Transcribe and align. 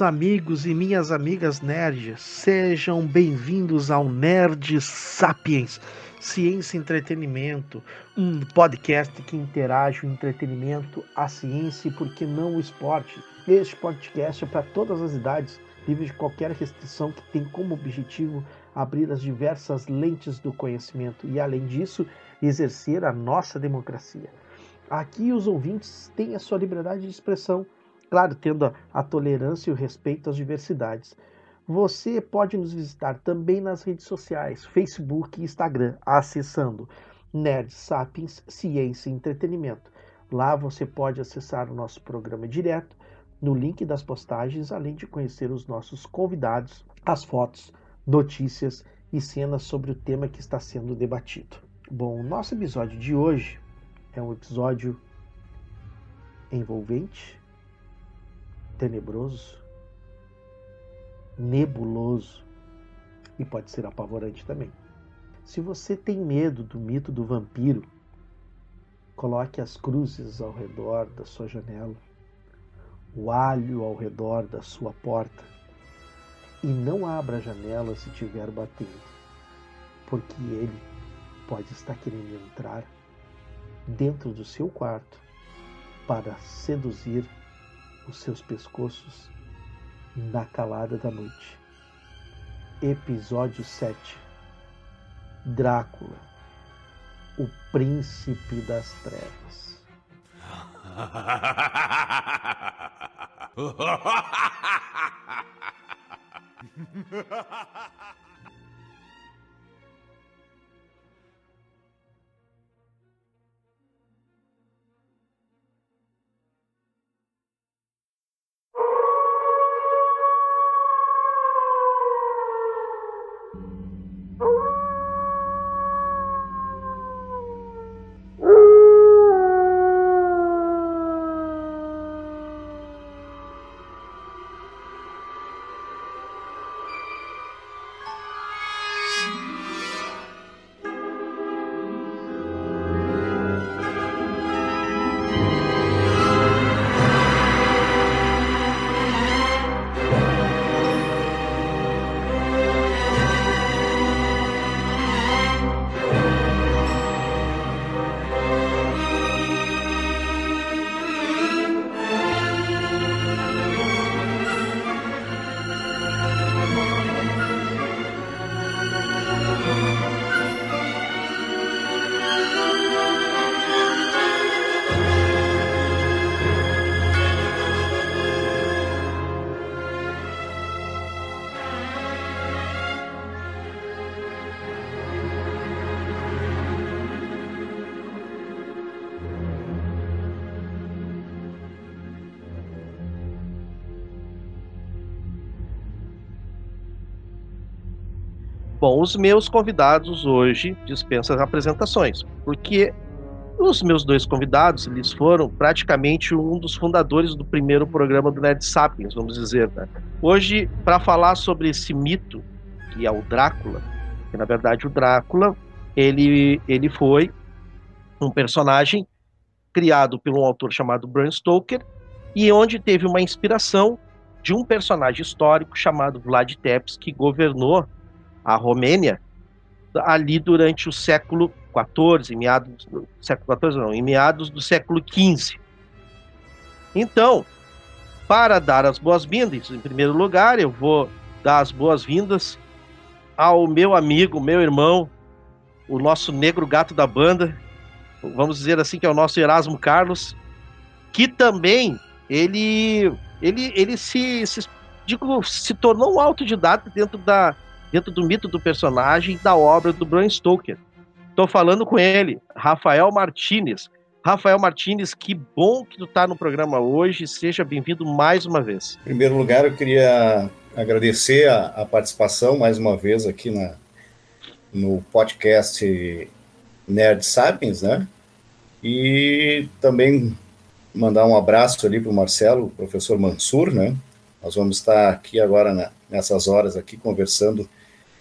meus 0.00 0.02
amigos 0.02 0.66
e 0.66 0.72
minhas 0.72 1.12
amigas 1.12 1.60
nerds, 1.60 2.22
sejam 2.22 3.06
bem-vindos 3.06 3.90
ao 3.90 4.08
Nerd 4.08 4.80
Sapiens, 4.80 5.78
ciência 6.18 6.78
e 6.78 6.80
entretenimento, 6.80 7.82
um 8.16 8.40
podcast 8.40 9.20
que 9.22 9.36
interage 9.36 10.06
o 10.06 10.10
entretenimento, 10.10 11.04
a 11.14 11.28
ciência 11.28 11.88
e, 11.88 11.92
por 11.92 12.14
que 12.14 12.24
não, 12.24 12.56
o 12.56 12.60
esporte. 12.60 13.22
Este 13.46 13.76
podcast 13.76 14.42
é 14.42 14.46
para 14.46 14.62
todas 14.62 15.02
as 15.02 15.12
idades, 15.12 15.60
livre 15.86 16.06
de 16.06 16.14
qualquer 16.14 16.52
restrição 16.52 17.12
que 17.12 17.22
tem 17.30 17.44
como 17.50 17.74
objetivo 17.74 18.42
abrir 18.74 19.12
as 19.12 19.20
diversas 19.20 19.86
lentes 19.86 20.38
do 20.38 20.50
conhecimento 20.50 21.26
e, 21.26 21.38
além 21.38 21.66
disso, 21.66 22.06
exercer 22.40 23.04
a 23.04 23.12
nossa 23.12 23.60
democracia. 23.60 24.30
Aqui 24.88 25.30
os 25.30 25.46
ouvintes 25.46 26.10
têm 26.16 26.34
a 26.34 26.38
sua 26.38 26.56
liberdade 26.56 27.02
de 27.02 27.10
expressão 27.10 27.66
claro, 28.10 28.34
tendo 28.34 28.66
a, 28.66 28.74
a 28.92 29.02
tolerância 29.02 29.70
e 29.70 29.72
o 29.72 29.76
respeito 29.76 30.28
às 30.28 30.36
diversidades. 30.36 31.16
Você 31.66 32.20
pode 32.20 32.56
nos 32.56 32.72
visitar 32.72 33.20
também 33.20 33.60
nas 33.60 33.84
redes 33.84 34.04
sociais, 34.04 34.64
Facebook 34.64 35.40
e 35.40 35.44
Instagram, 35.44 35.96
acessando 36.04 36.88
Nerd 37.32 37.72
Sapiens 37.72 38.42
Ciência 38.48 39.08
e 39.08 39.12
Entretenimento. 39.12 39.90
Lá 40.32 40.56
você 40.56 40.84
pode 40.84 41.20
acessar 41.20 41.70
o 41.70 41.74
nosso 41.74 42.02
programa 42.02 42.48
direto 42.48 42.96
no 43.40 43.54
link 43.54 43.84
das 43.84 44.02
postagens, 44.02 44.72
além 44.72 44.94
de 44.94 45.06
conhecer 45.06 45.50
os 45.50 45.66
nossos 45.66 46.04
convidados, 46.04 46.84
as 47.06 47.24
fotos, 47.24 47.72
notícias 48.06 48.84
e 49.12 49.20
cenas 49.20 49.62
sobre 49.62 49.92
o 49.92 49.94
tema 49.94 50.28
que 50.28 50.40
está 50.40 50.58
sendo 50.58 50.94
debatido. 50.94 51.56
Bom, 51.90 52.20
o 52.20 52.22
nosso 52.22 52.54
episódio 52.54 52.98
de 52.98 53.14
hoje 53.14 53.58
é 54.12 54.20
um 54.20 54.32
episódio 54.32 55.00
envolvente, 56.52 57.39
tenebroso, 58.80 59.62
nebuloso 61.38 62.42
e 63.38 63.44
pode 63.44 63.70
ser 63.70 63.84
apavorante 63.84 64.42
também. 64.46 64.72
Se 65.44 65.60
você 65.60 65.94
tem 65.94 66.16
medo 66.16 66.62
do 66.62 66.80
mito 66.80 67.12
do 67.12 67.22
vampiro, 67.22 67.84
coloque 69.14 69.60
as 69.60 69.76
cruzes 69.76 70.40
ao 70.40 70.50
redor 70.50 71.10
da 71.10 71.26
sua 71.26 71.46
janela, 71.46 71.94
o 73.14 73.30
alho 73.30 73.84
ao 73.84 73.94
redor 73.94 74.46
da 74.46 74.62
sua 74.62 74.94
porta 74.94 75.44
e 76.62 76.66
não 76.66 77.06
abra 77.06 77.36
a 77.36 77.40
janela 77.40 77.94
se 77.94 78.08
estiver 78.08 78.50
batendo, 78.50 79.02
porque 80.06 80.40
ele 80.40 80.82
pode 81.46 81.70
estar 81.70 81.96
querendo 81.96 82.34
entrar 82.46 82.82
dentro 83.86 84.30
do 84.30 84.44
seu 84.44 84.70
quarto 84.70 85.18
para 86.06 86.34
seduzir 86.38 87.28
os 88.10 88.18
seus 88.18 88.42
pescoços 88.42 89.30
na 90.16 90.44
calada 90.44 90.98
da 90.98 91.10
noite. 91.10 91.58
Episódio 92.82 93.64
7 93.64 94.18
Drácula, 95.46 96.18
o 97.38 97.48
príncipe 97.70 98.60
das 98.62 98.92
trevas. 99.02 99.80
Bom, 198.80 199.02
os 199.02 199.14
meus 199.14 199.46
convidados 199.46 200.24
hoje 200.24 200.74
dispensam 200.86 201.36
as 201.36 201.42
apresentações, 201.42 202.24
porque 202.46 202.94
os 203.58 203.82
meus 203.82 204.06
dois 204.06 204.24
convidados, 204.24 204.86
eles 204.86 205.12
foram 205.12 205.50
praticamente 205.50 206.34
um 206.34 206.58
dos 206.58 206.74
fundadores 206.74 207.34
do 207.34 207.44
primeiro 207.44 207.86
programa 207.86 208.32
do 208.32 208.40
Nerd 208.40 208.64
Sapiens, 208.64 209.12
vamos 209.12 209.34
dizer. 209.34 209.70
Né? 209.72 209.86
Hoje, 210.22 210.66
para 210.82 210.98
falar 210.98 211.34
sobre 211.34 211.68
esse 211.68 211.92
mito, 211.92 212.42
que 212.94 213.06
é 213.06 213.10
o 213.10 213.20
Drácula, 213.20 213.82
que 214.30 214.38
na 214.38 214.46
verdade 214.46 214.86
o 214.86 214.90
Drácula, 214.90 215.54
ele, 215.94 216.58
ele 216.66 216.88
foi 216.88 217.30
um 218.18 218.30
personagem 218.30 219.06
criado 219.74 220.18
por 220.18 220.32
um 220.32 220.42
autor 220.42 220.72
chamado 220.72 221.06
Bram 221.06 221.30
Stoker, 221.30 221.84
e 222.34 222.50
onde 222.50 222.78
teve 222.78 223.06
uma 223.06 223.20
inspiração 223.20 223.98
de 224.42 224.54
um 224.54 224.64
personagem 224.64 225.20
histórico 225.20 225.76
chamado 225.76 226.18
Vlad 226.18 226.54
Tepes, 226.54 226.96
que 226.96 227.12
governou 227.12 227.86
a 228.44 228.56
Romênia 228.56 229.20
ali 230.04 230.38
durante 230.38 230.88
o 230.88 230.92
século 230.92 231.52
XIV, 231.74 232.36
meados 232.36 232.84
do 232.86 233.06
século 233.20 233.58
XIV 233.58 233.78
não, 233.78 233.94
em 233.94 234.02
meados 234.02 234.50
do 234.50 234.60
século 234.60 235.02
XV. 235.04 235.58
Então, 236.94 237.44
para 238.26 238.58
dar 238.58 238.86
as 238.86 238.98
boas-vindas, 238.98 239.70
em 239.70 239.80
primeiro 239.80 240.12
lugar, 240.12 240.58
eu 240.58 240.70
vou 240.70 241.08
dar 241.42 241.60
as 241.60 241.72
boas-vindas 241.72 242.58
ao 243.36 243.66
meu 243.66 243.96
amigo, 243.96 244.40
meu 244.40 244.60
irmão, 244.60 245.08
o 245.88 245.98
nosso 245.98 246.30
negro 246.32 246.66
gato 246.66 246.94
da 246.94 247.06
banda, 247.06 247.56
vamos 248.22 248.58
dizer 248.58 248.78
assim 248.78 248.98
que 248.98 249.06
é 249.06 249.10
o 249.10 249.14
nosso 249.14 249.40
Erasmo 249.40 249.78
Carlos, 249.78 250.36
que 251.12 251.26
também 251.26 251.98
ele 252.28 253.12
ele 253.42 253.72
ele 253.74 253.96
se, 253.96 254.46
se 254.46 254.60
digo, 255.06 255.42
se 255.42 255.74
tornou 255.74 256.14
um 256.14 256.20
autodidata 256.20 256.90
dentro 256.90 257.18
da 257.18 257.56
dentro 257.92 258.10
do 258.10 258.24
mito 258.26 258.48
do 258.48 258.60
personagem 258.60 259.38
da 259.42 259.56
obra 259.56 259.92
do 259.92 260.04
Bram 260.04 260.28
Stoker. 260.28 260.76
Estou 261.28 261.46
falando 261.46 261.86
com 261.86 261.98
ele, 261.98 262.38
Rafael 262.54 263.10
Martinez. 263.10 263.88
Rafael 264.24 264.58
Martinez, 264.58 265.14
que 265.14 265.34
bom 265.34 265.84
que 265.84 265.96
tu 265.96 266.04
está 266.04 266.26
no 266.26 266.36
programa 266.36 266.78
hoje. 266.78 267.26
Seja 267.26 267.64
bem-vindo 267.64 268.04
mais 268.04 268.44
uma 268.44 268.60
vez. 268.60 268.98
Em 269.00 269.04
primeiro 269.04 269.36
lugar, 269.36 269.64
eu 269.64 269.74
queria 269.74 270.50
agradecer 270.76 271.48
a, 271.48 271.66
a 271.68 271.86
participação 271.86 272.58
mais 272.58 272.76
uma 272.76 272.96
vez 272.96 273.26
aqui 273.26 273.50
na, 273.50 273.74
no 274.72 275.02
podcast 275.10 276.28
Nerd 276.86 277.24
Sapiens, 277.24 277.82
né? 277.82 278.06
E 278.82 279.66
também 279.80 280.36
mandar 280.94 281.26
um 281.26 281.36
abraço 281.36 281.86
ali 281.86 282.00
para 282.00 282.10
o 282.10 282.14
Marcelo, 282.14 282.70
professor 282.70 283.18
Mansur, 283.18 283.72
né? 283.72 283.96
Nós 284.42 284.54
vamos 284.54 284.78
estar 284.78 285.10
aqui 285.10 285.40
agora, 285.40 285.72
né, 285.72 285.90
nessas 286.08 286.48
horas 286.48 286.76
aqui, 286.76 286.96
conversando 286.96 287.68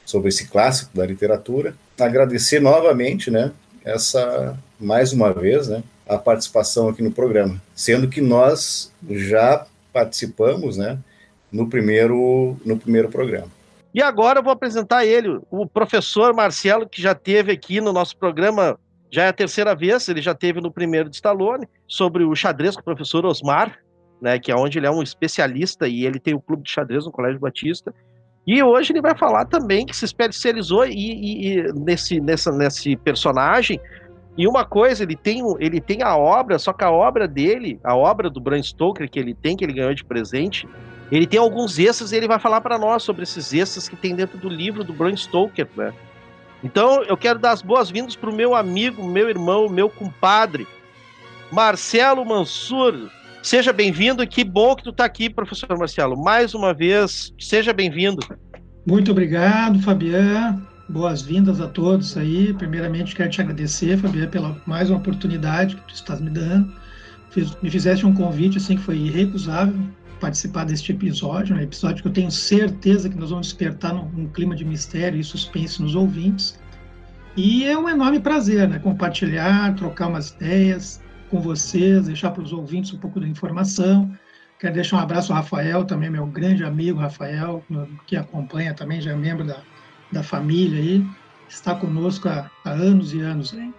sobre 0.09 0.29
esse 0.29 0.47
clássico 0.47 0.97
da 0.97 1.05
literatura. 1.05 1.75
Agradecer 1.99 2.59
novamente, 2.59 3.29
né, 3.29 3.51
essa, 3.85 4.57
mais 4.79 5.13
uma 5.13 5.31
vez, 5.31 5.67
né, 5.67 5.83
a 6.07 6.17
participação 6.17 6.89
aqui 6.89 7.03
no 7.03 7.11
programa, 7.11 7.61
sendo 7.75 8.09
que 8.09 8.19
nós 8.19 8.91
já 9.07 9.67
participamos, 9.93 10.77
né, 10.77 10.97
no 11.51 11.69
primeiro, 11.69 12.57
no 12.65 12.75
primeiro 12.75 13.09
programa. 13.09 13.47
E 13.93 14.01
agora 14.01 14.39
eu 14.39 14.43
vou 14.43 14.51
apresentar 14.51 15.05
ele, 15.05 15.39
o 15.51 15.67
professor 15.67 16.33
Marcelo, 16.33 16.89
que 16.89 17.01
já 17.01 17.13
teve 17.13 17.51
aqui 17.51 17.79
no 17.79 17.93
nosso 17.93 18.17
programa, 18.17 18.79
já 19.11 19.25
é 19.25 19.27
a 19.27 19.33
terceira 19.33 19.75
vez, 19.75 20.07
ele 20.09 20.21
já 20.23 20.33
teve 20.33 20.59
no 20.59 20.71
primeiro 20.71 21.09
de 21.09 21.17
Stallone, 21.17 21.67
sobre 21.87 22.23
o 22.23 22.35
xadrez 22.35 22.75
com 22.75 22.81
o 22.81 22.85
professor 22.85 23.25
Osmar, 23.25 23.77
né, 24.19 24.39
que 24.39 24.51
é 24.51 24.55
onde 24.55 24.79
ele 24.79 24.87
é 24.87 24.91
um 24.91 25.03
especialista 25.03 25.87
e 25.87 26.03
ele 26.03 26.19
tem 26.19 26.33
o 26.33 26.41
clube 26.41 26.63
de 26.63 26.71
xadrez 26.71 27.05
no 27.05 27.11
Colégio 27.11 27.39
Batista. 27.39 27.93
E 28.47 28.63
hoje 28.63 28.91
ele 28.91 29.01
vai 29.01 29.15
falar 29.15 29.45
também 29.45 29.85
que 29.85 29.95
se 29.95 30.05
especializou 30.05 30.85
e, 30.85 30.93
e, 30.93 31.47
e 31.47 31.73
nesse, 31.73 32.19
nessa, 32.19 32.51
nesse 32.51 32.95
personagem. 32.95 33.79
E 34.37 34.47
uma 34.47 34.65
coisa, 34.65 35.03
ele 35.03 35.15
tem, 35.15 35.41
ele 35.59 35.81
tem 35.81 36.01
a 36.01 36.15
obra, 36.15 36.57
só 36.57 36.71
que 36.71 36.83
a 36.83 36.89
obra 36.91 37.27
dele, 37.27 37.79
a 37.83 37.95
obra 37.95 38.29
do 38.29 38.39
Bram 38.39 38.61
Stoker 38.63 39.09
que 39.09 39.19
ele 39.19 39.33
tem, 39.33 39.55
que 39.55 39.63
ele 39.63 39.73
ganhou 39.73 39.93
de 39.93 40.03
presente, 40.03 40.67
ele 41.11 41.27
tem 41.27 41.39
alguns 41.39 41.77
extras 41.77 42.11
e 42.11 42.15
ele 42.15 42.27
vai 42.27 42.39
falar 42.39 42.61
para 42.61 42.77
nós 42.77 43.03
sobre 43.03 43.23
esses 43.23 43.53
extras 43.53 43.89
que 43.89 43.95
tem 43.95 44.15
dentro 44.15 44.37
do 44.37 44.47
livro 44.47 44.83
do 44.83 44.93
Bram 44.93 45.15
Stoker, 45.15 45.67
né? 45.75 45.93
Então, 46.63 47.03
eu 47.03 47.15
quero 47.15 47.39
dar 47.39 47.51
as 47.51 47.61
boas-vindas 47.61 48.15
para 48.15 48.29
o 48.29 48.35
meu 48.35 48.53
amigo, 48.53 49.03
meu 49.03 49.29
irmão, 49.29 49.69
meu 49.69 49.89
compadre, 49.89 50.67
Marcelo 51.51 52.25
Mansur. 52.25 53.09
Seja 53.41 53.71
bem-vindo 53.71 54.21
e 54.21 54.27
que 54.27 54.43
bom 54.43 54.75
que 54.75 54.83
tu 54.83 54.89
está 54.89 55.05
aqui, 55.05 55.29
professor 55.29 55.77
Marcelo. 55.77 56.21
Mais 56.21 56.53
uma 56.53 56.73
vez, 56.73 57.33
seja 57.39 57.71
bem-vindo. 57.71 58.19
Muito 58.85 59.11
obrigado, 59.11 59.81
Fabiano. 59.81 60.67
Boas-vindas 60.89 61.61
a 61.61 61.67
todos 61.67 62.17
aí. 62.17 62.53
Primeiramente, 62.53 63.15
quero 63.15 63.29
te 63.29 63.39
agradecer, 63.39 63.97
Fabiano, 63.97 64.29
pela 64.29 64.61
mais 64.65 64.89
uma 64.89 64.99
oportunidade 64.99 65.77
que 65.77 65.81
tu 65.83 65.93
estás 65.93 66.19
me 66.19 66.29
dando. 66.29 66.73
me 67.61 67.69
fizeste 67.71 68.05
um 68.05 68.13
convite 68.13 68.57
assim 68.57 68.75
que 68.75 68.83
foi 68.83 68.97
irrecusável 68.97 69.79
participar 70.19 70.65
deste 70.65 70.91
episódio, 70.91 71.55
um 71.55 71.59
episódio 71.61 72.01
que 72.01 72.09
eu 72.09 72.13
tenho 72.13 72.29
certeza 72.29 73.09
que 73.09 73.17
nós 73.17 73.29
vamos 73.29 73.47
despertar 73.47 73.93
num, 73.93 74.09
num 74.09 74.27
clima 74.27 74.53
de 74.53 74.65
mistério 74.65 75.17
e 75.17 75.23
suspense 75.23 75.81
nos 75.81 75.95
ouvintes. 75.95 76.59
E 77.37 77.63
é 77.63 77.77
um 77.77 77.87
enorme 77.87 78.19
prazer, 78.19 78.67
né, 78.67 78.79
compartilhar, 78.79 79.73
trocar 79.75 80.07
umas 80.07 80.31
ideias 80.31 80.99
com 81.29 81.39
vocês, 81.39 82.05
deixar 82.05 82.31
para 82.31 82.43
os 82.43 82.51
ouvintes 82.51 82.93
um 82.93 82.97
pouco 82.97 83.19
da 83.19 83.27
informação. 83.27 84.11
Quero 84.59 84.73
deixar 84.73 84.97
um 84.97 84.99
abraço 84.99 85.31
ao 85.31 85.37
Rafael, 85.37 85.85
também 85.85 86.09
meu 86.09 86.25
grande 86.25 86.63
amigo 86.63 86.99
Rafael, 86.99 87.63
que 88.05 88.15
acompanha 88.15 88.73
também, 88.73 88.99
já 88.99 89.11
é 89.11 89.15
membro 89.15 89.45
da, 89.45 89.61
da 90.11 90.21
família 90.21 90.79
aí, 90.79 91.05
está 91.47 91.73
conosco 91.73 92.27
há, 92.27 92.49
há 92.65 92.71
anos 92.71 93.13
e 93.13 93.21
anos. 93.21 93.53
Hein? 93.53 93.73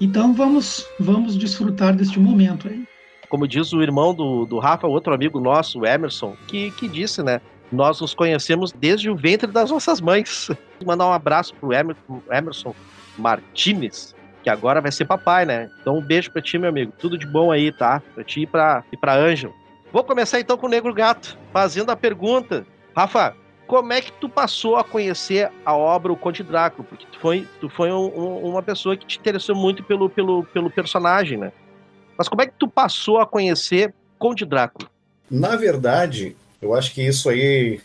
Então 0.00 0.34
vamos, 0.34 0.86
vamos 1.00 1.36
desfrutar 1.36 1.96
deste 1.96 2.20
momento 2.20 2.68
aí 2.68 2.84
como 3.28 3.46
diz 3.46 3.72
o 3.72 3.82
irmão 3.82 4.14
do, 4.14 4.46
do 4.46 4.58
Rafa, 4.58 4.86
outro 4.86 5.14
amigo 5.14 5.38
nosso, 5.38 5.80
o 5.80 5.86
Emerson, 5.86 6.36
que, 6.46 6.70
que 6.72 6.88
disse, 6.88 7.22
né? 7.22 7.40
Nós 7.70 8.00
nos 8.00 8.14
conhecemos 8.14 8.72
desde 8.72 9.10
o 9.10 9.16
ventre 9.16 9.50
das 9.50 9.70
nossas 9.70 10.00
mães. 10.00 10.50
Mandar 10.84 11.06
um 11.06 11.12
abraço 11.12 11.54
pro 11.54 11.72
Emerson, 11.72 12.22
Emerson 12.30 12.74
Martinez, 13.18 14.14
que 14.48 14.50
agora 14.50 14.80
vai 14.80 14.90
ser 14.90 15.04
papai, 15.04 15.44
né? 15.44 15.70
Então 15.80 15.98
um 15.98 16.00
beijo 16.00 16.32
pra 16.32 16.40
ti, 16.40 16.56
meu 16.58 16.70
amigo. 16.70 16.92
Tudo 16.98 17.18
de 17.18 17.26
bom 17.26 17.52
aí, 17.52 17.70
tá? 17.70 18.02
Pra 18.14 18.24
ti 18.24 18.42
e 18.42 18.46
pra, 18.46 18.82
e 18.90 18.96
pra 18.96 19.14
Ângelo. 19.14 19.54
Vou 19.92 20.02
começar 20.02 20.40
então 20.40 20.56
com 20.56 20.66
o 20.66 20.70
Negro 20.70 20.94
Gato, 20.94 21.36
fazendo 21.52 21.90
a 21.90 21.96
pergunta. 21.96 22.66
Rafa, 22.96 23.36
como 23.66 23.92
é 23.92 24.00
que 24.00 24.10
tu 24.12 24.26
passou 24.26 24.76
a 24.76 24.84
conhecer 24.84 25.50
a 25.66 25.76
obra 25.76 26.10
O 26.10 26.16
Conde 26.16 26.42
Drácula? 26.42 26.86
Porque 26.88 27.06
tu 27.12 27.20
foi, 27.20 27.46
tu 27.60 27.68
foi 27.68 27.92
um, 27.92 28.06
um, 28.06 28.50
uma 28.50 28.62
pessoa 28.62 28.96
que 28.96 29.06
te 29.06 29.18
interessou 29.18 29.54
muito 29.54 29.82
pelo, 29.82 30.08
pelo, 30.08 30.44
pelo 30.44 30.70
personagem, 30.70 31.36
né? 31.36 31.52
Mas 32.16 32.26
como 32.26 32.40
é 32.40 32.46
que 32.46 32.54
tu 32.58 32.66
passou 32.66 33.20
a 33.20 33.26
conhecer 33.26 33.94
Conde 34.18 34.46
Drácula? 34.46 34.88
Na 35.30 35.56
verdade, 35.56 36.34
eu 36.60 36.74
acho 36.74 36.94
que 36.94 37.02
isso 37.02 37.28
aí 37.28 37.80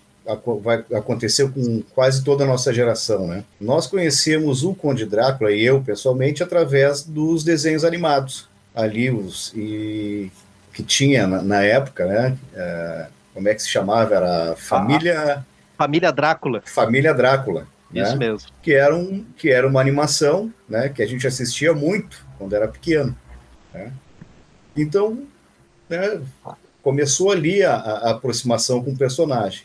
vai 0.62 0.84
acontecer 0.94 1.52
com 1.52 1.81
quase 1.94 2.24
toda 2.24 2.44
a 2.44 2.48
nossa 2.48 2.74
geração, 2.74 3.28
né? 3.28 3.44
Nós 3.60 3.88
conhecemos 3.88 4.64
o 4.64 4.74
Conde 4.74 5.06
Drácula 5.06 5.52
e 5.52 5.64
eu 5.64 5.81
pessoalmente 5.81 6.42
através 6.42 7.04
dos 7.04 7.44
desenhos 7.44 7.84
animados 7.84 8.48
ali 8.74 9.12
os 9.12 9.54
e 9.56 10.31
que 10.74 10.81
tinha 10.81 11.28
na, 11.28 11.42
na 11.42 11.62
época, 11.62 12.06
né? 12.06 12.38
É, 12.56 13.08
como 13.34 13.48
é 13.48 13.54
que 13.54 13.62
se 13.62 13.70
chamava? 13.70 14.16
Era 14.16 14.56
família 14.56 15.46
Família 15.78 16.12
Drácula. 16.12 16.62
Família 16.66 17.14
Drácula. 17.14 17.68
Isso 17.94 18.12
né? 18.18 18.28
mesmo. 18.28 18.50
Que 18.62 18.74
era 18.74 18.96
um 18.96 19.25
que 19.38 19.50
era 19.52 19.68
uma 19.68 19.81
animação, 19.81 20.52
né? 20.68 20.90
Que 20.90 21.04
a 21.04 21.06
gente 21.06 21.28
assistia 21.28 21.74
muito 21.74 22.25
quando 22.38 22.56
era 22.56 22.68
pequeno. 22.68 23.16
Né? 23.74 23.92
Então, 24.75 25.24
né, 25.90 26.22
começou 26.81 27.31
ali 27.31 27.64
a, 27.64 27.75
a, 27.75 28.12
aproximação 28.12 28.84
com 28.84 28.92
o 28.92 28.98
personagem. 28.98 29.64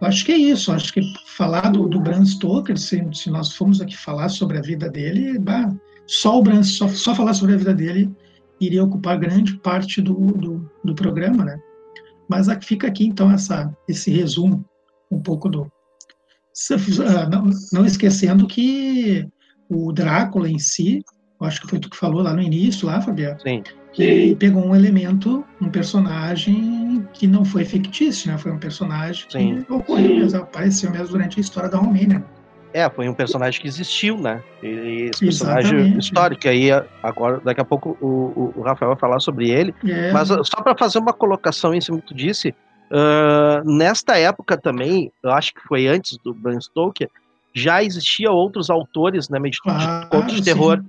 eu 0.00 0.08
acho 0.08 0.24
que 0.24 0.32
é 0.32 0.36
isso. 0.36 0.72
Acho 0.72 0.92
que 0.92 1.00
falar 1.26 1.70
do, 1.70 1.88
do 1.88 2.00
Bram 2.00 2.24
Stoker, 2.24 2.76
se, 2.78 3.02
se 3.12 3.30
nós 3.30 3.54
formos 3.54 3.80
aqui 3.80 3.96
falar 3.96 4.28
sobre 4.28 4.58
a 4.58 4.62
vida 4.62 4.88
dele, 4.90 5.38
bah, 5.38 5.72
só 6.06 6.38
o 6.38 6.42
Bram, 6.42 6.62
só, 6.62 6.88
só 6.88 7.14
falar 7.14 7.34
sobre 7.34 7.54
a 7.54 7.58
vida 7.58 7.74
dele 7.74 8.10
iria 8.60 8.84
ocupar 8.84 9.18
grande 9.18 9.56
parte 9.58 10.00
do, 10.00 10.14
do, 10.14 10.70
do 10.84 10.94
programa, 10.94 11.44
né? 11.44 11.58
Mas 12.28 12.48
aqui, 12.48 12.66
fica 12.66 12.86
aqui, 12.86 13.06
então, 13.06 13.30
essa, 13.30 13.74
esse 13.88 14.10
resumo 14.10 14.64
um 15.10 15.20
pouco 15.20 15.48
do. 15.48 15.70
Ah, 17.06 17.28
não, 17.28 17.50
não 17.72 17.86
esquecendo 17.86 18.46
que 18.46 19.26
o 19.68 19.92
Drácula 19.92 20.48
em 20.48 20.58
si, 20.58 21.02
acho 21.40 21.60
que 21.60 21.68
foi 21.68 21.78
tu 21.78 21.88
que 21.88 21.96
falou 21.96 22.22
lá 22.22 22.34
no 22.34 22.42
início, 22.42 22.86
lá, 22.86 23.00
Fabiano, 23.00 23.40
Sim. 23.40 23.62
que 23.92 24.36
pegou 24.36 24.64
um 24.64 24.74
elemento, 24.74 25.44
um 25.60 25.70
personagem 25.70 26.81
que 27.12 27.26
não 27.26 27.44
foi 27.44 27.64
fictício, 27.64 28.30
né? 28.30 28.38
Foi 28.38 28.52
um 28.52 28.58
personagem 28.58 29.26
Sim. 29.28 29.62
que 29.62 29.72
ocorreu 29.72 30.16
mesmo, 30.16 30.40
apareceu 30.40 30.90
mesmo 30.90 31.08
durante 31.08 31.38
a 31.38 31.40
história 31.40 31.68
da 31.68 31.78
Romênia. 31.78 32.24
É, 32.74 32.88
foi 32.88 33.06
um 33.06 33.12
personagem 33.12 33.60
que 33.60 33.68
existiu, 33.68 34.16
né? 34.16 34.42
E 34.62 35.10
esse 35.12 35.26
personagem 35.26 35.78
Exatamente. 35.78 35.98
histórico. 35.98 36.48
Aí 36.48 36.70
agora, 37.02 37.40
daqui 37.44 37.60
a 37.60 37.64
pouco 37.64 37.98
o, 38.00 38.52
o 38.56 38.62
Rafael 38.62 38.92
vai 38.92 38.98
falar 38.98 39.20
sobre 39.20 39.50
ele. 39.50 39.74
É, 39.86 40.10
Mas 40.10 40.28
só 40.28 40.62
para 40.62 40.74
fazer 40.76 40.98
uma 40.98 41.12
colocação 41.12 41.74
em 41.74 41.80
cima 41.80 41.98
do 41.98 42.02
que 42.02 42.08
tu 42.08 42.14
disse, 42.14 42.54
uh, 42.90 43.62
nesta 43.70 44.18
época 44.18 44.56
também, 44.56 45.12
eu 45.22 45.30
acho 45.32 45.52
que 45.52 45.60
foi 45.68 45.86
antes 45.86 46.16
do 46.24 46.32
Bram 46.32 46.58
Stoker, 46.58 47.10
já 47.54 47.82
existia 47.84 48.30
outros 48.30 48.70
autores, 48.70 49.28
né, 49.28 49.38
de, 49.38 49.60
Claro, 49.60 50.00
de 50.04 50.06
contos 50.06 50.32
de 50.32 50.38
sim. 50.38 50.44
terror, 50.44 50.82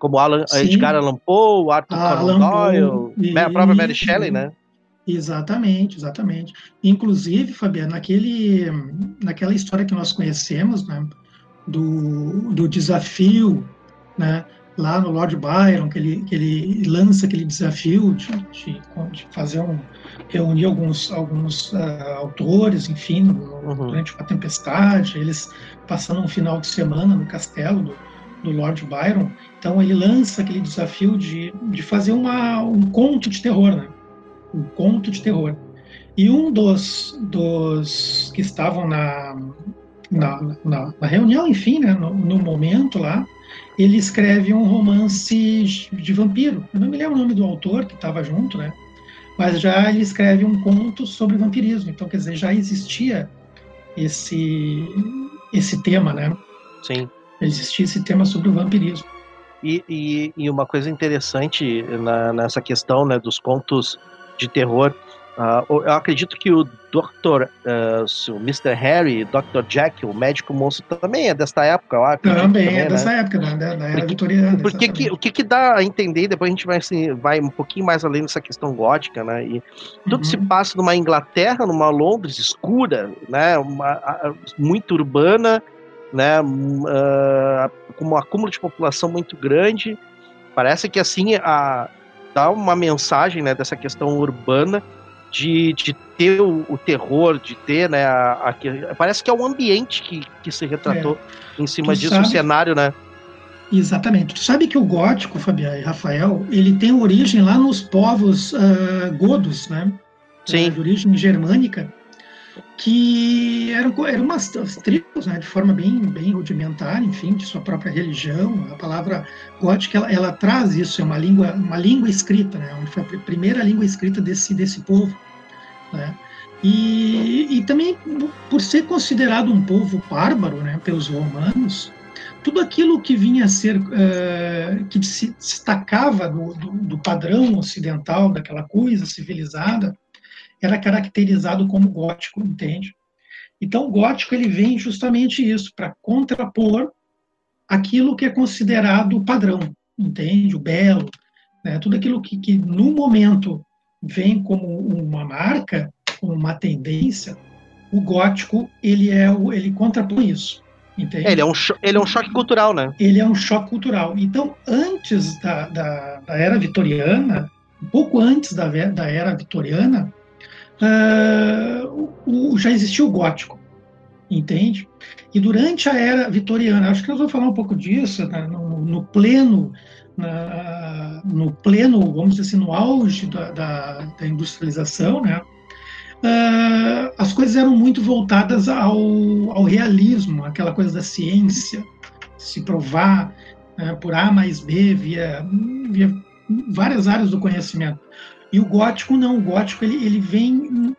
como 0.00 0.18
Alan, 0.18 0.44
Sim. 0.46 0.60
Edgar 0.60 0.96
Allan 0.96 1.16
Poe, 1.16 1.72
Arthur 1.72 1.96
Alan 1.96 2.38
Conan 2.38 2.50
Doyle, 2.50 3.32
né, 3.32 3.44
a 3.44 3.50
própria 3.50 3.74
Mary. 3.76 3.94
Shelley, 3.94 4.30
né? 4.30 4.50
Exatamente, 5.08 5.96
exatamente. 5.96 6.52
Inclusive, 6.84 7.52
Fabiano, 7.54 7.92
naquele, 7.92 8.66
naquela 9.24 9.54
história 9.54 9.84
que 9.86 9.94
nós 9.94 10.12
conhecemos, 10.12 10.86
né, 10.86 11.06
do, 11.66 12.52
do 12.52 12.68
desafio, 12.68 13.66
né, 14.18 14.44
lá 14.76 15.00
no 15.00 15.10
Lord 15.10 15.34
Byron, 15.36 15.88
que 15.88 15.98
ele, 15.98 16.24
que 16.24 16.34
ele 16.34 16.84
lança 16.86 17.26
aquele 17.26 17.44
desafio 17.44 18.14
de, 18.14 18.26
de, 18.52 18.80
de 19.12 19.26
fazer 19.32 19.60
um, 19.60 19.78
reunir 20.28 20.66
alguns, 20.66 21.10
alguns 21.10 21.74
ah, 21.74 22.16
autores, 22.18 22.88
enfim, 22.88 23.22
no- 23.24 23.58
Uhum. 23.68 23.74
durante 23.74 24.14
uma 24.14 24.24
tempestade, 24.24 25.18
eles 25.18 25.46
passando 25.86 26.20
um 26.22 26.28
final 26.28 26.58
de 26.60 26.68
semana 26.68 27.14
no 27.14 27.26
castelo 27.26 27.82
do, 27.82 27.94
do 28.44 28.50
Lord 28.50 28.82
Byron. 28.86 29.30
Então 29.58 29.82
ele 29.82 29.92
lança 29.92 30.40
aquele 30.40 30.60
desafio 30.60 31.18
de, 31.18 31.52
de 31.70 31.82
fazer 31.82 32.12
uma, 32.12 32.62
um 32.62 32.80
conto 32.90 33.28
de 33.28 33.42
terror, 33.42 33.76
né? 33.76 33.88
Um 34.54 34.62
conto 34.62 35.10
de 35.10 35.22
terror. 35.22 35.54
E 36.16 36.28
um 36.30 36.50
dos, 36.50 37.16
dos 37.22 38.32
que 38.34 38.40
estavam 38.40 38.88
na, 38.88 39.36
na, 40.10 40.56
na, 40.64 40.94
na 41.00 41.06
reunião, 41.06 41.46
enfim, 41.46 41.78
né, 41.78 41.92
no, 41.94 42.12
no 42.12 42.38
momento 42.38 42.98
lá, 42.98 43.24
ele 43.78 43.96
escreve 43.96 44.52
um 44.52 44.64
romance 44.64 45.88
de 45.92 46.12
vampiro. 46.12 46.66
Eu 46.74 46.80
não 46.80 46.88
me 46.88 46.96
lembro 46.96 47.14
o 47.14 47.18
nome 47.18 47.34
do 47.34 47.44
autor 47.44 47.86
que 47.86 47.94
estava 47.94 48.24
junto, 48.24 48.58
né? 48.58 48.72
Mas 49.38 49.60
já 49.60 49.88
ele 49.88 50.00
escreve 50.00 50.44
um 50.44 50.60
conto 50.60 51.06
sobre 51.06 51.36
vampirismo. 51.36 51.90
Então, 51.90 52.08
quer 52.08 52.16
dizer, 52.16 52.34
já 52.34 52.52
existia 52.52 53.30
esse 53.96 54.84
esse 55.52 55.80
tema, 55.82 56.12
né? 56.12 56.36
Sim. 56.82 57.08
Existia 57.40 57.84
esse 57.84 58.02
tema 58.02 58.24
sobre 58.24 58.48
o 58.48 58.52
vampirismo. 58.52 59.06
E, 59.62 59.84
e, 59.88 60.32
e 60.36 60.50
uma 60.50 60.66
coisa 60.66 60.90
interessante 60.90 61.82
na- 61.82 62.32
nessa 62.32 62.60
questão 62.60 63.04
né, 63.04 63.18
dos 63.18 63.38
contos 63.38 63.98
de 64.38 64.48
terror, 64.48 64.94
ah, 65.40 65.62
eu 65.70 65.92
acredito 65.92 66.36
que 66.36 66.50
o 66.50 66.64
Dr. 66.64 67.44
ah, 67.64 68.04
o 68.30 68.36
Mr. 68.38 68.74
Harry, 68.74 69.24
Dr. 69.24 69.62
Jack, 69.68 70.04
o 70.04 70.12
médico 70.12 70.52
monstro, 70.52 70.84
também 70.98 71.28
é 71.28 71.34
desta 71.34 71.64
época, 71.64 71.96
eu 71.96 72.04
acredito 72.04 72.40
Também 72.42 72.66
é 72.68 72.72
né? 72.84 72.88
dessa 72.88 73.12
época, 73.12 73.38
da, 73.38 73.50
da, 73.54 73.74
da 73.76 73.84
era 73.84 73.92
Porque- 73.92 74.06
vitoriana. 74.06 74.58
Porque 74.60 74.88
que, 74.88 75.10
o 75.12 75.16
que, 75.16 75.30
que 75.30 75.42
dá 75.44 75.76
a 75.76 75.82
entender, 75.84 76.26
depois 76.26 76.48
a 76.48 76.50
gente 76.50 76.66
vai, 76.66 76.78
assim, 76.78 77.12
vai 77.14 77.40
um 77.40 77.50
pouquinho 77.50 77.86
mais 77.86 78.04
além 78.04 78.22
dessa 78.22 78.40
questão 78.40 78.72
gótica, 78.74 79.22
né? 79.22 79.44
E 79.44 79.62
tudo 80.04 80.18
Uhum. 80.18 80.24
se 80.24 80.36
passa 80.38 80.76
numa 80.76 80.96
Inglaterra, 80.96 81.64
numa 81.66 81.88
Londres 81.90 82.38
escura, 82.38 83.10
né? 83.28 83.56
Uma, 83.58 83.86
a- 83.92 84.32
muito 84.58 84.94
urbana, 84.94 85.62
né? 86.12 86.38
ah, 86.88 87.70
com 87.96 88.06
um 88.06 88.16
acúmulo 88.16 88.50
de 88.50 88.58
população 88.58 89.08
muito 89.08 89.36
grande. 89.36 89.96
Parece 90.54 90.88
que 90.88 90.98
assim 90.98 91.36
a, 91.36 91.88
dá 92.38 92.50
uma 92.50 92.76
mensagem, 92.76 93.42
né? 93.42 93.52
Dessa 93.54 93.74
questão 93.74 94.16
urbana 94.16 94.80
de, 95.30 95.72
de 95.74 95.92
ter 96.16 96.40
o, 96.40 96.64
o 96.68 96.78
terror, 96.78 97.38
de 97.40 97.56
ter, 97.66 97.90
né? 97.90 98.06
A, 98.06 98.32
a- 98.50 98.94
parece 98.94 99.22
que 99.24 99.30
é 99.30 99.34
o 99.34 99.44
ambiente 99.44 100.02
que, 100.02 100.22
que 100.42 100.52
se 100.52 100.64
retratou 100.64 101.18
em 101.58 101.66
cima 101.66 101.92
É. 101.92 101.96
Tu 101.96 101.98
disso, 102.00 102.14
sabe- 102.14 102.26
o 102.26 102.30
cenário, 102.30 102.74
né? 102.76 102.94
Exatamente. 103.72 104.34
Tu 104.34 104.40
sabe 104.40 104.66
que 104.66 104.78
o 104.78 104.84
gótico, 104.84 105.38
Fabiano 105.38 105.76
e 105.76 105.82
Rafael, 105.82 106.46
ele 106.50 106.72
tem 106.76 106.92
origem 106.92 107.42
lá 107.42 107.58
nos 107.58 107.82
povos 107.82 108.54
ah, 108.54 109.10
godos, 109.10 109.68
né? 109.68 109.92
Sim. 110.46 110.68
Ah, 110.68 110.70
de 110.70 110.80
origem 110.80 111.16
germânica, 111.16 111.92
que 112.76 113.72
eram, 113.72 114.06
eram 114.06 114.24
umas 114.24 114.56
as 114.56 114.76
tribos, 114.76 115.26
né? 115.26 115.38
De 115.38 115.46
forma 115.46 115.72
bem, 115.72 115.98
bem 116.00 116.32
rudimentar, 116.32 117.02
enfim, 117.02 117.34
de 117.34 117.44
sua 117.44 117.60
própria 117.60 117.90
religião. 117.90 118.66
A 118.70 118.76
palavra 118.76 119.26
gótica, 119.60 119.98
ela, 119.98 120.12
ela 120.12 120.32
traz 120.32 120.74
isso, 120.74 121.00
é 121.00 121.04
uma 121.04 121.18
língua, 121.18 121.52
uma 121.52 121.76
língua 121.76 122.08
escrita, 122.08 122.58
né? 122.58 122.68
Foi 122.86 123.02
a 123.02 123.06
pri- 123.06 123.18
primeira 123.18 123.62
língua 123.62 123.84
escrita 123.84 124.20
desse, 124.20 124.54
desse 124.54 124.80
povo, 124.80 125.16
né? 125.92 126.14
E, 126.62 127.58
e 127.58 127.64
também 127.64 127.96
por 128.50 128.60
ser 128.60 128.84
considerado 128.84 129.52
um 129.52 129.62
povo 129.62 130.02
bárbaro, 130.10 130.56
né? 130.58 130.80
Pelos 130.84 131.08
romanos, 131.08 131.92
tudo 132.42 132.60
aquilo 132.60 133.00
que 133.00 133.16
vinha 133.16 133.44
a 133.44 133.48
ser, 133.48 133.80
eh, 133.92 134.82
que 134.90 135.04
se 135.04 135.34
destacava 135.38 136.28
do, 136.28 136.54
do, 136.54 136.70
do 136.70 136.98
padrão 136.98 137.56
ocidental, 137.58 138.30
daquela 138.32 138.62
coisa 138.62 139.06
civilizada, 139.06 139.94
era 140.60 140.78
caracterizado 140.78 141.66
como 141.66 141.88
gótico, 141.88 142.40
entende? 142.40 142.94
Então, 143.60 143.86
o 143.86 143.90
gótico 143.90 144.34
ele 144.34 144.48
vem 144.48 144.78
justamente 144.78 145.48
isso, 145.48 145.72
para 145.74 145.94
contrapor 146.00 146.92
aquilo 147.68 148.16
que 148.16 148.24
é 148.24 148.30
considerado 148.30 149.24
padrão, 149.24 149.60
entende? 149.98 150.56
O 150.56 150.60
belo, 150.60 151.10
né? 151.64 151.78
tudo 151.78 151.96
aquilo 151.96 152.22
que, 152.22 152.38
que 152.38 152.56
no 152.56 152.92
momento 152.92 153.64
vem 154.02 154.42
como 154.42 154.78
uma 154.78 155.24
marca, 155.24 155.92
como 156.20 156.32
uma 156.32 156.54
tendência, 156.54 157.36
o 157.92 158.00
gótico 158.00 158.70
ele 158.82 159.10
é 159.10 159.30
o, 159.30 159.52
ele 159.52 159.72
contrapõe 159.72 160.30
isso, 160.30 160.62
entende? 160.96 161.26
É, 161.26 161.32
ele, 161.32 161.40
é 161.40 161.44
um 161.44 161.52
ele 161.82 161.98
é 161.98 162.00
um 162.00 162.06
choque 162.06 162.30
cultural, 162.30 162.72
né? 162.72 162.92
ele 162.98 163.18
é 163.18 163.26
um 163.26 163.34
choque 163.34 163.70
cultural. 163.70 164.14
Então, 164.16 164.54
antes 164.66 165.38
da, 165.40 165.68
da, 165.68 166.20
da 166.20 166.34
era 166.36 166.58
vitoriana, 166.58 167.50
um 167.82 167.86
pouco 167.86 168.20
antes 168.20 168.52
da, 168.52 168.68
da 168.68 169.10
era 169.10 169.34
vitoriana, 169.34 170.12
ah, 170.80 171.84
o, 172.26 172.58
já 172.58 172.70
existia 172.70 173.04
o 173.04 173.10
gótico, 173.10 173.58
entende? 174.30 174.88
E 175.34 175.40
durante 175.40 175.88
a 175.88 175.98
era 175.98 176.30
vitoriana, 176.30 176.90
acho 176.90 177.02
que 177.02 177.08
nós 177.08 177.18
vamos 177.18 177.32
falar 177.32 177.48
um 177.48 177.54
pouco 177.54 177.74
disso, 177.74 178.26
né, 178.28 178.46
no, 178.46 178.80
no 178.84 179.02
pleno, 179.04 179.72
na- 180.16 181.22
no 181.24 181.52
pleno, 181.52 182.00
vamos 182.12 182.36
dizer 182.36 182.42
assim, 182.48 182.56
no 182.56 182.72
auge 182.72 183.26
da, 183.26 183.50
da, 183.52 183.98
da 184.18 184.26
industrialização, 184.26 185.22
né? 185.22 185.40
ah, 186.24 187.12
as 187.18 187.32
coisas 187.32 187.56
eram 187.56 187.76
muito 187.76 188.02
voltadas 188.02 188.68
ao, 188.68 188.96
ao 189.52 189.64
realismo, 189.64 190.44
aquela 190.44 190.72
coisa 190.72 190.92
da 190.92 191.02
ciência, 191.02 191.84
se 192.36 192.62
provar 192.62 193.34
né, 193.76 193.94
por 194.00 194.14
A 194.14 194.30
mais 194.32 194.60
B 194.60 194.94
via, 194.94 195.46
via 195.90 196.12
várias 196.70 197.06
áreas 197.06 197.30
do 197.30 197.38
conhecimento. 197.40 198.00
E 198.52 198.58
o 198.58 198.64
gótico 198.64 199.16
não, 199.16 199.36
o 199.36 199.40
gótico 199.40 199.84
ele, 199.84 200.04
ele 200.04 200.20
vem 200.20 200.96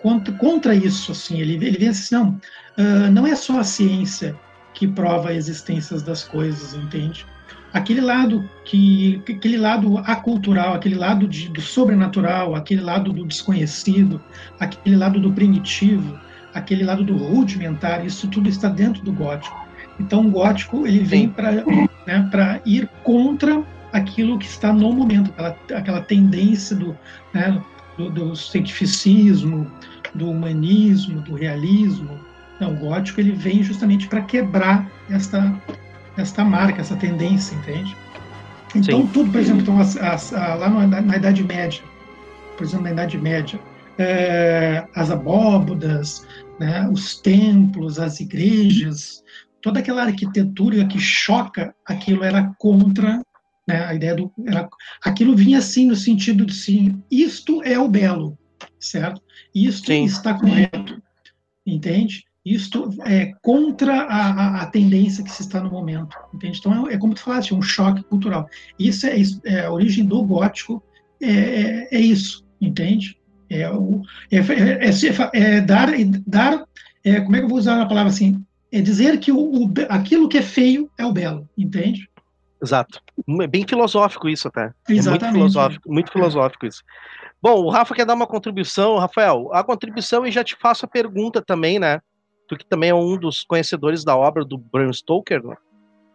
contra, 0.00 0.34
contra 0.34 0.74
isso, 0.74 1.12
assim, 1.12 1.40
ele, 1.40 1.54
ele 1.54 1.78
vem 1.78 1.88
assim, 1.88 2.14
não, 2.14 2.40
ah, 2.76 3.10
não 3.10 3.26
é 3.26 3.34
só 3.34 3.60
a 3.60 3.64
ciência 3.64 4.38
que 4.74 4.86
prova 4.86 5.30
a 5.30 5.34
existência 5.34 5.98
das 6.00 6.24
coisas, 6.24 6.74
entende? 6.74 7.24
Aquele 7.72 8.00
lado 8.00 8.48
que, 8.64 9.22
aquele 9.28 9.56
lado 9.56 9.98
acultural, 9.98 10.74
aquele 10.74 10.94
lado 10.94 11.26
de, 11.26 11.48
do 11.48 11.60
sobrenatural, 11.60 12.54
aquele 12.54 12.80
lado 12.80 13.12
do 13.12 13.24
desconhecido, 13.24 14.20
aquele 14.60 14.96
lado 14.96 15.18
do 15.18 15.32
primitivo, 15.32 16.18
aquele 16.52 16.84
lado 16.84 17.02
do 17.02 17.16
rudimentar, 17.16 18.04
isso 18.04 18.28
tudo 18.28 18.48
está 18.48 18.68
dentro 18.68 19.02
do 19.02 19.12
gótico. 19.12 19.56
Então, 19.98 20.26
o 20.26 20.30
gótico 20.30 20.86
ele 20.86 21.00
vem 21.00 21.28
para 21.28 21.64
né, 22.06 22.60
ir 22.64 22.88
contra 23.02 23.62
aquilo 23.94 24.38
que 24.40 24.46
está 24.46 24.72
no 24.72 24.92
momento, 24.92 25.30
aquela, 25.30 25.56
aquela 25.78 26.00
tendência 26.00 26.74
do, 26.74 26.98
né, 27.32 27.62
do, 27.96 28.10
do 28.10 28.34
cientificismo, 28.34 29.70
do 30.12 30.30
humanismo, 30.30 31.20
do 31.20 31.36
realismo. 31.36 32.18
Não, 32.60 32.74
o 32.74 32.76
gótico 32.76 33.20
ele 33.20 33.30
vem 33.30 33.62
justamente 33.62 34.08
para 34.08 34.20
quebrar 34.22 34.90
esta, 35.08 35.54
esta 36.16 36.44
marca, 36.44 36.80
essa 36.80 36.96
tendência, 36.96 37.54
entende? 37.54 37.96
Então, 38.74 39.02
Sim. 39.02 39.10
tudo, 39.12 39.30
por 39.30 39.40
exemplo, 39.40 39.62
então, 39.62 39.78
as, 39.78 39.96
as, 39.96 40.32
lá 40.32 40.68
na, 40.68 41.00
na, 41.00 41.16
Idade 41.16 41.44
Média, 41.44 41.82
por 42.56 42.64
exemplo, 42.64 42.86
na 42.86 42.90
Idade 42.90 43.16
Média, 43.16 43.60
é, 43.96 44.84
as 44.92 45.12
abóbodas, 45.12 46.26
né, 46.58 46.88
os 46.92 47.20
templos, 47.20 48.00
as 48.00 48.18
igrejas, 48.18 49.22
toda 49.62 49.78
aquela 49.78 50.02
arquitetura 50.02 50.84
que 50.84 50.98
choca, 50.98 51.72
aquilo 51.86 52.24
era 52.24 52.52
contra 52.58 53.20
né? 53.66 53.84
A 53.84 53.94
ideia 53.94 54.14
do 54.14 54.30
era, 54.46 54.68
aquilo 55.02 55.36
vinha 55.36 55.58
assim 55.58 55.86
no 55.86 55.96
sentido 55.96 56.44
de 56.46 56.54
sim, 56.54 57.02
isto 57.10 57.62
é 57.62 57.78
o 57.78 57.88
belo, 57.88 58.38
certo? 58.78 59.20
Isto 59.54 59.86
sim. 59.86 60.04
está 60.04 60.34
correto, 60.34 61.02
entende? 61.66 62.24
Isto 62.44 62.90
é 63.06 63.32
contra 63.40 64.02
a, 64.02 64.30
a, 64.30 64.62
a, 64.62 64.66
tendência 64.66 65.24
que 65.24 65.30
se 65.30 65.40
está 65.40 65.62
no 65.62 65.70
momento, 65.70 66.14
entende? 66.34 66.58
Então 66.58 66.88
é, 66.88 66.94
é 66.94 66.98
como 66.98 67.14
tu 67.14 67.20
falaste, 67.20 67.52
é 67.52 67.56
um 67.56 67.62
choque 67.62 68.02
cultural. 68.04 68.46
Isso 68.78 69.06
é, 69.06 69.16
é 69.46 69.64
a 69.64 69.72
origem 69.72 70.04
do 70.04 70.22
gótico, 70.22 70.82
é, 71.22 71.30
é, 71.30 71.88
é 71.90 72.00
isso, 72.00 72.44
entende? 72.60 73.18
É, 73.48 73.70
o, 73.70 74.02
é, 74.30 74.38
é, 74.38 74.90
é, 74.90 75.56
é 75.56 75.60
dar, 75.62 75.88
dar 76.26 76.64
como 77.24 77.36
é 77.36 77.38
que 77.38 77.44
eu 77.44 77.48
vou 77.48 77.58
usar 77.58 77.80
a 77.80 77.86
palavra 77.86 78.10
assim? 78.10 78.44
É 78.70 78.80
dizer 78.80 79.18
que 79.20 79.32
o, 79.32 79.38
o, 79.38 79.72
aquilo 79.88 80.28
que 80.28 80.38
é 80.38 80.42
feio 80.42 80.90
é 80.98 81.06
o 81.06 81.12
belo, 81.12 81.48
entende? 81.56 82.08
Exato. 82.64 83.00
É 83.42 83.46
bem 83.46 83.66
filosófico 83.68 84.28
isso 84.28 84.48
até. 84.48 84.72
Exatamente. 84.88 85.24
É 85.24 85.28
muito 85.28 85.32
filosófico, 85.32 85.92
muito 85.92 86.12
filosófico 86.12 86.66
isso. 86.66 86.82
Bom, 87.42 87.62
o 87.62 87.68
Rafa 87.68 87.94
quer 87.94 88.06
dar 88.06 88.14
uma 88.14 88.26
contribuição. 88.26 88.96
Rafael, 88.96 89.50
a 89.52 89.62
contribuição 89.62 90.26
e 90.26 90.30
já 90.30 90.42
te 90.42 90.56
faço 90.56 90.86
a 90.86 90.88
pergunta 90.88 91.42
também, 91.42 91.78
né? 91.78 92.00
Tu 92.48 92.56
que 92.56 92.66
também 92.66 92.88
é 92.88 92.94
um 92.94 93.18
dos 93.18 93.44
conhecedores 93.44 94.02
da 94.02 94.16
obra 94.16 94.44
do 94.44 94.56
Bram 94.56 94.90
Stoker, 94.92 95.44
né? 95.44 95.56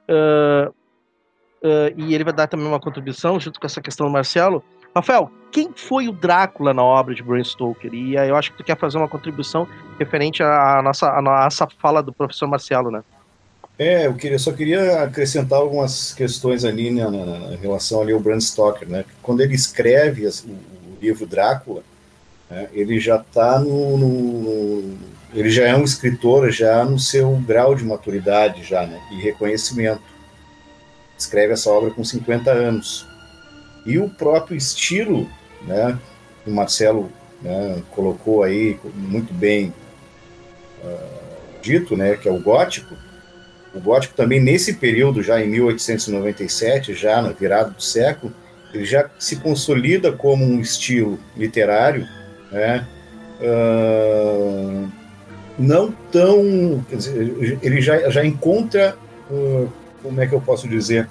Uh, 0.10 0.70
uh, 0.70 1.94
e 1.96 2.16
ele 2.16 2.24
vai 2.24 2.34
dar 2.34 2.48
também 2.48 2.66
uma 2.66 2.80
contribuição 2.80 3.40
junto 3.40 3.60
com 3.60 3.68
essa 3.68 3.80
questão 3.80 4.08
do 4.08 4.12
Marcelo. 4.12 4.64
Rafael, 4.96 5.32
quem 5.52 5.72
foi 5.76 6.08
o 6.08 6.12
Drácula 6.12 6.74
na 6.74 6.84
obra 6.84 7.14
de 7.14 7.22
Bram 7.22 7.44
Stoker? 7.44 7.94
E 7.94 8.16
eu 8.16 8.36
acho 8.36 8.52
que 8.52 8.58
tu 8.58 8.64
quer 8.64 8.78
fazer 8.78 8.98
uma 8.98 9.08
contribuição 9.08 9.68
referente 10.00 10.42
à 10.42 10.82
nossa, 10.82 11.12
à 11.12 11.22
nossa 11.22 11.68
fala 11.78 12.02
do 12.02 12.12
professor 12.12 12.48
Marcelo, 12.48 12.90
né? 12.90 13.04
É, 13.80 14.08
eu 14.08 14.14
queria, 14.14 14.38
só 14.38 14.52
queria 14.52 15.04
acrescentar 15.04 15.58
algumas 15.58 16.14
questões 16.14 16.66
ali 16.66 16.92
né, 16.92 17.06
na, 17.06 17.26
na, 17.26 17.56
relação 17.56 18.02
ali 18.02 18.12
ao 18.12 18.20
Bram 18.20 18.38
Stoker, 18.42 18.90
né? 18.90 19.06
Quando 19.22 19.40
ele 19.40 19.56
escreve 19.56 20.28
o, 20.28 20.30
o 20.30 20.98
livro 21.02 21.26
Drácula, 21.26 21.82
né, 22.50 22.68
ele 22.74 23.00
já 23.00 23.16
está 23.16 23.58
no, 23.58 23.98
no, 23.98 24.98
ele 25.34 25.50
já 25.50 25.66
é 25.66 25.78
um 25.78 25.86
escritor 25.86 26.52
já 26.52 26.84
no 26.84 27.00
seu 27.00 27.34
grau 27.38 27.74
de 27.74 27.86
maturidade 27.86 28.66
já, 28.66 28.86
né? 28.86 29.02
E 29.14 29.22
reconhecimento. 29.22 30.02
Escreve 31.18 31.54
essa 31.54 31.70
obra 31.70 31.90
com 31.92 32.04
50 32.04 32.52
anos. 32.52 33.08
E 33.86 33.98
o 33.98 34.10
próprio 34.10 34.58
estilo, 34.58 35.26
né? 35.62 35.98
O 36.46 36.52
Marcelo 36.52 37.10
né, 37.42 37.82
colocou 37.92 38.44
aí 38.44 38.78
muito 38.94 39.34
bem 39.34 39.74
uh, 40.84 41.62
dito, 41.62 41.96
né? 41.96 42.18
Que 42.18 42.28
é 42.28 42.32
o 42.32 42.42
gótico 42.42 42.94
o 43.74 43.80
gótico 43.80 44.16
também, 44.16 44.40
nesse 44.40 44.74
período, 44.74 45.22
já 45.22 45.44
em 45.44 45.48
1897, 45.48 46.94
já 46.94 47.22
na 47.22 47.30
virada 47.30 47.70
do 47.70 47.82
século, 47.82 48.34
ele 48.74 48.86
já 48.86 49.10
se 49.20 49.38
consolida 49.38 50.12
como 50.12 50.46
um 50.46 50.60
estilo 50.60 51.20
literário, 51.36 52.08
né? 52.52 52.88
Uh, 53.42 54.90
não 55.58 55.92
tão. 56.12 56.84
Dizer, 56.92 57.60
ele 57.62 57.82
já, 57.82 58.10
já 58.10 58.26
encontra, 58.26 58.96
uh, 59.30 59.72
como 60.02 60.22
é 60.22 60.28
que 60.28 60.34
eu 60.34 60.42
posso 60.42 60.68
dizer? 60.68 61.08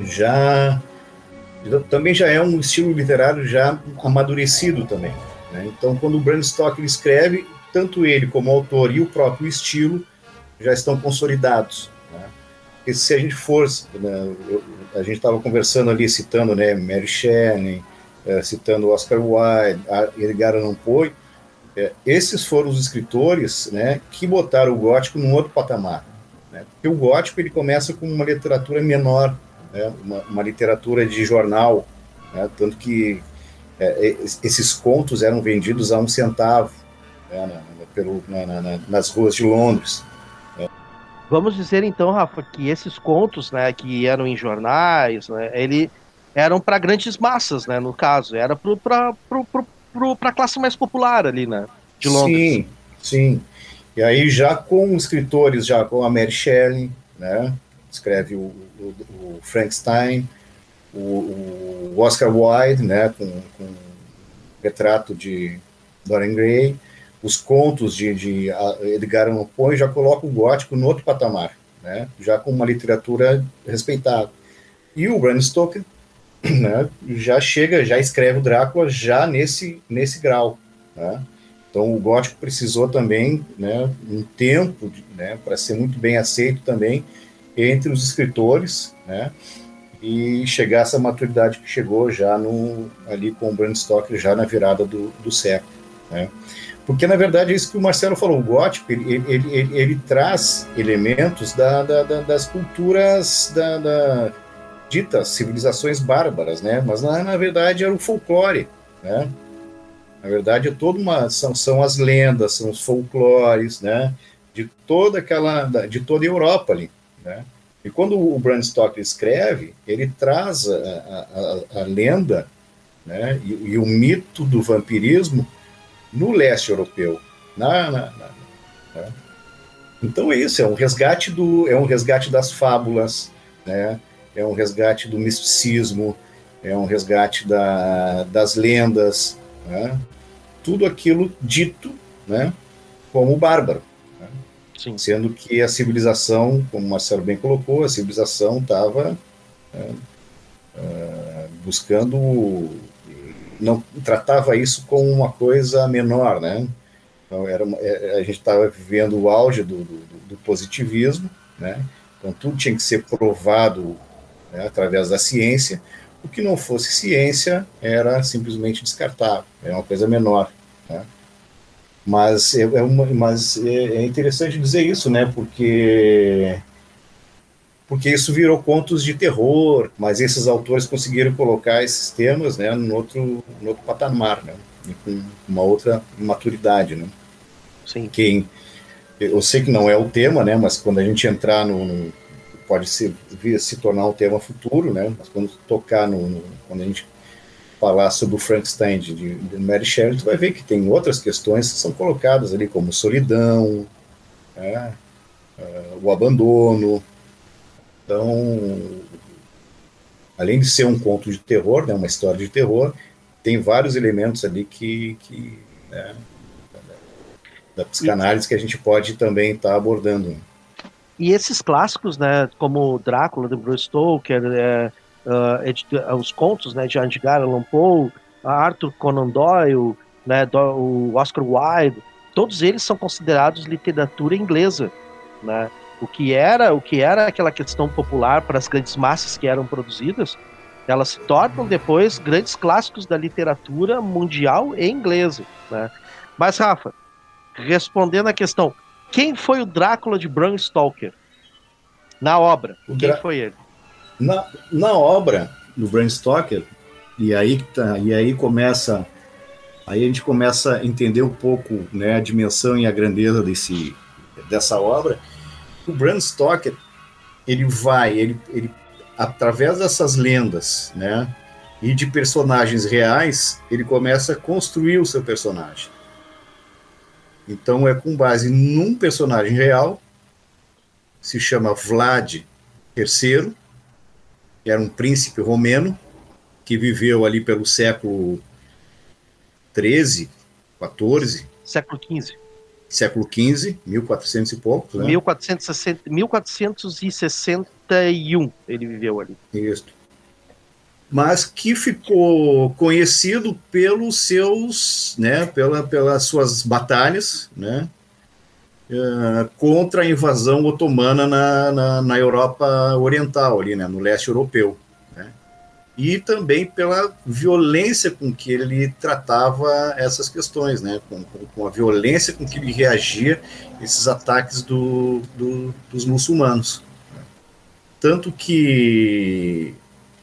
Já. 0.00 0.80
Também 1.90 2.14
já 2.14 2.28
é 2.28 2.40
um 2.40 2.60
estilo 2.60 2.92
literário 2.92 3.44
já 3.46 3.78
amadurecido 4.02 4.86
também. 4.86 5.12
Né? 5.52 5.66
Então, 5.66 5.96
quando 5.96 6.16
o 6.16 6.20
Bram 6.20 6.42
Stoker 6.42 6.84
escreve, 6.84 7.44
tanto 7.72 8.06
ele 8.06 8.26
como 8.26 8.50
autor 8.50 8.94
e 8.94 9.00
o 9.00 9.06
próprio 9.06 9.48
estilo 9.48 10.02
já 10.60 10.72
estão 10.72 10.98
consolidados. 11.00 11.90
Né? 12.12 12.24
Porque 12.78 12.94
se 12.94 13.14
a 13.14 13.18
gente 13.18 13.34
for, 13.34 13.66
né, 13.94 14.34
eu, 14.48 14.62
a 14.94 15.02
gente 15.02 15.16
estava 15.16 15.38
conversando 15.40 15.90
ali, 15.90 16.08
citando 16.08 16.54
né, 16.54 16.74
Mary 16.74 17.06
Shelley, 17.06 17.82
é, 18.26 18.42
citando 18.42 18.90
Oscar 18.90 19.20
Wilde, 19.20 19.80
Edgar 20.18 20.54
Allan 20.54 20.74
Poe, 20.74 21.12
é, 21.76 21.92
esses 22.04 22.44
foram 22.44 22.68
os 22.68 22.80
escritores 22.80 23.70
né, 23.70 24.00
que 24.10 24.26
botaram 24.26 24.72
o 24.72 24.76
gótico 24.76 25.18
num 25.18 25.32
outro 25.32 25.50
patamar. 25.50 26.04
Né? 26.50 26.64
Porque 26.74 26.88
o 26.88 26.94
gótico 26.94 27.40
ele 27.40 27.50
começa 27.50 27.92
com 27.92 28.06
uma 28.06 28.24
literatura 28.24 28.82
menor, 28.82 29.36
né, 29.72 29.92
uma, 30.04 30.20
uma, 30.22 30.42
literatura 30.42 31.06
de 31.06 31.24
jornal, 31.24 31.86
né, 32.34 32.50
tanto 32.56 32.76
que 32.76 33.22
é, 33.78 34.16
esses 34.42 34.72
contos 34.72 35.22
eram 35.22 35.40
vendidos 35.40 35.92
a 35.92 35.98
um 35.98 36.08
centavo 36.08 36.72
né, 37.30 37.46
na, 37.46 37.86
pelo, 37.94 38.24
na, 38.26 38.46
na, 38.46 38.78
nas 38.88 39.08
ruas 39.10 39.34
de 39.34 39.44
Londres. 39.44 40.02
Vamos 41.30 41.54
dizer 41.54 41.84
então, 41.84 42.10
Rafa, 42.10 42.42
que 42.42 42.68
esses 42.68 42.98
contos, 42.98 43.52
né, 43.52 43.72
que 43.72 44.06
eram 44.06 44.26
em 44.26 44.36
jornais, 44.36 45.28
né, 45.28 45.50
ele 45.52 45.90
eram 46.34 46.60
para 46.60 46.78
grandes 46.78 47.18
massas, 47.18 47.66
né, 47.66 47.78
no 47.78 47.92
caso, 47.92 48.34
era 48.34 48.56
para 48.56 49.14
a 50.22 50.32
classe 50.32 50.58
mais 50.58 50.74
popular 50.74 51.26
ali, 51.26 51.46
né, 51.46 51.66
de 51.98 52.08
Londres. 52.08 52.36
Sim, 52.36 52.66
sim. 53.02 53.42
E 53.96 54.02
aí 54.02 54.30
já 54.30 54.54
com 54.54 54.96
escritores, 54.96 55.66
já 55.66 55.84
com 55.84 56.02
a 56.02 56.08
Mary 56.08 56.30
Shelley, 56.30 56.90
né, 57.18 57.52
escreve 57.90 58.34
o, 58.34 58.52
o, 58.78 58.94
o 59.20 59.38
Frankenstein, 59.42 60.26
o, 60.94 60.98
o, 60.98 61.94
Oscar 61.98 62.34
Wilde, 62.34 62.82
né, 62.82 63.12
com, 63.18 63.42
com 63.58 63.68
retrato 64.62 65.14
de 65.14 65.58
Dorian 66.06 66.34
Gray, 66.34 66.76
os 67.22 67.36
contos 67.36 67.94
de, 67.96 68.14
de 68.14 68.50
Edgar 68.94 69.28
Allan 69.28 69.46
Poe 69.56 69.76
já 69.76 69.88
colocam 69.88 70.28
o 70.28 70.32
gótico 70.32 70.76
no 70.76 70.86
outro 70.86 71.04
patamar, 71.04 71.56
né? 71.82 72.08
já 72.20 72.38
com 72.38 72.50
uma 72.50 72.66
literatura 72.66 73.44
respeitada. 73.66 74.30
E 74.94 75.08
o 75.08 75.18
Bram 75.18 75.40
Stoker 75.40 75.82
né, 76.42 76.88
já 77.08 77.40
chega, 77.40 77.84
já 77.84 77.98
escreve 77.98 78.38
o 78.38 78.42
Drácula 78.42 78.88
já 78.88 79.26
nesse, 79.26 79.82
nesse 79.88 80.20
grau. 80.20 80.58
Né? 80.96 81.22
Então 81.70 81.94
o 81.94 82.00
gótico 82.00 82.36
precisou 82.40 82.88
também 82.88 83.44
né, 83.58 83.88
um 84.08 84.22
tempo 84.22 84.90
né, 85.16 85.38
para 85.44 85.56
ser 85.56 85.74
muito 85.74 85.98
bem 85.98 86.16
aceito 86.16 86.62
também 86.62 87.04
entre 87.56 87.90
os 87.90 88.04
escritores, 88.04 88.94
né, 89.06 89.32
e 90.00 90.46
chegar 90.46 90.78
a 90.78 90.82
essa 90.82 90.98
maturidade 90.98 91.58
que 91.58 91.68
chegou 91.68 92.08
já 92.10 92.38
no, 92.38 92.88
ali 93.08 93.32
com 93.32 93.50
o 93.50 93.54
Bram 93.54 93.74
Stoker 93.74 94.18
já 94.18 94.34
na 94.36 94.44
virada 94.44 94.84
do, 94.84 95.12
do 95.22 95.32
século. 95.32 95.72
Né. 96.10 96.28
Porque, 96.88 97.06
na 97.06 97.16
verdade, 97.16 97.52
é 97.52 97.54
isso 97.54 97.70
que 97.70 97.76
o 97.76 97.82
Marcelo 97.82 98.16
falou, 98.16 98.38
o 98.38 98.42
gótico, 98.42 98.90
ele, 98.90 99.16
ele, 99.28 99.54
ele, 99.54 99.78
ele 99.78 100.00
traz 100.06 100.66
elementos 100.74 101.52
da, 101.52 101.82
da, 101.82 102.02
da, 102.02 102.22
das 102.22 102.46
culturas 102.46 103.52
da, 103.54 104.32
ditas 104.88 105.28
civilizações 105.28 106.00
bárbaras, 106.00 106.62
né? 106.62 106.82
Mas, 106.84 107.02
na, 107.02 107.22
na 107.22 107.36
verdade, 107.36 107.84
era 107.84 107.92
o 107.92 107.98
folclore, 107.98 108.66
né? 109.02 109.28
Na 110.22 110.30
verdade, 110.30 110.68
é 110.68 110.70
toda 110.70 110.98
uma, 110.98 111.28
são, 111.28 111.54
são 111.54 111.82
as 111.82 111.98
lendas, 111.98 112.54
são 112.54 112.70
os 112.70 112.82
folclores, 112.82 113.82
né? 113.82 114.14
De 114.54 114.66
toda 114.86 115.18
aquela, 115.18 115.64
de 115.86 116.00
toda 116.00 116.24
a 116.24 116.28
Europa 116.28 116.72
ali, 116.72 116.90
né? 117.22 117.44
E 117.84 117.90
quando 117.90 118.18
o 118.18 118.38
Bram 118.38 118.62
Stoker 118.62 119.02
escreve, 119.02 119.74
ele 119.86 120.10
traz 120.18 120.66
a, 120.66 120.74
a, 120.74 121.78
a, 121.78 121.82
a 121.82 121.84
lenda 121.84 122.48
né, 123.04 123.38
e, 123.44 123.72
e, 123.72 123.78
o 123.78 123.84
mito 123.84 124.44
do 124.44 124.60
vampirismo 124.60 125.46
no 126.12 126.32
leste 126.32 126.70
europeu. 126.70 127.20
Na, 127.56 127.90
na, 127.90 128.10
na, 128.10 128.28
né? 128.94 129.12
Então 130.02 130.32
é 130.32 130.36
isso, 130.36 130.62
é 130.62 130.66
um 130.66 130.74
resgate 130.74 131.30
do, 131.30 131.68
é 131.68 131.76
um 131.76 131.84
resgate 131.84 132.30
das 132.30 132.52
fábulas, 132.52 133.30
né? 133.66 134.00
É 134.34 134.44
um 134.44 134.52
resgate 134.52 135.08
do 135.08 135.18
misticismo, 135.18 136.16
é 136.62 136.76
um 136.76 136.84
resgate 136.84 137.46
da, 137.48 138.22
das 138.24 138.54
lendas, 138.54 139.36
né? 139.66 139.98
tudo 140.68 140.84
aquilo 140.84 141.32
dito, 141.40 141.94
né? 142.26 142.52
Como 143.10 143.36
bárbaro. 143.38 143.80
Né? 144.20 144.26
Sendo 144.98 145.30
que 145.30 145.62
a 145.62 145.68
civilização, 145.68 146.62
como 146.70 146.86
o 146.86 146.90
Marcelo 146.90 147.22
bem 147.22 147.38
colocou, 147.38 147.84
a 147.84 147.88
civilização 147.88 148.58
estava 148.58 149.16
é, 149.72 149.90
é, 150.76 151.46
buscando, 151.64 152.70
não 153.60 153.82
tratava 154.04 154.56
isso 154.56 154.84
como 154.86 155.10
uma 155.10 155.30
coisa 155.30 155.86
menor, 155.88 156.40
né? 156.40 156.66
Então, 157.26 157.46
era 157.46 157.62
uma, 157.62 157.76
é, 157.78 158.14
a 158.14 158.20
gente 158.20 158.38
estava 158.38 158.68
vivendo 158.68 159.18
o 159.18 159.28
auge 159.28 159.62
do, 159.62 159.84
do, 159.84 160.00
do, 160.28 160.36
positivismo, 160.38 161.28
né? 161.58 161.82
Então 162.18 162.32
tudo 162.32 162.56
tinha 162.56 162.74
que 162.74 162.82
ser 162.82 163.04
provado 163.04 163.96
né, 164.52 164.66
através 164.66 165.10
da 165.10 165.18
ciência. 165.18 165.80
O 166.24 166.28
que 166.28 166.42
não 166.42 166.56
fosse 166.56 166.90
ciência 166.92 167.66
era 167.80 168.22
simplesmente 168.22 168.82
descartável, 168.82 169.44
era 169.62 169.74
uma 169.74 169.82
coisa 169.82 170.08
menor. 170.08 170.50
Né? 170.88 171.04
Mas, 172.04 172.54
é, 172.54 172.62
é, 172.62 172.82
uma, 172.82 173.04
mas 173.06 173.62
é, 173.64 173.98
é 173.98 174.04
interessante 174.04 174.58
dizer 174.58 174.82
isso, 174.82 175.10
né? 175.10 175.30
Porque 175.32 176.58
porque 177.88 178.10
isso 178.10 178.32
virou 178.34 178.62
contos 178.62 179.02
de 179.02 179.14
terror, 179.14 179.90
mas 179.98 180.20
esses 180.20 180.46
autores 180.46 180.86
conseguiram 180.86 181.32
colocar 181.32 181.82
esses 181.82 182.10
temas, 182.10 182.58
né, 182.58 182.74
no 182.74 182.94
outro, 182.94 183.42
outro 183.62 183.82
patamar, 183.84 184.44
né, 184.44 184.54
com 185.04 185.22
uma 185.48 185.62
outra 185.62 186.02
maturidade, 186.18 186.94
né. 186.94 187.06
Sim. 187.86 188.08
Quem, 188.12 188.46
eu 189.18 189.40
sei 189.40 189.62
que 189.62 189.70
não 189.70 189.88
é 189.88 189.96
o 189.96 190.08
tema, 190.08 190.44
né, 190.44 190.54
mas 190.54 190.76
quando 190.76 190.98
a 190.98 191.04
gente 191.04 191.26
entrar 191.26 191.64
no, 191.64 191.86
no 191.86 192.12
pode 192.68 192.86
se, 192.86 193.14
vir 193.30 193.58
se 193.58 193.76
tornar 193.78 194.06
um 194.06 194.12
tema 194.12 194.38
futuro, 194.38 194.92
né, 194.92 195.10
mas 195.18 195.30
quando 195.30 195.50
tocar 195.66 196.06
no, 196.06 196.28
no 196.28 196.44
quando 196.68 196.82
a 196.82 196.84
gente 196.84 197.06
falar 197.80 198.10
sobre 198.10 198.34
o 198.34 198.38
Frankenstein 198.38 198.98
de, 198.98 199.14
de 199.14 199.56
Mary 199.56 199.86
Shelley, 199.86 200.18
tu 200.18 200.26
vai 200.26 200.36
ver 200.36 200.52
que 200.52 200.62
tem 200.62 200.90
outras 200.90 201.18
questões 201.20 201.72
que 201.72 201.78
são 201.78 201.92
colocadas 201.92 202.52
ali, 202.52 202.68
como 202.68 202.92
solidão, 202.92 203.86
né, 204.54 204.92
uh, 205.58 205.98
o 206.02 206.12
abandono. 206.12 207.02
Então, 208.08 208.80
além 210.38 210.58
de 210.58 210.64
ser 210.64 210.86
um 210.86 210.98
conto 210.98 211.30
de 211.30 211.36
terror, 211.36 211.86
né, 211.86 211.92
uma 211.92 212.06
história 212.06 212.38
de 212.38 212.48
terror, 212.48 212.94
tem 213.42 213.60
vários 213.60 213.96
elementos 213.96 214.46
ali 214.46 214.64
que, 214.64 215.18
que 215.20 215.58
né, 215.90 216.14
da 217.76 217.84
psicanálise 217.84 218.48
que 218.48 218.54
a 218.54 218.58
gente 218.58 218.78
pode 218.78 219.12
também 219.18 219.52
estar 219.52 219.68
tá 219.68 219.76
abordando. 219.76 220.34
E 221.18 221.32
esses 221.32 221.60
clássicos, 221.60 222.16
né, 222.16 222.48
como 222.58 222.98
Drácula, 222.98 223.46
de 223.46 223.56
Bram 223.56 223.76
Stoker, 223.76 224.42
é, 224.54 224.90
uh, 225.26 226.16
os 226.16 226.32
contos 226.32 226.72
né, 226.72 226.86
de 226.86 226.98
Edgar 226.98 227.42
Allan 227.42 227.62
Poe, 227.70 228.10
Arthur 228.42 228.90
Conan 228.98 229.28
Doyle, 229.28 229.94
né, 230.24 230.46
do, 230.46 230.58
o 230.58 231.14
Oscar 231.14 231.44
Wilde, 231.44 232.02
todos 232.34 232.62
eles 232.62 232.82
são 232.82 232.96
considerados 232.96 233.66
literatura 233.66 234.34
inglesa, 234.34 234.90
né? 235.42 235.70
O 236.00 236.06
que 236.06 236.32
era, 236.32 236.72
o 236.72 236.80
que 236.80 237.00
era 237.00 237.26
aquela 237.26 237.50
questão 237.50 237.88
popular 237.88 238.42
para 238.42 238.58
as 238.58 238.68
grandes 238.68 238.96
massas 238.96 239.36
que 239.36 239.46
eram 239.46 239.66
produzidas, 239.66 240.38
elas 240.86 241.10
se 241.10 241.20
tornam 241.20 241.66
depois 241.66 242.18
grandes 242.18 242.54
clássicos 242.54 243.04
da 243.04 243.16
literatura 243.16 244.00
mundial 244.00 244.74
e 244.76 244.88
inglesa, 244.88 245.44
né? 245.70 245.90
Mas 246.36 246.56
Rafa, 246.58 246.94
respondendo 247.54 248.28
à 248.28 248.32
questão, 248.32 248.72
quem 249.10 249.34
foi 249.34 249.60
o 249.60 249.66
Drácula 249.66 250.18
de 250.18 250.28
Bram 250.28 250.56
Stoker 250.56 251.12
na 252.20 252.38
obra? 252.38 252.76
O 252.88 252.96
quem 252.96 253.14
foi 253.16 253.38
ele? 253.38 253.54
Na, 254.20 254.46
na 254.70 254.92
obra 254.92 255.50
do 255.76 255.88
Bram 255.88 256.08
Stoker, 256.08 256.64
e 257.18 257.34
aí, 257.34 257.60
tá, 257.74 257.98
e 257.98 258.14
aí 258.14 258.32
começa 258.32 259.06
aí 259.88 260.04
a 260.04 260.06
gente 260.06 260.22
começa 260.22 260.76
a 260.76 260.84
entender 260.84 261.22
um 261.22 261.32
pouco 261.32 261.88
né, 261.92 262.16
a 262.16 262.20
dimensão 262.20 262.76
e 262.76 262.86
a 262.86 262.90
grandeza 262.90 263.42
desse, 263.42 263.96
dessa 264.48 264.78
obra. 264.78 265.18
O 265.90 265.94
Bram 265.94 266.20
Stoker 266.20 266.74
ele 267.46 267.64
vai, 267.64 268.18
ele, 268.18 268.38
ele 268.50 268.70
através 269.16 269.78
dessas 269.78 270.16
lendas, 270.16 270.92
né, 270.94 271.34
e 271.80 271.94
de 271.94 272.06
personagens 272.06 272.84
reais, 272.84 273.60
ele 273.70 273.84
começa 273.84 274.34
a 274.34 274.36
construir 274.36 274.98
o 274.98 275.06
seu 275.06 275.22
personagem. 275.22 275.88
Então 277.48 277.88
é 277.88 277.94
com 277.94 278.14
base 278.14 278.50
num 278.50 278.94
personagem 278.94 279.54
real, 279.54 280.00
se 281.20 281.40
chama 281.40 281.74
Vlad 281.74 282.42
III, 282.96 283.54
era 284.64 284.80
um 284.80 284.88
príncipe 284.88 285.40
romeno 285.40 285.98
que 286.64 286.76
viveu 286.76 287.24
ali 287.24 287.40
pelo 287.40 287.64
século 287.64 288.42
13, 289.72 290.28
14. 290.78 291.46
Século 291.64 291.98
15. 291.98 292.37
Século 292.88 293.26
15, 293.26 293.78
1400 293.86 294.52
e 294.52 294.56
poucos, 294.56 294.94
né? 294.94 295.04
1460, 295.06 296.10
1461 296.10 298.50
ele 298.66 298.86
viveu 298.86 299.20
ali. 299.20 299.36
Isso. 299.52 299.84
Mas 301.10 301.44
que 301.44 301.74
ficou 301.74 302.70
conhecido 302.74 303.58
pelos 303.70 304.20
seus, 304.20 305.14
né, 305.18 305.44
pela, 305.46 305.82
pelas 305.82 306.24
suas 306.24 306.62
batalhas, 306.62 307.50
né, 307.56 307.88
uh, 308.90 309.48
contra 309.56 310.02
a 310.02 310.06
invasão 310.06 310.66
otomana 310.66 311.26
na, 311.26 311.72
na, 311.72 312.02
na, 312.02 312.18
Europa 312.18 312.94
Oriental, 312.96 313.58
ali, 313.60 313.74
né, 313.74 313.88
no 313.88 314.00
leste 314.00 314.28
europeu. 314.28 314.76
E 315.98 316.20
também 316.20 316.64
pela 316.64 317.12
violência 317.26 318.12
com 318.12 318.32
que 318.32 318.52
ele 318.52 318.88
tratava 319.00 319.94
essas 319.96 320.28
questões, 320.28 320.80
né, 320.80 321.00
com, 321.08 321.24
com 321.24 321.66
a 321.66 321.70
violência 321.70 322.32
com 322.32 322.46
que 322.46 322.56
ele 322.56 322.70
reagia 322.70 323.40
a 323.80 323.82
esses 323.82 324.06
ataques 324.06 324.62
do, 324.62 325.20
do, 325.36 325.74
dos 325.90 326.04
muçulmanos. 326.04 326.84
Tanto 328.00 328.30
que 328.30 329.74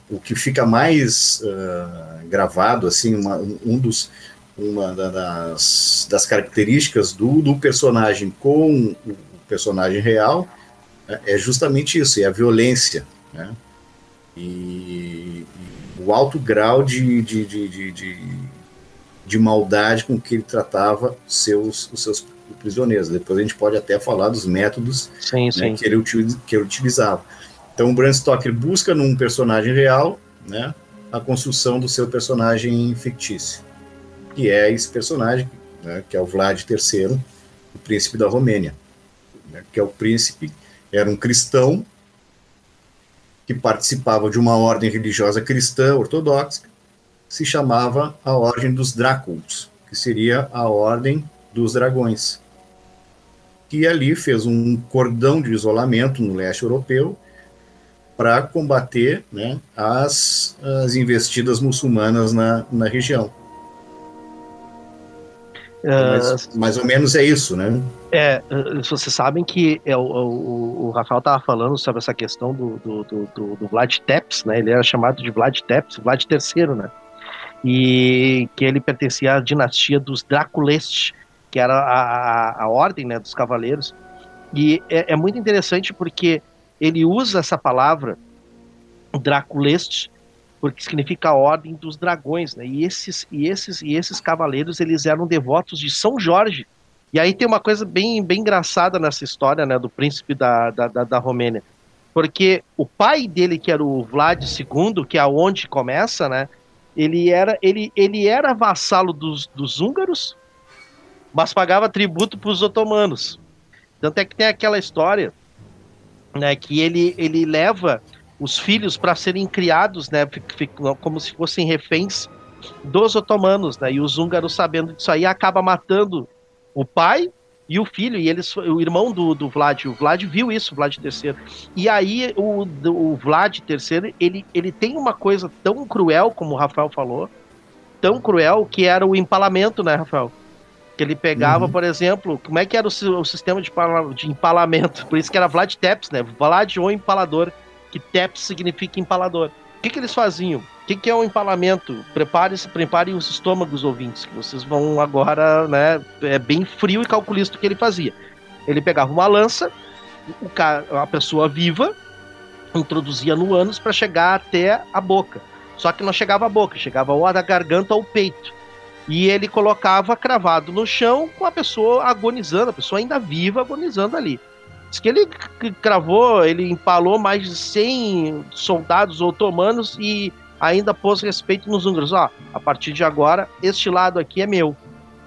o 0.09 0.17
que 0.17 0.33
fica 0.33 0.65
mais 0.65 1.41
uh, 1.41 2.25
gravado, 2.29 2.87
assim, 2.87 3.13
uma, 3.13 3.35
um 3.35 3.77
dos, 3.77 4.09
uma 4.57 4.93
das, 4.93 6.07
das 6.09 6.25
características 6.25 7.11
do, 7.11 7.41
do 7.41 7.57
personagem 7.57 8.29
com 8.39 8.95
o 9.05 9.17
personagem 9.45 9.99
real 9.99 10.47
né, 11.05 11.19
é 11.25 11.37
justamente 11.37 11.99
isso, 11.99 12.21
é 12.21 12.23
a 12.23 12.31
violência, 12.31 13.05
né? 13.33 13.53
E 14.37 15.45
o 16.05 16.13
alto 16.13 16.37
grau 16.39 16.83
de, 16.83 17.21
de, 17.21 17.45
de, 17.45 17.91
de, 17.91 18.17
de, 19.25 19.39
maldade 19.39 20.05
com 20.05 20.19
que 20.19 20.35
ele 20.35 20.43
tratava 20.43 21.15
seus, 21.27 21.91
os 21.91 22.03
seus 22.03 22.25
prisioneiros. 22.59 23.09
Depois 23.09 23.39
a 23.39 23.41
gente 23.41 23.55
pode 23.55 23.75
até 23.75 23.99
falar 23.99 24.29
dos 24.29 24.45
métodos 24.45 25.09
sim, 25.19 25.45
né, 25.45 25.51
sim. 25.51 25.75
Que, 25.75 25.85
ele, 25.85 26.03
que 26.45 26.55
ele 26.55 26.63
utilizava. 26.63 27.23
Então 27.73 27.89
o 27.89 27.93
Bram 27.93 28.13
Stoker 28.13 28.53
busca 28.53 28.93
num 28.93 29.15
personagem 29.15 29.73
real 29.73 30.19
né, 30.47 30.73
a 31.11 31.19
construção 31.19 31.79
do 31.79 31.89
seu 31.89 32.07
personagem 32.07 32.93
fictício 32.95 33.65
que 34.35 34.49
é 34.49 34.69
esse 34.71 34.89
personagem, 34.89 35.49
né, 35.81 36.03
que 36.09 36.17
é 36.17 36.21
o 36.21 36.25
Vlad 36.25 36.61
III, 36.69 37.17
o 37.73 37.79
príncipe 37.83 38.17
da 38.17 38.27
Romênia, 38.27 38.75
né, 39.49 39.63
que 39.71 39.79
é 39.79 39.83
o 39.83 39.87
príncipe, 39.87 40.51
era 40.91 41.09
um 41.09 41.15
cristão 41.15 41.85
que 43.45 43.53
participava 43.53 44.29
de 44.29 44.39
uma 44.39 44.57
ordem 44.57 44.89
religiosa 44.89 45.41
cristã 45.41 45.95
ortodoxa, 45.95 46.61
se 47.27 47.45
chamava 47.45 48.15
a 48.23 48.33
Ordem 48.33 48.73
dos 48.73 48.93
Dráculos, 48.93 49.69
que 49.89 49.95
seria 49.95 50.49
a 50.53 50.67
Ordem 50.67 51.23
dos 51.53 51.73
Dragões, 51.73 52.39
que 53.69 53.85
ali 53.85 54.15
fez 54.15 54.45
um 54.45 54.77
cordão 54.77 55.41
de 55.41 55.51
isolamento 55.51 56.21
no 56.21 56.33
leste 56.33 56.63
europeu 56.63 57.17
para 58.15 58.41
combater 58.41 59.23
né, 59.31 59.59
as, 59.75 60.55
as 60.61 60.95
investidas 60.95 61.59
muçulmanas 61.59 62.31
na, 62.31 62.65
na 62.71 62.87
região. 62.87 63.31
Mas, 65.85 66.45
uh, 66.45 66.59
mais 66.59 66.77
ou 66.77 66.85
menos 66.85 67.15
é 67.15 67.23
isso, 67.23 67.55
né? 67.55 67.79
É, 68.11 68.41
uh, 68.49 68.83
vocês 68.83 69.13
sabem 69.13 69.43
que 69.43 69.79
é, 69.85 69.95
o, 69.95 70.01
o, 70.01 70.87
o 70.87 70.91
Rafael 70.91 71.19
estava 71.19 71.43
falando 71.43 71.77
sobre 71.77 71.99
essa 71.99 72.13
questão 72.13 72.53
do, 72.53 72.77
do, 72.83 73.03
do, 73.03 73.55
do, 73.55 73.67
Vlad 73.67 73.99
Tepes, 73.99 74.43
né? 74.45 74.57
Ele 74.57 74.71
era 74.71 74.81
chamado 74.81 75.21
de 75.21 75.29
Vlad 75.29 75.59
Tepes, 75.61 75.97
Vlad 75.97 76.23
III, 76.23 76.67
né? 76.75 76.91
E 77.63 78.49
que 78.55 78.65
ele 78.65 78.79
pertencia 78.79 79.35
à 79.35 79.39
dinastia 79.39 79.99
dos 79.99 80.23
Draculeste, 80.23 81.13
que 81.51 81.59
era 81.59 81.73
a, 81.73 82.01
a, 82.01 82.63
a 82.63 82.69
ordem 82.69 83.05
né, 83.05 83.19
dos 83.19 83.33
cavaleiros. 83.33 83.93
E 84.53 84.81
é, 84.89 85.13
é 85.13 85.15
muito 85.15 85.37
interessante 85.37 85.93
porque 85.93 86.41
ele 86.81 87.05
usa 87.05 87.39
essa 87.39 87.57
palavra 87.57 88.17
Draculeste 89.19 90.11
porque 90.65 90.81
significa 90.81 91.29
a 91.29 91.35
ordem 91.35 91.75
dos 91.75 91.95
dragões, 91.95 92.55
né? 92.55 92.65
E 92.65 92.83
esses 92.83 93.27
e 93.31 93.47
esses 93.47 93.83
e 93.83 93.93
esses 93.93 94.19
cavaleiros 94.19 94.79
eles 94.79 95.05
eram 95.05 95.27
devotos 95.27 95.77
de 95.77 95.91
São 95.91 96.19
Jorge. 96.19 96.65
E 97.13 97.19
aí 97.19 97.35
tem 97.35 97.47
uma 97.47 97.59
coisa 97.59 97.85
bem 97.85 98.23
bem 98.23 98.39
engraçada 98.39 98.97
nessa 98.97 99.23
história, 99.23 99.63
né, 99.63 99.77
do 99.77 99.87
príncipe 99.87 100.33
da, 100.33 100.71
da, 100.71 100.87
da, 100.87 101.03
da 101.03 101.19
Romênia, 101.19 101.61
porque 102.15 102.63
o 102.75 102.83
pai 102.83 103.27
dele 103.27 103.59
que 103.59 103.71
era 103.71 103.83
o 103.83 104.03
Vlad 104.05 104.43
II, 104.43 105.05
que 105.07 105.19
é 105.19 105.25
onde 105.27 105.67
começa, 105.67 106.27
né? 106.27 106.49
Ele 106.97 107.29
era 107.29 107.59
ele 107.61 107.93
ele 107.95 108.27
era 108.27 108.51
vassalo 108.51 109.13
dos, 109.13 109.45
dos 109.53 109.79
húngaros, 109.79 110.35
mas 111.31 111.53
pagava 111.53 111.87
tributo 111.87 112.39
para 112.39 112.49
os 112.49 112.63
otomanos. 112.63 113.39
Tanto 114.01 114.17
é 114.17 114.25
que 114.25 114.35
tem 114.35 114.47
aquela 114.47 114.79
história, 114.79 115.31
né, 116.33 116.55
que 116.55 116.79
ele, 116.79 117.13
ele 117.19 117.45
leva 117.45 118.01
os 118.39 118.57
filhos 118.57 118.97
para 118.97 119.15
serem 119.15 119.47
criados, 119.47 120.09
né, 120.09 120.27
como 121.01 121.19
se 121.19 121.33
fossem 121.33 121.65
reféns 121.65 122.29
dos 122.83 123.15
otomanos, 123.15 123.77
né, 123.77 123.93
e 123.93 124.01
os 124.01 124.17
húngaros 124.17 124.53
sabendo 124.53 124.93
disso 124.93 125.11
aí 125.11 125.25
acaba 125.25 125.61
matando 125.61 126.27
o 126.73 126.83
pai 126.83 127.31
e 127.67 127.79
o 127.79 127.85
filho, 127.85 128.17
e 128.17 128.29
eles, 128.29 128.55
o 128.55 128.79
irmão 128.79 129.11
do, 129.11 129.33
do 129.33 129.49
Vlad, 129.49 129.85
o 129.85 129.93
Vlad 129.93 130.23
viu 130.23 130.51
isso, 130.51 130.73
o 130.73 130.75
Vlad 130.75 130.97
III. 130.97 131.35
E 131.75 131.89
aí 131.89 132.31
o, 132.35 132.61
o 132.89 133.15
Vlad 133.15 133.57
III, 133.67 134.13
ele, 134.19 134.45
ele 134.53 134.71
tem 134.71 134.95
uma 134.95 135.13
coisa 135.13 135.51
tão 135.63 135.85
cruel, 135.87 136.29
como 136.29 136.53
o 136.53 136.57
Rafael 136.57 136.89
falou, 136.89 137.27
tão 137.99 138.21
cruel, 138.21 138.67
que 138.69 138.85
era 138.85 139.05
o 139.05 139.15
empalamento, 139.15 139.83
né, 139.83 139.95
Rafael? 139.95 140.31
Que 140.95 141.03
ele 141.03 141.15
pegava, 141.15 141.65
uhum. 141.65 141.71
por 141.71 141.83
exemplo, 141.83 142.39
como 142.43 142.59
é 142.59 142.65
que 142.65 142.77
era 142.77 142.87
o, 142.87 143.19
o 143.19 143.25
sistema 143.25 143.59
de, 143.59 143.71
de, 144.13 144.29
empalamento? 144.29 145.07
Por 145.07 145.17
isso 145.17 145.31
que 145.31 145.37
era 145.37 145.47
Vlad 145.47 145.73
Tepes, 145.73 146.11
né? 146.11 146.21
Vlad 146.21 146.77
ou 146.77 146.91
empalador, 146.91 147.51
que 147.95 147.99
Tepes 147.99 148.41
significa 148.41 148.99
empalador. 148.99 149.49
O 149.77 149.81
que, 149.81 149.89
que 149.89 149.99
eles 149.99 150.13
faziam? 150.13 150.59
O 150.59 150.85
que, 150.85 150.97
que, 150.97 151.09
é 151.09 151.15
um 151.15 151.23
empalamento? 151.23 152.03
Prepare-se, 152.13 152.67
preparem 152.67 153.15
os 153.15 153.29
estômagos, 153.29 153.85
ouvintes, 153.85 154.25
que 154.25 154.35
vocês 154.35 154.65
vão 154.65 154.99
agora, 154.99 155.65
né? 155.69 156.03
É 156.21 156.37
bem 156.37 156.65
frio 156.65 157.01
e 157.01 157.05
calculista 157.05 157.55
o 157.55 157.59
que 157.59 157.65
ele 157.65 157.75
fazia. 157.75 158.13
Ele 158.67 158.81
pegava 158.81 159.13
uma 159.13 159.27
lança, 159.27 159.71
o 160.41 160.49
cara, 160.49 160.85
a 161.01 161.07
pessoa 161.07 161.47
viva, 161.47 161.95
introduzia 162.75 163.33
no 163.33 163.53
ânus 163.53 163.79
para 163.79 163.93
chegar 163.93 164.35
até 164.35 164.81
a 164.91 164.99
boca. 164.99 165.41
Só 165.77 165.93
que 165.93 166.03
não 166.03 166.11
chegava 166.11 166.47
à 166.47 166.49
boca, 166.49 166.77
chegava 166.77 167.13
ou 167.13 167.31
da 167.31 167.41
garganta 167.41 167.95
ou 167.95 168.03
peito. 168.03 168.53
E 169.07 169.29
ele 169.29 169.47
colocava 169.47 170.17
cravado 170.17 170.73
no 170.73 170.85
chão 170.85 171.29
com 171.37 171.45
a 171.45 171.51
pessoa 171.51 172.03
agonizando, 172.03 172.71
a 172.71 172.73
pessoa 172.73 172.99
ainda 172.99 173.17
viva 173.19 173.61
agonizando 173.61 174.17
ali. 174.17 174.37
Diz 174.95 174.99
que 175.01 175.09
ele 175.09 175.27
cravou, 175.81 176.45
ele 176.45 176.69
empalou 176.69 177.19
mais 177.19 177.43
de 177.43 177.53
100 177.53 178.45
soldados 178.51 179.19
otomanos 179.19 179.97
e 179.99 180.31
ainda 180.59 180.93
pôs 180.93 181.21
respeito 181.21 181.69
nos 181.69 181.85
húngaros. 181.85 182.13
Ó, 182.13 182.29
a 182.53 182.59
partir 182.61 182.93
de 182.93 183.03
agora, 183.03 183.49
este 183.61 183.89
lado 183.89 184.19
aqui 184.19 184.41
é 184.41 184.47
meu. 184.47 184.75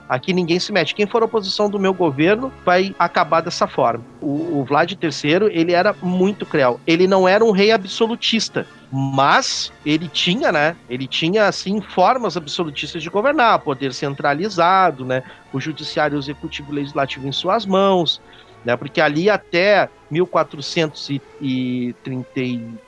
Aqui 0.08 0.32
ninguém 0.32 0.58
se 0.58 0.72
mete. 0.72 0.94
Quem 0.94 1.06
for 1.06 1.22
oposição 1.22 1.68
do 1.68 1.78
meu 1.78 1.92
governo 1.92 2.50
vai 2.64 2.94
acabar 2.98 3.42
dessa 3.42 3.66
forma. 3.66 4.02
O, 4.22 4.60
o 4.60 4.64
Vlad 4.64 4.90
III, 4.90 5.50
ele 5.50 5.72
era 5.72 5.94
muito 6.00 6.46
cruel. 6.46 6.80
Ele 6.86 7.06
não 7.06 7.28
era 7.28 7.44
um 7.44 7.50
rei 7.50 7.70
absolutista, 7.70 8.66
mas 8.90 9.70
ele 9.84 10.08
tinha, 10.08 10.50
né? 10.50 10.76
Ele 10.88 11.06
tinha 11.06 11.46
assim 11.46 11.82
formas 11.82 12.38
absolutistas 12.38 13.02
de 13.02 13.10
governar, 13.10 13.58
poder 13.58 13.92
centralizado, 13.92 15.04
né? 15.04 15.22
O 15.52 15.60
judiciário 15.60 16.16
executivo 16.16 16.72
e 16.72 16.76
legislativo 16.76 17.28
em 17.28 17.32
suas 17.32 17.66
mãos, 17.66 18.18
né? 18.64 18.76
Porque 18.76 19.00
ali 19.00 19.30
até 19.30 19.88
1430 20.10 22.78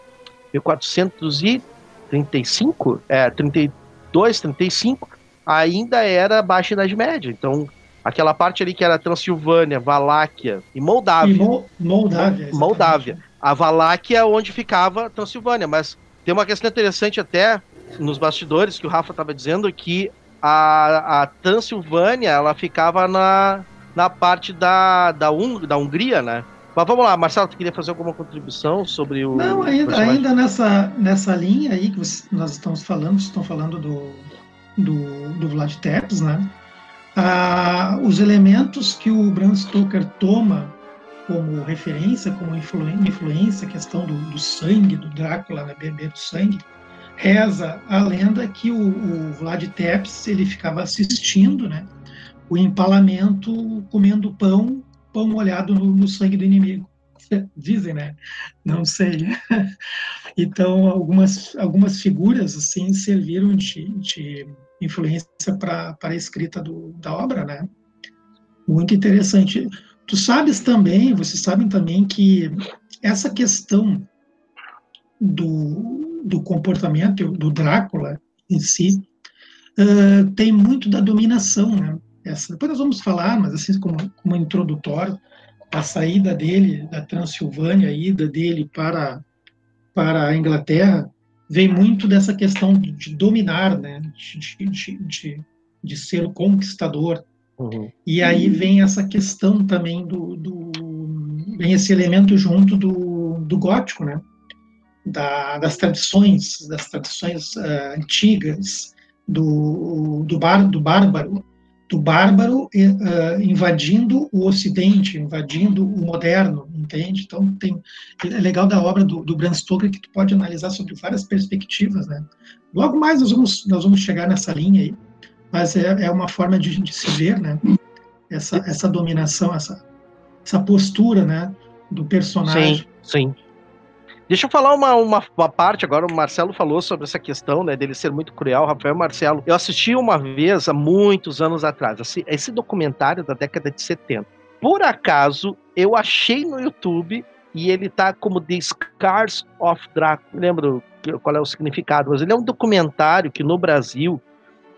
1400 0.53 1.43
e 1.43 1.63
35, 2.11 3.01
é, 3.09 3.31
32, 3.31 4.41
35, 4.41 5.09
ainda 5.47 6.05
era 6.05 6.43
Baixa 6.43 6.75
Idade 6.75 6.97
Média. 6.97 7.31
Então, 7.31 7.69
aquela 8.05 8.35
parte 8.35 8.63
ali 8.63 8.75
que 8.75 8.85
era 8.85 8.99
Transilvânia, 8.99 9.79
Valáquia 9.79 10.61
e 10.75 10.81
Moldávia. 10.81 11.35
E 11.35 11.39
Mo 11.39 11.67
Moldávia. 11.79 12.51
Moldávia. 12.53 13.19
A 13.41 13.55
Valáquia 13.55 14.19
é 14.19 14.25
onde 14.25 14.53
ficava 14.53 15.09
Transilvânia, 15.09 15.69
mas 15.69 15.97
tem 16.25 16.35
uma 16.35 16.45
questão 16.45 16.69
interessante 16.69 17.21
até 17.21 17.63
nos 17.99 18.19
bastidores 18.19 18.79
que 18.79 18.87
o 18.87 18.91
Rafa 18.91 19.13
estava 19.13 19.33
dizendo 19.33 19.73
que 19.73 20.11
a, 20.43 21.23
a 21.23 21.27
Transilvânia 21.27 22.31
ela 22.31 22.55
ficava 22.55 23.07
na, 23.07 23.65
na 23.95 24.09
parte 24.09 24.53
da, 24.53 25.13
da, 25.13 25.31
Un, 25.31 25.61
da 25.61 25.77
Hungria, 25.77 26.23
né? 26.23 26.45
Mas 26.75 26.87
vamos 26.87 27.05
lá, 27.05 27.17
Marcelo, 27.17 27.49
tu 27.49 27.57
queria 27.57 27.73
fazer 27.73 27.91
alguma 27.91 28.13
contribuição 28.13 28.85
sobre 28.85 29.25
o. 29.25 29.37
Não, 29.37 29.63
ainda, 29.63 29.99
ainda 29.99 30.35
nessa, 30.35 30.93
nessa 30.97 31.35
linha 31.35 31.73
aí 31.73 31.91
que 31.91 32.01
nós 32.31 32.53
estamos 32.53 32.83
falando, 32.83 33.15
vocês 33.15 33.25
estão 33.25 33.43
falando 33.43 33.79
do, 33.79 34.13
do, 34.79 35.31
do 35.35 35.49
Vlad 35.49 35.75
Tepes, 35.77 36.21
né? 36.21 36.49
Ah, 37.17 37.99
os 38.03 38.21
elementos 38.21 38.95
que 38.95 39.11
o 39.11 39.31
Bram 39.31 39.55
Stoker 39.55 40.05
toma 40.21 40.73
como 41.27 41.63
referência, 41.63 42.33
como 42.33 42.57
influ, 42.57 42.89
influência, 42.89 43.67
a 43.67 43.71
questão 43.71 44.07
do, 44.07 44.15
do, 44.31 44.39
sangue, 44.39 44.97
do 44.97 45.09
Drácula, 45.11 45.65
né, 45.65 45.75
beber 45.79 46.11
do 46.11 46.19
sangue, 46.19 46.59
reza 47.17 47.81
a 47.89 47.99
lenda 48.03 48.47
que 48.49 48.71
o, 48.71 48.89
o 48.89 49.33
Vlad 49.35 49.65
Tepes 49.69 50.27
ele 50.27 50.47
ficava 50.47 50.83
assistindo, 50.83 51.69
né? 51.69 51.85
O 52.51 52.59
empalamento 52.59 53.87
comendo 53.91 54.35
pão 54.35 54.83
pão 55.13 55.29
molhado 55.29 55.75
no, 55.75 55.95
no 55.95 56.09
sangue 56.09 56.37
do 56.37 56.45
inimigo. 56.45 56.89
Dizem, 57.57 57.95
né? 57.95 58.17
Não 58.65 58.85
sei. 58.85 59.29
Então, 60.37 60.87
algumas, 60.87 61.57
algumas 61.57 62.01
figuras 62.01 62.57
assim 62.57 62.93
serviram 62.95 63.55
de, 63.57 63.89
de 63.99 64.47
influência 64.81 65.27
para 65.59 65.99
a 66.01 66.15
escrita 66.15 66.63
do, 66.63 66.95
da 67.01 67.13
obra, 67.13 67.45
né? 67.45 67.69
Muito 68.67 68.95
interessante. 68.95 69.69
Tu 70.07 70.17
sabes 70.17 70.61
também, 70.61 71.13
vocês 71.15 71.43
sabem 71.43 71.69
também 71.69 72.07
que 72.07 72.49
essa 73.03 73.29
questão 73.29 74.09
do, 75.21 76.23
do 76.25 76.41
comportamento 76.43 77.33
do 77.33 77.51
Drácula 77.51 78.19
em 78.49 78.61
si 78.61 79.03
uh, 79.79 80.31
tem 80.37 80.53
muito 80.53 80.89
da 80.89 81.01
dominação, 81.01 81.75
né? 81.75 81.99
Essa. 82.25 82.53
Depois 82.53 82.71
nós 82.71 82.79
vamos 82.79 83.01
falar, 83.01 83.39
mas 83.39 83.55
assim 83.55 83.79
como, 83.79 83.97
como 84.23 84.37
introdutório, 84.37 85.19
a 85.73 85.83
saída 85.83 86.35
dele 86.35 86.89
da 86.91 87.01
Transilvânia, 87.03 87.89
a 87.89 87.93
ida 87.93 88.29
dele 88.29 88.69
para, 88.75 89.25
para 89.95 90.27
a 90.27 90.37
Inglaterra, 90.37 91.09
vem 91.49 91.69
muito 91.69 92.07
dessa 92.07 92.35
questão 92.35 92.75
de, 92.75 93.15
dominar, 93.15 93.79
né? 93.79 94.01
de, 94.17 94.39
de, 94.39 94.97
de, 94.99 95.41
de, 95.83 95.97
ser 95.97 96.25
o 96.25 96.33
conquistador. 96.33 97.25
Uhum. 97.59 97.91
E 98.07 98.23
aí 98.23 98.49
vem 98.49 98.83
essa 98.83 99.07
questão 99.07 99.67
também 99.67 100.07
do, 100.07 100.37
do 100.37 100.71
vem 101.59 101.73
esse 101.73 101.93
elemento 101.93 102.39
junto 102.39 102.77
do, 102.77 103.39
do 103.41 103.59
gótico, 103.59 104.05
né? 104.05 104.21
Da, 105.05 105.59
das 105.59 105.77
tradições, 105.77 106.67
das 106.69 106.89
tradições 106.89 107.55
uh, 107.57 107.95
antigas, 107.97 108.95
do, 109.27 110.25
do, 110.25 110.39
bar, 110.39 110.69
do 110.69 110.81
bárbaro, 110.81 111.45
do 111.91 111.99
bárbaro 111.99 112.67
uh, 112.67 113.43
invadindo 113.43 114.29
o 114.33 114.47
Ocidente, 114.47 115.19
invadindo 115.19 115.85
o 115.85 116.07
moderno, 116.07 116.69
entende? 116.73 117.25
Então 117.25 117.53
tem 117.57 117.83
é 118.25 118.41
legal 118.41 118.69
da 118.69 118.81
obra 118.81 119.05
do, 119.05 119.25
do 119.25 119.37
Bram 119.37 119.53
Stoker 119.53 119.91
que 119.91 120.01
tu 120.01 120.09
pode 120.11 120.33
analisar 120.33 120.71
sobre 120.71 120.95
várias 120.95 121.25
perspectivas, 121.25 122.07
né? 122.07 122.25
Logo 122.73 122.97
mais 122.97 123.21
nós 123.21 123.33
vamos 123.33 123.67
nós 123.67 123.83
vamos 123.83 123.99
chegar 124.01 124.29
nessa 124.29 124.53
linha 124.53 124.83
aí, 124.83 124.95
mas 125.51 125.75
é, 125.75 126.05
é 126.05 126.11
uma 126.13 126.29
forma 126.29 126.61
de, 126.61 126.81
de 126.81 126.93
se 126.93 127.11
ver, 127.11 127.41
né? 127.41 127.59
Essa 128.31 128.59
essa 128.59 128.89
dominação, 128.89 129.53
essa 129.53 129.85
essa 130.47 130.61
postura, 130.61 131.25
né? 131.25 131.53
Do 131.91 132.05
personagem. 132.05 132.87
Sim, 133.03 133.35
sim. 133.35 133.35
Deixa 134.31 134.47
eu 134.47 134.51
falar 134.51 134.73
uma, 134.75 134.95
uma, 134.95 135.25
uma, 135.37 135.49
parte 135.49 135.85
agora. 135.85 136.07
O 136.07 136.15
Marcelo 136.15 136.53
falou 136.53 136.81
sobre 136.81 137.03
essa 137.03 137.19
questão, 137.19 137.65
né, 137.65 137.75
dele 137.75 137.95
ser 137.95 138.13
muito 138.13 138.33
cruel. 138.33 138.65
Rafael 138.65 138.95
Marcelo. 138.95 139.43
Eu 139.45 139.57
assisti 139.57 139.97
uma 139.97 140.17
vez, 140.19 140.69
há 140.69 140.73
muitos 140.73 141.43
anos 141.43 141.65
atrás, 141.65 141.99
esse, 141.99 142.25
esse 142.29 142.53
documentário 142.53 143.25
da 143.25 143.35
década 143.35 143.73
de 143.73 143.83
70. 143.83 144.25
Por 144.61 144.85
acaso, 144.85 145.57
eu 145.75 145.97
achei 145.97 146.45
no 146.45 146.61
YouTube 146.61 147.25
e 147.53 147.73
ele 147.73 147.89
tá 147.89 148.13
como 148.13 148.41
The 148.41 148.61
Scars 148.61 149.45
of 149.59 149.83
Drácula. 149.97 150.31
Não 150.33 150.41
lembro 150.41 150.83
qual 151.25 151.35
é 151.35 151.41
o 151.41 151.45
significado, 151.45 152.11
mas 152.11 152.23
ele 152.23 152.31
é 152.31 152.37
um 152.37 152.45
documentário 152.45 153.33
que 153.33 153.43
no 153.43 153.59
Brasil, 153.59 154.23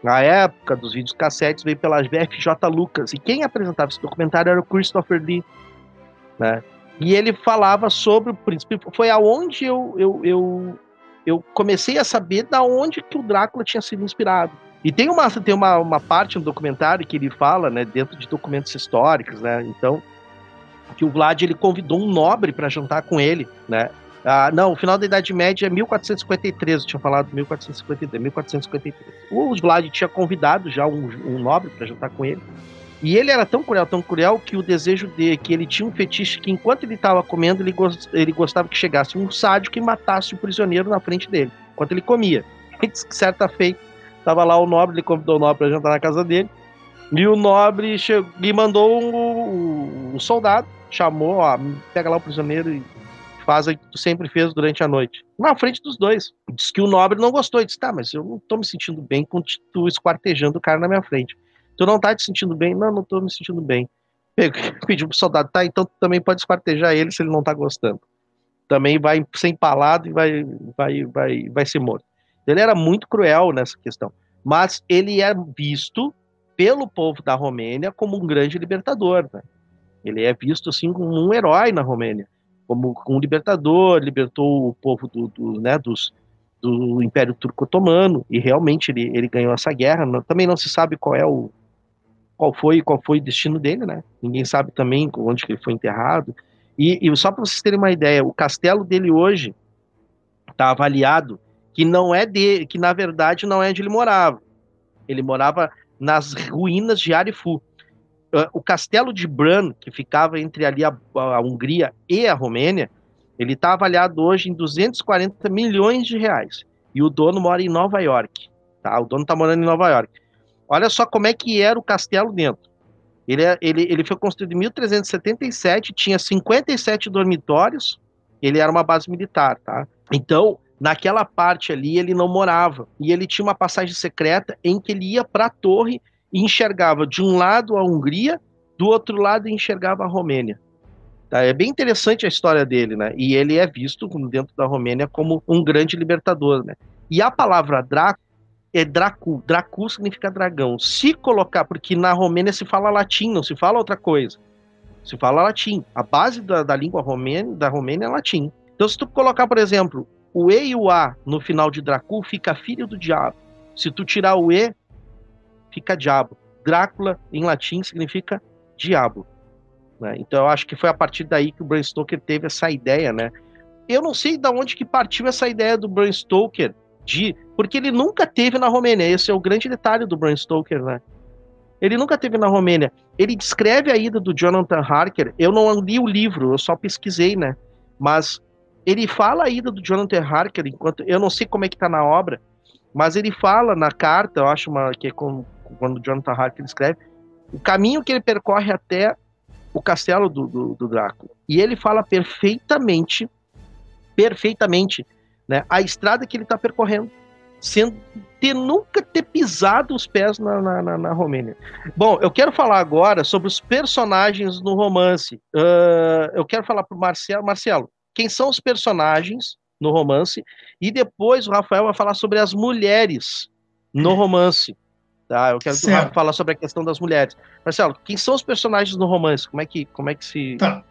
na 0.02 0.22
época 0.22 0.74
dos 0.74 0.94
vídeos 0.94 1.12
cassetes, 1.12 1.62
veio 1.62 1.76
pela 1.76 2.00
VFJ 2.00 2.56
Lucas. 2.70 3.12
E 3.12 3.18
quem 3.18 3.44
apresentava 3.44 3.90
esse 3.90 4.00
documentário 4.00 4.48
era 4.48 4.60
o 4.60 4.64
Christopher 4.64 5.22
Lee. 5.22 5.44
Né? 6.38 6.64
E 7.02 7.14
ele 7.14 7.32
falava 7.32 7.90
sobre 7.90 8.30
o 8.30 8.34
príncipe. 8.34 8.78
Foi 8.94 9.10
aonde 9.10 9.64
eu, 9.64 9.94
eu, 9.98 10.20
eu, 10.22 10.78
eu 11.26 11.44
comecei 11.52 11.98
a 11.98 12.04
saber 12.04 12.44
da 12.44 12.62
onde 12.62 13.02
que 13.02 13.18
o 13.18 13.22
Drácula 13.22 13.64
tinha 13.64 13.80
sido 13.80 14.04
inspirado. 14.04 14.52
E 14.84 14.90
tem 14.90 15.08
uma, 15.08 15.30
tem 15.30 15.54
uma, 15.54 15.78
uma 15.78 16.00
parte 16.00 16.38
no 16.38 16.44
documentário 16.44 17.06
que 17.06 17.16
ele 17.16 17.30
fala, 17.30 17.70
né, 17.70 17.84
dentro 17.84 18.16
de 18.16 18.28
documentos 18.28 18.74
históricos, 18.74 19.40
né, 19.40 19.62
então, 19.62 20.02
que 20.96 21.04
o 21.04 21.10
Vlad 21.10 21.40
ele 21.40 21.54
convidou 21.54 22.00
um 22.00 22.10
nobre 22.10 22.52
para 22.52 22.68
jantar 22.68 23.02
com 23.02 23.20
ele, 23.20 23.48
né, 23.68 23.90
ah, 24.24 24.50
não, 24.52 24.72
o 24.72 24.76
final 24.76 24.96
da 24.96 25.04
Idade 25.04 25.32
Média 25.32 25.66
é 25.66 25.70
1453, 25.70 26.82
eu 26.82 26.86
tinha 26.86 27.00
falado 27.00 27.28
1453, 27.32 28.22
1453. 28.22 28.94
O 29.30 29.54
Vlad 29.60 29.88
tinha 29.90 30.08
convidado 30.08 30.70
já 30.70 30.86
um, 30.86 31.10
um 31.26 31.38
nobre 31.40 31.70
para 31.70 31.86
jantar 31.86 32.10
com 32.10 32.24
ele, 32.24 32.40
e 33.02 33.16
ele 33.16 33.32
era 33.32 33.44
tão 33.44 33.64
cruel, 33.64 33.84
tão 33.84 34.00
cruel, 34.00 34.38
que 34.38 34.56
o 34.56 34.62
desejo 34.62 35.08
dele, 35.08 35.36
que 35.36 35.52
ele 35.52 35.66
tinha 35.66 35.86
um 35.86 35.90
fetiche 35.90 36.38
que 36.38 36.52
enquanto 36.52 36.84
ele 36.84 36.94
estava 36.94 37.20
comendo, 37.22 37.60
ele, 37.60 37.72
gost, 37.72 38.08
ele 38.12 38.30
gostava 38.30 38.68
que 38.68 38.78
chegasse 38.78 39.18
um 39.18 39.28
sádico 39.28 39.76
e 39.76 39.80
matasse 39.80 40.34
o 40.34 40.38
prisioneiro 40.38 40.88
na 40.88 41.00
frente 41.00 41.28
dele, 41.28 41.50
enquanto 41.72 41.92
ele 41.92 42.00
comia. 42.00 42.44
E 42.82 42.88
que 42.88 43.14
certa 43.14 43.48
feita, 43.48 43.78
estava 44.18 44.42
lá 44.42 44.56
o 44.56 44.66
nobre, 44.66 44.96
ele 44.96 45.02
convidou 45.02 45.36
o 45.36 45.38
nobre 45.38 45.58
para 45.58 45.70
jantar 45.70 45.90
na 45.90 46.00
casa 46.00 46.24
dele, 46.24 46.48
E 47.12 47.26
o 47.28 47.36
nobre 47.36 47.96
chegou, 47.96 48.28
lhe 48.40 48.52
mandou 48.52 49.00
um, 49.00 50.14
um, 50.14 50.18
soldado, 50.18 50.66
chamou, 50.90 51.36
ó, 51.36 51.56
pega 51.94 52.10
lá 52.10 52.16
o 52.16 52.20
prisioneiro 52.20 52.74
e 52.74 52.82
faz 53.44 53.68
o 53.68 53.70
que 53.70 53.90
tu 53.90 53.98
sempre 53.98 54.28
fez 54.28 54.52
durante 54.52 54.82
a 54.82 54.88
noite. 54.88 55.24
Na 55.38 55.54
frente 55.56 55.80
dos 55.82 55.96
dois. 55.96 56.32
Diz 56.52 56.70
que 56.70 56.80
o 56.80 56.86
nobre 56.86 57.20
não 57.20 57.30
gostou. 57.30 57.64
Disse, 57.64 57.78
tá, 57.78 57.92
mas 57.92 58.12
eu 58.12 58.24
não 58.24 58.40
tô 58.48 58.56
me 58.56 58.66
sentindo 58.66 59.00
bem 59.00 59.24
com 59.24 59.42
tu 59.72 59.86
esquartejando 59.86 60.58
o 60.58 60.60
cara 60.60 60.80
na 60.80 60.88
minha 60.88 61.02
frente. 61.02 61.36
Tu 61.82 61.86
não 61.86 61.98
tá 61.98 62.14
te 62.14 62.22
sentindo 62.22 62.54
bem? 62.54 62.76
Não, 62.76 62.92
não 62.92 63.02
tô 63.02 63.20
me 63.20 63.28
sentindo 63.28 63.60
bem. 63.60 63.90
Pediu 64.86 65.08
pro 65.08 65.16
soldado, 65.16 65.50
tá, 65.52 65.64
então 65.64 65.84
tu 65.84 65.90
também 65.98 66.20
pode 66.20 66.40
esquartejar 66.40 66.94
ele 66.94 67.10
se 67.10 67.24
ele 67.24 67.30
não 67.30 67.42
tá 67.42 67.52
gostando. 67.52 68.00
Também 68.68 69.00
vai 69.00 69.26
ser 69.34 69.48
empalado 69.48 70.06
e 70.06 70.12
vai, 70.12 70.44
vai, 70.76 71.04
vai, 71.04 71.48
vai 71.48 71.66
ser 71.66 71.80
morto. 71.80 72.04
Ele 72.46 72.60
era 72.60 72.72
muito 72.72 73.08
cruel 73.08 73.50
nessa 73.50 73.76
questão. 73.76 74.12
Mas 74.44 74.80
ele 74.88 75.20
é 75.20 75.34
visto 75.34 76.14
pelo 76.56 76.86
povo 76.86 77.20
da 77.20 77.34
Romênia 77.34 77.90
como 77.90 78.16
um 78.16 78.28
grande 78.28 78.58
libertador. 78.58 79.28
Né? 79.32 79.42
Ele 80.04 80.22
é 80.22 80.32
visto 80.32 80.70
assim 80.70 80.92
como 80.92 81.08
um 81.08 81.34
herói 81.34 81.72
na 81.72 81.82
Romênia, 81.82 82.28
como 82.68 82.94
um 83.08 83.18
libertador, 83.18 83.98
libertou 83.98 84.68
o 84.68 84.74
povo 84.74 85.08
do, 85.08 85.26
do, 85.26 85.60
né, 85.60 85.76
dos, 85.78 86.14
do 86.60 87.02
Império 87.02 87.34
Turco 87.34 87.64
Otomano 87.64 88.24
e 88.30 88.38
realmente 88.38 88.92
ele, 88.92 89.10
ele 89.12 89.26
ganhou 89.26 89.52
essa 89.52 89.72
guerra. 89.72 90.22
Também 90.22 90.46
não 90.46 90.56
se 90.56 90.68
sabe 90.68 90.96
qual 90.96 91.16
é 91.16 91.26
o 91.26 91.50
qual 92.42 92.52
foi 92.52 92.82
qual 92.82 93.00
foi 93.06 93.18
o 93.18 93.22
destino 93.22 93.56
dele, 93.56 93.86
né? 93.86 94.02
Ninguém 94.20 94.44
sabe 94.44 94.72
também 94.72 95.08
onde 95.16 95.46
que 95.46 95.52
ele 95.52 95.62
foi 95.62 95.74
enterrado. 95.74 96.34
E, 96.76 96.98
e 97.00 97.16
só 97.16 97.30
para 97.30 97.44
vocês 97.44 97.62
terem 97.62 97.78
uma 97.78 97.92
ideia, 97.92 98.24
o 98.24 98.34
castelo 98.34 98.82
dele 98.82 99.12
hoje 99.12 99.54
está 100.50 100.70
avaliado 100.70 101.38
que 101.72 101.84
não 101.84 102.12
é 102.12 102.26
de, 102.26 102.66
que 102.66 102.78
na 102.78 102.92
verdade 102.92 103.46
não 103.46 103.62
é 103.62 103.70
onde 103.70 103.80
ele 103.80 103.88
morava. 103.88 104.42
Ele 105.06 105.22
morava 105.22 105.70
nas 106.00 106.34
ruínas 106.50 107.00
de 107.00 107.14
Arifu. 107.14 107.62
Uh, 108.34 108.50
o 108.52 108.60
castelo 108.60 109.12
de 109.12 109.28
Bran, 109.28 109.72
que 109.80 109.92
ficava 109.92 110.40
entre 110.40 110.66
ali 110.66 110.84
a, 110.84 110.92
a 111.14 111.40
Hungria 111.40 111.94
e 112.08 112.26
a 112.26 112.34
Romênia, 112.34 112.90
ele 113.38 113.52
está 113.52 113.74
avaliado 113.74 114.20
hoje 114.20 114.50
em 114.50 114.52
240 114.52 115.48
milhões 115.48 116.08
de 116.08 116.18
reais. 116.18 116.64
E 116.92 117.04
o 117.04 117.08
dono 117.08 117.40
mora 117.40 117.62
em 117.62 117.68
Nova 117.68 118.00
York. 118.00 118.50
Tá? 118.82 118.98
O 119.00 119.04
dono 119.04 119.22
está 119.22 119.36
morando 119.36 119.62
em 119.62 119.66
Nova 119.66 119.88
York. 119.90 120.21
Olha 120.72 120.88
só 120.88 121.04
como 121.04 121.26
é 121.26 121.34
que 121.34 121.60
era 121.60 121.78
o 121.78 121.82
castelo 121.82 122.32
dentro. 122.32 122.70
Ele, 123.28 123.44
é, 123.44 123.58
ele, 123.60 123.82
ele 123.90 124.02
foi 124.02 124.16
construído 124.16 124.52
em 124.52 124.58
1377, 124.60 125.92
tinha 125.92 126.18
57 126.18 127.10
dormitórios, 127.10 128.00
ele 128.40 128.58
era 128.58 128.72
uma 128.72 128.82
base 128.82 129.10
militar, 129.10 129.58
tá? 129.62 129.86
Então, 130.10 130.58
naquela 130.80 131.26
parte 131.26 131.74
ali 131.74 131.98
ele 131.98 132.14
não 132.14 132.26
morava. 132.26 132.88
E 132.98 133.12
ele 133.12 133.26
tinha 133.26 133.44
uma 133.44 133.54
passagem 133.54 133.94
secreta 133.94 134.56
em 134.64 134.80
que 134.80 134.92
ele 134.92 135.12
ia 135.12 135.22
para 135.22 135.44
a 135.44 135.50
torre 135.50 136.00
e 136.32 136.42
enxergava 136.42 137.06
de 137.06 137.20
um 137.20 137.36
lado 137.36 137.76
a 137.76 137.84
Hungria, 137.84 138.40
do 138.78 138.86
outro 138.86 139.20
lado 139.20 139.50
enxergava 139.50 140.04
a 140.04 140.08
Romênia. 140.08 140.58
Tá? 141.28 141.42
É 141.42 141.52
bem 141.52 141.68
interessante 141.68 142.24
a 142.24 142.30
história 142.30 142.64
dele, 142.64 142.96
né? 142.96 143.12
E 143.18 143.34
ele 143.34 143.58
é 143.58 143.66
visto 143.66 144.08
dentro 144.30 144.56
da 144.56 144.64
Romênia 144.64 145.06
como 145.06 145.42
um 145.46 145.62
grande 145.62 145.98
libertador, 145.98 146.64
né? 146.64 146.76
E 147.10 147.20
a 147.20 147.30
palavra 147.30 147.82
Draco 147.82 148.31
é 148.72 148.84
Dracu. 148.84 149.42
Dracu 149.46 149.88
significa 149.88 150.30
dragão. 150.30 150.78
Se 150.78 151.14
colocar, 151.14 151.64
porque 151.64 151.94
na 151.94 152.12
Romênia 152.12 152.52
se 152.52 152.64
fala 152.64 152.90
latim, 152.90 153.30
não 153.30 153.42
se 153.42 153.54
fala 153.56 153.78
outra 153.78 153.96
coisa. 153.96 154.38
Se 155.04 155.16
fala 155.18 155.42
latim. 155.42 155.84
A 155.94 156.02
base 156.02 156.40
da, 156.40 156.62
da 156.62 156.76
língua 156.76 157.02
romênia, 157.02 157.54
da 157.54 157.68
Romênia 157.68 158.06
é 158.06 158.08
latim. 158.08 158.50
Então, 158.74 158.88
se 158.88 158.96
tu 158.96 159.06
colocar, 159.06 159.46
por 159.46 159.58
exemplo, 159.58 160.06
o 160.32 160.50
E 160.50 160.68
e 160.68 160.74
o 160.74 160.90
A 160.90 161.14
no 161.26 161.40
final 161.40 161.70
de 161.70 161.82
Dracul 161.82 162.22
fica 162.22 162.54
filho 162.54 162.86
do 162.86 162.98
diabo. 162.98 163.36
Se 163.76 163.90
tu 163.90 164.04
tirar 164.04 164.36
o 164.36 164.50
E, 164.50 164.74
fica 165.72 165.96
diabo. 165.96 166.36
Drácula, 166.64 167.18
em 167.32 167.44
latim, 167.44 167.82
significa 167.82 168.40
diabo. 168.76 169.26
Né? 170.00 170.16
Então 170.18 170.40
eu 170.40 170.48
acho 170.48 170.66
que 170.66 170.76
foi 170.76 170.88
a 170.88 170.94
partir 170.94 171.24
daí 171.24 171.52
que 171.52 171.62
o 171.62 171.64
Bram 171.64 171.82
Stoker 171.82 172.20
teve 172.20 172.46
essa 172.46 172.70
ideia, 172.70 173.12
né? 173.12 173.30
Eu 173.88 174.00
não 174.00 174.14
sei 174.14 174.36
de 174.36 174.48
onde 174.48 174.74
que 174.76 174.84
partiu 174.84 175.26
essa 175.26 175.48
ideia 175.48 175.76
do 175.76 175.88
Bram 175.88 176.12
Stoker, 176.12 176.74
de 177.04 177.34
porque 177.56 177.78
ele 177.78 177.90
nunca 177.90 178.26
teve 178.26 178.58
na 178.58 178.68
Romênia. 178.68 179.04
Esse 179.04 179.30
é 179.30 179.34
o 179.34 179.40
grande 179.40 179.68
detalhe 179.68 180.06
do 180.06 180.16
Bram 180.16 180.36
Stoker, 180.36 180.82
né? 180.82 181.00
Ele 181.80 181.96
nunca 181.96 182.16
teve 182.16 182.38
na 182.38 182.46
Romênia. 182.46 182.92
Ele 183.18 183.34
descreve 183.34 183.90
a 183.90 183.96
ida 183.96 184.20
do 184.20 184.32
Jonathan 184.32 184.80
Harker. 184.80 185.34
Eu 185.38 185.50
não 185.50 185.80
li 185.80 185.98
o 185.98 186.06
livro, 186.06 186.52
eu 186.52 186.58
só 186.58 186.76
pesquisei, 186.76 187.34
né? 187.34 187.56
Mas 187.98 188.40
ele 188.86 189.06
fala 189.06 189.44
a 189.44 189.50
ida 189.50 189.70
do 189.70 189.82
Jonathan 189.82 190.22
Harker, 190.22 190.66
enquanto 190.66 191.02
eu 191.06 191.18
não 191.18 191.28
sei 191.28 191.46
como 191.46 191.64
é 191.64 191.68
que 191.68 191.76
tá 191.76 191.88
na 191.88 192.04
obra, 192.04 192.40
mas 192.94 193.16
ele 193.16 193.32
fala 193.32 193.74
na 193.74 193.90
carta, 193.90 194.40
eu 194.40 194.46
acho 194.46 194.70
uma, 194.70 194.90
que 194.92 195.08
é 195.08 195.10
quando, 195.10 195.46
quando 195.78 195.98
o 195.98 196.02
Jonathan 196.02 196.32
Harker 196.32 196.64
escreve, 196.64 196.98
o 197.52 197.58
caminho 197.58 198.02
que 198.02 198.12
ele 198.12 198.20
percorre 198.20 198.72
até 198.72 199.16
o 199.72 199.80
castelo 199.80 200.28
do, 200.28 200.46
do, 200.46 200.74
do 200.74 200.88
Drácula. 200.88 201.30
E 201.48 201.60
ele 201.60 201.76
fala 201.76 202.02
perfeitamente, 202.02 203.28
perfeitamente, 204.14 205.06
né, 205.52 205.66
a 205.68 205.82
estrada 205.82 206.26
que 206.26 206.34
ele 206.34 206.44
está 206.44 206.56
percorrendo, 206.56 207.10
sem 207.60 207.94
ter 208.40 208.54
nunca 208.54 209.02
ter 209.02 209.22
pisado 209.22 209.94
os 209.94 210.06
pés 210.06 210.38
na, 210.38 210.62
na, 210.62 210.82
na, 210.82 210.98
na, 210.98 211.12
Romênia. 211.12 211.54
Bom, 211.94 212.18
eu 212.22 212.30
quero 212.30 212.50
falar 212.52 212.78
agora 212.78 213.22
sobre 213.22 213.48
os 213.48 213.60
personagens 213.60 214.62
no 214.62 214.74
romance. 214.74 215.36
Uh, 215.54 216.32
eu 216.32 216.44
quero 216.46 216.64
falar 216.64 216.84
para 216.84 216.96
o 216.96 216.98
Marcelo. 216.98 217.44
Marcelo, 217.44 217.90
quem 218.14 218.30
são 218.30 218.48
os 218.48 218.58
personagens 218.58 219.58
no 219.78 219.90
romance, 219.90 220.42
e 220.80 220.90
depois 220.90 221.46
o 221.46 221.50
Rafael 221.50 221.84
vai 221.84 221.94
falar 221.94 222.14
sobre 222.14 222.38
as 222.38 222.54
mulheres 222.54 223.50
no 223.92 224.14
romance. 224.14 224.74
Tá? 225.28 225.50
Eu 225.50 225.58
quero 225.58 225.76
certo. 225.76 226.14
falar 226.14 226.32
sobre 226.32 226.54
a 226.54 226.56
questão 226.56 226.82
das 226.82 226.98
mulheres. 226.98 227.36
Marcelo, 227.62 227.94
quem 228.04 228.16
são 228.16 228.34
os 228.34 228.42
personagens 228.42 228.96
no 228.96 229.04
romance? 229.04 229.46
Como 229.48 229.60
é 229.60 229.66
que, 229.66 229.84
como 229.86 230.08
é 230.08 230.14
que 230.14 230.24
se. 230.24 230.56
Tá. 230.56 230.82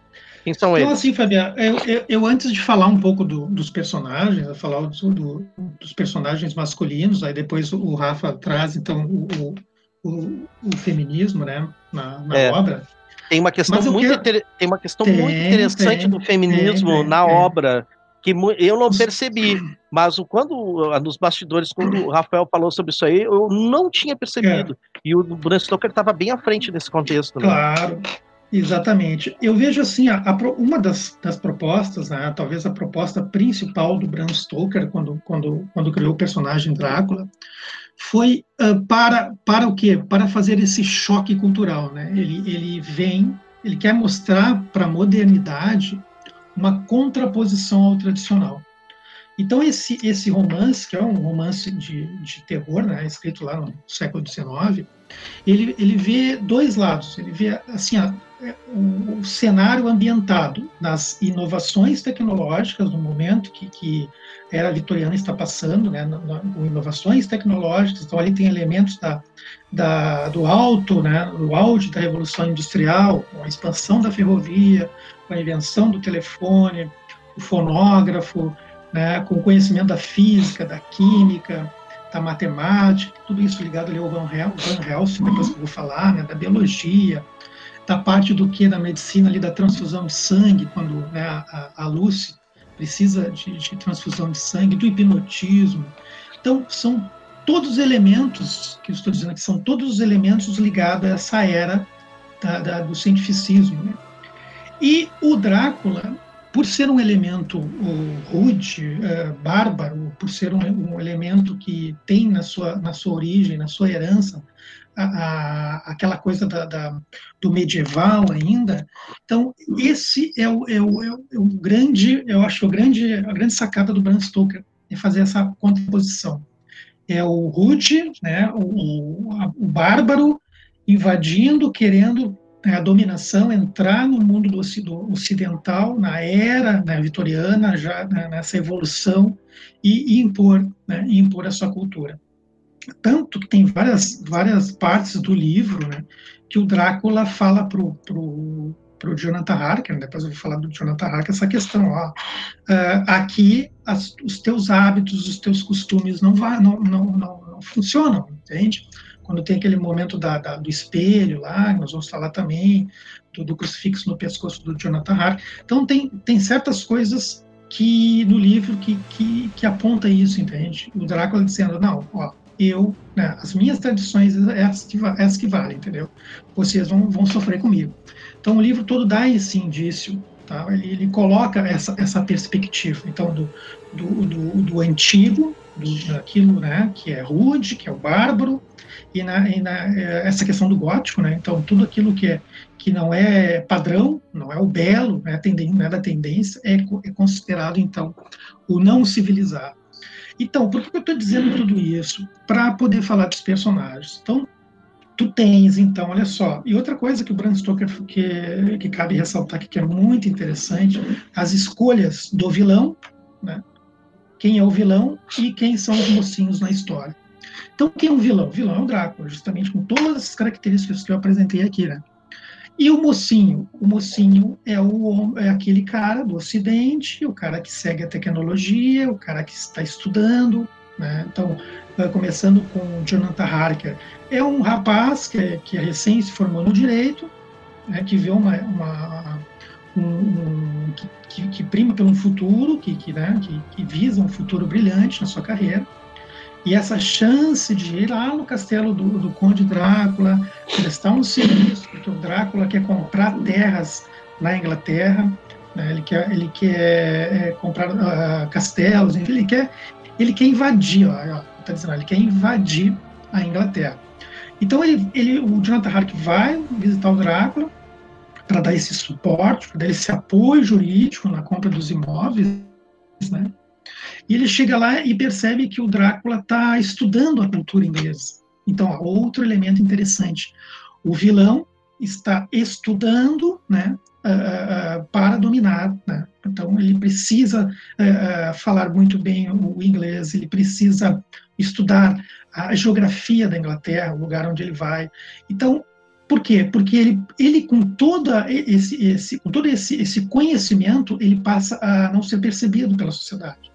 Quem 0.44 0.54
são 0.54 0.76
então, 0.76 0.88
eles? 0.88 1.00
assim, 1.00 1.14
Fabiano, 1.14 1.58
eu, 1.58 1.78
eu, 1.86 2.06
eu, 2.10 2.26
antes 2.26 2.52
de 2.52 2.60
falar 2.60 2.88
um 2.88 3.00
pouco 3.00 3.24
do, 3.24 3.46
dos 3.48 3.70
personagens, 3.70 4.58
falar 4.58 4.82
do, 4.82 5.10
do, 5.10 5.46
dos 5.80 5.94
personagens 5.94 6.54
masculinos, 6.54 7.24
aí 7.24 7.34
depois 7.34 7.72
o 7.72 7.94
Rafa 7.96 8.34
traz, 8.34 8.76
então, 8.76 9.06
o, 9.06 9.56
o, 10.04 10.48
o 10.64 10.78
feminismo, 10.78 11.46
né, 11.46 11.68
na, 11.94 12.20
na 12.20 12.38
é. 12.38 12.52
obra. 12.52 12.88
Tem 13.30 13.40
uma 13.40 13.52
questão, 13.52 13.82
muito, 13.92 14.20
quero... 14.22 14.42
tem 14.58 14.68
uma 14.68 14.80
questão 14.80 15.06
tem, 15.06 15.16
muito 15.16 15.38
interessante 15.38 16.02
tem, 16.02 16.10
do 16.10 16.20
feminismo 16.20 16.90
tem, 16.90 17.08
na 17.08 17.26
obra 17.26 17.88
que 18.22 18.36
eu 18.60 18.78
não 18.78 18.90
percebi, 18.92 19.60
mas 19.90 20.16
quando 20.30 20.54
nos 21.00 21.18
bastidores, 21.18 21.70
quando 21.74 22.06
o 22.06 22.12
Rafael 22.12 22.48
falou 22.52 22.70
sobre 22.70 22.92
isso 22.92 23.04
aí, 23.04 23.22
eu 23.22 23.48
não 23.50 23.90
tinha 23.90 24.16
percebido. 24.16 24.78
É. 24.96 25.00
E 25.04 25.16
o 25.16 25.24
Bram 25.24 25.58
Stoker 25.58 25.90
estava 25.90 26.14
bem 26.14 26.30
à 26.30 26.38
frente 26.38 26.72
nesse 26.72 26.90
contexto. 26.90 27.40
Né? 27.40 27.46
Claro, 27.46 28.02
exatamente. 28.52 29.36
Eu 29.42 29.56
vejo 29.56 29.82
assim, 29.82 30.10
a, 30.10 30.18
a, 30.18 30.34
uma 30.58 30.80
das, 30.80 31.18
das 31.22 31.38
propostas, 31.38 32.10
né, 32.10 32.34
talvez 32.36 32.66
a 32.66 32.72
proposta 32.72 33.24
principal 33.24 33.98
do 33.98 34.08
Bram 34.08 34.28
Stoker 34.30 34.90
quando, 34.90 35.22
quando, 35.26 35.70
quando 35.74 35.92
criou 35.92 36.14
o 36.14 36.18
personagem 36.18 36.74
Drácula, 36.74 37.30
foi 37.98 38.44
uh, 38.62 38.86
para, 38.88 39.34
para 39.46 39.68
o 39.68 39.76
quê? 39.76 39.98
Para 39.98 40.28
fazer 40.28 40.60
esse 40.60 40.84
choque 40.84 41.36
cultural. 41.36 41.94
Né? 41.94 42.12
Ele, 42.12 42.38
ele 42.50 42.82
vem, 42.82 43.40
ele 43.64 43.76
quer 43.76 43.94
mostrar 43.94 44.62
para 44.74 44.86
a 44.86 44.90
modernidade 44.90 46.02
uma 46.56 46.82
contraposição 46.84 47.82
ao 47.84 47.98
tradicional. 47.98 48.62
Então, 49.40 49.64
esse, 49.64 49.98
esse 50.04 50.30
romance, 50.30 50.88
que 50.88 50.96
é 50.96 51.02
um 51.02 51.14
romance 51.14 51.72
de, 51.72 52.06
de 52.18 52.44
terror, 52.44 52.84
né, 52.84 53.06
escrito 53.06 53.46
lá 53.46 53.60
no 53.60 53.74
século 53.88 54.24
XIX, 54.28 54.86
ele, 55.46 55.76
ele 55.78 55.96
vê 55.98 56.38
dois 56.38 56.76
lados. 56.76 57.18
Ele 57.18 57.32
vê 57.32 57.60
assim, 57.68 57.98
a, 57.98 58.14
o, 58.68 59.20
o, 59.20 59.26
cenário 59.26 59.88
ambientado 59.88 60.70
nas 60.80 61.22
inovações 61.22 62.02
tecnológicas 62.02 62.90
no 62.90 62.98
momento 62.98 63.52
que, 63.52 63.68
que 63.70 64.10
era 64.52 64.72
vitoriana 64.72 65.16
está 65.16 65.34
passando, 65.34 65.90
né, 65.90 66.08
com 66.54 66.66
inovações 66.66 67.28
tecnológicas. 67.28 68.04
Então, 68.04 68.20
ali 68.20 68.34
tem 68.34 68.48
elementos 68.48 68.98
da, 68.98 69.22
da, 69.72 70.30
do 70.30 70.46
alto, 70.46 71.02
né, 71.02 71.32
do 71.38 71.56
auge 71.56 71.92
da 71.92 72.02
revolução 72.02 72.50
industrial, 72.50 73.24
com 73.32 73.44
a 73.44 73.48
expansão 73.48 74.02
da 74.02 74.12
ferrovia, 74.12 74.90
com 75.28 75.34
a 75.34 75.40
invenção 75.40 75.90
do 75.90 76.00
telefone, 76.00 76.92
o 77.38 77.42
fonógrafo, 77.42 78.56
né, 78.92 79.22
com 79.22 79.36
o 79.36 79.44
conhecimento 79.44 79.88
da 79.88 79.98
física, 79.98 80.66
da 80.66 80.80
química, 80.80 81.72
da 82.12 82.22
matemática, 82.22 83.14
tudo 83.28 83.42
isso 83.42 83.64
ligado 83.64 83.90
ali 83.90 83.98
ao 83.98 84.10
Van, 84.10 84.30
Helsing, 84.32 85.24
depois 85.24 85.50
que 85.50 85.54
eu 85.54 85.60
vou 85.60 85.68
falar, 85.68 86.14
né, 86.14 86.24
da 86.24 86.36
biologia, 86.36 87.24
da 87.88 87.98
parte 87.98 88.34
do 88.34 88.48
que 88.50 88.68
da 88.68 88.80
medicina 88.80 89.30
ali 89.30 89.40
da 89.40 89.52
transfusão 89.52 90.06
de 90.06 90.14
sangue, 90.14 90.66
quando 90.74 90.94
né, 91.12 91.28
a, 91.28 91.70
a 91.76 91.88
Lucy 91.88 92.36
precisa 92.78 93.30
de, 93.32 93.58
de, 93.58 93.76
transfusão 93.76 94.32
de 94.32 94.38
sangue, 94.38 94.76
do 94.76 94.86
hipnotismo. 94.86 95.86
Então, 96.40 96.66
são 96.68 97.10
todos 97.46 97.72
os 97.72 97.78
elementos, 97.78 98.80
que 98.84 98.92
eu 98.92 98.96
estou 98.96 99.12
dizendo 99.12 99.32
aqui, 99.32 99.42
são 99.42 99.60
todos 99.60 99.90
os 99.90 100.00
elementos 100.00 100.58
ligados 100.58 101.10
a 101.10 101.14
essa 101.14 101.46
era 101.46 101.88
da, 102.42 102.60
da, 102.60 102.82
do 102.82 102.96
cientificismo. 102.96 103.82
Né? 103.84 103.94
E 104.82 105.10
o 105.22 105.36
Drácula, 105.36 106.16
por 106.52 106.66
ser 106.66 106.90
um 106.90 107.00
elemento 107.00 107.60
rude, 108.32 108.98
uh, 109.00 109.34
bárbaro, 109.42 110.12
por 110.20 110.30
ser 110.30 110.54
um, 110.54 111.00
elemento 111.00 111.58
que 111.58 111.96
tem 112.06 112.30
na 112.30 112.44
sua, 112.44 112.76
na 112.76 112.94
sua 112.94 113.14
origem, 113.14 113.58
na 113.58 113.68
sua 113.68 113.90
herança, 113.90 114.44
a, 114.96 115.04
a, 115.04 115.78
aquela 115.92 116.18
coisa 116.18 116.46
da, 116.46 116.66
da, 116.66 117.02
do 117.42 117.52
medieval 117.52 118.26
ainda. 118.32 118.86
Então, 119.24 119.54
esse 119.78 120.34
é 120.38 120.48
o, 120.50 120.68
é 120.68 120.82
o, 120.82 121.04
é 121.04 121.12
o, 121.12 121.26
é 121.34 121.40
o 121.40 121.46
grande, 121.46 122.24
eu 122.28 122.42
acho, 122.42 122.66
o 122.66 122.70
grande, 122.70 123.14
a 123.14 123.32
grande 123.32 123.54
sacada 123.54 123.94
do 123.94 124.02
Bram 124.02 124.20
Stoker, 124.20 124.64
é 124.90 124.96
fazer 124.96 125.22
essa 125.22 125.46
contraposição. 125.60 126.46
É 127.08 127.24
o 127.24 127.48
rude, 127.48 128.12
né, 128.22 128.52
o, 128.54 129.30
o 129.58 129.68
bárbaro, 129.68 130.40
invadindo, 130.88 131.72
querendo 131.72 132.38
a 132.66 132.80
dominação 132.80 133.52
entrar 133.52 134.08
no 134.08 134.20
mundo 134.20 134.50
do 134.50 135.12
ocidental, 135.12 136.00
na 136.00 136.22
era 136.22 136.84
né, 136.84 137.02
vitoriana, 137.02 137.76
já 137.76 138.08
né, 138.08 138.28
nessa 138.28 138.58
evolução, 138.58 139.38
e, 139.84 140.18
e 140.18 140.22
impor, 140.22 140.68
né, 140.88 141.04
e 141.08 141.18
impor 141.18 141.48
a 141.48 141.52
sua 141.52 141.72
cultura. 141.72 142.20
Tanto 143.02 143.40
que 143.40 143.48
tem 143.48 143.66
várias, 143.66 144.24
várias 144.28 144.72
partes 144.72 145.20
do 145.22 145.34
livro 145.34 145.88
né, 145.88 146.04
que 146.50 146.60
o 146.60 146.66
Drácula 146.66 147.26
fala 147.26 147.68
para 147.68 147.82
o 147.82 148.76
pro 149.02 149.16
Jonathan 149.16 149.56
Harker, 149.56 150.00
depois 150.00 150.24
eu 150.24 150.30
vou 150.30 150.38
falar 150.38 150.58
do 150.58 150.70
Jonathan 150.70 151.08
Harker, 151.08 151.32
essa 151.32 151.48
questão, 151.48 151.90
ó, 151.90 152.10
uh, 152.10 153.04
aqui 153.08 153.72
as, 153.84 154.16
os 154.24 154.40
teus 154.40 154.70
hábitos, 154.70 155.28
os 155.28 155.40
teus 155.40 155.64
costumes 155.64 156.22
não, 156.22 156.36
vai, 156.36 156.60
não, 156.60 156.80
não, 156.80 157.06
não, 157.06 157.42
não 157.42 157.62
funcionam, 157.64 158.28
entende? 158.44 158.88
Quando 159.32 159.44
tem 159.44 159.56
aquele 159.56 159.78
momento 159.78 160.18
da, 160.18 160.38
da, 160.38 160.58
do 160.58 160.70
espelho 160.70 161.40
lá, 161.40 161.74
nós 161.74 161.92
vamos 161.92 162.10
falar 162.10 162.32
também 162.32 162.90
do, 163.34 163.46
do, 163.46 163.56
crucifixo 163.56 164.10
no 164.10 164.18
pescoço 164.18 164.62
do 164.64 164.78
Jonathan 164.78 165.14
Hart. 165.14 165.42
Então 165.64 165.86
tem, 165.86 166.10
tem 166.26 166.38
certas 166.38 166.84
coisas 166.84 167.46
que 167.70 168.26
no 168.26 168.38
livro 168.38 168.76
que, 168.78 169.00
que, 169.10 169.50
que 169.56 169.66
aponta 169.66 170.10
isso, 170.10 170.42
entende? 170.42 170.92
O 170.94 171.06
Drácula 171.06 171.46
dizendo, 171.46 171.80
não, 171.80 172.06
ó, 172.14 172.34
eu, 172.60 172.94
né, 173.16 173.38
as 173.42 173.54
minhas 173.54 173.80
tradições 173.80 174.36
é 174.50 174.64
as 174.64 174.84
que, 174.84 175.00
é 175.18 175.24
as 175.24 175.38
que 175.38 175.48
valem, 175.48 175.78
entendeu? 175.78 176.10
Vocês 176.54 176.90
vão, 176.90 177.10
vão 177.10 177.26
sofrer 177.26 177.62
comigo. 177.62 177.94
Então 178.42 178.58
o 178.58 178.62
livro 178.62 178.84
todo 178.84 179.06
dá 179.06 179.30
esse 179.30 179.58
indício, 179.58 180.22
tá? 180.46 180.68
ele, 180.70 180.90
ele 180.90 181.08
coloca 181.08 181.62
essa, 181.62 181.96
essa 181.98 182.22
perspectiva, 182.22 183.02
então 183.08 183.34
do, 183.34 183.50
do, 183.94 184.26
do, 184.26 184.62
do 184.62 184.82
antigo, 184.82 185.56
do, 185.76 186.08
daquilo 186.08 186.60
né, 186.60 186.92
que 186.94 187.12
é 187.12 187.22
rude, 187.22 187.76
que 187.76 187.88
é 187.88 187.92
o 187.92 187.98
bárbaro, 187.98 188.62
e, 189.14 189.24
na, 189.24 189.50
e 189.50 189.62
na, 189.62 189.88
eh, 189.98 190.28
essa 190.28 190.46
questão 190.46 190.70
do 190.70 190.76
gótico, 190.76 191.22
né? 191.22 191.34
Então 191.34 191.62
tudo 191.62 191.84
aquilo 191.84 192.14
que 192.14 192.28
é 192.28 192.42
que 192.78 192.92
não 192.92 193.14
é 193.14 193.62
padrão, 193.62 194.20
não 194.34 194.52
é 194.52 194.58
o 194.58 194.66
belo, 194.66 195.22
né, 195.24 195.38
tendência, 195.38 195.76
não 195.76 195.86
é 195.86 195.90
da 195.90 196.00
tendência, 196.00 196.60
é, 196.64 196.78
é 197.06 197.12
considerado 197.12 197.80
então 197.80 198.16
o 198.68 198.80
não 198.80 199.06
civilizado. 199.06 199.76
Então, 200.40 200.68
por 200.68 200.82
que 200.82 200.96
eu 200.96 201.02
estou 201.02 201.16
dizendo 201.16 201.56
tudo 201.56 201.80
isso? 201.80 202.28
Para 202.48 202.74
poder 202.74 203.04
falar 203.04 203.28
dos 203.28 203.42
personagens. 203.42 204.20
Então, 204.24 204.48
tu 205.16 205.32
tens, 205.32 205.78
então, 205.78 206.10
olha 206.10 206.26
só. 206.26 206.64
E 206.66 206.74
outra 206.74 206.96
coisa 206.96 207.24
que 207.24 207.32
o 207.32 207.36
Bram 207.36 207.54
Stoker 207.54 207.88
que, 208.06 208.78
que 208.80 208.90
cabe 208.90 209.16
ressaltar 209.16 209.60
aqui, 209.60 209.70
que 209.70 209.78
é 209.78 209.86
muito 209.86 210.28
interessante, 210.28 211.00
as 211.36 211.54
escolhas 211.54 212.32
do 212.34 212.50
vilão, 212.50 212.98
né? 213.44 213.64
Quem 214.42 214.58
é 214.58 214.64
o 214.64 214.72
vilão 214.72 215.20
e 215.38 215.54
quem 215.54 215.78
são 215.78 215.94
os 215.94 216.10
mocinhos 216.10 216.60
na 216.60 216.72
história. 216.72 217.16
Então, 217.76 217.90
quem 217.90 218.10
é 218.10 218.12
um 218.12 218.18
vilão? 218.18 218.48
O 218.48 218.52
vilão 218.52 218.76
é 218.76 218.80
o 218.80 218.86
Drácula, 218.86 219.30
justamente 219.30 219.70
com 219.70 219.84
todas 219.84 220.18
as 220.18 220.34
características 220.34 221.04
que 221.04 221.12
eu 221.12 221.16
apresentei 221.16 221.62
aqui, 221.62 221.86
né? 221.86 222.02
E 222.80 222.90
o 222.90 223.00
mocinho? 223.00 223.70
O 223.72 223.86
mocinho 223.86 224.58
é, 224.66 224.82
o, 224.82 225.38
é 225.38 225.48
aquele 225.48 225.84
cara 225.84 226.24
do 226.24 226.38
Ocidente, 226.38 227.24
o 227.24 227.32
cara 227.32 227.62
que 227.62 227.72
segue 227.72 228.04
a 228.04 228.08
tecnologia, 228.08 229.12
o 229.12 229.16
cara 229.16 229.44
que 229.44 229.54
está 229.54 229.84
estudando, 229.84 230.68
né? 230.98 231.24
Então, 231.32 231.56
começando 232.12 232.62
com 232.74 233.04
Jonathan 233.06 233.46
Harker, 233.46 233.96
é 234.32 234.44
um 234.44 234.62
rapaz 234.62 235.28
que, 235.28 235.38
é, 235.38 235.58
que 235.64 235.78
é 235.78 235.82
recém 235.82 236.20
se 236.20 236.32
formou 236.32 236.64
no 236.64 236.74
direito, 236.74 237.30
né, 237.88 238.04
que 238.04 238.18
vê 238.18 238.32
uma, 238.32 238.58
uma 238.58 239.40
um, 239.96 240.02
um, 240.02 240.94
que, 241.30 241.48
que, 241.48 241.64
prima 241.64 241.94
pelo 241.94 242.14
futuro, 242.14 242.78
que, 242.78 242.96
que, 242.96 243.14
né, 243.14 243.40
que, 243.42 243.62
que 243.76 243.84
visa 243.84 244.22
um 244.22 244.28
futuro 244.28 244.66
brilhante 244.66 245.22
na 245.22 245.28
sua 245.28 245.42
carreira, 245.42 245.86
e 246.64 246.76
essa 246.76 247.00
chance 247.00 247.74
de 247.74 247.98
ir 247.98 248.10
lá 248.10 248.28
no 248.28 248.46
castelo 248.46 248.94
do, 248.94 249.18
do 249.18 249.32
Conde 249.32 249.64
Drácula, 249.64 250.40
prestar 250.76 251.12
um 251.12 251.24
serviço, 251.24 251.90
porque 251.90 252.10
o 252.10 252.14
Drácula 252.14 252.68
quer 252.68 252.84
comprar 252.84 253.38
terras 253.40 254.06
na 254.40 254.56
Inglaterra, 254.56 255.32
né? 255.76 255.92
ele 255.92 256.02
quer, 256.02 256.32
ele 256.32 256.52
quer 256.54 257.48
é, 257.48 257.52
comprar 257.60 257.90
uh, 257.90 258.50
castelos, 258.50 259.16
ele 259.16 259.44
quer, 259.46 259.72
ele 260.20 260.34
quer 260.34 260.46
invadir, 260.46 261.10
ó, 261.10 261.42
tá 261.66 261.74
dizendo, 261.74 261.94
ele 261.94 262.06
quer 262.06 262.20
invadir 262.20 262.96
a 263.34 263.42
Inglaterra. 263.42 263.98
Então 264.60 264.84
ele, 264.84 265.08
ele, 265.16 265.40
o 265.40 265.60
Jonathan 265.62 265.90
Hark 265.90 266.16
vai 266.16 266.62
visitar 266.78 267.10
o 267.10 267.16
Drácula 267.16 267.70
para 268.52 268.62
dar 268.62 268.74
esse 268.74 268.94
suporte, 268.94 269.70
para 269.70 269.80
dar 269.80 269.90
esse 269.90 270.12
apoio 270.12 270.64
jurídico 270.64 271.30
na 271.30 271.42
compra 271.42 271.70
dos 271.70 271.90
imóveis, 271.90 272.62
né? 273.32 273.52
E 274.28 274.36
ele 274.36 274.48
chega 274.48 274.78
lá 274.78 275.02
e 275.02 275.16
percebe 275.16 275.68
que 275.68 275.82
o 275.82 275.88
Drácula 275.88 276.38
está 276.38 276.78
estudando 276.78 277.42
a 277.42 277.50
cultura 277.50 277.86
inglesa. 277.86 278.36
Então, 278.68 278.88
ó, 278.90 279.04
outro 279.04 279.44
elemento 279.44 279.82
interessante. 279.82 280.54
O 281.04 281.14
vilão 281.14 281.66
está 282.00 282.48
estudando 282.52 283.60
né, 283.70 283.98
uh, 284.26 285.02
uh, 285.02 285.06
para 285.12 285.38
dominar. 285.38 285.96
Né? 286.08 286.28
Então, 286.46 286.80
ele 286.80 286.98
precisa 286.98 287.68
uh, 287.68 288.54
falar 288.54 288.90
muito 288.90 289.18
bem 289.18 289.52
o 289.52 289.82
inglês, 289.82 290.34
ele 290.34 290.48
precisa 290.48 291.24
estudar 291.58 292.24
a 292.54 292.74
geografia 292.76 293.48
da 293.48 293.58
Inglaterra, 293.58 294.14
o 294.14 294.20
lugar 294.20 294.48
onde 294.48 294.64
ele 294.64 294.74
vai. 294.74 295.10
Então, 295.50 295.84
por 296.32 296.40
quê? 296.40 296.64
Porque 296.64 296.96
ele, 296.96 297.22
ele 297.38 297.62
com, 297.64 297.82
toda 297.82 298.50
esse, 298.50 298.96
esse, 299.04 299.38
com 299.40 299.52
todo 299.52 299.68
esse, 299.68 300.02
esse 300.02 300.22
conhecimento, 300.28 301.18
ele 301.20 301.42
passa 301.42 301.78
a 301.82 302.12
não 302.14 302.24
ser 302.24 302.38
percebido 302.40 302.96
pela 302.96 303.12
sociedade 303.12 303.72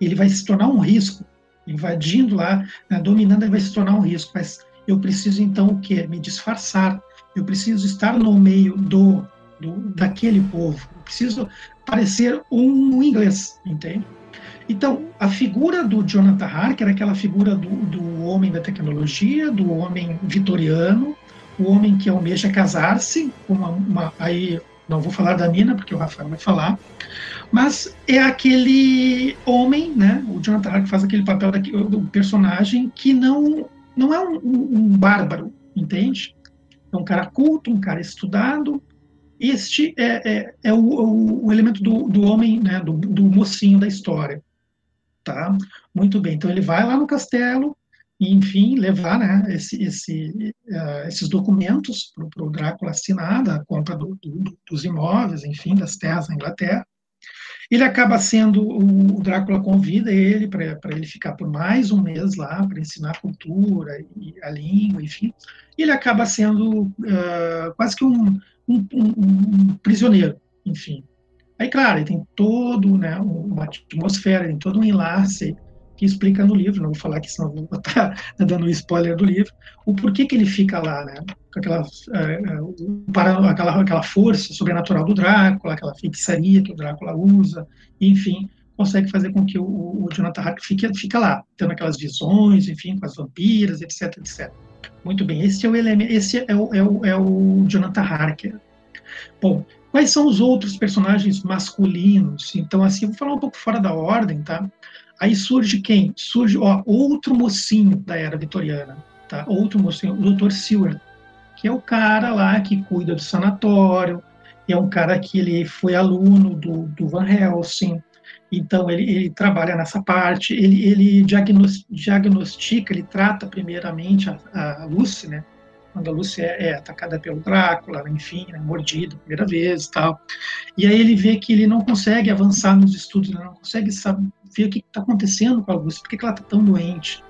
ele 0.00 0.14
vai 0.14 0.28
se 0.28 0.44
tornar 0.44 0.68
um 0.68 0.78
risco. 0.78 1.24
Invadindo 1.66 2.34
lá, 2.34 2.64
né, 2.88 2.98
dominando, 2.98 3.42
ele 3.42 3.50
vai 3.50 3.60
se 3.60 3.72
tornar 3.72 3.94
um 3.94 4.00
risco. 4.00 4.32
Mas 4.34 4.60
eu 4.88 4.98
preciso, 4.98 5.42
então, 5.42 5.68
o 5.68 5.78
quê? 5.80 6.06
Me 6.08 6.18
disfarçar. 6.18 7.00
Eu 7.36 7.44
preciso 7.44 7.86
estar 7.86 8.18
no 8.18 8.38
meio 8.38 8.76
do, 8.76 9.24
do 9.60 9.72
daquele 9.94 10.40
povo. 10.40 10.88
Eu 10.96 11.02
preciso 11.02 11.48
parecer 11.86 12.40
um 12.50 13.02
inglês, 13.02 13.60
entende? 13.66 14.04
Então, 14.68 15.06
a 15.18 15.28
figura 15.28 15.84
do 15.84 16.02
Jonathan 16.02 16.46
Harker, 16.46 16.88
aquela 16.88 17.14
figura 17.14 17.54
do, 17.54 17.68
do 17.68 18.22
homem 18.22 18.50
da 18.50 18.60
tecnologia, 18.60 19.50
do 19.50 19.70
homem 19.70 20.18
vitoriano, 20.22 21.16
o 21.60 21.70
homem 21.70 21.96
que 21.96 22.08
almeja 22.08 22.50
casar-se, 22.50 23.32
uma, 23.48 23.68
uma, 23.68 24.12
aí 24.18 24.60
não 24.88 25.00
vou 25.00 25.12
falar 25.12 25.34
da 25.34 25.46
Nina, 25.46 25.74
porque 25.74 25.94
o 25.94 25.98
Rafael 25.98 26.28
vai 26.28 26.38
falar, 26.38 26.78
mas 27.52 27.96
é 28.08 28.18
aquele 28.18 29.36
homem, 29.44 29.92
né? 29.94 30.24
O 30.28 30.40
Jonathan 30.40 30.70
Harker 30.70 30.88
faz 30.88 31.04
aquele 31.04 31.24
papel 31.24 31.50
do 31.52 32.00
personagem 32.02 32.90
que 32.94 33.12
não 33.12 33.68
não 33.96 34.14
é 34.14 34.20
um, 34.20 34.40
um, 34.42 34.88
bárbaro, 34.96 35.52
entende? 35.76 36.34
É 36.92 36.96
um 36.96 37.04
cara 37.04 37.26
culto, 37.26 37.70
um 37.70 37.80
cara 37.80 38.00
estudado. 38.00 38.82
Este 39.38 39.94
é, 39.98 40.38
é, 40.38 40.54
é 40.64 40.72
o, 40.72 41.44
o, 41.44 41.52
elemento 41.52 41.82
do, 41.82 42.08
do 42.08 42.22
homem, 42.22 42.60
né? 42.60 42.80
Do, 42.80 42.92
do 42.92 43.24
mocinho 43.24 43.78
da 43.78 43.86
história, 43.86 44.42
tá? 45.22 45.56
Muito 45.94 46.20
bem. 46.20 46.34
Então 46.34 46.50
ele 46.50 46.60
vai 46.60 46.86
lá 46.86 46.96
no 46.96 47.06
castelo 47.06 47.76
e, 48.20 48.34
enfim, 48.34 48.76
levar 48.76 49.18
né, 49.18 49.46
esse, 49.48 49.82
esse, 49.82 50.54
uh, 50.68 51.08
esses 51.08 51.26
documentos 51.26 52.12
para 52.14 52.44
o 52.44 52.50
Drácula 52.50 52.90
assinar 52.90 53.48
a 53.48 53.64
compra 53.64 53.96
do, 53.96 54.18
do, 54.22 54.58
dos 54.70 54.84
imóveis, 54.84 55.42
enfim, 55.42 55.74
das 55.74 55.96
terras 55.96 56.28
na 56.28 56.34
Inglaterra. 56.34 56.86
Ele 57.70 57.82
acaba 57.82 58.18
sendo, 58.18 58.68
o 58.68 59.22
Drácula 59.22 59.62
convida 59.62 60.12
ele 60.12 60.48
para 60.48 60.76
ele 60.90 61.06
ficar 61.06 61.32
por 61.32 61.48
mais 61.48 61.90
um 61.90 62.02
mês 62.02 62.34
lá, 62.36 62.66
para 62.66 62.80
ensinar 62.80 63.12
a 63.12 63.20
cultura 63.20 64.04
e 64.16 64.34
a 64.42 64.50
língua, 64.50 65.02
enfim. 65.02 65.32
Ele 65.78 65.90
acaba 65.90 66.26
sendo 66.26 66.82
uh, 66.82 67.74
quase 67.76 67.96
que 67.96 68.04
um, 68.04 68.38
um, 68.68 68.86
um, 68.92 69.14
um, 69.16 69.78
prisioneiro, 69.82 70.38
enfim. 70.66 71.04
Aí, 71.58 71.70
claro, 71.70 72.04
tem 72.04 72.26
todo, 72.36 72.98
né, 72.98 73.16
uma 73.18 73.64
atmosfera, 73.64 74.46
tem 74.46 74.58
todo 74.58 74.80
um 74.80 74.84
enlace 74.84 75.56
que 76.00 76.06
explica 76.06 76.46
no 76.46 76.54
livro, 76.54 76.80
não 76.80 76.92
vou 76.92 76.98
falar 76.98 77.18
aqui, 77.18 77.30
senão 77.30 77.50
vou 77.50 77.68
estar 77.76 78.18
dando 78.38 78.64
um 78.64 78.70
spoiler 78.70 79.14
do 79.14 79.26
livro, 79.26 79.52
o 79.84 79.94
porquê 79.94 80.24
que 80.24 80.34
ele 80.34 80.46
fica 80.46 80.78
lá, 80.78 81.04
né? 81.04 81.16
Com 81.52 81.60
aquela, 81.60 81.84
para, 83.12 83.50
aquela, 83.50 83.80
aquela 83.82 84.02
força 84.02 84.54
sobrenatural 84.54 85.04
do 85.04 85.12
Drácula, 85.12 85.74
aquela 85.74 85.94
feitiçaria 85.94 86.62
que 86.62 86.72
o 86.72 86.74
Drácula 86.74 87.14
usa, 87.14 87.68
enfim, 88.00 88.48
consegue 88.78 89.10
fazer 89.10 89.30
com 89.30 89.44
que 89.44 89.58
o, 89.58 89.62
o 89.62 90.08
Jonathan 90.10 90.40
Harker 90.40 90.64
fique, 90.64 90.94
fique 90.94 91.18
lá, 91.18 91.44
tendo 91.58 91.72
aquelas 91.72 91.98
visões, 91.98 92.66
enfim, 92.66 92.98
com 92.98 93.04
as 93.04 93.16
vampiras, 93.16 93.82
etc, 93.82 94.16
etc. 94.16 94.50
Muito 95.04 95.22
bem, 95.22 95.42
esse 95.42 95.66
é 95.66 95.68
o 95.68 95.76
elemento, 95.76 96.10
esse 96.10 96.38
é 96.48 96.56
o, 96.56 96.74
é 96.74 96.82
o, 96.82 97.04
é 97.04 97.14
o 97.14 97.66
Jonathan 97.68 98.00
Harker. 98.00 98.58
Bom, 99.38 99.66
quais 99.92 100.08
são 100.08 100.26
os 100.26 100.40
outros 100.40 100.78
personagens 100.78 101.42
masculinos? 101.42 102.56
Então, 102.56 102.82
assim, 102.82 103.04
vou 103.04 103.16
falar 103.16 103.34
um 103.34 103.38
pouco 103.38 103.58
fora 103.58 103.78
da 103.78 103.92
ordem, 103.92 104.40
tá? 104.40 104.66
Aí 105.20 105.36
surge 105.36 105.80
quem? 105.80 106.12
Surge 106.16 106.56
ó, 106.56 106.82
outro 106.86 107.34
mocinho 107.34 107.96
da 107.96 108.16
era 108.16 108.36
vitoriana, 108.36 108.96
tá? 109.28 109.44
Outro 109.46 109.78
mocinho, 109.78 110.14
o 110.14 110.34
Dr. 110.34 110.50
Seward, 110.50 111.00
que 111.56 111.68
é 111.68 111.72
o 111.72 111.80
cara 111.80 112.32
lá 112.32 112.58
que 112.60 112.82
cuida 112.84 113.14
do 113.14 113.20
sanatório, 113.20 114.22
é 114.72 114.76
um 114.76 114.88
cara 114.88 115.18
que 115.18 115.38
ele 115.38 115.64
foi 115.64 115.94
aluno 115.94 116.54
do, 116.54 116.86
do 116.88 117.08
Van 117.08 117.28
Helsing, 117.28 118.02
então 118.50 118.90
ele, 118.90 119.02
ele 119.02 119.30
trabalha 119.30 119.76
nessa 119.76 120.02
parte, 120.02 120.54
ele, 120.54 120.84
ele 120.84 121.22
diagnostica, 121.22 122.92
ele 122.92 123.02
trata 123.02 123.46
primeiramente 123.46 124.28
a, 124.28 124.82
a 124.82 124.84
Lucy, 124.86 125.28
né? 125.28 125.44
Quando 125.92 126.08
a 126.08 126.12
Lucy 126.12 126.42
é, 126.42 126.68
é 126.68 126.74
atacada 126.74 127.18
pelo 127.18 127.40
Drácula, 127.40 128.04
enfim, 128.08 128.46
né, 128.50 128.58
mordida 128.58 129.16
primeira 129.16 129.46
vez 129.46 129.84
e 129.84 129.90
tal. 129.90 130.20
E 130.76 130.86
aí 130.86 131.00
ele 131.00 131.16
vê 131.16 131.36
que 131.36 131.52
ele 131.52 131.66
não 131.66 131.80
consegue 131.80 132.30
avançar 132.30 132.76
nos 132.76 132.94
estudos, 132.94 133.30
ele 133.30 133.38
não 133.38 133.54
consegue 133.54 133.90
saber, 133.90 134.26
o 134.26 134.52
que 134.52 134.78
está 134.78 135.00
acontecendo 135.00 135.62
com 135.62 135.72
a 135.72 135.74
Lucy, 135.74 136.00
por 136.00 136.08
que 136.08 136.24
ela 136.24 136.32
está 136.32 136.44
tão 136.44 136.64
doente. 136.64 137.22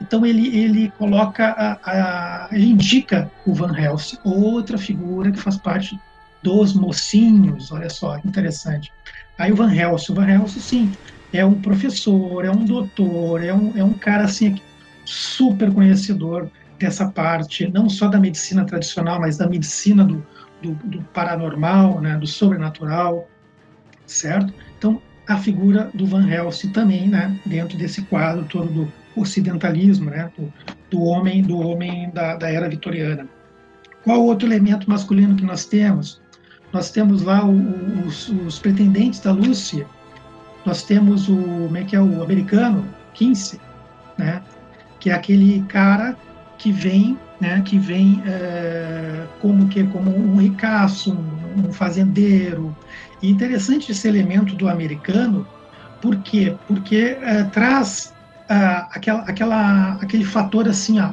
Então 0.00 0.24
ele, 0.26 0.56
ele 0.56 0.90
coloca, 0.98 1.46
a, 1.46 1.78
a, 1.84 2.48
ele 2.52 2.66
indica 2.66 3.30
o 3.46 3.54
Van 3.54 3.76
Helsing, 3.76 4.18
outra 4.24 4.76
figura 4.76 5.30
que 5.30 5.38
faz 5.38 5.56
parte 5.56 5.98
dos 6.42 6.74
mocinhos, 6.74 7.72
olha 7.72 7.88
só, 7.88 8.18
que 8.18 8.28
interessante. 8.28 8.92
Aí 9.38 9.52
o 9.52 9.56
Van 9.56 9.72
Helsing, 9.72 10.12
o 10.12 10.14
Van 10.14 10.28
Helsing, 10.28 10.60
sim, 10.60 10.92
é 11.32 11.44
um 11.44 11.60
professor, 11.60 12.44
é 12.44 12.50
um 12.50 12.64
doutor, 12.64 13.42
é 13.42 13.52
um, 13.52 13.72
é 13.76 13.82
um 13.82 13.92
cara, 13.92 14.24
assim, 14.24 14.60
super 15.04 15.72
conhecedor 15.72 16.50
dessa 16.84 17.08
parte, 17.08 17.66
não 17.72 17.88
só 17.88 18.08
da 18.08 18.20
medicina 18.20 18.62
tradicional, 18.64 19.18
mas 19.18 19.38
da 19.38 19.48
medicina 19.48 20.04
do, 20.04 20.24
do, 20.60 20.72
do 20.84 21.02
paranormal, 21.14 21.98
né, 22.00 22.18
do 22.18 22.26
sobrenatural, 22.26 23.26
certo? 24.06 24.52
Então, 24.76 25.00
a 25.26 25.38
figura 25.38 25.90
do 25.94 26.06
Van 26.06 26.28
Helsing 26.28 26.72
também, 26.72 27.08
né, 27.08 27.34
dentro 27.46 27.78
desse 27.78 28.02
quadro 28.02 28.44
todo 28.44 28.68
do 28.68 28.92
ocidentalismo, 29.16 30.10
né, 30.10 30.30
do, 30.36 30.52
do 30.90 31.02
homem, 31.04 31.42
do 31.42 31.58
homem 31.58 32.10
da, 32.10 32.36
da 32.36 32.50
era 32.50 32.68
vitoriana. 32.68 33.26
Qual 34.02 34.22
outro 34.22 34.46
elemento 34.46 34.88
masculino 34.88 35.34
que 35.34 35.44
nós 35.44 35.64
temos? 35.64 36.20
Nós 36.70 36.90
temos 36.90 37.22
lá 37.22 37.46
o, 37.46 38.06
os, 38.06 38.28
os, 38.28 38.58
pretendentes 38.58 39.20
da 39.20 39.32
Lúcia, 39.32 39.86
nós 40.66 40.82
temos 40.82 41.30
o, 41.30 41.36
como 41.36 41.76
é 41.78 41.84
que 41.84 41.96
é 41.96 42.00
o 42.00 42.22
americano, 42.22 42.86
Kinsey, 43.14 43.58
né? 44.18 44.42
Que 45.00 45.08
é 45.08 45.14
aquele 45.14 45.62
cara 45.62 46.16
que 46.64 46.72
vem, 46.72 47.18
né? 47.38 47.60
Que 47.62 47.78
vem 47.78 48.22
é, 48.24 49.26
como 49.38 49.68
que 49.68 49.84
como 49.84 50.10
um 50.10 50.36
ricaço, 50.36 51.12
um, 51.12 51.68
um 51.68 51.72
fazendeiro. 51.74 52.74
E 53.20 53.28
interessante 53.28 53.92
esse 53.92 54.08
elemento 54.08 54.54
do 54.54 54.66
americano, 54.66 55.46
por 56.00 56.16
quê? 56.22 56.56
Porque 56.66 57.18
é, 57.20 57.44
traz 57.44 58.14
ah, 58.48 58.88
aquela, 58.92 59.20
aquela, 59.24 59.92
aquele 60.00 60.24
fator 60.24 60.66
assim, 60.66 60.98
ó, 61.00 61.12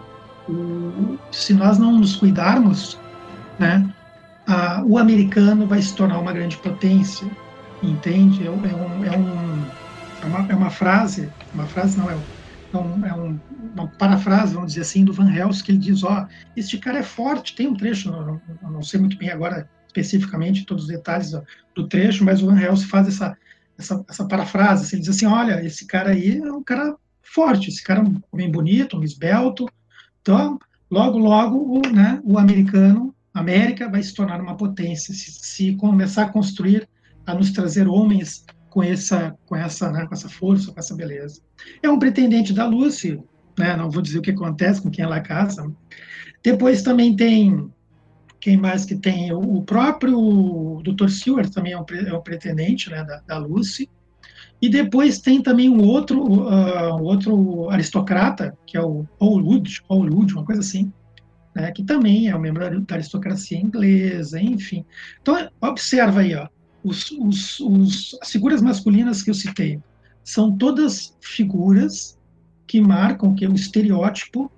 o, 0.49 1.18
se 1.34 1.54
nós 1.54 1.78
não 1.78 1.99
nos 1.99 2.16
cuidarmos, 2.16 2.97
né? 3.60 3.86
ah, 4.47 4.82
o 4.86 4.97
americano 4.97 5.68
vai 5.68 5.82
se 5.82 5.93
tornar 5.93 6.18
uma 6.18 6.32
grande 6.32 6.56
potência, 6.60 7.28
entende? 7.84 8.43
É, 8.43 8.47
é, 8.47 8.52
um, 8.52 9.06
é, 9.06 9.18
um, 9.18 9.66
é, 10.22 10.26
uma, 10.26 10.47
é 10.47 10.56
uma 10.56 10.70
frase, 10.70 11.30
uma 11.54 11.66
frase 11.66 11.97
não, 11.97 12.10
é, 12.10 12.16
é, 12.74 12.80
um, 12.80 13.05
é 13.05 13.13
um, 13.13 13.39
uma 13.74 13.88
parafrase, 13.88 14.53
vamos 14.53 14.69
dizer 14.69 14.82
assim, 14.82 15.05
do 15.05 15.13
Van 15.13 15.32
Helsing, 15.32 15.63
que 15.63 15.72
ele 15.72 15.78
diz, 15.78 16.03
ó, 16.03 16.24
oh, 16.24 16.28
este 16.55 16.78
cara 16.78 16.99
é 16.99 17.03
forte, 17.03 17.55
tem 17.55 17.67
um 17.67 17.76
trecho, 17.76 18.11
não, 18.11 18.41
não 18.61 18.84
sei 18.84 18.99
muito 18.99 19.17
bem 19.17 19.30
agora 19.30 19.69
especificamente 19.88 20.65
todos 20.65 20.86
os 20.86 20.89
detalhes 20.89 21.32
do 21.76 21.88
trecho, 21.88 22.24
mas 22.24 22.41
o 22.41 22.47
Van 22.47 22.59
Helsing 22.59 22.88
faz 22.88 23.07
essa, 23.07 23.38
essa, 23.78 24.03
essa 24.09 24.28
parafrase, 24.28 24.86
assim, 24.86 24.95
ele 24.97 25.05
diz 25.05 25.15
assim, 25.15 25.26
olha, 25.26 25.63
esse 25.65 25.86
cara 25.86 26.11
aí 26.11 26.38
é 26.38 26.51
um 26.51 26.63
cara 26.63 26.95
forte, 27.22 27.69
esse 27.69 27.84
cara 27.84 27.99
é 27.99 28.03
um 28.03 28.22
homem 28.32 28.51
bonito, 28.51 28.97
um 28.97 29.03
esbelto, 29.03 29.67
então, 30.22 30.59
logo, 30.89 31.17
logo, 31.17 31.57
o, 31.57 31.82
né, 31.91 32.22
o 32.24 32.38
americano 32.38 33.13
a 33.34 33.39
América 33.39 33.89
vai 33.89 34.03
se 34.03 34.13
tornar 34.13 34.41
uma 34.41 34.57
potência 34.57 35.13
se, 35.13 35.32
se, 35.32 35.76
começar 35.76 36.24
a 36.24 36.30
construir, 36.30 36.88
a 37.26 37.34
nos 37.34 37.51
trazer 37.51 37.88
homens 37.88 38.45
com 38.72 38.82
essa, 38.82 39.38
com 39.45 39.55
essa, 39.55 39.91
né, 39.91 40.07
com 40.07 40.13
essa 40.13 40.30
força, 40.30 40.72
com 40.72 40.80
essa 40.80 40.95
beleza. 40.95 41.41
É 41.84 41.89
um 41.89 41.99
pretendente 41.99 42.53
da 42.53 42.65
Lucy, 42.65 43.22
né? 43.59 43.76
Não 43.76 43.91
vou 43.91 44.01
dizer 44.01 44.17
o 44.17 44.22
que 44.22 44.32
acontece 44.32 44.82
com 44.82 44.89
quem 44.89 45.03
ela 45.03 45.19
casa. 45.19 45.69
Depois 46.41 46.82
também 46.82 47.15
tem 47.15 47.69
quem 48.39 48.57
mais 48.57 48.86
que 48.86 48.95
tem 48.95 49.32
o 49.32 49.61
próprio 49.61 50.82
Dr. 50.84 51.09
Seward 51.09 51.51
também 51.51 51.74
é 51.74 51.80
um, 51.80 51.86
é 52.07 52.13
um 52.13 52.22
pretendente, 52.22 52.89
né, 52.89 53.03
da, 53.03 53.22
da 53.28 53.38
Lucy. 53.38 53.88
E 54.59 54.69
depois 54.69 55.19
tem 55.19 55.43
também 55.43 55.69
um 55.69 55.84
outro, 55.84 56.24
uh, 56.24 57.03
outro 57.03 57.69
aristocrata, 57.69 58.57
que 58.65 58.78
é 58.78 58.82
o 58.82 59.05
Paul 59.19 59.43
Wood, 59.43 59.84
Paul 59.88 60.05
Wood, 60.11 60.34
uma 60.34 60.45
coisa 60.45 60.61
assim, 60.61 60.91
né, 61.53 61.72
que 61.72 61.84
também 61.84 62.30
é 62.30 62.36
um 62.36 62.39
membro 62.39 62.82
da 62.82 62.95
aristocracia 62.95 63.59
inglesa, 63.59 64.41
enfim. 64.41 64.86
Então, 65.22 65.49
observa 65.59 66.22
aí, 66.22 66.34
ó, 66.34 66.47
os, 66.84 67.11
os, 67.11 67.59
os, 67.59 68.17
as 68.21 68.32
figuras 68.32 68.61
masculinas 68.61 69.21
que 69.21 69.29
eu 69.29 69.34
citei 69.34 69.79
são 70.23 70.55
todas 70.55 71.15
figuras 71.19 72.17
que 72.67 72.79
marcam 72.79 73.36
que 73.36 73.45
é 73.45 73.49
o 73.49 73.55
estereótipo 73.55 74.51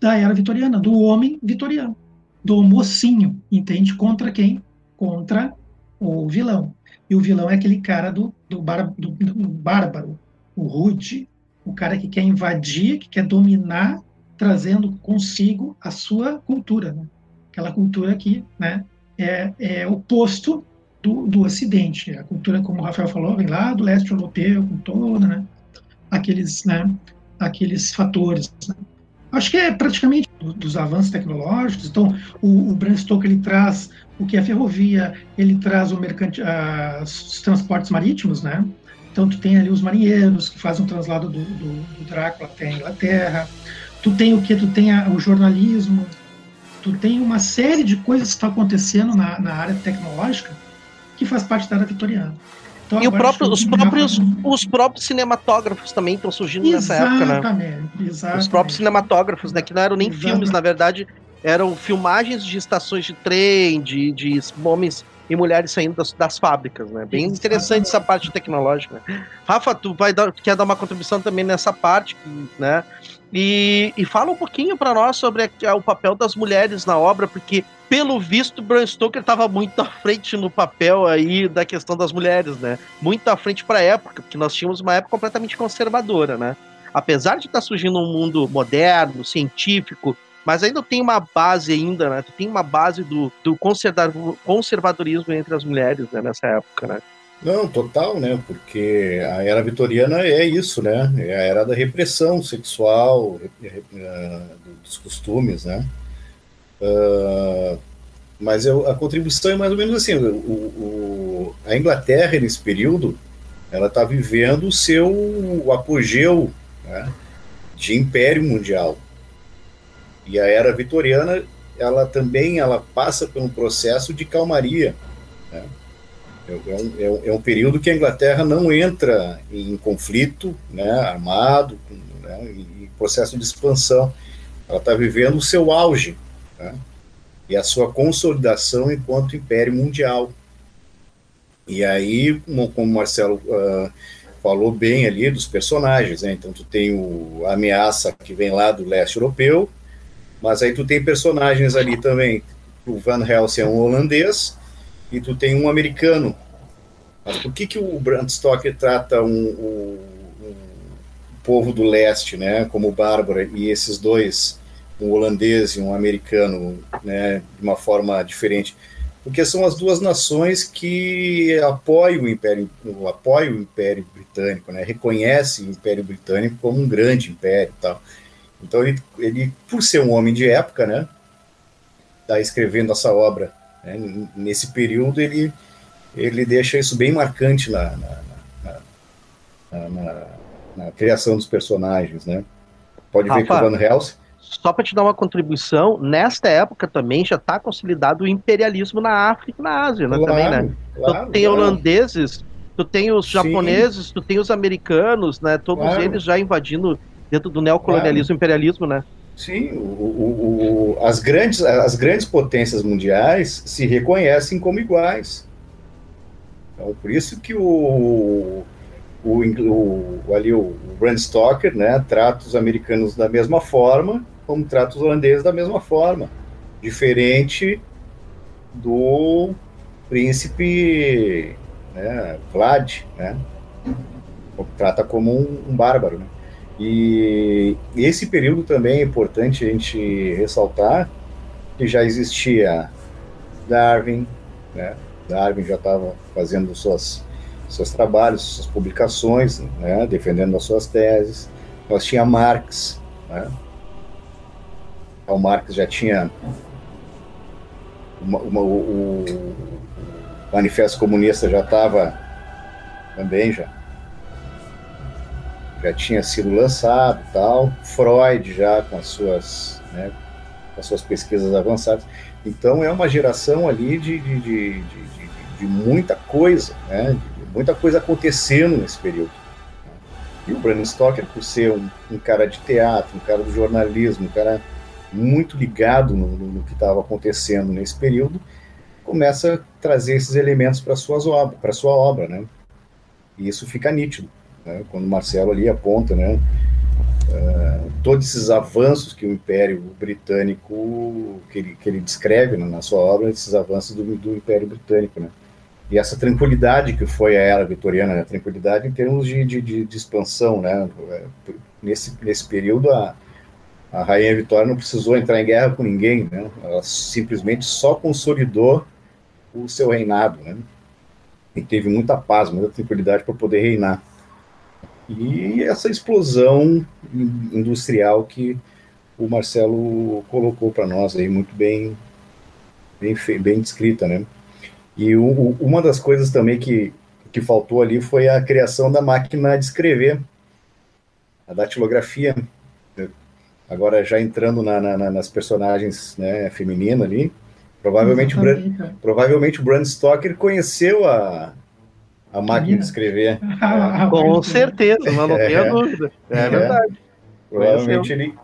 da 0.00 0.16
era 0.16 0.34
vitoriana, 0.34 0.80
do 0.80 0.98
homem 1.00 1.38
vitoriano, 1.42 1.96
do 2.44 2.62
mocinho, 2.62 3.40
entende? 3.50 3.94
Contra 3.94 4.32
quem? 4.32 4.62
Contra 4.96 5.54
o 6.00 6.28
vilão. 6.28 6.74
E 7.08 7.14
o 7.14 7.20
vilão 7.20 7.48
é 7.48 7.54
aquele 7.54 7.80
cara 7.80 8.10
do, 8.10 8.34
do, 8.48 8.60
bar, 8.60 8.92
do, 8.98 9.10
do 9.10 9.48
bárbaro, 9.48 10.18
o 10.56 10.66
rude, 10.66 11.28
o 11.64 11.72
cara 11.72 11.96
que 11.96 12.08
quer 12.08 12.22
invadir, 12.22 12.98
que 12.98 13.08
quer 13.08 13.24
dominar 13.24 14.00
trazendo 14.36 14.92
consigo 14.98 15.76
a 15.80 15.90
sua 15.90 16.38
cultura, 16.40 16.92
né? 16.92 17.06
aquela 17.50 17.70
cultura 17.70 18.16
que 18.16 18.44
né, 18.58 18.84
é, 19.16 19.52
é 19.58 19.86
oposto 19.86 20.64
do, 21.02 21.26
do 21.26 21.42
Ocidente. 21.42 22.12
A 22.12 22.24
cultura, 22.24 22.60
como 22.60 22.80
o 22.80 22.84
Rafael 22.84 23.08
falou, 23.08 23.36
vem 23.36 23.46
lá 23.46 23.74
do 23.74 23.84
leste 23.84 24.10
europeu, 24.10 24.62
com 24.62 24.76
toda, 24.78 25.26
né, 25.26 25.44
aqueles, 26.10 26.64
né, 26.64 26.88
aqueles 27.38 27.94
fatores. 27.94 28.52
Né? 28.68 28.74
Acho 29.32 29.50
que 29.50 29.56
é 29.56 29.72
praticamente 29.72 30.28
dos 30.40 30.76
avanços 30.76 31.10
tecnológicos. 31.10 31.88
Então, 31.88 32.14
o, 32.40 32.70
o 32.70 32.74
Bram 32.74 32.96
Stoker 32.96 33.30
ele 33.30 33.40
traz 33.40 33.90
o 34.18 34.26
que 34.26 34.36
é 34.36 34.42
ferrovia, 34.42 35.14
ele 35.36 35.56
traz 35.56 35.90
o 35.90 35.98
mercante, 35.98 36.40
os 37.02 37.40
transportes 37.40 37.90
marítimos, 37.90 38.42
né? 38.42 38.64
Então, 39.10 39.28
tu 39.28 39.38
tem 39.38 39.58
ali 39.58 39.68
os 39.68 39.82
marinheiros 39.82 40.48
que 40.48 40.58
fazem 40.58 40.84
o 40.84 40.88
translado 40.88 41.28
do, 41.28 41.44
do, 41.44 41.98
do 41.98 42.04
Drácula 42.04 42.48
até 42.48 42.68
a 42.68 42.72
Inglaterra 42.72 43.48
tu 44.02 44.10
tem 44.10 44.34
o 44.34 44.42
que? 44.42 44.54
Tu 44.54 44.66
tem 44.66 44.92
a, 44.92 45.08
o 45.08 45.18
jornalismo, 45.18 46.04
tu 46.82 46.92
tem 46.92 47.20
uma 47.20 47.38
série 47.38 47.84
de 47.84 47.96
coisas 47.96 48.28
que 48.28 48.34
estão 48.34 48.50
acontecendo 48.50 49.16
na, 49.16 49.38
na 49.38 49.54
área 49.54 49.74
tecnológica 49.76 50.52
que 51.24 51.30
faz 51.30 51.42
parte 51.42 51.68
da 51.68 51.76
área 51.76 51.86
vitoriana. 51.86 52.34
Então, 52.86 53.02
e 53.02 53.10
próprio, 53.10 53.50
os, 53.50 53.64
próprios, 53.64 54.20
os 54.44 54.64
próprios 54.66 55.06
cinematógrafos 55.06 55.92
também 55.92 56.14
estão 56.14 56.30
surgindo 56.30 56.70
nessa 56.70 56.94
época, 56.94 57.24
né? 57.24 57.82
Exatamente. 58.00 58.38
Os 58.38 58.48
próprios 58.48 58.76
cinematógrafos, 58.76 59.52
né? 59.52 59.62
Que 59.62 59.72
não 59.72 59.80
eram 59.80 59.96
nem 59.96 60.08
exatamente. 60.08 60.30
filmes, 60.30 60.50
na 60.50 60.60
verdade, 60.60 61.06
eram 61.42 61.74
filmagens 61.74 62.44
de 62.44 62.58
estações 62.58 63.06
de 63.06 63.14
trem, 63.14 63.80
de, 63.80 64.12
de 64.12 64.38
homens 64.62 65.04
e 65.30 65.34
mulheres 65.34 65.70
saindo 65.70 65.94
das, 65.94 66.12
das 66.12 66.38
fábricas, 66.38 66.90
né? 66.90 67.06
Bem 67.06 67.20
exatamente. 67.20 67.38
interessante 67.38 67.86
essa 67.86 68.00
parte 68.00 68.30
tecnológica. 68.30 69.00
Né? 69.08 69.24
Rafa, 69.46 69.74
tu 69.74 69.94
vai 69.94 70.12
dar, 70.12 70.30
quer 70.30 70.54
dar 70.54 70.64
uma 70.64 70.76
contribuição 70.76 71.20
também 71.20 71.44
nessa 71.44 71.72
parte, 71.72 72.14
né? 72.58 72.84
E, 73.32 73.94
e 73.96 74.04
fala 74.04 74.30
um 74.30 74.36
pouquinho 74.36 74.76
para 74.76 74.92
nós 74.92 75.16
sobre 75.16 75.50
o 75.74 75.80
papel 75.80 76.14
das 76.14 76.36
mulheres 76.36 76.84
na 76.84 76.98
obra, 76.98 77.26
porque 77.26 77.64
pelo 77.88 78.20
visto 78.20 78.60
Bram 78.60 78.86
Stoker 78.86 79.20
estava 79.20 79.48
muito 79.48 79.80
à 79.80 79.84
frente 79.84 80.36
no 80.36 80.50
papel 80.50 81.06
aí 81.06 81.48
da 81.48 81.64
questão 81.64 81.96
das 81.96 82.12
mulheres, 82.12 82.58
né? 82.58 82.78
Muito 83.00 83.26
à 83.28 83.36
frente 83.36 83.64
para 83.64 83.78
a 83.78 83.82
época, 83.82 84.22
porque 84.22 84.36
nós 84.36 84.54
tínhamos 84.54 84.80
uma 84.80 84.94
época 84.94 85.10
completamente 85.10 85.56
conservadora, 85.56 86.36
né? 86.36 86.56
Apesar 86.92 87.36
de 87.36 87.46
estar 87.46 87.58
tá 87.58 87.62
surgindo 87.62 87.98
um 87.98 88.12
mundo 88.12 88.46
moderno, 88.48 89.24
científico, 89.24 90.16
mas 90.44 90.62
ainda 90.62 90.82
tem 90.82 91.00
uma 91.00 91.20
base 91.20 91.72
ainda, 91.72 92.10
né? 92.10 92.24
Tem 92.36 92.48
uma 92.48 92.62
base 92.62 93.02
do, 93.02 93.32
do 93.42 93.56
conservadorismo 93.56 95.32
entre 95.32 95.54
as 95.54 95.64
mulheres 95.64 96.06
né? 96.10 96.20
nessa 96.20 96.46
época, 96.46 96.86
né? 96.86 97.02
Não, 97.44 97.66
total, 97.66 98.20
né? 98.20 98.40
Porque 98.46 99.20
a 99.24 99.42
era 99.42 99.62
vitoriana 99.62 100.20
é 100.20 100.44
isso, 100.44 100.80
né? 100.82 101.12
É 101.18 101.34
a 101.34 101.42
era 101.42 101.64
da 101.64 101.74
repressão 101.74 102.42
sexual, 102.42 103.40
uh, 103.40 104.42
dos 104.82 104.98
costumes, 104.98 105.64
né? 105.64 105.84
Uh, 106.80 107.78
mas 108.38 108.66
eu, 108.66 108.88
a 108.88 108.94
contribuição 108.94 109.52
é 109.52 109.56
mais 109.56 109.70
ou 109.70 109.78
menos 109.78 109.94
assim: 109.94 110.14
o, 110.14 110.34
o, 110.34 111.54
a 111.64 111.76
Inglaterra, 111.76 112.38
nesse 112.40 112.58
período, 112.58 113.18
ela 113.70 113.86
está 113.86 114.04
vivendo 114.04 114.66
o 114.66 114.72
seu 114.72 115.72
apogeu 115.72 116.50
né, 116.84 117.12
de 117.76 117.96
império 117.96 118.42
mundial. 118.42 118.98
E 120.26 120.38
a 120.38 120.46
era 120.46 120.74
vitoriana, 120.74 121.42
ela 121.78 122.04
também 122.06 122.58
ela 122.58 122.84
passa 122.94 123.26
por 123.26 123.42
um 123.42 123.48
processo 123.48 124.12
de 124.12 124.24
calmaria. 124.24 124.94
Né? 126.48 126.60
É, 126.66 126.70
é, 126.70 126.76
um, 126.76 126.92
é, 126.98 127.28
é, 127.28 127.32
um, 127.32 127.40
período 127.40 127.80
que 127.80 127.90
a 127.90 127.94
Inglaterra 127.94 128.44
não 128.44 128.72
entra 128.72 129.40
em 129.50 129.76
conflito 129.76 130.56
né, 130.70 130.90
armado, 130.90 131.78
né, 132.22 132.44
em 132.44 132.90
processo 132.98 133.36
de 133.36 133.44
expansão. 133.44 134.12
ela 134.68 134.78
está 134.78 134.94
vivendo 134.94 135.36
o 135.36 135.42
seu 135.42 135.72
auge 135.72 136.16
né? 136.58 136.74
e 137.48 137.56
a 137.56 137.62
sua 137.62 137.92
consolidação 137.92 138.90
enquanto 138.90 139.36
império 139.36 139.72
mundial. 139.72 140.32
E 141.66 141.84
aí, 141.84 142.40
como, 142.40 142.70
como 142.70 142.90
o 142.90 142.94
Marcelo 142.94 143.36
uh, 143.46 143.90
falou 144.42 144.72
bem 144.72 145.06
ali 145.06 145.30
dos 145.30 145.46
personagens, 145.46 146.22
né? 146.22 146.32
Então 146.32 146.52
tu 146.52 146.64
tem 146.64 146.92
o, 146.92 147.44
a 147.46 147.52
ameaça 147.52 148.12
que 148.12 148.34
vem 148.34 148.50
lá 148.50 148.72
do 148.72 148.84
leste 148.84 149.16
europeu, 149.16 149.70
mas 150.42 150.60
aí 150.60 150.72
tu 150.74 150.84
tem 150.84 151.02
personagens 151.02 151.76
ali 151.76 151.96
também. 151.96 152.42
O 152.84 152.98
Van 152.98 153.24
Helsing 153.24 153.60
é 153.60 153.66
um 153.66 153.78
holandês 153.78 154.56
e 155.12 155.20
tu 155.20 155.36
tem 155.36 155.54
um 155.54 155.68
americano. 155.68 156.34
Mas 157.24 157.38
por 157.38 157.52
que 157.52 157.66
que 157.66 157.78
o 157.78 158.00
Bram 158.00 158.28
Stoker 158.28 158.74
trata 158.76 159.22
um, 159.22 159.28
um, 159.28 159.98
um 160.42 160.54
povo 161.44 161.72
do 161.72 161.84
leste, 161.84 162.36
né, 162.36 162.64
como 162.64 162.90
Bárbara 162.90 163.44
e 163.44 163.70
esses 163.70 163.98
dois, 163.98 164.58
um 165.00 165.12
holandês 165.12 165.76
e 165.76 165.80
um 165.80 165.94
americano, 165.94 166.82
né, 167.04 167.42
de 167.58 167.62
uma 167.62 167.76
forma 167.76 168.22
diferente? 168.22 168.74
porque 169.24 169.44
são 169.44 169.64
as 169.64 169.76
duas 169.76 170.00
nações 170.00 170.64
que 170.64 171.56
apoiam 171.60 172.24
o 172.24 172.28
Império, 172.28 172.68
apoiam 173.08 173.54
o 173.54 173.60
Império 173.60 174.04
Britânico, 174.12 174.72
né? 174.72 174.82
reconhecem 174.82 175.66
o 175.66 175.70
Império 175.70 176.02
Britânico 176.02 176.56
como 176.60 176.80
um 176.80 176.88
grande 176.88 177.30
império, 177.30 177.72
tal. 177.80 178.02
Então 178.60 178.82
ele, 178.82 179.00
ele, 179.18 179.52
por 179.68 179.82
ser 179.82 180.00
um 180.00 180.10
homem 180.10 180.34
de 180.34 180.48
época, 180.48 180.86
né, 180.86 181.08
está 182.22 182.40
escrevendo 182.40 182.90
essa 182.90 183.12
obra 183.12 183.52
né? 183.84 184.28
nesse 184.34 184.72
período, 184.72 185.20
ele 185.20 185.52
ele 186.14 186.44
deixa 186.44 186.78
isso 186.78 186.94
bem 186.94 187.10
marcante 187.10 187.70
na, 187.70 187.96
na, 187.96 188.78
na, 189.72 189.88
na, 189.88 190.26
na 190.76 190.90
criação 190.92 191.36
dos 191.36 191.46
personagens, 191.46 192.26
né? 192.26 192.44
Pode 193.10 193.30
ver 193.30 193.46
que 193.46 193.52
o 193.52 193.58
Van 193.58 193.74
Helsing 193.74 194.22
só 194.42 194.72
para 194.72 194.84
te 194.84 194.94
dar 194.94 195.02
uma 195.02 195.14
contribuição, 195.14 195.98
nesta 195.98 196.48
época 196.48 196.86
também 196.86 197.24
já 197.24 197.36
está 197.36 197.58
consolidado 197.58 198.24
o 198.24 198.28
imperialismo 198.28 199.00
na 199.00 199.30
África 199.30 199.54
e 199.58 199.62
na 199.62 199.86
Ásia, 199.86 200.08
né, 200.08 200.18
claro, 200.18 200.32
também, 200.32 200.50
né? 200.50 200.74
Claro, 200.94 201.26
tu 201.26 201.32
tem 201.32 201.44
claro. 201.44 201.60
holandeses, 201.62 202.44
tu 202.76 202.84
tem 202.84 203.12
os 203.12 203.26
japoneses, 203.26 204.06
Sim. 204.08 204.14
tu 204.14 204.20
tem 204.20 204.38
os 204.38 204.50
americanos, 204.50 205.40
né? 205.40 205.56
Todos 205.56 205.96
eles 205.96 206.22
já 206.22 206.38
invadindo 206.38 206.98
dentro 207.30 207.48
do 207.48 207.62
neocolonialismo 207.62 208.34
e 208.34 208.36
imperialismo, 208.36 208.86
né? 208.86 209.04
Sim, 209.36 209.72
o, 209.72 209.80
o, 209.80 210.96
o, 210.98 211.06
as, 211.06 211.18
grandes, 211.18 211.62
as 211.62 211.94
grandes 211.94 212.26
potências 212.26 212.82
mundiais 212.82 213.62
se 213.64 213.86
reconhecem 213.86 214.58
como 214.58 214.78
iguais. 214.78 215.46
Então, 216.74 216.94
por 217.00 217.10
isso 217.10 217.40
que 217.40 217.54
o, 217.54 218.62
o, 219.24 220.34
ali 220.34 220.52
o 220.52 220.76
Brand 220.98 221.18
Stoker 221.18 221.74
né, 221.74 222.04
trata 222.06 222.46
os 222.46 222.54
americanos 222.54 223.16
da 223.16 223.28
mesma 223.28 223.60
forma 223.60 224.24
como 224.46 224.64
trata 224.64 224.96
os 224.96 225.02
holandeses 225.02 225.42
da 225.42 225.52
mesma 225.52 225.80
forma, 225.80 226.28
diferente 226.80 227.80
do 228.74 229.54
príncipe 230.08 231.56
né, 231.94 232.38
Vlad, 232.52 233.02
né, 233.16 233.36
trata 234.76 235.04
como 235.04 235.32
um, 235.32 235.70
um 235.70 235.76
bárbaro. 235.76 236.18
Né? 236.18 236.26
E 236.78 237.76
esse 237.96 238.26
período 238.26 238.62
também 238.62 239.00
é 239.00 239.02
importante 239.02 239.64
a 239.64 239.68
gente 239.68 240.34
ressaltar 240.34 241.08
que 241.76 241.86
já 241.86 242.02
existia 242.02 242.90
Darwin, 243.68 244.26
né? 244.74 244.94
Darwin 245.28 245.64
já 245.64 245.76
estava 245.76 246.14
fazendo 246.34 246.74
suas, 246.74 247.24
seus 247.68 247.90
trabalhos, 247.90 248.42
suas 248.42 248.66
publicações, 248.66 249.60
né? 249.80 250.06
defendendo 250.06 250.56
as 250.56 250.64
suas 250.64 250.86
teses. 250.86 251.48
Nós 251.88 252.04
tinha 252.04 252.24
Marx, 252.24 253.00
né? 253.28 253.50
Karl 255.26 255.38
Marx 255.38 255.74
já 255.74 255.86
tinha 255.86 256.30
uma, 258.20 258.38
uma, 258.38 258.60
o, 258.60 259.24
o, 259.24 259.54
Manifesto 260.52 260.98
Comunista 260.98 261.48
já 261.48 261.60
estava 261.60 262.18
também 263.16 263.52
já 263.52 263.81
já 265.82 265.92
tinha 265.92 266.22
sido 266.22 266.54
lançado 266.54 267.20
tal. 267.32 267.72
Freud 267.82 268.52
já 268.52 268.82
com 268.82 268.98
as 268.98 269.06
suas 269.06 269.82
né, 269.92 270.10
com 270.74 270.80
as 270.80 270.86
suas 270.86 271.02
pesquisas 271.02 271.54
avançadas. 271.54 272.04
Então 272.44 272.82
é 272.82 272.90
uma 272.90 273.08
geração 273.08 273.68
ali 273.68 273.98
de, 273.98 274.18
de, 274.18 274.40
de, 274.40 274.82
de, 274.82 275.30
de 275.58 275.66
muita 275.66 276.16
coisa 276.16 276.74
né, 276.88 277.16
muita 277.54 277.74
coisa 277.74 277.98
acontecendo 277.98 278.76
nesse 278.76 278.98
período. 278.98 279.30
E 280.46 280.52
o 280.52 280.58
Bram 280.58 280.84
Stoker 280.84 281.24
por 281.26 281.42
ser 281.42 281.70
um, 281.72 281.88
um 282.10 282.18
cara 282.18 282.46
de 282.46 282.58
teatro 282.60 283.16
um 283.16 283.20
cara 283.20 283.42
do 283.42 283.52
jornalismo 283.52 284.26
um 284.26 284.30
cara 284.30 284.60
muito 285.12 285.56
ligado 285.56 286.16
no, 286.16 286.26
no 286.26 286.62
que 286.62 286.72
estava 286.72 287.00
acontecendo 287.00 287.72
nesse 287.72 287.94
período, 287.94 288.40
começa 289.04 289.54
a 289.54 289.58
trazer 289.80 290.16
esses 290.16 290.34
elementos 290.34 290.80
para 290.80 290.96
suas 290.96 291.26
obras, 291.26 291.60
para 291.60 291.72
sua 291.72 291.92
obra, 291.92 292.28
né? 292.28 292.44
E 293.36 293.48
isso 293.48 293.66
fica 293.66 293.92
nítido, 293.92 294.30
né? 294.64 294.82
quando 294.90 295.04
o 295.04 295.08
Marcelo 295.08 295.52
ali 295.52 295.68
aponta, 295.68 296.14
né? 296.14 296.38
Uh, 297.28 297.90
todos 298.02 298.26
esses 298.26 298.50
avanços 298.50 299.12
que 299.12 299.24
o 299.24 299.32
Império 299.32 299.80
Britânico 299.98 301.40
que 301.50 301.58
ele, 301.60 301.76
que 301.80 301.88
ele 301.88 302.00
descreve 302.00 302.56
né, 302.56 302.66
na 302.66 302.82
sua 302.82 302.98
obra, 302.98 303.30
esses 303.30 303.54
avanços 303.54 303.94
do, 303.94 304.04
do 304.16 304.36
Império 304.36 304.66
Britânico, 304.66 305.20
né? 305.20 305.28
E 305.90 305.98
essa 305.98 306.16
tranquilidade 306.16 306.94
que 306.94 307.06
foi 307.06 307.36
a 307.36 307.40
era 307.40 307.64
vitoriana, 307.66 308.14
né? 308.14 308.24
tranquilidade 308.24 308.88
em 308.88 308.92
termos 308.92 309.26
de, 309.26 309.44
de, 309.44 309.84
de 309.84 309.96
expansão, 309.96 310.60
né? 310.60 310.88
Nesse, 311.82 312.16
nesse 312.22 312.48
período, 312.48 312.90
a, 312.90 313.14
a 313.92 314.02
Rainha 314.02 314.34
Vitória 314.34 314.66
não 314.66 314.76
precisou 314.76 315.18
entrar 315.18 315.38
em 315.40 315.44
guerra 315.44 315.70
com 315.70 315.82
ninguém, 315.82 316.28
né? 316.32 316.50
Ela 316.64 316.82
simplesmente 316.82 317.66
só 317.66 317.94
consolidou 317.94 318.86
o 319.54 319.68
seu 319.68 319.90
reinado, 319.90 320.42
né? 320.42 320.56
E 321.54 321.60
teve 321.60 321.90
muita 321.90 322.16
paz, 322.16 322.50
muita 322.50 322.70
tranquilidade 322.70 323.24
para 323.24 323.34
poder 323.34 323.60
reinar. 323.60 324.02
E 325.18 325.62
essa 325.62 325.88
explosão 325.90 326.84
industrial 327.52 328.24
que 328.24 328.56
o 329.18 329.28
Marcelo 329.28 330.24
colocou 330.28 330.72
para 330.72 330.86
nós 330.86 331.16
aí 331.16 331.28
muito 331.28 331.54
bem, 331.54 331.96
bem, 333.00 333.16
bem 333.40 333.60
descrita, 333.60 334.06
né? 334.08 334.24
E 334.96 335.16
o, 335.16 335.56
uma 335.60 335.80
das 335.80 335.98
coisas 335.98 336.30
também 336.30 336.58
que, 336.58 336.92
que 337.30 337.40
faltou 337.40 337.82
ali 337.82 338.00
foi 338.00 338.28
a 338.28 338.42
criação 338.42 338.90
da 338.90 339.00
máquina 339.00 339.56
de 339.56 339.64
escrever, 339.64 340.20
a 341.46 341.54
datilografia, 341.54 342.34
Agora, 343.72 344.04
já 344.04 344.20
entrando 344.20 344.62
na, 344.62 344.78
na, 344.78 345.10
nas 345.10 345.30
personagens 345.30 346.14
né, 346.18 346.50
femininas 346.50 347.06
ali, 347.06 347.32
provavelmente, 347.80 348.36
Brand, 348.36 348.74
provavelmente 349.00 349.60
o 349.60 349.64
Brand 349.64 349.86
Stoker 349.86 350.36
conheceu 350.36 351.06
a, 351.06 351.54
a 352.32 352.40
máquina 352.40 352.78
de 352.78 352.84
escrever. 352.84 353.38
Com 354.10 354.42
certeza, 354.42 354.98
mas 355.04 355.16
não 355.16 355.36
tenho 355.36 355.58
é, 355.58 355.68
dúvida. 355.68 356.12
É, 356.30 356.38
é 356.38 356.50
verdade. 356.50 356.98
Provavelmente 357.50 358.08
conheceu. 358.08 358.20
ele 358.20 358.34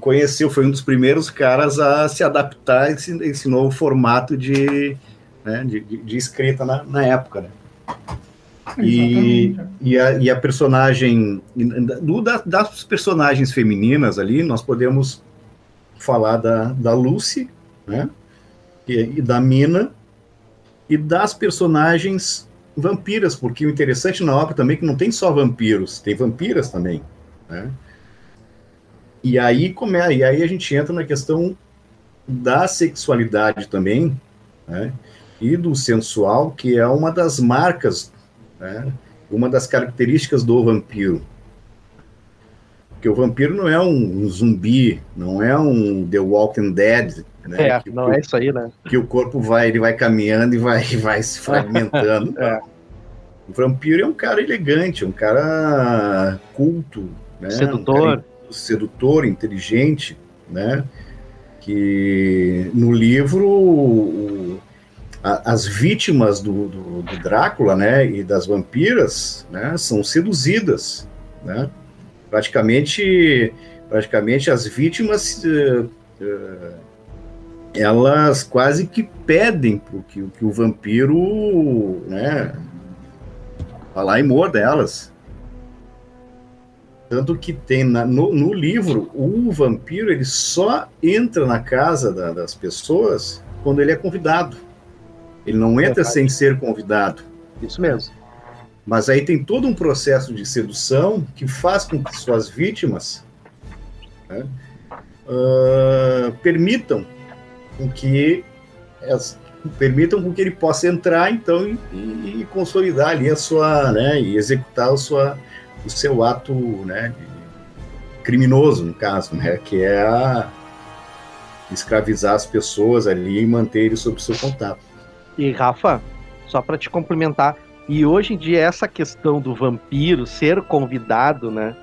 conheceu, 0.00 0.50
foi 0.50 0.66
um 0.66 0.70
dos 0.70 0.80
primeiros 0.80 1.28
caras 1.30 1.78
a 1.80 2.08
se 2.08 2.22
adaptar 2.22 2.84
a 2.84 2.90
esse, 2.90 3.12
esse 3.24 3.48
novo 3.48 3.70
formato 3.70 4.36
de, 4.36 4.96
né, 5.44 5.64
de, 5.64 5.80
de, 5.80 6.16
escrita 6.16 6.64
na, 6.64 6.84
na 6.84 7.04
época. 7.04 7.40
Né? 7.40 7.48
E, 8.78 9.56
e, 9.80 9.98
a, 9.98 10.18
e 10.18 10.30
a 10.30 10.36
personagem, 10.36 11.42
do, 12.00 12.20
da, 12.20 12.40
das 12.44 12.84
personagens 12.84 13.52
femininas 13.52 14.18
ali, 14.18 14.42
nós 14.44 14.62
podemos 14.62 15.22
falar 15.98 16.36
da, 16.36 16.66
da 16.66 16.94
Lucy, 16.94 17.50
né? 17.86 18.08
E, 18.86 19.14
e 19.16 19.22
da 19.22 19.40
Mina, 19.40 19.90
e 20.88 20.96
das 20.96 21.34
personagens 21.34 22.47
vampiras, 22.80 23.34
porque 23.34 23.66
o 23.66 23.70
interessante 23.70 24.22
na 24.24 24.36
obra 24.36 24.54
também 24.54 24.76
é 24.76 24.80
que 24.80 24.86
não 24.86 24.96
tem 24.96 25.10
só 25.10 25.32
vampiros, 25.32 26.00
tem 26.00 26.14
vampiras 26.14 26.70
também, 26.70 27.02
né? 27.48 27.70
E 29.22 29.38
aí, 29.38 29.72
como 29.72 29.96
é, 29.96 30.12
e 30.14 30.22
aí 30.22 30.42
a 30.42 30.46
gente 30.46 30.74
entra 30.74 30.92
na 30.92 31.04
questão 31.04 31.56
da 32.26 32.68
sexualidade 32.68 33.68
também, 33.68 34.18
né? 34.66 34.92
E 35.40 35.56
do 35.56 35.74
sensual, 35.74 36.52
que 36.52 36.78
é 36.78 36.86
uma 36.86 37.10
das 37.10 37.40
marcas 37.40 38.12
né? 38.58 38.92
Uma 39.30 39.48
das 39.48 39.66
características 39.66 40.42
do 40.42 40.64
vampiro. 40.64 41.22
Porque 42.90 43.08
o 43.08 43.14
vampiro 43.14 43.54
não 43.54 43.68
é 43.68 43.78
um, 43.78 44.24
um 44.24 44.28
zumbi, 44.28 45.00
não 45.16 45.42
é 45.42 45.56
um 45.56 46.06
The 46.08 46.18
Walking 46.18 46.72
Dead. 46.72 47.24
Né? 47.48 47.68
É, 47.68 47.80
que, 47.80 47.90
não 47.90 48.10
que, 48.10 48.16
é 48.16 48.20
isso 48.20 48.36
aí, 48.36 48.52
né? 48.52 48.70
Que 48.84 48.96
o 48.96 49.06
corpo 49.06 49.40
vai, 49.40 49.68
ele 49.68 49.80
vai 49.80 49.94
caminhando 49.94 50.54
e 50.54 50.58
vai, 50.58 50.82
vai 50.96 51.22
se 51.22 51.40
fragmentando. 51.40 52.38
é. 52.38 52.60
O 53.48 53.52
vampiro 53.52 54.04
é 54.04 54.06
um 54.06 54.12
cara 54.12 54.42
elegante, 54.42 55.06
um 55.06 55.12
cara 55.12 56.38
culto, 56.52 57.08
né? 57.40 57.48
Sedutor. 57.48 58.22
Um 58.48 58.52
sedutor, 58.52 59.24
inteligente, 59.24 60.18
né? 60.50 60.84
Que 61.60 62.70
no 62.74 62.92
livro 62.92 63.48
o, 63.48 64.60
a, 65.22 65.52
as 65.52 65.66
vítimas 65.66 66.40
do, 66.40 66.68
do, 66.68 67.02
do, 67.02 67.18
Drácula, 67.18 67.74
né, 67.74 68.06
e 68.06 68.22
das 68.22 68.46
vampiras, 68.46 69.46
né, 69.50 69.76
são 69.76 70.02
seduzidas, 70.02 71.06
né, 71.44 71.68
praticamente 72.30 73.52
praticamente 73.88 74.50
as 74.50 74.66
vítimas 74.66 75.42
uh, 75.44 75.90
uh, 76.20 76.74
elas 77.78 78.42
quase 78.42 78.86
que 78.86 79.04
pedem 79.24 79.78
pro 79.78 80.02
que, 80.02 80.22
que 80.36 80.44
o 80.44 80.50
vampiro 80.50 82.02
né, 82.06 82.54
vá 83.94 84.02
lá 84.02 84.18
e 84.18 84.22
morda 84.22 84.58
elas. 84.58 85.12
Tanto 87.08 87.36
que 87.36 87.52
tem 87.52 87.84
na, 87.84 88.04
no, 88.04 88.34
no, 88.34 88.52
livro, 88.52 89.10
o 89.14 89.50
vampiro 89.50 90.12
ele 90.12 90.24
só 90.24 90.88
entra 91.02 91.46
na 91.46 91.60
casa 91.60 92.12
da, 92.12 92.32
das 92.32 92.54
pessoas 92.54 93.42
quando 93.62 93.80
ele 93.80 93.92
é 93.92 93.96
convidado. 93.96 94.56
Ele 95.46 95.56
não 95.56 95.80
entra 95.80 96.02
é 96.02 96.04
sem 96.04 96.28
ser 96.28 96.58
convidado. 96.58 97.22
Isso 97.62 97.80
mesmo. 97.80 98.12
Mas 98.84 99.08
aí 99.08 99.24
tem 99.24 99.42
todo 99.42 99.66
um 99.66 99.74
processo 99.74 100.34
de 100.34 100.44
sedução 100.44 101.26
que 101.34 101.46
faz 101.46 101.84
com 101.84 102.02
que 102.02 102.14
suas 102.16 102.48
vítimas 102.48 103.24
né, 104.28 104.46
uh, 105.26 106.32
permitam 106.42 107.06
com 107.78 107.88
que 107.88 108.44
as, 109.02 109.38
permitam 109.78 110.22
com 110.22 110.32
que 110.32 110.40
ele 110.40 110.50
possa 110.50 110.88
entrar 110.88 111.30
então 111.30 111.66
e, 111.66 112.40
e, 112.40 112.48
consolidar 112.52 113.10
ali 113.10 113.30
a 113.30 113.36
sua, 113.36 113.92
né, 113.92 114.20
e 114.20 114.36
executar 114.36 114.92
o, 114.92 114.96
sua, 114.98 115.38
o 115.86 115.90
seu 115.90 116.22
ato, 116.22 116.52
né, 116.84 117.14
criminoso 118.22 118.84
no 118.84 118.92
caso, 118.92 119.34
né, 119.34 119.56
que 119.56 119.82
é 119.82 120.02
a, 120.02 120.48
escravizar 121.70 122.34
as 122.34 122.46
pessoas 122.46 123.06
ali 123.06 123.40
e 123.40 123.46
manter 123.46 123.80
eles 123.80 124.00
sob 124.00 124.20
seu 124.22 124.36
contato. 124.36 124.80
E 125.36 125.52
Rafa, 125.52 126.00
só 126.46 126.60
para 126.60 126.78
te 126.78 126.90
complementar, 126.90 127.56
e 127.88 128.04
hoje 128.04 128.34
em 128.34 128.36
dia 128.36 128.60
essa 128.60 128.88
questão 128.88 129.40
do 129.40 129.54
vampiro 129.54 130.26
ser 130.26 130.60
convidado, 130.62 131.50
né, 131.50 131.74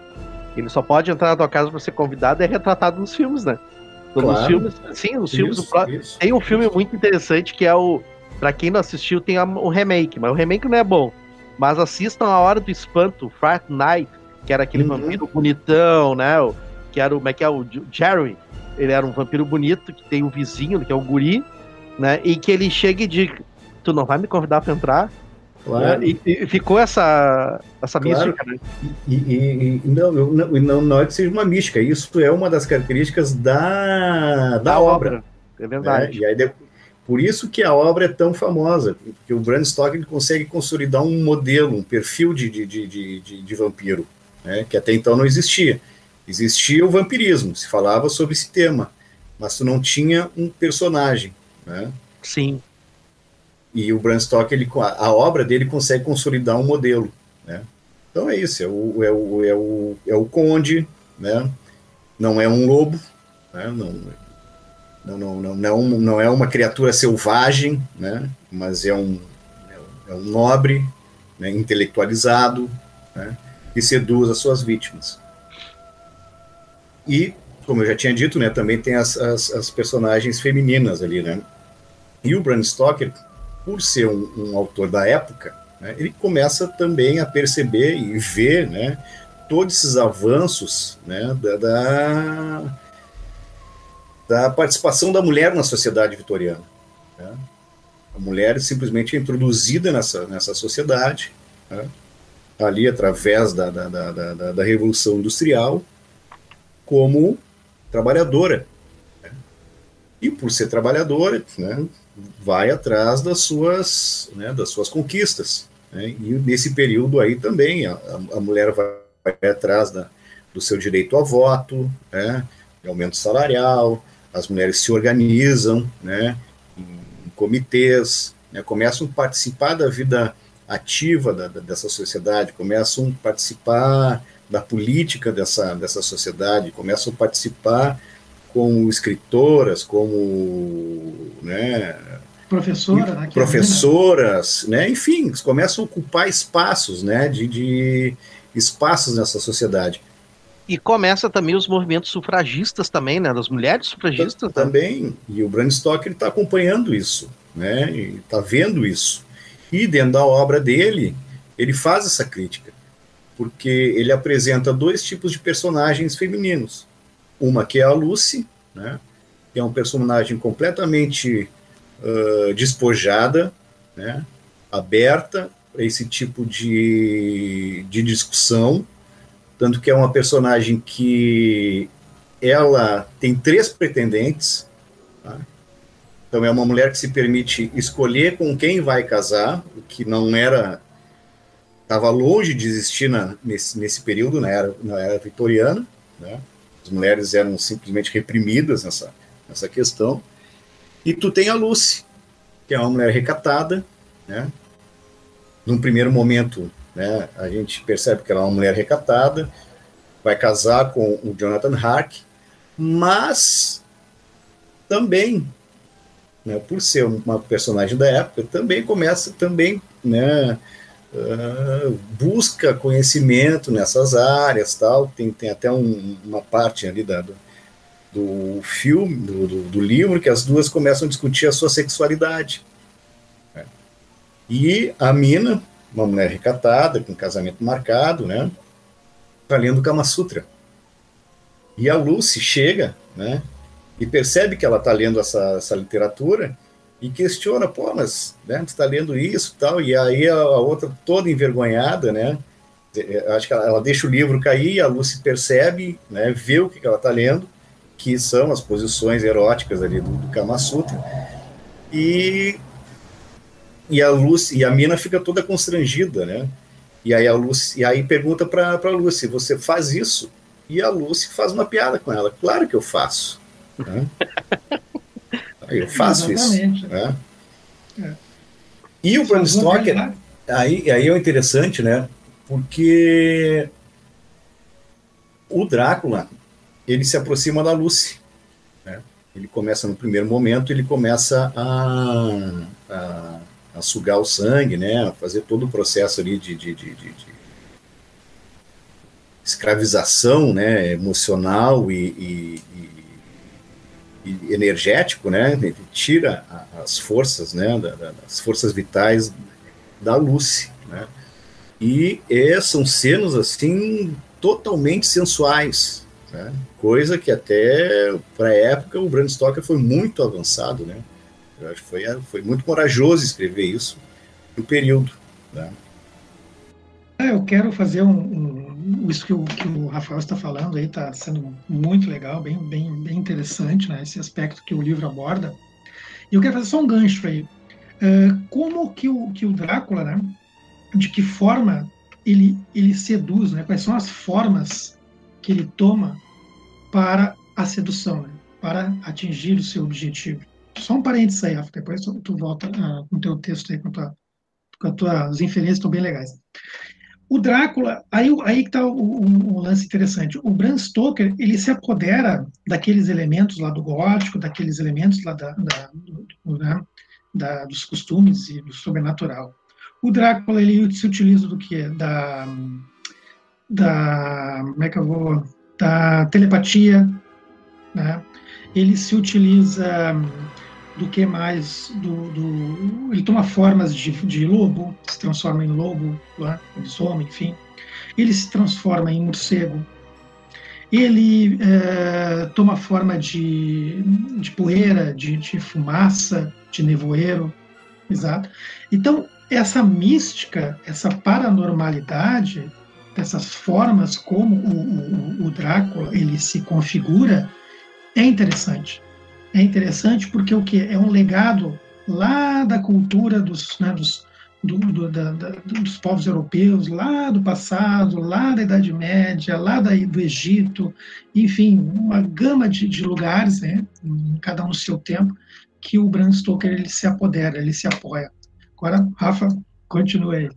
ele 0.55 0.69
só 0.69 0.81
pode 0.81 1.11
entrar 1.11 1.29
na 1.29 1.35
tua 1.35 1.49
casa 1.49 1.69
para 1.69 1.79
ser 1.79 1.91
convidado 1.91 2.41
é 2.41 2.45
retratado 2.45 2.99
nos 2.99 3.13
filmes, 3.13 3.43
né? 3.43 3.59
Claro. 4.21 4.39
Nos 4.39 4.47
filmes, 4.47 4.73
sim, 4.93 5.15
nos 5.15 5.31
filmes 5.31 5.57
isso, 5.57 5.71
do 5.71 5.91
isso. 5.91 6.19
Tem 6.19 6.31
um 6.31 6.39
filme 6.39 6.69
muito 6.73 6.95
interessante 6.95 7.53
que 7.53 7.65
é 7.65 7.75
o. 7.75 8.01
Pra 8.39 8.53
quem 8.53 8.69
não 8.69 8.79
assistiu, 8.79 9.21
tem 9.21 9.39
o 9.39 9.69
remake, 9.69 10.19
mas 10.19 10.31
o 10.31 10.33
remake 10.33 10.67
não 10.67 10.77
é 10.77 10.83
bom. 10.83 11.11
Mas 11.57 11.79
assistam 11.79 12.25
A 12.25 12.39
Hora 12.39 12.59
do 12.59 12.69
Espanto, 12.69 13.29
Fright 13.29 13.65
Night, 13.69 14.09
que 14.45 14.53
era 14.53 14.63
aquele 14.63 14.83
uhum. 14.83 14.89
vampiro 14.89 15.29
bonitão, 15.33 16.15
né? 16.15 16.35
Que 16.91 16.99
era 16.99 17.13
o. 17.13 17.17
Como 17.17 17.29
é 17.29 17.33
que 17.33 17.43
é? 17.43 17.49
O 17.49 17.65
Jerry. 17.91 18.37
Ele 18.77 18.91
era 18.91 19.05
um 19.05 19.11
vampiro 19.11 19.45
bonito 19.45 19.93
que 19.93 20.03
tem 20.03 20.21
um 20.23 20.29
vizinho, 20.29 20.83
que 20.83 20.91
é 20.91 20.95
o 20.95 20.99
Guri, 20.99 21.43
né? 21.97 22.19
E 22.23 22.35
que 22.35 22.51
ele 22.51 22.69
chega 22.69 23.03
e 23.03 23.07
diz: 23.07 23.31
Tu 23.83 23.93
não 23.93 24.05
vai 24.05 24.17
me 24.17 24.27
convidar 24.27 24.61
pra 24.61 24.73
entrar? 24.73 25.11
Claro. 25.65 26.03
E, 26.03 26.19
e, 26.23 26.45
ficou 26.45 26.77
essa, 26.77 27.59
essa 27.81 27.99
claro. 27.99 28.27
mística, 28.27 28.45
né? 28.45 28.57
E, 29.07 29.15
e, 29.15 29.81
e 29.83 29.87
não, 29.87 30.11
não, 30.11 30.47
não, 30.47 30.81
não 30.81 31.01
é 31.01 31.07
que 31.07 31.13
seja 31.13 31.29
uma 31.29 31.43
mística, 31.43 31.79
isso 31.79 32.19
é 32.19 32.29
uma 32.29 32.51
das 32.51 32.67
características 32.67 33.33
da, 33.33 34.51
da, 34.51 34.57
da 34.59 34.79
obra. 34.79 35.09
obra. 35.09 35.23
É 35.59 35.67
verdade. 35.67 36.23
É, 36.23 36.33
e 36.33 36.43
aí, 36.43 36.51
por 37.07 37.19
isso 37.19 37.49
que 37.49 37.63
a 37.63 37.73
obra 37.73 38.05
é 38.05 38.07
tão 38.07 38.31
famosa, 38.31 38.95
porque 39.03 39.33
o 39.33 39.39
Bram 39.39 39.65
Stoker 39.65 40.05
consegue 40.05 40.45
consolidar 40.45 41.03
um 41.03 41.23
modelo, 41.23 41.77
um 41.77 41.83
perfil 41.83 42.33
de, 42.33 42.47
de, 42.47 42.65
de, 42.65 42.87
de, 43.19 43.41
de 43.41 43.55
vampiro, 43.55 44.05
né, 44.43 44.65
que 44.69 44.77
até 44.77 44.93
então 44.93 45.17
não 45.17 45.25
existia. 45.25 45.81
Existia 46.27 46.85
o 46.85 46.89
vampirismo, 46.89 47.55
se 47.55 47.67
falava 47.67 48.07
sobre 48.09 48.33
esse 48.33 48.49
tema, 48.49 48.91
mas 49.39 49.57
tu 49.57 49.65
não 49.65 49.81
tinha 49.81 50.29
um 50.37 50.47
personagem. 50.47 51.33
Né? 51.65 51.91
Sim. 52.21 52.61
E 53.75 53.91
o 53.91 53.99
Bram 53.99 54.17
Stoker, 54.17 54.57
ele, 54.57 54.71
a, 54.77 55.05
a 55.07 55.13
obra 55.13 55.43
dele 55.43 55.65
consegue 55.65 56.05
consolidar 56.05 56.57
um 56.57 56.63
modelo, 56.63 57.11
né? 57.45 57.61
Então 58.09 58.29
é 58.29 58.37
isso, 58.37 58.63
é 58.63 58.67
o, 58.67 59.03
é 59.03 59.11
o, 59.11 59.43
é 59.43 59.53
o, 59.53 59.97
é 60.07 60.15
o 60.15 60.23
conde, 60.23 60.87
né? 61.19 61.51
Não 62.17 62.39
é 62.39 62.47
um 62.47 62.65
lobo, 62.65 62.97
né? 63.53 63.67
Não, 63.67 65.17
não, 65.17 65.41
não, 65.41 65.55
não, 65.55 65.95
é 65.95 65.99
não 65.99 66.21
é 66.21 66.29
uma 66.29 66.47
criatura 66.47 66.93
selvagem, 66.93 67.85
né? 67.99 68.29
Mas 68.49 68.85
é 68.85 68.93
um, 68.93 69.19
é 70.07 70.13
um 70.13 70.21
nobre, 70.21 70.81
né? 71.37 71.49
intelectualizado, 71.49 72.69
né? 73.13 73.37
Que 73.73 73.81
seduz 73.81 74.29
as 74.29 74.37
suas 74.37 74.61
vítimas. 74.61 75.19
E, 77.05 77.33
como 77.65 77.83
eu 77.83 77.87
já 77.87 77.95
tinha 77.95 78.13
dito, 78.13 78.39
né? 78.39 78.49
Também 78.49 78.81
tem 78.81 78.95
as, 78.95 79.17
as, 79.17 79.51
as 79.51 79.69
personagens 79.69 80.39
femininas 80.39 81.03
ali, 81.03 81.21
né? 81.21 81.41
E 82.23 82.33
o 82.33 82.41
Bram 82.41 82.63
Stoker, 82.63 83.11
por 83.65 83.81
ser 83.81 84.07
um, 84.07 84.31
um 84.37 84.57
autor 84.57 84.89
da 84.89 85.07
época, 85.07 85.55
né, 85.81 85.95
ele 85.97 86.11
começa 86.11 86.67
também 86.67 87.19
a 87.19 87.25
perceber 87.25 87.97
e 87.97 88.17
ver 88.19 88.69
né, 88.69 89.03
todos 89.49 89.75
esses 89.75 89.97
avanços 89.97 90.97
né, 91.05 91.35
da, 91.41 91.57
da, 91.57 92.77
da, 94.27 94.49
participação 94.51 95.11
da 95.11 95.21
mulher 95.21 95.53
na 95.53 95.63
sociedade 95.63 96.15
vitoriana. 96.15 96.63
Né? 97.17 97.35
A 98.15 98.19
mulher 98.19 98.61
simplesmente 98.61 99.15
é 99.15 99.19
introduzida 99.19 99.91
nessa, 99.91 100.25
nessa 100.27 100.53
sociedade, 100.53 101.33
né, 101.69 101.89
ali 102.59 102.87
através 102.87 103.51
da, 103.51 103.69
da, 103.69 103.89
da, 103.89 104.51
da, 104.53 104.63
Revolução 104.63 105.15
Industrial, 105.15 105.83
como 106.85 107.37
trabalhadora. 107.91 108.65
Né? 109.21 109.31
E 110.21 110.31
por 110.31 110.51
ser 110.51 110.67
trabalhadora, 110.67 111.43
né, 111.57 111.85
vai 112.39 112.69
atrás 112.69 113.21
das 113.21 113.39
suas, 113.39 114.29
né, 114.35 114.53
das 114.53 114.69
suas 114.69 114.89
conquistas. 114.89 115.67
Né? 115.91 116.09
E 116.09 116.41
nesse 116.45 116.73
período 116.73 117.19
aí 117.19 117.35
também 117.35 117.85
a, 117.85 117.99
a 118.33 118.39
mulher 118.39 118.71
vai, 118.71 118.95
atrás 119.49 119.91
da, 119.91 120.09
do 120.53 120.61
seu 120.61 120.77
direito 120.77 121.17
a 121.17 121.23
voto, 121.23 121.89
né, 122.11 122.47
aumento 122.87 123.17
salarial, 123.17 124.03
as 124.33 124.47
mulheres 124.47 124.79
se 124.79 124.91
organizam 124.91 125.89
né, 126.03 126.37
em 126.77 127.29
comitês, 127.35 128.35
né, 128.51 128.61
começam 128.61 129.07
a 129.07 129.09
participar 129.11 129.73
da 129.73 129.89
vida 129.89 130.35
ativa 130.67 131.33
da, 131.33 131.47
da, 131.47 131.59
dessa 131.59 131.89
sociedade, 131.89 132.53
começam 132.53 133.09
a 133.09 133.23
participar 133.23 134.23
da 134.49 134.61
política 134.61 135.31
dessa, 135.31 135.75
dessa 135.75 136.01
sociedade, 136.01 136.71
começam 136.71 137.11
a 137.11 137.15
participar 137.15 137.99
como 138.55 138.89
escritoras, 138.89 139.83
como 139.83 141.13
né, 141.41 141.93
Professora, 142.47 143.15
né, 143.15 143.29
professoras, 143.33 144.65
né, 144.65 144.89
enfim, 144.89 145.29
começam 145.43 145.83
a 145.83 145.85
ocupar 145.85 146.29
espaços, 146.29 147.03
né, 147.03 147.27
de, 147.27 147.47
de 147.47 148.15
espaços 148.55 149.17
nessa 149.17 149.41
sociedade. 149.41 150.01
E 150.69 150.77
começa 150.77 151.29
também 151.29 151.53
os 151.53 151.67
movimentos 151.67 152.09
sufragistas 152.09 152.87
também, 152.87 153.19
né, 153.19 153.33
das 153.33 153.49
mulheres 153.49 153.87
sufragistas. 153.87 154.47
Né? 154.47 154.53
Também, 154.53 155.03
né? 155.03 155.13
e 155.27 155.43
o 155.43 155.49
Bram 155.49 155.69
Stoker 155.69 156.13
está 156.13 156.27
acompanhando 156.27 156.95
isso, 156.95 157.29
né, 157.53 157.91
está 157.91 158.39
vendo 158.39 158.87
isso. 158.87 159.25
E 159.69 159.85
dentro 159.85 160.13
da 160.13 160.25
obra 160.25 160.61
dele, 160.61 161.13
ele 161.57 161.73
faz 161.73 162.05
essa 162.05 162.23
crítica, 162.23 162.71
porque 163.35 163.67
ele 163.67 164.13
apresenta 164.13 164.71
dois 164.71 165.03
tipos 165.03 165.33
de 165.33 165.39
personagens 165.39 166.15
femininos. 166.15 166.87
Uma 167.39 167.65
que 167.65 167.79
é 167.79 167.83
a 167.83 167.91
Lucy, 167.91 168.47
né, 168.73 168.99
que 169.53 169.59
é 169.59 169.63
um 169.63 169.71
personagem 169.71 170.37
completamente 170.37 171.49
uh, 172.01 172.53
despojada, 172.53 173.53
né, 173.95 174.25
aberta 174.71 175.49
para 175.71 175.83
esse 175.83 176.05
tipo 176.05 176.45
de, 176.45 177.85
de 177.89 178.01
discussão, 178.01 178.85
tanto 179.57 179.79
que 179.79 179.89
é 179.89 179.95
uma 179.95 180.11
personagem 180.11 180.81
que 180.85 181.89
ela 182.41 183.07
tem 183.19 183.35
três 183.35 183.69
pretendentes, 183.69 184.67
tá? 185.23 185.39
então 186.27 186.43
é 186.43 186.51
uma 186.51 186.65
mulher 186.65 186.91
que 186.91 186.97
se 186.97 187.09
permite 187.09 187.71
escolher 187.73 188.37
com 188.37 188.55
quem 188.57 188.81
vai 188.81 189.03
casar, 189.03 189.63
o 189.77 189.81
que 189.81 190.03
não 190.03 190.35
era 190.35 190.81
estava 191.85 192.09
longe 192.09 192.53
de 192.53 192.67
existir 192.67 193.07
na, 193.07 193.35
nesse, 193.43 193.79
nesse 193.79 194.01
período, 194.01 194.41
na 194.41 194.49
era, 194.49 194.75
na 194.83 194.99
era 194.99 195.19
vitoriana, 195.19 195.85
né? 196.19 196.39
As 196.85 196.91
mulheres 196.91 197.33
eram 197.33 197.57
simplesmente 197.57 198.13
reprimidas 198.13 198.83
nessa, 198.83 199.11
nessa 199.49 199.67
questão. 199.67 200.21
E 201.03 201.15
tu 201.15 201.31
tem 201.31 201.49
a 201.49 201.55
Lucy, 201.55 202.05
que 202.67 202.75
é 202.75 202.79
uma 202.79 202.91
mulher 202.91 203.11
recatada, 203.11 203.83
né? 204.27 204.51
Num 205.65 205.81
primeiro 205.81 206.11
momento, 206.11 206.71
né, 206.95 207.27
a 207.35 207.49
gente 207.49 207.81
percebe 207.81 208.21
que 208.21 208.31
ela 208.31 208.41
é 208.41 208.43
uma 208.43 208.53
mulher 208.53 208.75
recatada, 208.75 209.51
vai 210.23 210.35
casar 210.35 210.93
com 210.93 211.19
o 211.23 211.35
Jonathan 211.35 211.75
Hark, 211.75 212.17
mas 212.77 213.83
também, 214.87 215.47
né, 216.45 216.59
por 216.59 216.79
ser 216.83 217.03
uma 217.05 217.39
personagem 217.39 217.97
da 217.97 218.07
época, 218.07 218.43
também 218.43 218.83
começa 218.83 219.31
também, 219.31 219.81
né, 220.03 220.59
uh, 221.15 221.99
busca 222.19 222.73
conhecimento 222.73 223.71
nessas 223.71 224.15
áreas, 224.15 224.75
tal. 224.75 225.11
Tem, 225.15 225.31
tem 225.31 225.49
até 225.49 225.71
um, 225.71 226.17
uma 226.23 226.41
parte 226.41 226.87
ali 226.87 227.03
da, 227.03 227.21
do, 227.21 227.35
do 228.11 228.61
filme, 228.61 229.15
do, 229.15 229.47
do, 229.47 229.61
do, 229.63 229.81
livro, 229.81 230.19
que 230.19 230.29
as 230.29 230.43
duas 230.43 230.69
começam 230.69 231.05
a 231.05 231.09
discutir 231.09 231.47
a 231.47 231.51
sua 231.51 231.69
sexualidade. 231.69 232.63
E 234.49 234.93
a 234.99 235.11
mina, 235.11 235.63
uma 235.93 236.05
mulher 236.05 236.29
recatada, 236.29 236.99
com 236.99 237.15
casamento 237.15 237.63
marcado, 237.63 238.27
né, 238.27 238.51
está 239.41 239.57
lendo 239.57 239.81
Kama 239.81 240.03
Sutra. 240.03 240.45
E 241.77 241.89
a 241.89 241.95
Lucy 241.95 242.39
chega, 242.39 242.95
né? 243.15 243.41
E 243.99 244.05
percebe 244.05 244.55
que 244.55 244.65
ela 244.65 244.77
está 244.77 244.91
lendo 244.91 245.19
essa, 245.19 245.55
essa 245.57 245.75
literatura 245.75 246.57
e 247.05 247.09
questiona, 247.11 247.67
pô, 247.67 247.93
mas 247.93 248.35
né, 248.47 248.57
você 248.57 248.63
está 248.63 248.83
lendo 248.83 249.15
isso 249.17 249.55
tal, 249.59 249.79
e 249.79 249.95
aí 249.95 250.27
a, 250.27 250.35
a, 250.35 250.59
outra 250.59 250.91
toda 251.05 251.29
envergonhada, 251.29 252.11
né? 252.11 252.35
É, 252.97 253.35
acho 253.35 253.47
que 253.47 253.53
ela, 253.53 253.67
ela, 253.67 253.81
deixa 253.81 254.07
o 254.07 254.09
livro 254.09 254.39
cair, 254.39 254.81
a 254.81 254.87
Lucy 254.87 255.19
percebe, 255.21 255.99
né, 256.09 256.31
vê 256.35 256.59
o 256.59 256.69
que, 256.69 256.79
que 256.79 256.87
ela 256.87 256.95
está 256.95 257.11
lendo, 257.11 257.47
que 257.95 258.17
são 258.17 258.51
as 258.51 258.59
posições 258.59 259.23
eróticas 259.23 259.83
ali 259.83 260.01
do, 260.01 260.09
do 260.09 260.27
Kama 260.29 260.57
Sutra, 260.57 260.97
e, 261.93 262.57
e 263.87 264.01
a 264.01 264.09
Lucy, 264.09 264.57
e 264.57 264.65
a 264.65 264.71
mina 264.71 264.97
fica 264.97 265.19
toda 265.19 265.43
constrangida, 265.43 266.25
né? 266.25 266.49
E 267.03 267.13
aí 267.13 267.27
a 267.27 267.33
Lucy, 267.33 267.81
e 267.81 267.85
aí 267.85 268.03
pergunta 268.03 268.47
para 268.47 268.79
a 268.83 268.89
Lucy, 268.89 269.27
você 269.27 269.59
faz 269.59 269.93
isso? 269.93 270.31
E 270.67 270.81
a 270.81 270.89
Lucy 270.89 271.27
faz 271.27 271.51
uma 271.51 271.65
piada 271.65 271.99
com 271.99 272.11
ela, 272.11 272.31
claro 272.31 272.67
que 272.67 272.75
eu 272.75 272.81
faço. 272.81 273.39
Né? 273.77 274.07
Eu 275.69 275.87
faço 275.87 276.31
Exatamente. 276.31 276.85
isso. 276.85 276.87
Né? 276.87 277.15
É. 278.01 278.13
E 279.03 279.19
o 279.19 279.25
Bram 279.25 279.45
Stoker, 279.45 280.13
aí, 280.47 280.89
aí 280.89 281.09
é 281.09 281.17
interessante, 281.17 281.81
né? 281.83 282.09
Porque 282.47 283.69
o 285.49 285.65
Drácula, 285.65 286.27
ele 286.87 287.03
se 287.03 287.15
aproxima 287.15 287.63
da 287.63 287.71
Lucy. 287.71 288.19
Né? 288.83 288.99
Ele 289.35 289.47
começa, 289.47 289.87
no 289.87 289.95
primeiro 289.95 290.27
momento, 290.27 290.71
ele 290.71 290.83
começa 290.83 291.51
a, 291.55 292.61
a, 292.89 293.39
a, 293.75 293.81
sugar 293.81 294.19
o 294.19 294.25
sangue, 294.25 294.77
né? 294.77 295.07
A 295.07 295.11
fazer 295.11 295.41
todo 295.41 295.65
o 295.65 295.69
processo 295.69 296.21
ali 296.21 296.37
de, 296.37 296.55
de, 296.55 296.73
de, 296.73 296.95
de 296.95 297.15
escravização 299.43 300.53
né? 300.53 300.91
emocional 300.91 301.91
e, 301.91 302.07
e, 302.17 302.61
energético, 304.49 305.29
né? 305.29 305.53
Ele 305.53 305.75
tira 305.91 306.43
as 306.81 306.97
forças, 306.97 307.53
né? 307.53 307.79
as 308.25 308.39
forças 308.39 308.73
vitais 308.73 309.33
da 310.01 310.15
Lucy, 310.15 310.71
né? 310.89 311.07
E 311.79 312.21
é, 312.29 312.59
são 312.61 312.85
cenas 312.85 313.35
assim 313.35 314.15
totalmente 314.39 315.07
sensuais, 315.07 316.05
né? 316.31 316.53
Coisa 316.77 317.17
que 317.17 317.31
até 317.31 318.17
para 318.37 318.49
a 318.49 318.53
época 318.53 318.99
o 318.99 319.09
Bram 319.09 319.27
Stoker 319.27 319.63
foi 319.63 319.77
muito 319.77 320.23
avançado, 320.23 320.85
né? 320.85 320.97
Eu 321.59 321.69
acho 321.69 321.83
que 321.83 321.89
foi, 321.89 322.03
foi 322.29 322.41
muito 322.41 322.63
corajoso 322.63 323.23
escrever 323.23 323.65
isso 323.65 323.97
no 324.55 324.63
período, 324.63 325.11
né? 325.53 325.71
É, 327.19 327.31
eu 327.31 327.43
quero 327.43 327.71
fazer 327.71 328.01
um, 328.01 328.09
um, 328.09 328.64
isso 329.09 329.25
que 329.25 329.33
o, 329.33 329.43
que 329.43 329.67
o 329.67 329.87
Rafael 329.87 330.19
está 330.19 330.35
falando 330.35 330.77
aí 330.77 330.85
está 330.85 331.11
sendo 331.13 331.55
muito 331.67 332.09
legal, 332.09 332.41
bem, 332.41 332.57
bem, 332.69 332.93
bem 333.01 333.17
interessante, 333.17 333.89
né? 333.89 334.03
Esse 334.03 334.19
aspecto 334.19 334.63
que 334.63 334.75
o 334.75 334.81
livro 334.81 335.07
aborda. 335.07 335.53
E 336.31 336.35
eu 336.35 336.41
quero 336.41 336.53
fazer 336.53 336.67
só 336.67 336.81
um 336.81 336.87
gancho 336.87 337.27
aí. 337.27 337.41
Uh, 337.41 338.47
como 338.49 338.93
que 338.93 339.09
o, 339.09 339.31
que 339.31 339.45
o 339.45 339.53
Drácula, 339.53 340.03
né? 340.03 340.21
De 340.93 341.09
que 341.09 341.21
forma 341.21 341.89
ele, 342.25 342.57
ele 342.73 342.93
seduz, 342.93 343.53
né? 343.53 343.63
Quais 343.63 343.81
são 343.81 343.95
as 343.95 344.09
formas 344.09 344.97
que 345.41 345.51
ele 345.51 345.65
toma 345.75 346.17
para 346.91 347.35
a 347.55 347.65
sedução, 347.65 348.21
né? 348.21 348.29
Para 348.61 348.95
atingir 349.03 349.55
o 349.55 349.63
seu 349.63 349.83
objetivo. 349.83 350.41
Só 350.77 350.95
um 350.95 351.01
parênteses 351.01 351.43
aí, 351.43 351.53
Rafa, 351.53 351.71
depois 351.73 352.01
tu, 352.01 352.37
volta 352.37 352.67
uh, 352.67 353.07
no 353.11 353.19
teu 353.19 353.37
texto 353.37 353.71
aí 353.71 353.79
com 353.79 353.87
a 353.87 353.91
tua, 353.91 354.17
com 354.79 354.87
a 354.87 354.91
tua, 354.91 355.25
as 355.25 355.41
inferências 355.41 355.77
estão 355.77 355.89
bem 355.89 356.01
legais. 356.01 356.31
O 357.27 357.39
Drácula, 357.39 358.03
aí, 358.11 358.29
aí 358.43 358.61
que 358.61 358.69
está 358.69 358.85
o, 358.85 359.59
lance 359.59 359.85
interessante. 359.85 360.39
O 360.43 360.49
Bram 360.51 360.77
Stoker, 360.77 361.33
ele 361.39 361.57
se 361.57 361.71
apodera 361.71 362.45
daqueles 362.67 363.09
elementos 363.09 363.57
lá 363.57 363.71
do 363.71 363.81
gótico, 363.81 364.37
daqueles 364.37 364.79
elementos 364.79 365.23
lá 365.23 365.33
da, 365.33 365.51
da, 365.53 365.89
do, 366.45 366.57
né, 366.57 366.81
da, 367.33 367.65
dos 367.65 367.83
costumes 367.83 368.49
e 368.49 368.61
do 368.61 368.71
sobrenatural. 368.71 369.55
O 370.03 370.11
Drácula, 370.11 370.61
ele 370.61 370.91
se 370.93 371.07
utiliza 371.07 371.47
do 371.47 371.57
que? 371.57 371.89
Da, 371.89 372.47
da, 373.67 374.61
como 374.61 374.83
é 374.83 374.89
que 374.89 374.99
eu 374.99 375.05
vou, 375.05 375.43
da 375.79 376.27
telepatia, 376.27 377.09
né? 377.93 378.21
Ele 378.75 378.95
se 378.95 379.15
utiliza 379.15 380.13
do 380.97 381.07
que 381.07 381.25
mais 381.25 381.91
do, 381.95 382.29
do, 382.31 383.13
ele 383.13 383.21
toma 383.21 383.43
formas 383.43 383.93
de, 383.93 384.11
de 384.11 384.45
lobo 384.45 384.95
se 385.07 385.19
transforma 385.19 385.63
em 385.63 385.67
lobo 385.67 386.19
né, 386.39 386.59
enfim. 387.21 387.55
Ele 388.17 388.33
se 388.33 388.49
transforma 388.49 389.11
em 389.11 389.23
morcego. 389.23 389.85
Ele 390.91 391.57
é, 391.61 392.45
toma 392.55 392.77
forma 392.77 393.17
de, 393.17 394.01
de 394.37 394.51
poeira 394.51 395.13
de, 395.13 395.35
de 395.35 395.59
fumaça 395.59 396.53
de 396.71 396.83
nevoeiro 396.83 397.53
exato. 398.09 398.49
Então 398.91 399.27
essa 399.49 399.83
mística 399.83 400.79
essa 400.85 401.09
paranormalidade 401.09 402.71
dessas 403.15 403.53
formas 403.53 404.15
como 404.15 404.55
o, 404.55 405.43
o, 405.43 405.47
o 405.47 405.51
Drácula 405.51 406.15
ele 406.15 406.39
se 406.39 406.61
configura 406.61 407.49
é 408.15 408.23
interessante 408.23 409.01
é 409.55 409.61
interessante 409.61 410.27
porque 410.27 410.53
o 410.53 410.61
que 410.61 410.81
é 410.81 410.99
um 410.99 411.09
legado 411.09 411.79
lá 412.05 412.65
da 412.65 412.77
cultura 412.77 413.39
dos, 413.39 413.79
né, 413.79 413.93
dos, 413.93 414.27
do, 414.61 414.77
do, 414.77 415.09
da, 415.09 415.31
da, 415.31 415.49
dos 415.65 415.97
povos 415.97 416.27
europeus, 416.27 416.89
lá 416.89 417.31
do 417.31 417.41
passado, 417.41 418.19
lá 418.19 418.51
da 418.51 418.63
Idade 418.63 418.91
Média, 418.91 419.57
lá 419.57 419.79
da, 419.79 419.91
do 419.95 420.19
Egito, 420.19 420.93
enfim, 421.33 421.79
uma 421.79 422.21
gama 422.21 422.67
de, 422.67 422.85
de 422.85 423.01
lugares, 423.03 423.61
né, 423.61 423.85
cada 424.41 424.65
um 424.65 424.67
no 424.67 424.73
seu 424.73 424.97
tempo, 424.97 425.33
que 425.79 425.97
o 425.97 426.09
Bram 426.09 426.33
Stoker 426.33 426.73
ele 426.73 426.89
se 426.89 427.07
apodera, 427.07 427.57
ele 427.57 427.71
se 427.71 427.87
apoia. 427.87 428.29
Agora, 428.77 429.07
Rafa, 429.15 429.47
continue 429.87 430.35
aí. 430.35 430.49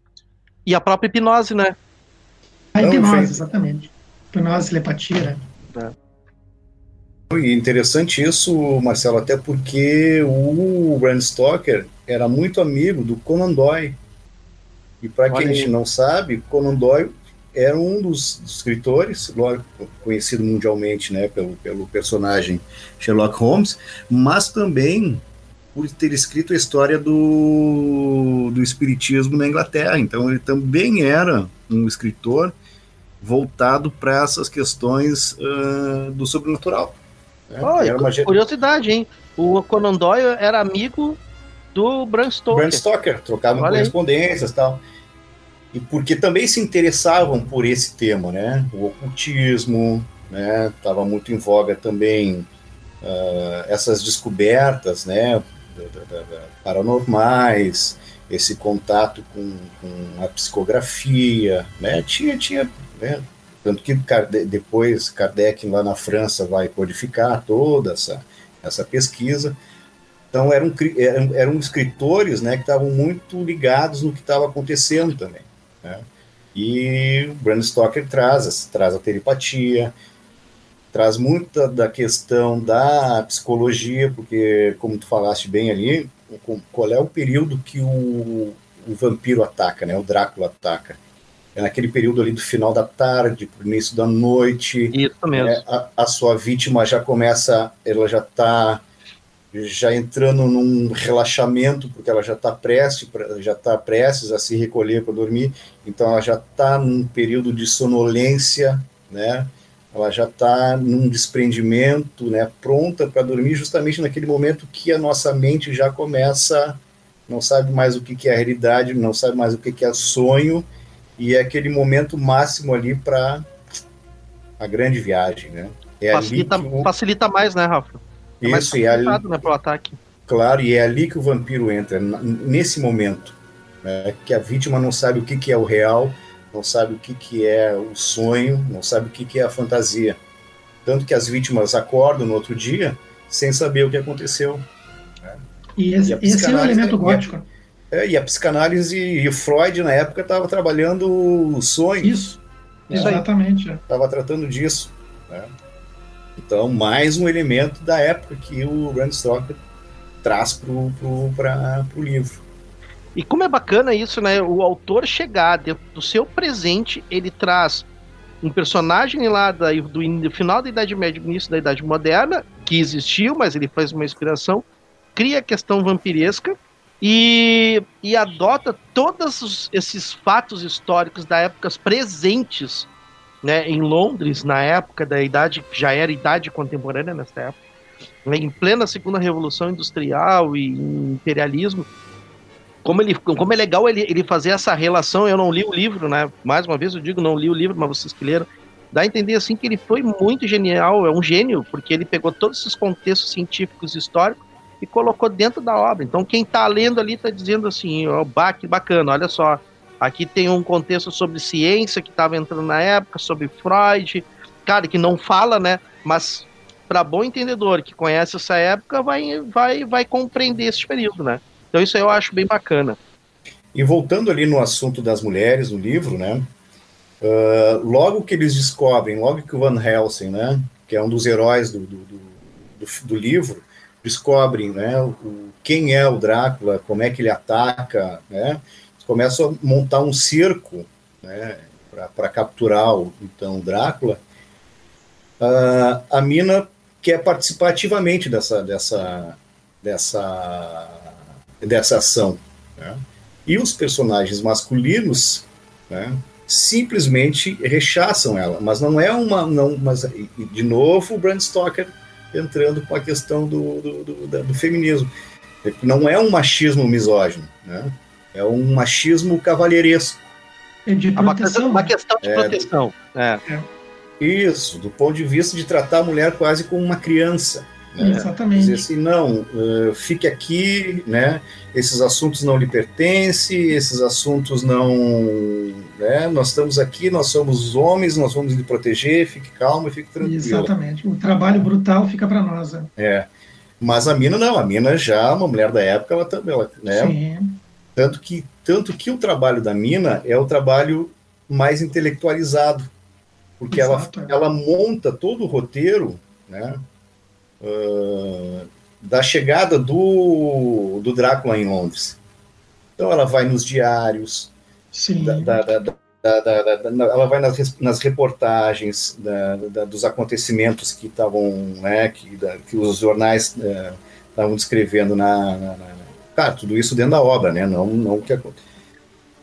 E 0.66 0.74
a 0.74 0.80
própria 0.80 1.06
hipnose, 1.06 1.54
né? 1.54 1.76
A 2.74 2.82
hipnose, 2.82 3.30
exatamente. 3.30 3.90
Hipnose, 4.28 4.70
telepatia, 4.70 5.20
né? 5.22 5.36
É. 5.76 6.07
E 7.30 7.52
interessante 7.52 8.22
isso, 8.22 8.80
Marcelo, 8.80 9.18
até 9.18 9.36
porque 9.36 10.22
o 10.22 10.96
Bram 10.98 11.20
Stoker 11.20 11.86
era 12.06 12.26
muito 12.26 12.60
amigo 12.60 13.04
do 13.04 13.16
Conan 13.16 13.52
Doyle. 13.52 13.94
E 15.02 15.08
para 15.08 15.30
quem 15.30 15.68
não 15.68 15.84
sabe, 15.84 16.42
Conan 16.48 16.74
Doyle 16.74 17.10
era 17.54 17.78
um 17.78 18.00
dos, 18.00 18.40
escritores, 18.46 19.34
conhecido 20.02 20.42
mundialmente 20.42 21.12
né, 21.12 21.28
pelo, 21.28 21.56
pelo 21.56 21.86
personagem 21.88 22.60
Sherlock 22.98 23.36
Holmes, 23.38 23.78
mas 24.08 24.48
também 24.48 25.20
por 25.74 25.88
ter 25.90 26.12
escrito 26.12 26.52
a 26.52 26.56
história 26.56 26.98
do, 26.98 28.50
do 28.54 28.62
espiritismo 28.62 29.36
na 29.36 29.46
Inglaterra. 29.46 29.98
Então 29.98 30.30
ele 30.30 30.38
também 30.38 31.02
era 31.02 31.46
um 31.70 31.86
escritor 31.86 32.52
voltado 33.22 33.90
para 33.90 34.22
essas 34.22 34.48
questões 34.48 35.32
uh, 35.32 36.10
do 36.12 36.26
sobrenatural. 36.26 36.94
É, 37.50 37.60
Olha, 37.60 37.96
uma... 37.96 38.10
curiosidade, 38.24 38.90
hein? 38.90 39.06
O 39.36 39.62
Conan 39.62 39.94
Doyle 39.94 40.36
era 40.38 40.60
amigo 40.60 41.16
do 41.72 42.04
Bram 42.04 42.30
Stoker. 42.30 42.62
Bram 42.62 42.70
Stoker, 42.70 43.20
trocavam 43.20 43.62
Olha 43.62 43.72
correspondências 43.72 44.50
e 44.50 44.54
tal. 44.54 44.80
E 45.72 45.80
porque 45.80 46.16
também 46.16 46.46
se 46.46 46.60
interessavam 46.60 47.40
por 47.40 47.64
esse 47.64 47.94
tema, 47.94 48.32
né? 48.32 48.64
O 48.72 48.86
ocultismo, 48.86 50.04
né? 50.30 50.72
Tava 50.82 51.04
muito 51.04 51.32
em 51.32 51.38
voga 51.38 51.74
também 51.74 52.46
uh, 53.02 53.64
essas 53.68 54.02
descobertas, 54.02 55.04
né? 55.04 55.42
paranormais, 56.64 57.96
esse 58.28 58.56
contato 58.56 59.22
com, 59.32 59.56
com, 59.80 60.24
a 60.24 60.28
psicografia, 60.28 61.64
né? 61.80 62.02
Tinha, 62.02 62.36
tinha 62.36 62.68
né? 63.00 63.22
Tanto 63.68 63.82
que 63.82 63.94
depois 64.46 65.10
Kardec 65.10 65.68
lá 65.68 65.82
na 65.82 65.94
França 65.94 66.46
vai 66.46 66.68
codificar 66.68 67.44
toda 67.44 67.92
essa, 67.92 68.24
essa 68.62 68.82
pesquisa. 68.82 69.54
Então 70.30 70.50
eram, 70.50 70.72
eram, 70.96 71.34
eram 71.34 71.58
escritores 71.58 72.40
né, 72.40 72.56
que 72.56 72.62
estavam 72.62 72.88
muito 72.88 73.44
ligados 73.44 74.00
no 74.00 74.10
que 74.10 74.20
estava 74.20 74.46
acontecendo 74.46 75.14
também. 75.14 75.42
Né? 75.84 76.00
E 76.56 77.28
o 77.30 77.34
Bram 77.34 77.60
Stoker 77.60 78.08
traz, 78.08 78.64
traz 78.72 78.94
a 78.94 78.98
telepatia, 78.98 79.92
traz 80.90 81.18
muita 81.18 81.68
da 81.68 81.90
questão 81.90 82.58
da 82.58 83.22
psicologia, 83.24 84.10
porque, 84.16 84.76
como 84.78 84.96
tu 84.96 85.06
falaste 85.06 85.46
bem 85.46 85.70
ali, 85.70 86.08
qual 86.72 86.90
é 86.90 86.98
o 86.98 87.04
período 87.04 87.58
que 87.58 87.80
o, 87.80 88.54
o 88.86 88.94
vampiro 88.94 89.42
ataca, 89.42 89.84
né, 89.84 89.94
o 89.94 90.02
Drácula 90.02 90.46
ataca? 90.46 90.96
É 91.58 91.62
naquele 91.62 91.88
período 91.88 92.22
ali 92.22 92.30
do 92.30 92.40
final 92.40 92.72
da 92.72 92.84
tarde 92.84 93.46
para 93.46 93.64
o 93.64 93.68
início 93.68 93.96
da 93.96 94.06
noite. 94.06 94.90
Isso 94.94 95.26
mesmo. 95.26 95.48
É, 95.48 95.64
a, 95.66 95.88
a, 95.96 96.06
sua 96.06 96.36
vítima 96.36 96.86
já 96.86 97.00
começa, 97.00 97.72
ela 97.84 98.06
já 98.06 98.18
está 98.18 98.80
já 99.52 99.92
entrando 99.92 100.46
num 100.46 100.92
relaxamento, 100.92 101.88
porque 101.88 102.08
ela 102.08 102.22
já 102.22 102.34
está 102.34 102.52
prestes, 102.52 103.08
já 103.40 103.54
tá 103.54 103.76
prestes 103.76 104.30
a 104.30 104.38
se 104.38 104.56
recolher 104.56 105.02
para 105.02 105.14
dormir, 105.14 105.52
então 105.86 106.10
ela 106.10 106.20
já 106.20 106.34
está 106.34 106.78
num 106.78 107.04
período 107.04 107.52
de 107.52 107.66
sonolência, 107.66 108.78
né? 109.10 109.46
ela 109.92 110.10
já 110.10 110.24
está 110.24 110.76
num 110.76 111.08
desprendimento, 111.08 112.30
né, 112.30 112.48
pronta 112.60 113.08
para 113.08 113.22
dormir, 113.22 113.54
justamente 113.54 114.02
naquele 114.02 114.26
momento 114.26 114.68
que 114.70 114.92
a 114.92 114.98
nossa 114.98 115.32
mente 115.32 115.72
já 115.72 115.90
começa, 115.90 116.78
não 117.26 117.40
sabe 117.40 117.72
mais 117.72 117.96
o 117.96 118.02
que, 118.02 118.14
que 118.14 118.28
é 118.28 118.36
realidade, 118.36 118.92
não 118.92 119.14
sabe 119.14 119.34
mais 119.34 119.54
o 119.54 119.58
que, 119.58 119.72
que 119.72 119.84
é 119.84 119.92
sonho, 119.94 120.62
e 121.18 121.34
é 121.34 121.40
aquele 121.40 121.68
momento 121.68 122.16
máximo 122.16 122.74
ali 122.74 122.94
para 122.94 123.44
a 124.58 124.66
grande 124.66 125.00
viagem, 125.00 125.50
né? 125.50 125.68
É 126.00 126.12
facilita, 126.12 126.58
o... 126.58 126.82
facilita 126.82 127.28
mais, 127.28 127.54
né, 127.54 127.66
Rafa? 127.66 128.00
É 128.40 128.48
Isso, 128.48 128.76
e 128.76 128.84
é 128.84 128.88
ali, 128.88 129.04
né, 129.04 129.38
pro 129.38 129.52
ataque. 129.52 129.92
Claro, 130.26 130.60
e 130.60 130.74
é 130.74 130.82
ali 130.82 131.08
que 131.08 131.18
o 131.18 131.22
vampiro 131.22 131.72
entra, 131.72 131.98
nesse 131.98 132.80
momento, 132.80 133.34
né, 133.82 134.14
que 134.24 134.32
a 134.32 134.38
vítima 134.38 134.78
não 134.78 134.92
sabe 134.92 135.18
o 135.18 135.22
que, 135.22 135.36
que 135.36 135.50
é 135.50 135.56
o 135.56 135.64
real, 135.64 136.12
não 136.52 136.62
sabe 136.62 136.94
o 136.94 136.98
que, 136.98 137.14
que 137.14 137.46
é 137.46 137.74
o 137.74 137.94
sonho, 137.96 138.64
não 138.70 138.82
sabe 138.82 139.06
o 139.06 139.10
que, 139.10 139.24
que 139.24 139.40
é 139.40 139.42
a 139.42 139.50
fantasia. 139.50 140.16
Tanto 140.84 141.04
que 141.04 141.14
as 141.14 141.26
vítimas 141.26 141.74
acordam 141.74 142.26
no 142.26 142.34
outro 142.34 142.54
dia 142.54 142.96
sem 143.28 143.52
saber 143.52 143.84
o 143.84 143.90
que 143.90 143.96
aconteceu. 143.96 144.60
Né? 145.22 145.36
E, 145.76 145.94
esse, 145.94 146.12
e 146.14 146.18
esse 146.22 146.46
é 146.46 146.54
o 146.54 146.58
elemento 146.58 146.96
gótico. 146.96 147.36
É, 147.36 147.57
e 147.90 148.16
a 148.16 148.22
psicanálise 148.22 148.98
e 148.98 149.28
o 149.28 149.32
Freud, 149.32 149.82
na 149.82 149.92
época, 149.92 150.20
estava 150.20 150.46
trabalhando 150.46 151.10
o 151.10 151.62
sonho. 151.62 152.04
Isso, 152.04 152.40
exatamente. 152.88 153.70
Estava 153.70 154.08
tratando 154.08 154.46
disso. 154.46 154.92
Né? 155.30 155.44
Então, 156.36 156.68
mais 156.68 157.16
um 157.16 157.28
elemento 157.28 157.82
da 157.82 157.98
época 157.98 158.36
que 158.36 158.64
o 158.64 158.90
Rand 158.90 159.12
Stoker 159.12 159.56
traz 160.22 160.52
para 160.54 160.70
o 160.70 162.02
livro. 162.02 162.40
E 163.16 163.22
como 163.22 163.42
é 163.42 163.48
bacana 163.48 163.94
isso, 163.94 164.20
né? 164.20 164.40
O 164.40 164.62
autor 164.62 165.06
chegar 165.06 165.56
dentro 165.56 165.82
do 165.94 166.02
seu 166.02 166.26
presente, 166.26 167.02
ele 167.10 167.30
traz 167.30 167.84
um 168.42 168.50
personagem 168.50 169.28
lá 169.28 169.50
da, 169.50 169.72
do, 169.72 170.20
do 170.20 170.30
final 170.30 170.62
da 170.62 170.68
Idade 170.68 170.94
Média, 170.94 171.20
início 171.20 171.50
da 171.50 171.58
Idade 171.58 171.82
Moderna, 171.82 172.44
que 172.64 172.78
existiu, 172.78 173.34
mas 173.34 173.56
ele 173.56 173.66
faz 173.66 173.92
uma 173.92 174.04
inspiração, 174.04 174.62
cria 175.14 175.38
a 175.38 175.42
questão 175.42 175.82
vampiresca 175.82 176.56
e, 177.00 177.82
e 178.02 178.16
adota 178.16 178.76
todos 178.92 179.40
os, 179.40 179.70
esses 179.72 180.12
fatos 180.12 180.62
históricos 180.62 181.24
da 181.24 181.38
época 181.38 181.68
presentes 181.82 182.88
né, 183.42 183.68
em 183.68 183.80
Londres, 183.80 184.42
na 184.42 184.60
época 184.60 185.06
da 185.06 185.22
idade, 185.22 185.64
já 185.72 185.92
era 185.92 186.10
idade 186.10 186.50
contemporânea 186.50 187.14
nessa 187.14 187.40
época, 187.40 187.64
né, 188.26 188.36
em 188.36 188.50
plena 188.50 188.86
Segunda 188.86 189.18
Revolução 189.18 189.70
Industrial 189.70 190.56
e 190.56 190.66
imperialismo, 190.66 191.86
como, 192.82 193.00
ele, 193.00 193.14
como 193.14 193.52
é 193.52 193.56
legal 193.56 193.88
ele, 193.88 194.00
ele 194.08 194.24
fazer 194.24 194.50
essa 194.50 194.74
relação, 194.74 195.28
eu 195.28 195.36
não 195.36 195.52
li 195.52 195.64
o 195.64 195.72
livro, 195.72 196.08
né, 196.08 196.30
mais 196.42 196.66
uma 196.66 196.76
vez 196.76 196.94
eu 196.94 197.00
digo, 197.00 197.20
não 197.20 197.38
li 197.38 197.48
o 197.48 197.54
livro, 197.54 197.76
mas 197.78 197.88
vocês 197.88 198.12
que 198.12 198.24
leram, 198.24 198.46
dá 198.90 199.02
a 199.02 199.06
entender 199.06 199.34
assim 199.34 199.54
que 199.54 199.66
ele 199.68 199.76
foi 199.76 200.02
muito 200.02 200.48
genial, 200.48 201.06
é 201.06 201.10
um 201.10 201.22
gênio, 201.22 201.64
porque 201.70 201.94
ele 201.94 202.04
pegou 202.04 202.32
todos 202.32 202.58
esses 202.58 202.74
contextos 202.74 203.30
científicos 203.30 203.94
históricos 203.94 204.47
e 204.80 204.86
colocou 204.86 205.28
dentro 205.28 205.60
da 205.60 205.76
obra. 205.76 206.04
Então 206.04 206.24
quem 206.24 206.42
está 206.42 206.66
lendo 206.66 207.00
ali 207.00 207.14
está 207.14 207.30
dizendo 207.30 207.66
assim, 207.66 208.06
ó, 208.06 208.22
oh, 208.22 208.54
que 208.54 208.66
bacana, 208.66 209.12
olha 209.12 209.28
só, 209.28 209.60
Aqui 210.00 210.24
tem 210.24 210.48
um 210.48 210.62
contexto 210.62 211.10
sobre 211.10 211.40
ciência 211.40 212.00
que 212.00 212.10
estava 212.10 212.36
entrando 212.36 212.62
na 212.62 212.80
época, 212.80 213.18
sobre 213.18 213.48
Freud, 213.48 214.24
cara, 214.64 214.86
que 214.86 214.96
não 214.96 215.16
fala, 215.16 215.58
né? 215.58 215.80
Mas 216.04 216.46
para 216.88 217.02
bom 217.02 217.24
entendedor 217.24 217.82
que 217.82 217.94
conhece 217.94 218.36
essa 218.36 218.56
época, 218.56 219.02
vai, 219.02 219.40
vai, 219.40 219.84
vai 219.84 220.04
compreender 220.04 220.64
esse 220.64 220.86
período, 220.86 221.24
né? 221.24 221.40
Então 221.68 221.82
isso 221.82 221.98
eu 221.98 222.08
acho 222.08 222.34
bem 222.34 222.46
bacana. 222.46 222.96
E 223.74 223.82
voltando 223.82 224.30
ali 224.30 224.46
no 224.46 224.60
assunto 224.60 225.02
das 225.02 225.20
mulheres 225.20 225.70
no 225.70 225.78
livro, 225.78 226.16
né? 226.16 226.42
Uh, 227.20 227.84
logo 227.84 228.22
que 228.22 228.34
eles 228.34 228.54
descobrem, 228.54 229.18
logo 229.18 229.42
que 229.42 229.56
o 229.56 229.58
Van 229.58 229.82
Helsing, 229.82 230.30
né? 230.30 230.60
Que 230.86 230.94
é 230.94 231.02
um 231.02 231.08
dos 231.08 231.26
heróis 231.26 231.72
do, 231.72 231.80
do, 231.80 231.96
do, 231.96 232.20
do 233.04 233.16
livro, 233.16 233.62
descobrem, 234.08 234.70
né? 234.70 235.00
O, 235.00 235.50
quem 235.62 235.94
é 235.94 236.08
o 236.08 236.18
Drácula, 236.18 236.80
como 236.86 237.02
é 237.02 237.10
que 237.10 237.22
ele 237.22 237.30
ataca, 237.30 238.20
né? 238.28 238.60
começam 239.08 239.50
a 239.50 239.66
montar 239.66 240.00
um 240.00 240.12
cerco 240.12 240.84
né, 241.22 241.56
para 242.14 242.28
capturar 242.28 242.94
o, 242.94 243.12
então 243.22 243.58
Drácula, 243.58 244.20
uh, 245.40 246.02
a 246.10 246.20
mina 246.20 246.68
quer 247.00 247.24
participar 247.24 247.70
ativamente 247.70 248.28
dessa, 248.28 248.62
dessa, 248.62 249.38
dessa, 249.82 250.88
dessa 251.58 251.96
ação. 251.96 252.38
Né? 252.76 252.98
E 253.46 253.56
os 253.56 253.72
personagens 253.72 254.42
masculinos 254.42 255.44
né, 255.88 256.14
simplesmente 256.46 257.54
rechaçam 257.62 258.38
ela, 258.38 258.60
mas 258.60 258.78
não 258.78 259.00
é 259.00 259.10
uma. 259.10 259.46
Não, 259.46 259.76
mas, 259.78 260.04
de 260.52 260.62
novo, 260.62 261.14
o 261.14 261.18
Brand 261.18 261.40
Stoker 261.40 261.88
entrando 262.34 262.82
com 262.82 262.94
a 262.94 263.00
questão 263.00 263.46
do, 263.46 263.80
do, 263.80 264.04
do, 264.04 264.44
do 264.44 264.54
feminismo. 264.54 265.10
Não 265.82 266.08
é 266.08 266.18
um 266.18 266.30
machismo 266.30 266.86
misógino. 266.86 267.48
Né? 267.66 267.90
É 268.34 268.44
um 268.44 268.74
machismo 268.74 269.40
cavalheiresco. 269.40 270.18
É 270.86 270.94
de 270.94 271.12
proteção. 271.12 271.68
Uma 271.68 271.82
questão 271.82 272.18
de 272.22 272.28
é, 272.28 272.34
proteção. 272.34 272.94
É. 273.14 273.38
é. 273.48 273.60
Isso, 274.20 274.78
do 274.78 274.90
ponto 274.90 275.14
de 275.14 275.24
vista 275.24 275.56
de 275.56 275.64
tratar 275.64 275.98
a 275.98 276.04
mulher 276.04 276.32
quase 276.32 276.64
como 276.64 276.82
uma 276.82 276.96
criança. 276.96 277.66
Né? 277.98 278.10
Exatamente. 278.10 278.60
Dizer 278.60 278.74
assim, 278.74 278.96
não, 278.96 279.40
uh, 279.40 279.94
fique 279.94 280.26
aqui, 280.26 281.02
né? 281.06 281.40
Esses 281.74 282.00
assuntos 282.00 282.42
não 282.42 282.56
lhe 282.56 282.66
pertencem, 282.66 283.70
esses 283.70 284.00
assuntos 284.00 284.62
não. 284.62 284.88
Né? 285.98 286.28
Nós 286.32 286.48
estamos 286.48 286.78
aqui, 286.78 287.10
nós 287.10 287.28
somos 287.28 287.68
os 287.68 287.76
homens, 287.76 288.16
nós 288.16 288.34
vamos 288.34 288.54
lhe 288.54 288.62
proteger, 288.62 289.26
fique 289.26 289.50
calmo 289.50 289.88
e 289.88 289.90
fique 289.90 290.10
tranquilo. 290.10 290.36
Exatamente. 290.36 291.06
O 291.06 291.14
trabalho 291.16 291.60
brutal 291.60 292.08
fica 292.08 292.26
para 292.26 292.42
nós. 292.42 292.72
Né? 292.72 292.84
É. 292.96 293.26
Mas 293.80 294.08
a 294.08 294.14
mina 294.14 294.38
não, 294.38 294.58
a 294.58 294.66
mina 294.66 294.96
já, 294.96 295.32
uma 295.34 295.46
mulher 295.46 295.70
da 295.70 295.80
época, 295.80 296.14
ela 296.14 296.24
também, 296.24 296.54
ela, 296.54 296.70
né? 296.82 297.06
Sim 297.06 297.58
tanto 297.98 298.20
que, 298.20 298.44
tanto 298.62 298.92
que 298.92 299.10
o 299.10 299.18
trabalho 299.18 299.60
da 299.60 299.74
Mina 299.74 300.22
é 300.24 300.38
o 300.38 300.46
trabalho 300.46 301.10
mais 301.48 301.82
intelectualizado, 301.82 302.88
porque 303.58 303.80
ela, 303.80 304.08
ela 304.28 304.48
monta 304.48 305.10
todo 305.10 305.42
o 305.42 305.48
roteiro 305.48 306.16
né, 306.48 306.76
uh, 307.60 308.66
da 309.00 309.22
chegada 309.22 309.78
do, 309.78 311.00
do 311.02 311.14
Drácula 311.14 311.58
em 311.58 311.66
Londres. 311.66 312.18
Então 312.94 313.12
ela 313.12 313.24
vai 313.24 313.44
nos 313.44 313.64
diários, 313.64 314.50
da, 315.24 315.62
da, 315.62 315.78
da, 315.78 315.94
ela 317.04 317.26
vai 317.26 317.40
nas, 317.40 317.78
nas 317.78 318.00
reportagens 318.00 319.16
dos 319.88 320.04
acontecimentos 320.04 320.92
que 320.92 321.06
estavam, 321.06 321.52
né, 321.80 322.08
que, 322.08 322.36
que 322.66 322.76
os 322.76 322.98
jornais 322.98 323.54
uh, 323.56 323.94
estavam 324.30 324.56
descrevendo 324.56 325.14
na, 325.14 325.56
na, 325.56 325.76
na 325.76 325.98
Claro, 326.38 326.54
tudo 326.54 326.78
isso 326.78 326.94
dentro 326.94 327.10
da 327.10 327.20
obra, 327.20 327.52
né? 327.52 327.66
Não, 327.66 327.84
não 327.84 328.20
que 328.20 328.38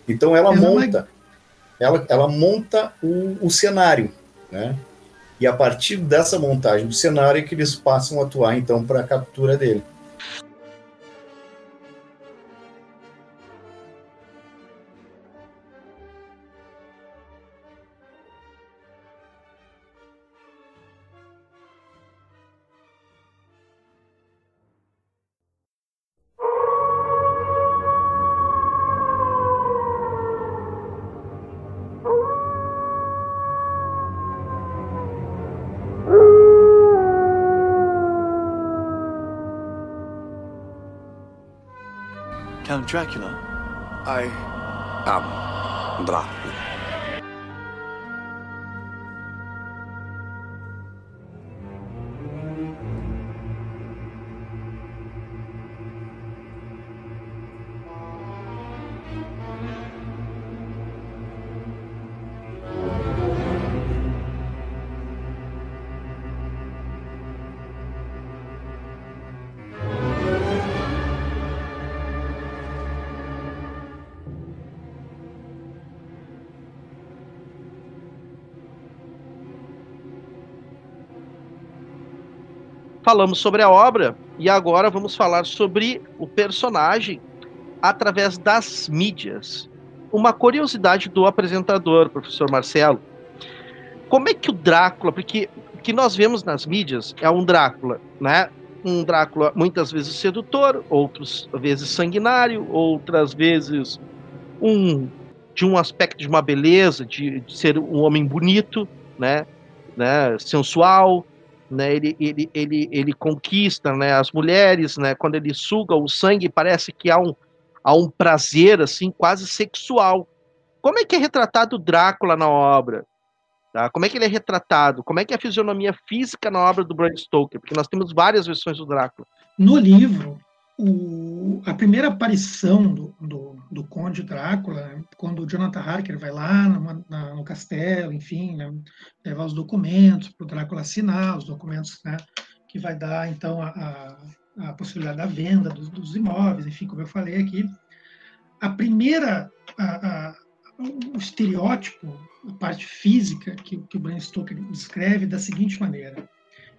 Então 0.08 0.34
ela 0.34 0.54
é 0.54 0.56
monta, 0.56 1.10
ela, 1.78 2.06
ela 2.08 2.26
monta 2.30 2.94
o, 3.04 3.38
o 3.42 3.52
cenário, 3.52 4.14
né? 4.50 4.78
E 5.40 5.46
a 5.46 5.54
partir 5.54 5.98
dessa 5.98 6.40
montagem 6.40 6.88
do 6.88 6.94
cenário 6.94 7.40
é 7.40 7.42
que 7.42 7.54
eles 7.54 7.76
passam 7.76 8.22
a 8.22 8.26
atuar 8.26 8.58
então 8.58 8.84
para 8.84 9.02
a 9.02 9.08
captura 9.08 9.58
dele. 9.58 9.84
Falamos 83.06 83.38
sobre 83.38 83.62
a 83.62 83.70
obra 83.70 84.18
e 84.40 84.50
agora 84.50 84.90
vamos 84.90 85.16
falar 85.16 85.46
sobre 85.46 86.02
o 86.18 86.26
personagem 86.26 87.22
através 87.80 88.36
das 88.36 88.90
mídias. 88.90 89.70
Uma 90.12 90.34
curiosidade 90.34 91.08
do 91.08 91.28
apresentador, 91.28 92.10
professor 92.10 92.50
Marcelo. 92.50 93.00
Como 94.10 94.28
é 94.28 94.34
que 94.34 94.50
o 94.50 94.54
Drácula, 94.54 95.12
porque 95.12 95.48
o 95.76 95.78
que 95.78 95.94
nós 95.94 96.16
vemos 96.16 96.44
nas 96.44 96.66
mídias 96.66 97.14
é 97.22 97.30
um 97.30 97.46
Drácula, 97.46 98.02
né? 98.20 98.50
Um 98.84 99.04
Drácula 99.04 99.52
muitas 99.54 99.92
vezes 99.92 100.16
sedutor, 100.16 100.84
outras 100.90 101.48
vezes 101.54 101.90
sanguinário, 101.90 102.68
outras 102.72 103.36
vezes 103.36 104.00
um 104.60 105.08
de 105.54 105.64
um 105.64 105.78
aspecto 105.78 106.18
de 106.18 106.28
uma 106.28 106.42
beleza, 106.42 107.06
de, 107.06 107.40
de 107.42 107.56
ser 107.56 107.78
um 107.78 108.00
homem 108.00 108.26
bonito, 108.26 108.88
né? 109.18 109.46
né? 109.96 110.36
Sensual, 110.40 111.24
né? 111.70 111.96
Ele, 111.96 112.16
ele, 112.20 112.50
ele, 112.54 112.90
ele 112.92 113.14
conquista, 113.14 113.94
né? 113.94 114.14
As 114.14 114.32
mulheres, 114.32 114.98
né? 114.98 115.16
Quando 115.16 115.36
ele 115.36 115.54
suga 115.54 115.96
o 115.96 116.08
sangue, 116.08 116.50
parece 116.50 116.92
que 116.92 117.10
há 117.10 117.18
um, 117.18 117.36
há 117.84 117.94
um 117.94 118.10
prazer 118.10 118.82
assim 118.82 119.12
quase 119.12 119.48
sexual. 119.48 120.28
Como 120.82 121.00
é 121.00 121.06
que 121.06 121.16
é 121.16 121.20
retratado 121.20 121.78
Drácula 121.78 122.36
na 122.36 122.48
obra? 122.48 123.06
Tá? 123.74 123.90
Como 123.90 124.06
é 124.06 124.10
que 124.10 124.18
ele 124.18 124.26
é 124.26 124.30
retratado? 124.30 125.04
Como 125.04 125.20
é 125.20 125.26
que 125.26 125.34
é 125.34 125.38
a 125.38 125.42
fisionomia 125.42 125.94
física 126.08 126.50
na 126.50 126.60
obra 126.60 126.84
do 126.84 126.96
Bram 126.96 127.16
Stoker? 127.16 127.60
Porque 127.60 127.76
nós 127.76 127.88
temos 127.88 128.14
várias 128.14 128.46
versões 128.46 128.78
do 128.78 128.86
Drácula. 128.86 129.28
No 129.58 129.78
livro, 129.78 130.38
o, 130.78 131.62
a 131.66 131.74
primeira 131.74 132.10
aparição 132.10 132.94
do, 132.94 133.16
do, 133.22 133.64
do, 133.72 133.84
Conde 133.88 134.24
Drácula, 134.24 135.02
quando 135.18 135.44
o 135.44 135.48
Jonathan 135.48 135.80
Harker 135.80 136.20
vai 136.20 136.32
lá 136.32 136.68
no, 136.68 137.06
na, 137.10 137.34
no 137.34 137.44
castelo, 137.44 138.12
enfim, 138.12 138.56
né, 138.56 138.74
levar 139.24 139.46
os 139.46 139.54
documentos 139.54 140.30
para 140.30 140.44
o 140.44 140.48
Drácula 140.48 140.82
assinar, 140.82 141.38
os 141.38 141.46
documentos 141.46 142.02
né, 142.04 142.18
que 142.68 142.78
vai 142.78 142.96
dar, 142.96 143.30
então, 143.30 143.62
a, 143.62 143.70
a, 143.70 144.70
a 144.70 144.74
possibilidade 144.74 145.18
da 145.18 145.26
venda 145.26 145.70
dos, 145.70 145.90
dos, 145.90 146.16
imóveis, 146.16 146.68
enfim, 146.68 146.88
como 146.88 147.02
eu 147.02 147.08
falei 147.08 147.42
aqui. 147.42 147.66
A 148.60 148.70
primeira, 148.70 149.50
a, 149.80 150.36
o 151.14 151.18
estereótipo 151.18 152.14
a 152.48 152.54
parte 152.54 152.86
física 152.86 153.56
que, 153.56 153.78
que 153.78 153.98
o 153.98 154.00
Bram 154.00 154.20
Stoker 154.20 154.62
descreve 154.66 155.26
da 155.26 155.40
seguinte 155.40 155.80
maneira: 155.80 156.30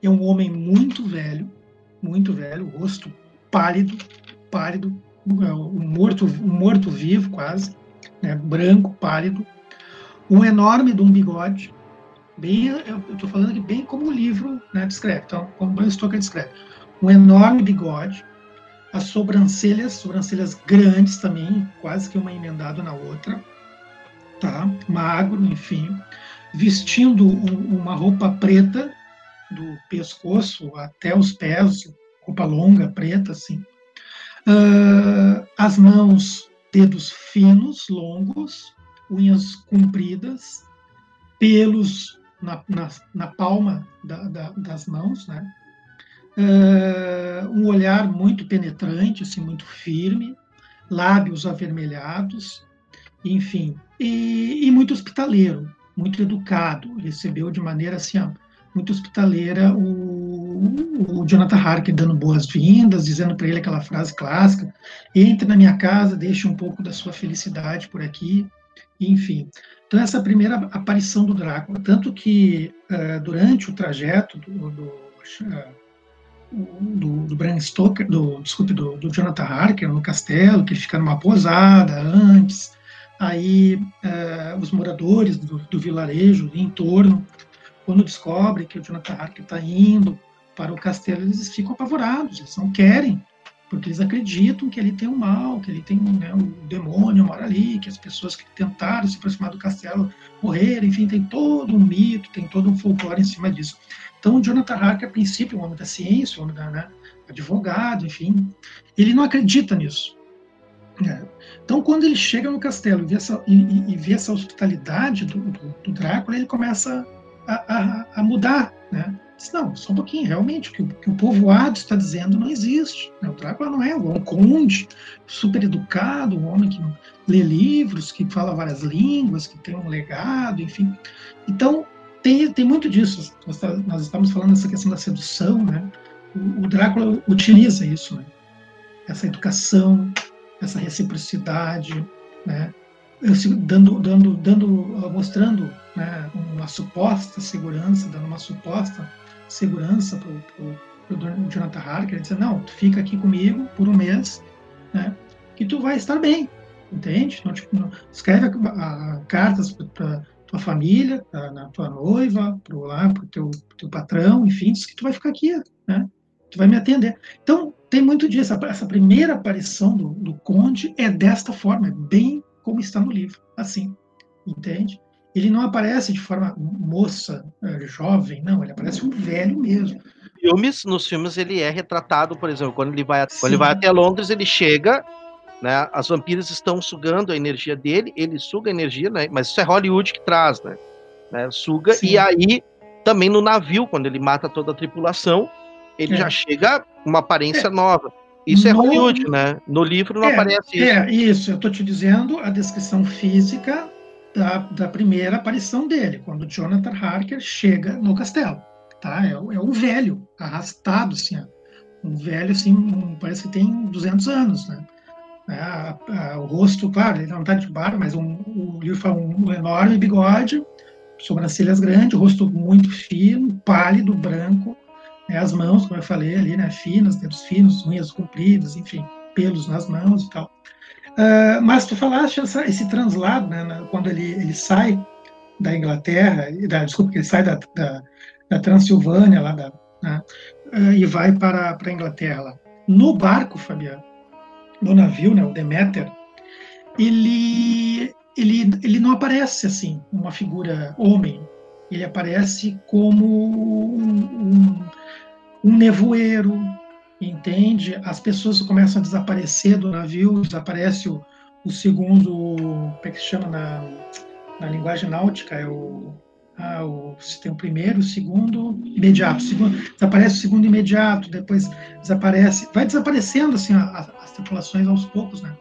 é 0.02 0.08
um 0.08 0.22
homem 0.22 0.50
muito 0.50 1.04
velho, 1.04 1.50
muito 2.02 2.32
velho, 2.32 2.68
rosto 2.68 3.12
pálido, 3.56 3.96
pálido, 4.50 5.02
é, 5.40 5.50
morto, 5.50 6.28
morto 6.42 6.90
vivo 6.90 7.30
quase, 7.30 7.74
né, 8.20 8.34
branco, 8.34 8.94
pálido, 9.00 9.46
um 10.30 10.44
enorme 10.44 10.92
de 10.92 11.00
um 11.00 11.10
bigode, 11.10 11.72
bem, 12.36 12.66
eu 12.66 12.98
estou 13.14 13.30
falando 13.30 13.52
aqui 13.52 13.60
bem 13.60 13.86
como 13.86 14.08
o 14.08 14.12
livro 14.12 14.60
né, 14.74 14.84
descreve, 14.84 15.22
então, 15.24 15.48
como 15.56 15.80
o 15.80 15.90
Stoker 15.90 16.18
descreve, 16.18 16.50
um 17.02 17.10
enorme 17.10 17.62
bigode, 17.62 18.22
as 18.92 19.04
sobrancelhas, 19.04 19.94
sobrancelhas 19.94 20.52
grandes 20.66 21.16
também, 21.16 21.66
quase 21.80 22.10
que 22.10 22.18
uma 22.18 22.34
emendada 22.34 22.82
na 22.82 22.92
outra, 22.92 23.42
tá? 24.38 24.68
magro, 24.86 25.42
enfim, 25.46 25.96
vestindo 26.52 27.26
um, 27.26 27.78
uma 27.80 27.94
roupa 27.94 28.32
preta 28.32 28.92
do 29.50 29.78
pescoço 29.88 30.70
até 30.76 31.16
os 31.16 31.32
pés, 31.32 31.88
roupa 32.26 32.44
longa, 32.44 32.88
preta, 32.88 33.32
assim. 33.32 33.64
Uh, 34.46 35.46
as 35.56 35.78
mãos, 35.78 36.50
dedos 36.72 37.10
finos, 37.10 37.86
longos, 37.88 38.74
unhas 39.10 39.54
compridas, 39.54 40.64
pelos 41.38 42.18
na, 42.40 42.62
na, 42.68 42.88
na 43.14 43.26
palma 43.28 43.86
da, 44.04 44.24
da, 44.24 44.50
das 44.50 44.86
mãos, 44.86 45.26
né? 45.26 45.50
Uh, 46.36 47.48
um 47.48 47.66
olhar 47.66 48.12
muito 48.12 48.46
penetrante, 48.46 49.22
assim, 49.22 49.40
muito 49.40 49.64
firme, 49.64 50.36
lábios 50.90 51.46
avermelhados, 51.46 52.62
enfim, 53.24 53.74
e, 53.98 54.66
e, 54.66 54.70
muito 54.70 54.92
hospitaleiro, 54.92 55.74
muito 55.96 56.20
educado, 56.20 56.94
recebeu 56.98 57.50
de 57.50 57.58
maneira 57.58 57.96
assim, 57.96 58.18
muito 58.74 58.92
hospitaleira 58.92 59.74
o, 59.74 60.15
o 60.56 61.26
Jonathan 61.26 61.56
Harker 61.56 61.94
dando 61.94 62.14
boas-vindas, 62.14 63.04
dizendo 63.04 63.36
para 63.36 63.46
ele 63.46 63.58
aquela 63.58 63.80
frase 63.80 64.14
clássica: 64.14 64.72
entre 65.14 65.46
na 65.46 65.56
minha 65.56 65.76
casa, 65.76 66.16
deixe 66.16 66.46
um 66.46 66.54
pouco 66.54 66.82
da 66.82 66.92
sua 66.92 67.12
felicidade 67.12 67.88
por 67.88 68.02
aqui, 68.02 68.46
enfim. 69.00 69.48
Então, 69.86 70.00
essa 70.00 70.16
é 70.16 70.20
a 70.20 70.22
primeira 70.22 70.56
aparição 70.72 71.24
do 71.24 71.34
Drácula, 71.34 71.78
tanto 71.80 72.12
que 72.12 72.74
uh, 72.90 73.22
durante 73.22 73.70
o 73.70 73.72
trajeto 73.72 74.38
do, 74.38 74.70
do, 74.70 74.82
uh, 74.82 75.64
do, 76.80 77.26
do 77.26 77.36
Bram 77.36 77.60
Stoker, 77.60 78.08
do, 78.08 78.42
desculpe, 78.42 78.74
do, 78.74 78.96
do 78.96 79.12
Jonathan 79.12 79.44
Harker 79.44 79.88
no 79.88 80.02
castelo, 80.02 80.64
que 80.64 80.72
ele 80.72 80.80
fica 80.80 80.98
numa 80.98 81.18
posada 81.18 82.00
antes, 82.00 82.76
Aí 83.18 83.76
uh, 83.76 84.58
os 84.60 84.70
moradores 84.70 85.38
do, 85.38 85.58
do, 85.58 85.78
vilarejo 85.78 86.50
em 86.54 86.68
torno, 86.68 87.26
quando 87.84 88.04
descobrem 88.04 88.66
que 88.66 88.78
o 88.78 88.82
Jonathan 88.82 89.14
Harker 89.14 89.42
está 89.42 89.58
indo 89.58 90.18
para 90.56 90.72
o 90.72 90.76
castelo, 90.76 91.22
eles 91.22 91.48
ficam 91.54 91.72
apavorados, 91.72 92.38
eles 92.38 92.56
não 92.56 92.72
querem, 92.72 93.22
porque 93.68 93.88
eles 93.88 94.00
acreditam 94.00 94.68
que 94.70 94.80
ele 94.80 94.92
tem 94.92 95.06
um 95.06 95.16
mal, 95.16 95.60
que 95.60 95.70
ele 95.70 95.82
tem 95.82 95.98
né, 95.98 96.32
um 96.34 96.66
demônio 96.66 97.24
mora 97.24 97.44
ali, 97.44 97.78
que 97.78 97.88
as 97.88 97.98
pessoas 97.98 98.34
que 98.34 98.44
tentaram 98.54 99.06
se 99.06 99.16
aproximar 99.16 99.50
do 99.50 99.58
castelo 99.58 100.12
morreram, 100.42 100.86
enfim, 100.86 101.06
tem 101.06 101.22
todo 101.24 101.74
um 101.74 101.80
mito, 101.80 102.30
tem 102.30 102.48
todo 102.48 102.70
um 102.70 102.76
folclore 102.76 103.20
em 103.20 103.24
cima 103.24 103.50
disso. 103.50 103.76
Então, 104.18 104.36
o 104.36 104.42
Jonathan 104.42 104.74
Harker, 104.74 105.08
a 105.08 105.12
princípio, 105.12 105.58
um 105.58 105.62
homem 105.62 105.76
da 105.76 105.84
ciência, 105.84 106.40
um 106.40 106.44
homem 106.44 106.56
da, 106.56 106.70
né, 106.70 106.88
advogado, 107.28 108.06
enfim, 108.06 108.52
ele 108.96 109.12
não 109.12 109.24
acredita 109.24 109.74
nisso. 109.74 110.16
É. 111.04 111.22
Então, 111.62 111.82
quando 111.82 112.04
ele 112.04 112.16
chega 112.16 112.50
no 112.50 112.58
castelo 112.58 113.02
e 113.02 113.06
vê 113.06 113.16
essa, 113.16 113.42
e, 113.46 113.92
e 113.92 113.96
vê 113.96 114.14
essa 114.14 114.32
hospitalidade 114.32 115.26
do, 115.26 115.38
do, 115.38 115.74
do, 115.84 115.92
Drácula, 115.92 116.36
ele 116.36 116.46
começa 116.46 117.06
a, 117.46 117.54
a, 117.54 118.06
a 118.20 118.22
mudar, 118.22 118.72
né? 118.90 119.14
Diz, 119.36 119.52
não, 119.52 119.76
só 119.76 119.92
um 119.92 119.96
pouquinho, 119.96 120.26
realmente, 120.26 120.70
o 120.70 120.72
que, 120.72 120.84
que 120.84 121.10
o 121.10 121.14
povoado 121.14 121.76
está 121.76 121.94
dizendo 121.94 122.38
não 122.38 122.48
existe. 122.48 123.12
Né? 123.20 123.28
O 123.28 123.34
Drácula 123.34 123.70
não 123.70 123.82
é 123.82 123.94
um 123.94 124.18
conde 124.20 124.88
super 125.26 125.62
educado, 125.62 126.38
um 126.38 126.46
homem 126.46 126.70
que 126.70 126.80
lê 127.28 127.42
livros, 127.42 128.10
que 128.10 128.24
fala 128.30 128.54
várias 128.54 128.82
línguas, 128.82 129.46
que 129.46 129.58
tem 129.58 129.74
um 129.76 129.88
legado, 129.88 130.62
enfim. 130.62 130.96
Então, 131.46 131.86
tem, 132.22 132.50
tem 132.50 132.64
muito 132.64 132.88
disso. 132.88 133.34
Nós, 133.46 133.58
tá, 133.58 133.76
nós 133.86 134.02
estamos 134.02 134.30
falando 134.30 134.50
dessa 134.50 134.68
questão 134.68 134.90
da 134.90 134.96
sedução, 134.96 135.62
né? 135.62 135.86
O, 136.34 136.64
o 136.64 136.68
Drácula 136.68 137.22
utiliza 137.28 137.84
isso, 137.84 138.16
né? 138.16 138.24
Essa 139.06 139.26
educação, 139.26 140.10
essa 140.62 140.78
reciprocidade, 140.78 142.04
né? 142.46 142.72
dando, 143.58 143.98
dando, 144.00 144.34
dando, 144.36 144.68
mostrando 145.10 145.70
né, 145.94 146.30
uma 146.34 146.66
suposta 146.66 147.40
segurança, 147.40 148.08
dando 148.08 148.26
uma 148.26 148.38
suposta 148.38 149.10
segurança 149.48 150.16
para 150.18 150.64
o 151.14 151.50
Jonathan 151.50 151.78
Harker, 151.78 152.20
dizendo, 152.20 152.40
não, 152.40 152.60
tu 152.60 152.72
fica 152.72 153.00
aqui 153.00 153.16
comigo 153.16 153.66
por 153.76 153.88
um 153.88 153.96
mês, 153.96 154.42
né, 154.92 155.14
que 155.54 155.64
tu 155.64 155.80
vai 155.80 155.96
estar 155.96 156.18
bem, 156.18 156.48
entende? 156.92 157.38
Então, 157.40 157.52
tipo, 157.52 157.90
escreve 158.12 158.46
a, 158.46 159.14
a, 159.16 159.20
cartas 159.26 159.72
para 159.72 160.22
tua 160.46 160.58
família, 160.58 161.24
pra, 161.30 161.50
na 161.50 161.68
tua 161.68 161.88
noiva, 161.88 162.60
para 162.62 162.76
o 162.76 163.26
teu, 163.26 163.50
teu 163.78 163.88
patrão, 163.88 164.46
enfim, 164.46 164.72
diz 164.72 164.86
que 164.86 164.96
tu 164.96 165.04
vai 165.04 165.12
ficar 165.12 165.30
aqui, 165.30 165.52
né? 165.86 166.08
Tu 166.50 166.58
vai 166.58 166.68
me 166.68 166.76
atender. 166.76 167.18
Então, 167.42 167.74
tem 167.90 168.00
muito 168.00 168.28
disso. 168.28 168.54
Essa 168.54 168.86
primeira 168.86 169.34
aparição 169.34 169.96
do, 169.96 170.10
do 170.10 170.34
Conde 170.34 170.94
é 170.96 171.10
desta 171.10 171.52
forma, 171.52 171.88
é 171.88 171.90
bem 171.90 172.42
como 172.62 172.80
está 172.80 173.00
no 173.00 173.10
livro, 173.10 173.40
assim, 173.56 173.94
entende? 174.46 175.00
Ele 175.36 175.50
não 175.50 175.60
aparece 175.60 176.14
de 176.14 176.18
forma 176.18 176.54
moça, 176.56 177.44
é, 177.62 177.86
jovem, 177.86 178.42
não, 178.42 178.62
ele 178.62 178.72
aparece 178.72 179.04
um 179.04 179.10
velho 179.10 179.58
mesmo. 179.58 180.00
Filmes, 180.40 180.82
nos 180.86 181.06
filmes 181.06 181.36
ele 181.36 181.60
é 181.60 181.68
retratado, 181.68 182.34
por 182.38 182.48
exemplo, 182.48 182.72
quando 182.72 182.94
ele 182.94 183.04
vai, 183.04 183.26
quando 183.38 183.52
ele 183.52 183.58
vai 183.58 183.72
até 183.72 183.90
Londres, 183.90 184.30
ele 184.30 184.46
chega, 184.46 185.04
né, 185.60 185.90
as 185.92 186.08
vampiras 186.08 186.48
estão 186.48 186.80
sugando 186.80 187.32
a 187.32 187.36
energia 187.36 187.76
dele, 187.76 188.14
ele 188.16 188.38
suga 188.38 188.70
a 188.70 188.72
energia, 188.72 189.10
né, 189.10 189.28
mas 189.30 189.48
isso 189.48 189.60
é 189.60 189.64
Hollywood 189.64 190.14
que 190.14 190.20
traz, 190.22 190.62
né, 190.62 190.78
né 191.30 191.48
suga, 191.50 191.92
Sim. 191.92 192.06
e 192.06 192.18
aí 192.18 192.62
também 193.04 193.28
no 193.28 193.42
navio, 193.42 193.86
quando 193.86 194.06
ele 194.06 194.18
mata 194.18 194.48
toda 194.48 194.72
a 194.72 194.74
tripulação, 194.74 195.50
ele 195.98 196.14
é. 196.14 196.16
já 196.16 196.30
chega 196.30 196.80
com 196.80 197.10
uma 197.10 197.18
aparência 197.18 197.66
é. 197.66 197.70
nova. 197.70 198.10
Isso 198.46 198.66
é 198.66 198.72
no... 198.72 198.84
é 198.84 198.86
Hollywood, 198.86 199.28
né? 199.28 199.60
No 199.66 199.84
livro 199.84 200.18
não 200.20 200.28
é, 200.28 200.32
aparece 200.32 200.68
isso. 200.72 200.84
É, 200.84 201.10
isso. 201.10 201.50
Eu 201.50 201.56
estou 201.56 201.70
te 201.70 201.82
dizendo 201.82 202.38
a 202.38 202.48
descrição 202.48 203.04
física 203.04 203.90
da, 204.36 204.58
da 204.58 204.88
primeira 204.88 205.36
aparição 205.36 205.88
dele, 205.88 206.20
quando 206.24 206.46
Jonathan 206.46 206.90
Harker 206.90 207.40
chega 207.40 207.94
no 207.94 208.14
castelo. 208.14 208.60
Tá? 209.00 209.26
É, 209.26 209.30
é 209.32 209.60
um 209.60 209.72
velho, 209.72 210.28
arrastado, 210.38 211.14
assim. 211.14 211.38
Um 212.04 212.14
velho, 212.14 212.52
assim, 212.52 213.16
parece 213.18 213.44
que 213.44 213.48
tem 213.48 213.86
200 213.86 214.28
anos, 214.28 214.68
né? 214.68 214.86
É, 215.48 215.54
a, 215.54 215.98
a, 216.08 216.38
o 216.38 216.46
rosto, 216.46 216.90
claro, 216.90 217.18
ele 217.18 217.32
não 217.32 217.40
está 217.40 217.54
de 217.54 217.68
barba, 217.68 217.98
mas 217.98 218.14
um, 218.14 218.36
o 218.46 218.78
livro 218.80 218.98
fala 218.98 219.16
um, 219.16 219.46
um 219.46 219.52
enorme 219.52 219.96
bigode, 219.96 220.62
sobrancelhas 221.18 221.80
grandes, 221.80 222.18
rosto 222.18 222.50
muito 222.50 222.90
fino, 222.90 223.54
pálido, 223.64 224.12
branco, 224.12 224.76
né, 225.28 225.38
as 225.38 225.52
mãos, 225.52 225.86
como 225.86 225.98
eu 225.98 226.02
falei 226.02 226.34
ali, 226.34 226.56
né, 226.56 226.68
finas, 226.70 227.16
dedos 227.16 227.42
finos, 227.42 227.86
unhas 227.86 228.10
compridas, 228.10 228.76
enfim, 228.76 229.04
pelos 229.34 229.68
nas 229.68 229.88
mãos 229.88 230.24
e 230.24 230.30
tal. 230.30 230.50
Uh, 231.18 231.62
mas 231.62 231.86
tu 231.86 231.96
falaste 231.96 232.40
essa, 232.40 232.64
esse 232.66 232.86
translado, 232.90 233.48
né, 233.48 233.86
quando 233.90 234.10
ele, 234.10 234.32
ele 234.32 234.52
sai 234.52 235.02
da 235.58 235.74
Inglaterra, 235.74 236.48
da, 236.68 236.84
desculpa, 236.84 237.12
ele 237.14 237.24
sai 237.24 237.42
da, 237.42 237.58
da, 237.74 238.02
da 238.50 238.58
Transilvânia, 238.58 239.40
lá 239.40 239.52
da, 239.52 239.72
né, 240.02 240.22
uh, 240.74 240.92
e 240.92 241.06
vai 241.06 241.32
para, 241.32 241.72
para 241.74 241.90
a 241.90 241.92
Inglaterra. 241.92 242.42
Lá. 242.42 242.58
No 242.86 243.16
barco, 243.16 243.56
Fabiano, 243.56 244.02
no 244.82 244.94
navio, 244.94 245.34
né, 245.34 245.42
o 245.42 245.54
Deméter, 245.54 246.12
ele, 246.98 248.14
ele, 248.36 248.70
ele 248.82 249.00
não 249.00 249.12
aparece 249.12 249.66
assim, 249.66 250.02
uma 250.12 250.30
figura 250.30 250.94
homem, 250.98 251.40
ele 251.90 252.04
aparece 252.04 252.78
como 252.86 253.24
um, 253.96 254.84
um 255.64 255.76
nevoeiro, 255.76 256.58
entende? 257.20 257.98
As 258.04 258.20
pessoas 258.20 258.60
começam 258.62 259.00
a 259.00 259.02
desaparecer 259.02 259.78
do 259.78 259.90
navio, 259.90 260.42
desaparece 260.42 261.08
o, 261.08 261.24
o 261.64 261.70
segundo, 261.70 262.30
como 262.30 263.00
é 263.04 263.10
que 263.10 263.18
se 263.18 263.24
chama 263.24 263.48
na, 263.48 263.84
na 264.60 264.68
linguagem 264.68 265.08
náutica? 265.08 265.54
É 265.54 265.66
o, 265.66 266.14
ah, 266.58 266.84
o, 266.84 267.16
tem 267.42 267.52
o 267.52 267.56
primeiro, 267.56 268.00
o 268.00 268.02
segundo, 268.02 268.80
imediato. 268.84 269.42
Segundo, 269.42 269.76
desaparece 269.92 270.36
o 270.36 270.40
segundo 270.40 270.66
imediato, 270.66 271.30
depois 271.30 271.68
desaparece, 272.00 272.68
vai 272.72 272.86
desaparecendo 272.86 273.56
assim 273.56 273.74
a, 273.74 274.10
as 274.22 274.32
tripulações 274.32 274.86
aos 274.86 275.04
poucos, 275.06 275.42
né? 275.42 275.54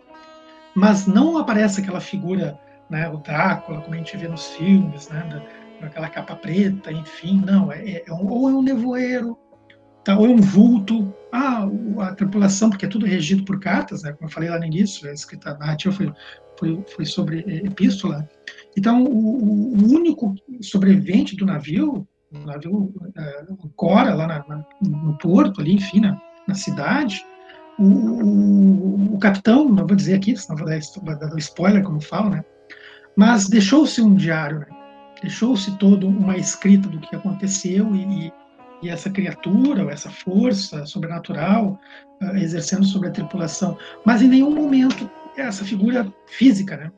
Mas 0.74 1.08
não 1.08 1.38
aparece 1.38 1.82
aquela 1.82 2.02
figura, 2.02 2.60
né, 2.90 3.08
o 3.10 3.18
Drácula, 3.18 3.82
como 3.82 3.96
a 3.96 3.98
gente 3.98 4.18
vê 4.18 4.28
nos 4.28 4.48
filmes, 4.48 5.08
né, 5.08 5.22
da, 5.30 5.86
aquela 5.86 6.10
capa 6.10 6.36
preta, 6.36 6.92
enfim, 6.92 7.42
não, 7.46 7.72
é, 7.72 8.04
é 8.06 8.14
um, 8.14 8.28
ou 8.28 8.50
é 8.50 8.54
um 8.54 8.62
nevoeiro, 8.62 9.38
tá, 10.06 10.18
ou 10.18 10.28
é 10.28 10.30
um 10.30 10.38
vulto, 10.38 11.14
ah, 11.32 11.68
a 12.00 12.16
tripulação, 12.16 12.70
porque 12.70 12.86
é 12.86 12.90
tudo 12.90 13.06
regido 13.06 13.44
por 13.44 13.60
cartas, 13.60 14.04
né, 14.04 14.14
como 14.14 14.30
eu 14.30 14.34
falei 14.34 14.50
lá 14.50 14.60
no 14.60 14.66
início, 14.66 15.10
a 15.10 15.14
escrita 15.14 15.52
a 15.52 15.58
narrativa 15.58 15.94
foi, 15.94 16.14
foi, 16.58 16.86
foi 16.96 17.06
sobre 17.06 17.40
epístola. 17.66 18.30
Então, 18.78 19.04
o, 19.04 19.74
o 19.74 19.94
único 19.94 20.36
sobrevivente 20.62 21.36
do 21.36 21.46
navio, 21.46 22.08
o 22.32 22.46
navio 22.46 22.94
uh, 22.94 23.70
Cora, 23.76 24.14
lá 24.14 24.28
na, 24.28 24.46
na, 24.48 24.66
no 24.82 25.18
porto, 25.18 25.60
ali, 25.60 25.74
enfim, 25.74 26.02
na, 26.02 26.22
na 26.48 26.54
cidade, 26.54 27.26
o, 27.80 27.84
o, 27.84 29.16
o, 29.16 29.18
capitão, 29.18 29.68
não 29.68 29.88
vou 29.88 29.96
dizer 29.96 30.16
aqui, 30.16 30.36
senão 30.38 30.58
vou 30.58 30.68
dar, 30.68 31.16
dar 31.16 31.38
spoiler, 31.38 31.84
como 31.84 32.00
falo, 32.00 32.30
né? 32.30 32.46
Mas 33.18 33.48
deixou-se 33.48 34.02
um 34.02 34.14
diário, 34.16 34.60
né? 34.60 34.68
deixou-se 35.22 35.76
todo 35.78 36.08
uma 36.08 36.38
escrita 36.38 36.88
do 36.88 37.00
que 37.00 37.16
aconteceu 37.16 37.96
e, 37.96 38.32
e 38.82 38.90
essa 38.90 39.10
criatura, 39.10 39.84
ou 39.84 39.90
essa 39.90 40.10
força 40.10 40.86
sobrenatural 40.86 41.80
uh, 42.22 42.38
exercendo 42.38 42.86
sobre 42.86 43.10
a 43.10 43.12
tripulação. 43.12 43.78
Mas 44.06 44.22
em 44.22 44.28
nenhum 44.28 44.52
momento 44.52 45.10
essa 45.38 45.66
figura 45.66 46.12
física, 46.28 46.78
né? 46.78 46.92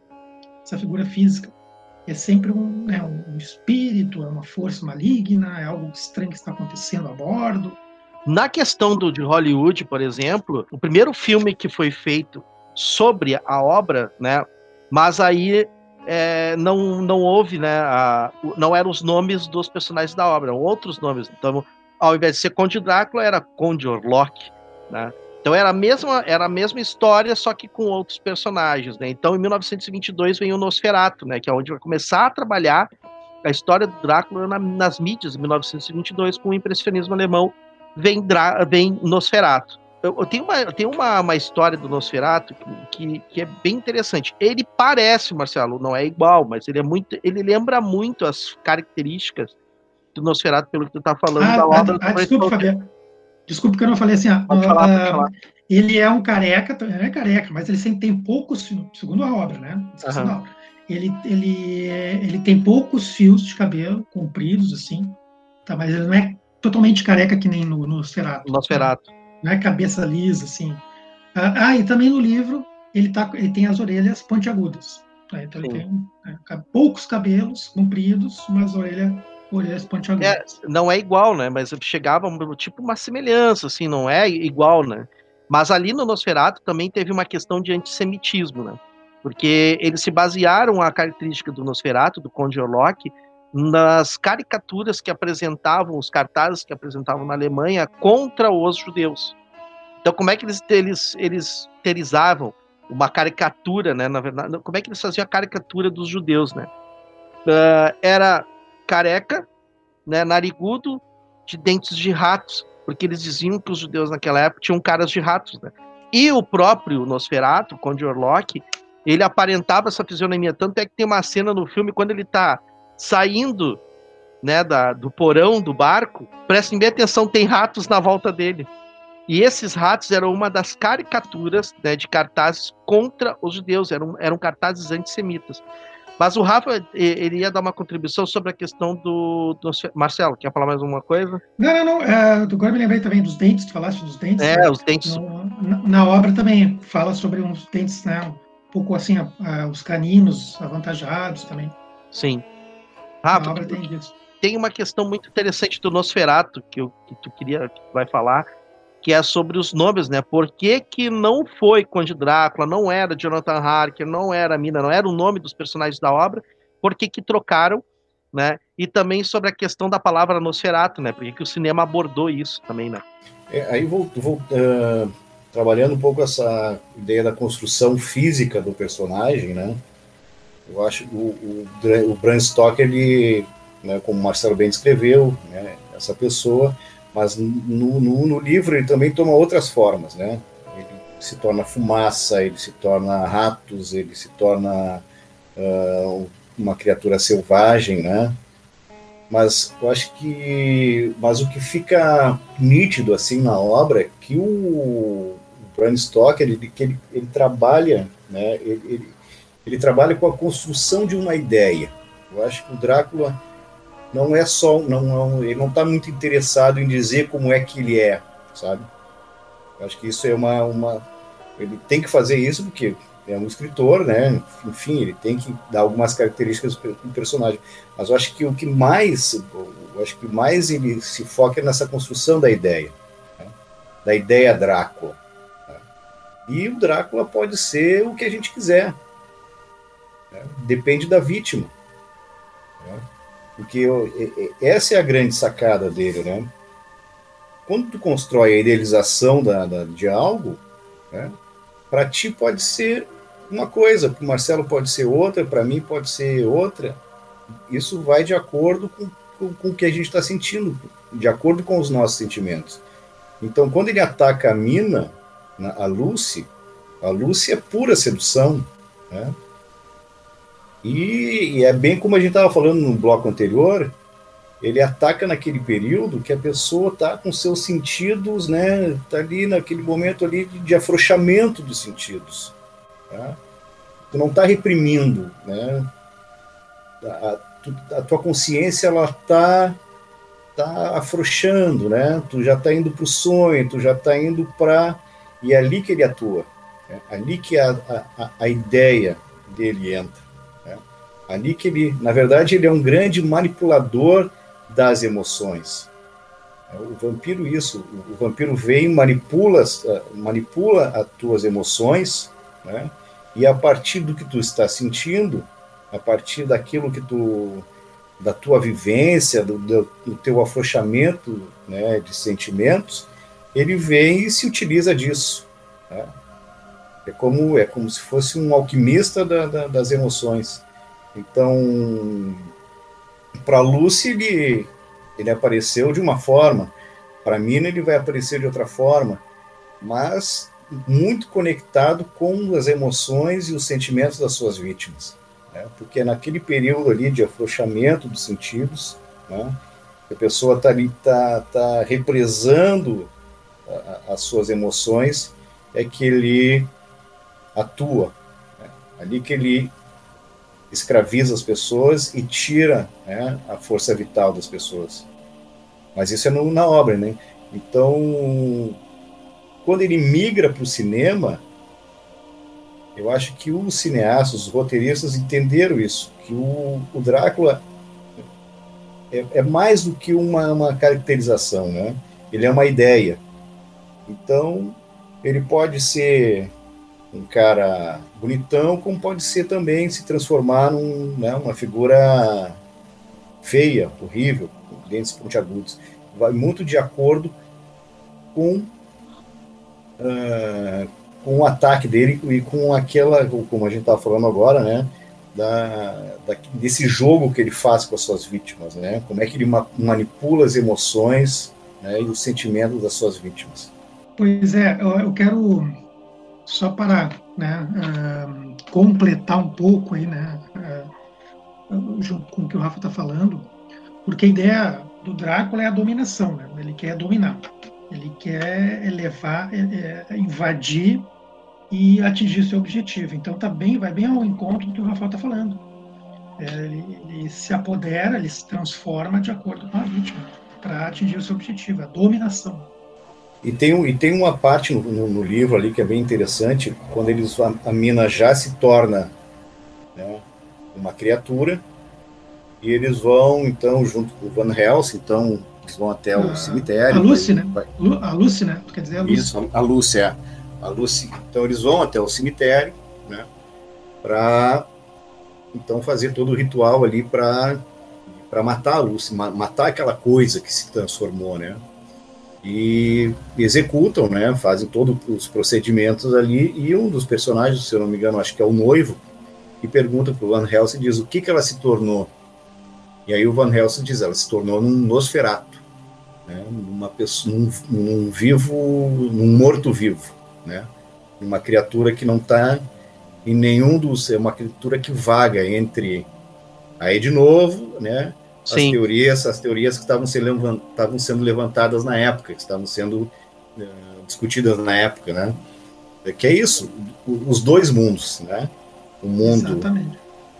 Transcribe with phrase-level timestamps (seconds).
[0.63, 1.51] Essa figura física
[2.07, 6.51] é sempre um, né, um espírito, é uma força maligna, é algo estranho que está
[6.51, 7.75] acontecendo a bordo.
[8.25, 12.43] Na questão do, de Hollywood, por exemplo, o primeiro filme que foi feito
[12.73, 14.43] sobre a obra, né?
[14.91, 15.67] Mas aí
[16.07, 17.79] é, não, não houve, né?
[17.81, 21.29] A, não eram os nomes dos personagens da obra, eram outros nomes.
[21.37, 21.63] Então,
[21.99, 24.49] ao invés de ser Conde Drácula, era Conde Orlok,
[24.89, 25.11] né?
[25.41, 29.09] Então era a mesma, era a mesma história, só que com outros personagens, né?
[29.09, 31.39] Então em 1922 vem o Nosferatu, né?
[31.39, 32.89] Que é onde vai começar a trabalhar
[33.45, 37.53] a história do Drácula na, nas mídias, em 1922, com o impressionismo alemão,
[37.95, 39.79] vem, Drá, vem Nosferatu.
[40.03, 43.47] Eu, eu, tenho, uma, eu tenho uma, uma história do Nosferatu que, que, que, é
[43.63, 44.35] bem interessante.
[44.39, 47.17] Ele parece, Marcelo, não é igual, mas ele é muito.
[47.23, 49.55] Ele lembra muito as características
[50.13, 51.97] do Nosferatu, pelo que tu tá falando ah, da ah, obra.
[52.01, 52.89] Ah, desculpa, Fabiano.
[53.47, 54.29] Desculpa que eu não falei assim.
[54.29, 55.31] Ah, falar, uh, falar.
[55.69, 59.57] Ele é um careca, não é careca, mas ele sempre tem poucos, segundo a obra,
[59.57, 59.75] né?
[59.75, 60.43] Uhum.
[60.89, 65.11] Ele, ele, ele tem poucos fios de cabelo compridos, assim,
[65.65, 65.75] tá?
[65.75, 68.49] mas ele não é totalmente careca que nem no, no Nosferatu.
[68.49, 69.16] Nosferatu.
[69.43, 70.75] Não é cabeça lisa, assim.
[71.35, 75.03] Ah, ah, e também no livro ele, tá, ele tem as orelhas pontiagudas.
[75.29, 75.43] Tá?
[75.43, 75.67] Então Sim.
[75.69, 80.59] ele tem né, poucos cabelos compridos, mas orelha orelhas pontiagudas.
[80.63, 81.49] É, não é igual, né?
[81.49, 85.07] Mas chegava tipo uma semelhança, assim, não é igual, né?
[85.49, 88.77] Mas ali no Nosferatu também teve uma questão de antissemitismo, né?
[89.23, 93.11] Porque eles se basearam a característica do Nosferatu, do Conde Orlok,
[93.53, 99.35] nas caricaturas que apresentavam, os cartazes que apresentavam na Alemanha contra os judeus.
[100.01, 102.53] Então, como é que eles, eles, eles terizavam
[102.89, 104.07] uma caricatura, né?
[104.07, 106.67] Na verdade, como é que eles faziam a caricatura dos judeus, né?
[107.45, 108.45] Uh, era
[108.85, 109.47] careca,
[110.05, 111.01] né, narigudo,
[111.45, 115.19] de dentes de ratos, porque eles diziam que os judeus naquela época tinham caras de
[115.19, 115.71] ratos, né?
[116.11, 118.63] E o próprio Nosferatu, Conde Orlok,
[119.05, 122.59] ele aparentava essa fisionomia, tanto é que tem uma cena no filme quando ele tá
[122.97, 123.79] saindo,
[124.41, 128.67] né, da, do porão do barco, prestem bem atenção, tem ratos na volta dele.
[129.27, 134.37] E esses ratos eram uma das caricaturas né, de cartazes contra os judeus, eram, eram
[134.37, 135.61] cartazes antissemitas.
[136.19, 140.51] Mas o Rafa, ele ia dar uma contribuição sobre a questão do, do Marcelo, quer
[140.51, 141.39] falar mais alguma coisa?
[141.59, 142.01] Não, não, não.
[142.01, 144.43] É, agora me lembrei também dos dentes, tu falaste dos dentes.
[144.43, 144.69] É, né?
[144.69, 145.15] os dentes.
[145.15, 148.21] Na, na, obra também fala sobre uns dentes, né?
[148.21, 149.17] Um pouco assim,
[149.69, 151.69] os caninos avantajados também.
[152.11, 152.43] Sim.
[153.27, 153.99] Rafa, tem,
[154.41, 158.07] tem uma questão muito interessante do Nosferato que, eu, que tu queria que tu vai
[158.07, 158.45] falar,
[159.01, 160.21] que é sobre os nomes, né?
[160.21, 164.91] Por que, que não foi Conde Drácula, não era Jonathan Harker, não era Mina, não
[164.91, 166.41] era o nome dos personagens da obra,
[166.81, 167.83] por que, que trocaram,
[168.33, 168.57] né?
[168.77, 171.11] E também sobre a questão da palavra Nosferatu, né?
[171.11, 173.01] Por que, que o cinema abordou isso também, né?
[173.51, 175.11] É, aí vou, vou uh,
[175.51, 179.75] trabalhando um pouco essa ideia da construção física do personagem, né?
[180.73, 181.67] Eu acho que o, o,
[182.11, 183.45] o Bram Stoker, ele,
[183.83, 186.75] né, como o Marcelo bem descreveu, né, essa pessoa
[187.17, 190.39] mas no, no, no, livro ele também toma outras formas, né?
[190.77, 190.85] Ele
[191.19, 195.01] se torna fumaça, ele se torna ratos, ele se torna
[195.57, 198.31] uh, uma criatura selvagem, né?
[199.31, 205.37] Mas eu acho que, mas o que fica nítido assim na obra é que o
[205.75, 208.57] Bram Stoker ele, ele, ele trabalha, né?
[208.61, 209.09] Ele, ele,
[209.67, 211.91] ele trabalha com a construção de uma ideia.
[212.33, 213.37] Eu acho que o Drácula
[214.13, 217.81] não é só, não, não ele não está muito interessado em dizer como é que
[217.81, 218.21] ele é,
[218.55, 218.81] sabe?
[219.77, 221.05] Eu acho que isso é uma, uma,
[221.59, 222.95] ele tem que fazer isso porque
[223.27, 224.41] é um escritor, né?
[224.65, 227.59] Enfim, ele tem que dar algumas características para o personagem.
[227.97, 231.63] Mas eu acho que o que mais, eu acho que mais ele se foca é
[231.63, 232.89] nessa construção da ideia,
[233.37, 233.47] né?
[234.05, 235.17] da ideia Drácula.
[235.67, 235.75] Né?
[236.47, 238.93] E o Drácula pode ser o que a gente quiser.
[240.31, 240.43] Né?
[240.59, 241.67] Depende da vítima.
[242.85, 242.99] Né?
[243.55, 244.11] Porque eu,
[244.61, 246.47] essa é a grande sacada dele, né?
[247.65, 250.57] Quando tu constrói a idealização da, da de algo,
[251.11, 251.31] né?
[251.89, 253.07] para ti pode ser
[253.49, 256.95] uma coisa, para o Marcelo pode ser outra, para mim pode ser outra.
[257.69, 259.09] Isso vai de acordo com,
[259.39, 260.79] com, com o que a gente está sentindo,
[261.11, 262.79] de acordo com os nossos sentimentos.
[263.41, 265.11] Então, quando ele ataca a mina,
[265.77, 266.45] a Lucy,
[267.01, 268.65] a Lucy é pura sedução,
[269.11, 269.33] né?
[270.87, 273.91] E, e é bem como a gente estava falando no bloco anterior,
[274.61, 278.89] ele ataca naquele período que a pessoa está com seus sentidos, né?
[278.91, 282.53] Está ali naquele momento ali de, de afrouxamento dos sentidos.
[283.09, 283.35] Tá?
[284.11, 285.85] Tu não está reprimindo, né?
[287.03, 287.37] A,
[287.97, 289.75] a, tua consciência ela está
[290.55, 292.23] tá afrouxando, né?
[292.29, 294.97] Tu já está indo para o sonho, tu já está indo para
[295.43, 296.45] e é ali que ele atua,
[296.89, 297.77] é ali que a,
[298.17, 299.17] a, a ideia
[299.55, 300.26] dele entra?
[301.27, 304.29] Ali que ele, na verdade, ele é um grande manipulador
[304.69, 305.89] das emoções.
[306.73, 309.63] É, o vampiro isso, o vampiro vem manipula
[310.13, 312.29] manipula as tuas emoções,
[312.63, 312.89] né?
[313.35, 315.43] E a partir do que tu está sentindo,
[315.91, 317.63] a partir daquilo que tu
[318.19, 323.07] da tua vivência, do, do, do teu afrouxamento né, de sentimentos,
[323.53, 325.45] ele vem e se utiliza disso.
[325.89, 326.03] Né?
[327.05, 330.63] É como é como se fosse um alquimista da, da, das emoções.
[331.17, 332.35] Então,
[333.45, 334.67] para Lucy ele
[335.17, 336.71] ele apareceu de uma forma,
[337.23, 339.19] para mim ele vai aparecer de outra forma,
[339.81, 340.51] mas
[340.87, 345.17] muito conectado com as emoções e os sentimentos das suas vítimas.
[345.53, 345.65] Né?
[345.77, 348.97] Porque naquele período ali de afrouxamento dos sentidos,
[349.29, 349.55] né?
[350.11, 353.09] a pessoa está ali, está tá represando
[353.67, 355.33] a, as suas emoções,
[355.73, 356.67] é que ele
[357.55, 358.13] atua.
[358.59, 358.69] Né?
[358.99, 359.71] Ali que ele
[360.71, 365.05] escraviza as pessoas e tira né, a força vital das pessoas.
[365.95, 367.15] Mas isso é no, na obra, né?
[367.53, 368.75] Então,
[369.65, 371.41] quando ele migra para o cinema,
[372.95, 377.61] eu acho que os cineastas, os roteiristas entenderam isso, que o, o Drácula
[379.11, 381.95] é, é, mais do que uma, uma caracterização, né?
[382.31, 383.17] Ele é uma ideia.
[384.09, 384.75] Então,
[385.23, 386.49] ele pode ser
[387.13, 392.55] um cara bonitão, como pode ser também se transformar num, né, uma figura
[393.41, 395.79] feia, horrível, com dentes pontiagudos.
[396.17, 397.31] Vai muito de acordo
[398.35, 398.61] com
[399.99, 400.87] uh,
[401.27, 404.87] com o ataque dele e com aquela, como a gente estava falando agora, né,
[405.35, 409.35] da, da, desse jogo que ele faz com as suas vítimas, né, como é que
[409.35, 413.69] ele ma manipula as emoções né, e os sentimentos das suas vítimas.
[414.15, 415.67] Pois é, eu, eu quero
[416.47, 420.39] só para né, uh, completar um pouco aí, né,
[421.69, 423.41] uh, junto com o que o Rafa está falando,
[424.05, 426.47] porque a ideia do Drácula é a dominação, né?
[426.57, 427.37] ele quer dominar.
[427.91, 431.01] Ele quer elevar, é, é, invadir
[431.69, 433.13] e atingir seu objetivo.
[433.13, 435.59] Então tá bem, vai bem ao encontro do que o Rafael está falando.
[436.39, 440.19] É, ele, ele, se apodera, ele se transforma de acordo com a vítima
[440.61, 442.76] para atingir o seu objetivo, a dominação.
[443.43, 446.75] E tem, e tem uma parte no, no, no, livro ali que é bem interessante,
[446.91, 449.11] quando eles, a, a mina já se torna
[449.95, 450.19] né,
[450.75, 451.61] uma criatura,
[452.61, 456.35] e eles vão, então, junto com o Van Helsing, então, eles vão até o ah,
[456.35, 456.99] cemitério.
[456.99, 457.45] A Lucy, né?
[457.53, 457.65] Vai...
[458.01, 458.61] A Lucy, né?
[458.73, 459.13] Quer dizer, a Lucy.
[459.13, 460.15] Isso, a Lucy, é.
[460.61, 461.11] A Lucy.
[461.29, 462.73] Então eles vão até o cemitério,
[463.07, 463.25] né?
[464.01, 464.65] Para
[465.53, 467.59] então fazer todo o ritual ali para
[468.29, 471.55] para matar a Lucy, matar aquela coisa que se transformou, né?
[472.49, 474.33] E executam, né?
[474.35, 478.35] Fazem todos os procedimentos ali e um dos personagens, se eu não me engano, acho
[478.35, 478.95] que é o noivo,
[479.59, 482.07] que pergunta para o Van Helsing diz o que que ela se tornou.
[483.05, 485.57] E aí o Van Helsing diz ela se tornou num Nosferato
[486.27, 488.53] né, numa pessoa, num vivo,
[488.89, 490.13] num morto-vivo,
[490.45, 490.65] né,
[491.21, 492.59] uma criatura que não está
[493.25, 496.05] em nenhum dos, é uma criatura que vaga entre
[496.79, 498.13] aí de novo, né,
[498.55, 503.11] as teorias, as teorias que estavam sendo, estavam sendo levantadas na época, que estavam sendo
[503.57, 505.33] uh, discutidas na época, né?
[506.05, 506.69] É que é isso,
[507.05, 508.49] os dois mundos, né?
[509.03, 509.59] O mundo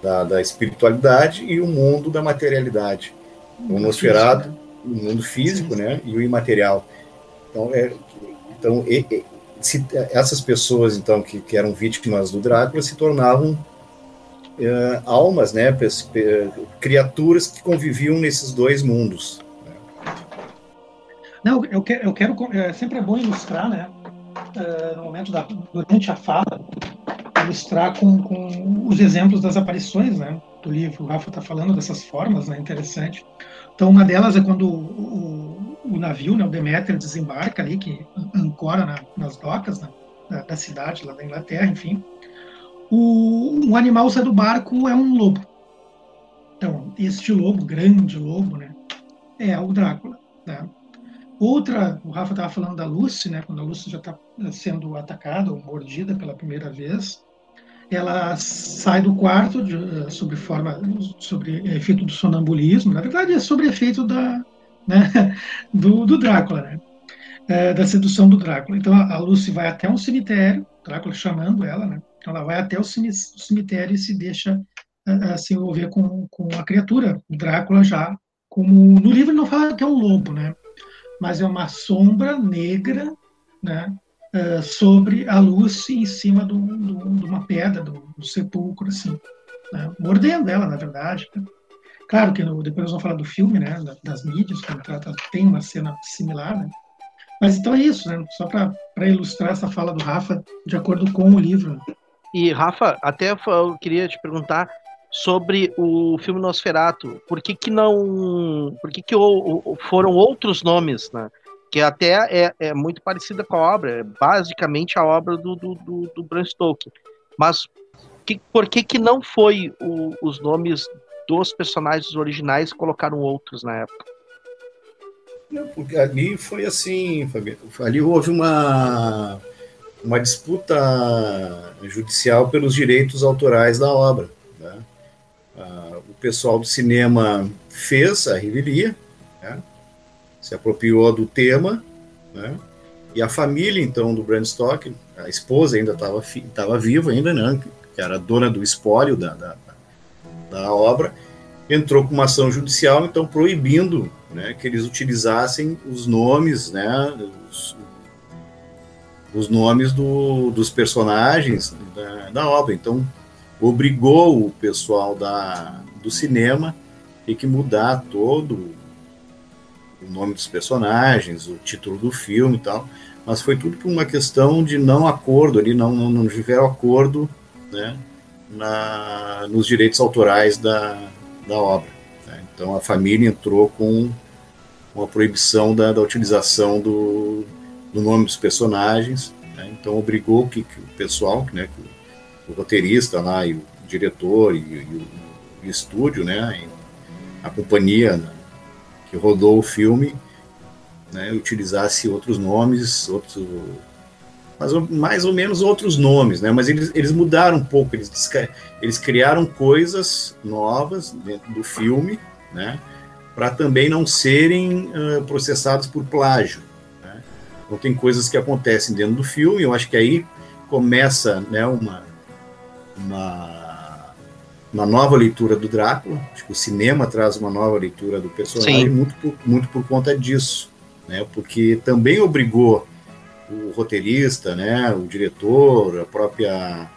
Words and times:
da, 0.02 0.24
da, 0.24 0.42
espiritualidade 0.42 1.44
e 1.44 1.60
o 1.60 1.68
mundo 1.68 2.10
da 2.10 2.22
materialidade. 2.22 3.14
O 3.70 3.80
Nosferatu, 3.80 4.50
o 4.86 4.90
mundo 4.90 5.22
físico, 5.22 5.76
né? 5.76 6.00
E 6.06 6.16
o 6.16 6.22
imaterial. 6.22 6.88
Então, 7.50 7.72
é, 7.74 7.92
então 8.58 8.86
e, 8.88 9.06
e, 9.12 9.26
se, 9.60 9.86
essas 10.12 10.40
pessoas, 10.40 10.96
então, 10.96 11.22
que, 11.22 11.42
que 11.42 11.58
eram 11.58 11.74
vítimas 11.74 12.32
do 12.32 12.40
Drácula 12.40 12.82
se 12.82 12.96
tornavam 12.96 13.58
uh, 14.60 15.02
almas, 15.06 15.54
né, 15.54 15.76
criaturas 16.80 17.48
que 17.48 17.62
conviviam 17.62 18.18
nesses 18.20 18.54
dois 18.54 18.82
mundos. 18.84 19.42
Não, 21.44 21.64
eu 21.66 21.82
quero, 21.82 22.04
eu 22.04 22.14
quero 22.14 22.36
é, 22.54 22.74
sempre 22.74 22.98
é 22.98 23.02
bom 23.02 23.18
ilustrar, 23.18 23.70
né, 23.70 23.88
uh, 24.56 24.98
no 24.98 25.04
momento 25.04 25.32
da 25.32 25.48
durante 25.74 26.12
a 26.12 26.16
fala, 26.16 26.62
ilustrar 27.44 27.98
com, 27.98 28.22
com 28.22 28.88
os 28.88 29.00
exemplos 29.00 29.42
das 29.42 29.56
aparições, 29.56 30.18
né, 30.18 30.42
do 30.64 30.72
livro. 30.72 31.04
O 31.04 31.08
Rafa 31.08 31.30
está 31.30 31.42
falando 31.42 31.74
dessas 31.74 32.04
formas, 32.04 32.48
né, 32.48 32.60
interessante. 32.60 33.26
Então, 33.76 33.90
uma 33.90 34.04
delas 34.04 34.36
é 34.36 34.42
quando 34.42 34.68
o, 34.68 35.78
o, 35.86 35.96
o 35.96 36.00
navio, 36.00 36.36
né, 36.36 36.44
o 36.44 36.50
Deméter, 36.50 36.98
desembarca 36.98 37.62
ali, 37.62 37.78
que 37.78 38.06
ancora 38.36 38.86
na, 38.86 39.00
nas 39.16 39.38
docas 39.38 39.80
né, 39.80 39.88
da, 40.30 40.42
da 40.42 40.56
cidade 40.58 41.06
lá 41.06 41.14
da 41.14 41.24
Inglaterra, 41.24 41.68
enfim 41.68 42.04
o, 42.90 43.70
o 43.70 43.76
animal 43.76 44.10
sai 44.10 44.24
do 44.24 44.34
barco 44.34 44.88
é 44.88 44.96
um 44.96 45.16
lobo. 45.16 45.42
Então, 46.58 46.94
este 46.98 47.32
lobo, 47.32 47.64
grande 47.64 48.18
lobo, 48.18 48.58
né, 48.58 48.74
é 49.40 49.58
o 49.60 49.72
Drácula. 49.72 50.18
Né? 50.46 50.68
Outra, 51.40 52.02
o 52.04 52.10
Rafa 52.10 52.34
estava 52.34 52.50
falando 52.50 52.76
da 52.76 52.86
Lucy, 52.86 53.30
né, 53.30 53.44
quando 53.46 53.62
a 53.62 53.66
Lucy 53.66 53.90
já 53.92 54.00
está 54.00 54.18
sendo 54.52 54.96
atacada 54.96 55.52
ou 55.52 55.62
mordida 55.62 56.16
pela 56.16 56.34
primeira 56.34 56.70
vez, 56.72 57.22
ela 57.92 58.36
sai 58.36 59.02
do 59.02 59.16
quarto 59.16 59.64
de, 59.64 60.12
sobre 60.12 60.36
forma, 60.36 60.82
sobre 61.20 61.60
efeito 61.76 62.06
do 62.06 62.12
sonambulismo. 62.12 62.94
Na 62.94 63.02
verdade, 63.02 63.34
é 63.34 63.40
sobre 63.40 63.68
efeito 63.68 64.04
da, 64.06 64.44
né, 64.88 65.36
do, 65.74 66.06
do 66.06 66.18
Drácula, 66.18 66.62
né? 66.62 66.82
É, 67.48 67.74
da 67.74 67.88
sedução 67.88 68.28
do 68.28 68.36
Drácula. 68.36 68.78
Então 68.78 68.94
a 68.94 69.18
Lucy 69.20 69.52
vai 69.52 69.70
até 69.70 69.90
um 69.90 69.96
cemitério, 69.96 70.66
Drácula 70.86 71.14
chamando 71.14 71.64
ela, 71.64 71.86
né? 71.86 72.02
Então 72.28 72.36
ela 72.36 72.46
vai 72.46 72.60
até 72.60 72.78
o 72.78 72.84
cemitério 72.84 73.96
e 73.96 73.98
se 73.98 74.14
deixa 74.14 74.62
uh, 75.08 75.38
se 75.38 75.54
envolver 75.54 75.88
com, 75.90 76.28
com 76.30 76.50
a 76.60 76.64
criatura, 76.64 77.22
o 77.30 77.38
Drácula 77.38 77.86
já, 77.86 78.18
como 78.50 79.00
no 79.00 79.10
livro 79.10 79.34
não 79.34 79.46
fala 79.46 79.74
que 79.74 79.82
é 79.82 79.88
um 79.88 79.98
lobo, 79.98 80.34
né? 80.34 80.54
Mas 81.22 81.40
é 81.40 81.46
uma 81.46 81.70
sombra 81.70 82.38
negra, 82.38 83.14
né? 83.64 83.96
Uh, 84.36 84.62
sobre 84.62 85.26
a 85.30 85.40
luz 85.40 85.90
em 85.90 86.06
cima 86.06 86.44
do, 86.44 86.58
do, 86.58 87.16
de 87.16 87.26
uma 87.26 87.48
pedra, 87.48 87.82
do, 87.82 88.14
do 88.18 88.26
sepulcro, 88.26 88.90
assim, 88.90 89.18
né? 89.72 89.90
mordendo 89.98 90.50
ela, 90.50 90.68
na 90.68 90.76
verdade. 90.76 91.30
Claro 92.10 92.34
que 92.34 92.44
no, 92.44 92.62
depois 92.62 92.84
nós 92.84 92.92
vamos 92.92 93.04
falar 93.04 93.16
do 93.16 93.24
filme, 93.24 93.58
né? 93.58 93.82
Das 94.04 94.26
mídias, 94.26 94.60
que 94.60 94.84
trata, 94.84 95.14
tem 95.32 95.48
uma 95.48 95.62
cena 95.62 95.96
similar, 96.04 96.58
né? 96.58 96.70
Mas 97.42 97.56
então 97.56 97.74
é 97.74 97.80
isso, 97.80 98.10
né? 98.10 98.22
Só 98.32 98.48
para 98.48 99.08
ilustrar 99.08 99.52
essa 99.52 99.72
fala 99.72 99.94
do 99.94 100.04
Rafa, 100.04 100.44
de 100.66 100.76
acordo 100.76 101.10
com 101.14 101.32
o 101.32 101.40
livro. 101.40 101.80
E, 102.34 102.52
Rafa, 102.52 102.98
até 103.02 103.32
eu 103.32 103.78
queria 103.80 104.08
te 104.08 104.20
perguntar 104.22 104.70
sobre 105.12 105.74
o 105.78 106.18
filme 106.20 106.40
Nosferatu. 106.40 107.22
Por 107.28 107.42
que, 107.42 107.56
que 107.56 107.72
não. 107.72 108.76
Por 108.82 108.92
que, 108.92 109.02
que 109.02 109.16
foram 109.90 110.12
outros 110.12 110.64
nomes, 110.64 111.12
né? 111.12 111.30
Que 111.72 111.82
até 111.82 112.46
é, 112.46 112.54
é 112.60 112.74
muito 112.74 113.02
parecida 113.02 113.44
com 113.44 113.58
a 113.58 113.76
obra, 113.76 114.00
é 114.00 114.04
basicamente 114.04 114.98
a 114.98 115.06
obra 115.06 115.36
do, 115.36 115.56
do, 115.56 115.76
do, 115.76 116.12
do 116.16 116.24
Bram 116.24 116.44
Stoker. 116.44 116.92
Mas 117.38 117.68
que, 118.26 118.40
por 118.52 118.68
que, 118.68 118.84
que 118.84 119.00
não 119.00 119.22
foi 119.22 119.74
o, 119.82 120.14
os 120.22 120.40
nomes 120.40 120.88
dos 121.28 121.54
personagens 121.54 122.16
originais 122.16 122.72
colocaram 122.72 123.20
outros 123.20 123.64
na 123.64 123.78
época? 123.78 124.06
porque 125.74 125.98
ali 125.98 126.38
foi 126.38 126.66
assim, 126.66 127.28
Fabiano. 127.30 127.60
Ali 127.80 128.02
houve 128.02 128.30
uma 128.30 129.40
uma 130.08 130.20
disputa 130.22 131.74
judicial 131.84 132.50
pelos 132.50 132.74
direitos 132.74 133.24
autorais 133.24 133.78
da 133.78 133.92
obra. 133.92 134.30
Né? 134.58 134.74
Ah, 135.58 135.98
o 136.10 136.14
pessoal 136.14 136.58
do 136.58 136.66
cinema 136.66 137.48
fez 137.70 138.26
a 138.28 138.38
revelia, 138.38 138.96
né? 139.44 139.62
se 140.42 140.56
apropriou 140.56 141.12
do 141.12 141.26
tema, 141.26 141.84
né? 142.34 142.58
e 143.14 143.22
a 143.22 143.28
família, 143.28 143.84
então, 143.84 144.16
do 144.16 144.24
Bram 144.24 144.46
Stoker, 144.46 144.94
a 145.18 145.28
esposa 145.28 145.76
ainda 145.76 145.92
estava 145.92 146.80
viva, 146.80 147.12
ainda, 147.12 147.34
né? 147.34 147.60
que 147.94 148.02
era 148.02 148.18
dona 148.18 148.50
do 148.50 148.64
espólio 148.64 149.18
da, 149.18 149.34
da, 149.34 149.56
da 150.50 150.74
obra, 150.74 151.14
entrou 151.70 152.08
com 152.08 152.14
uma 152.14 152.24
ação 152.24 152.50
judicial, 152.50 153.04
então, 153.04 153.28
proibindo 153.28 154.10
né, 154.32 154.54
que 154.54 154.66
eles 154.68 154.86
utilizassem 154.86 155.78
os 155.86 156.08
nomes, 156.08 156.72
né, 156.72 157.14
os, 157.52 157.76
os 159.34 159.50
nomes 159.50 159.92
do, 159.94 160.52
dos 160.52 160.70
personagens 160.70 161.76
da, 161.96 162.30
da, 162.30 162.50
obra. 162.50 162.74
Então, 162.74 163.06
obrigou 163.60 164.46
o 164.46 164.52
pessoal 164.52 165.16
da, 165.16 165.82
do 166.02 166.10
cinema 166.10 166.76
a 167.28 167.34
que 167.34 167.46
mudar 167.46 168.04
todo 168.10 168.76
o 170.02 170.12
nome 170.12 170.34
dos 170.34 170.48
personagens, 170.48 171.48
o 171.48 171.56
título 171.56 171.98
do 171.98 172.12
filme 172.12 172.58
e 172.58 172.60
tal. 172.60 172.88
Mas 173.26 173.42
foi 173.42 173.58
tudo 173.58 173.76
por 173.78 173.92
uma 173.92 174.06
questão 174.06 174.64
de 174.64 174.78
não 174.78 175.06
acordo, 175.06 175.60
ali 175.60 175.74
não, 175.74 175.94
não, 175.94 176.10
não 176.10 176.28
tiveram 176.28 176.66
acordo 176.66 177.30
né, 177.72 177.98
na, 178.50 179.46
nos 179.50 179.68
direitos 179.68 180.00
autorais 180.00 180.58
da, 180.58 180.98
da 181.46 181.56
obra. 181.56 181.90
Né? 182.26 182.42
Então 182.54 182.76
a 182.76 182.80
família 182.80 183.28
entrou 183.28 183.68
com 183.70 184.10
uma 184.96 185.08
proibição 185.08 185.76
da, 185.76 185.92
da 185.92 186.02
utilização 186.02 186.80
do, 186.80 187.46
do 187.94 188.02
nome 188.02 188.26
dos 188.26 188.36
personagens, 188.36 189.34
né? 189.56 189.70
então 189.72 189.98
obrigou 189.98 190.48
que, 190.48 190.64
que, 190.64 190.80
o 190.80 190.98
pessoal, 190.98 191.46
né, 191.54 191.68
que 191.68 191.82
o, 191.82 192.52
o, 192.52 192.56
roteirista 192.56 193.22
lá 193.22 193.46
e 193.46 193.54
o 193.54 193.62
diretor 193.88 194.56
e, 194.56 194.60
e, 194.60 194.62
o, 194.62 195.08
e 195.64 195.68
o, 195.68 195.70
estúdio, 195.70 196.24
né, 196.24 196.68
a 197.44 197.50
companhia 197.50 198.18
né, 198.18 198.30
que 199.10 199.18
rodou 199.18 199.58
o 199.58 199.64
filme, 199.64 200.16
né, 201.12 201.32
utilizasse 201.32 202.10
outros 202.10 202.38
nomes, 202.38 203.08
outros, 203.10 203.38
mais 204.60 204.74
ou, 204.74 204.88
mais 204.90 205.26
ou 205.26 205.34
menos 205.34 205.62
outros 205.62 205.98
nomes, 205.98 206.42
né, 206.42 206.52
mas 206.52 206.68
eles, 206.68 206.92
eles 206.94 207.12
mudaram 207.12 207.58
um 207.58 207.64
pouco, 207.64 207.96
eles, 207.96 208.12
eles 208.82 208.98
criaram 208.98 209.46
coisas 209.46 210.36
novas 210.44 211.12
dentro 211.24 211.52
do 211.54 211.64
filme, 211.64 212.20
né, 212.54 212.80
para 213.34 213.52
também 213.52 213.88
não 213.88 214.06
serem 214.06 214.88
uh, 214.88 215.24
processados 215.28 215.86
por 215.86 216.04
plágio. 216.04 216.67
Então 217.68 217.78
tem 217.78 217.94
coisas 217.94 218.30
que 218.30 218.38
acontecem 218.38 218.96
dentro 218.96 219.16
do 219.16 219.24
filme, 219.24 219.62
eu 219.62 219.74
acho 219.74 219.90
que 219.90 219.98
aí 219.98 220.26
começa 220.70 221.42
né, 221.52 221.66
uma, 221.68 222.04
uma, 222.98 224.14
uma 224.74 224.86
nova 224.86 225.16
leitura 225.18 225.56
do 225.56 225.68
Drácula, 225.68 226.20
acho 226.34 226.46
que 226.46 226.52
o 226.52 226.56
cinema 226.56 227.06
traz 227.08 227.36
uma 227.36 227.52
nova 227.52 227.78
leitura 227.78 228.20
do 228.20 228.30
personagem 228.30 228.90
muito 228.90 229.14
por, 229.16 229.34
muito 229.46 229.68
por 229.68 229.86
conta 229.86 230.18
disso, 230.18 230.70
né, 231.08 231.26
porque 231.34 231.80
também 231.84 232.20
obrigou 232.22 232.88
o 233.50 233.72
roteirista, 233.72 234.56
né, 234.56 234.94
o 234.94 235.06
diretor, 235.06 236.00
a 236.02 236.06
própria, 236.06 236.90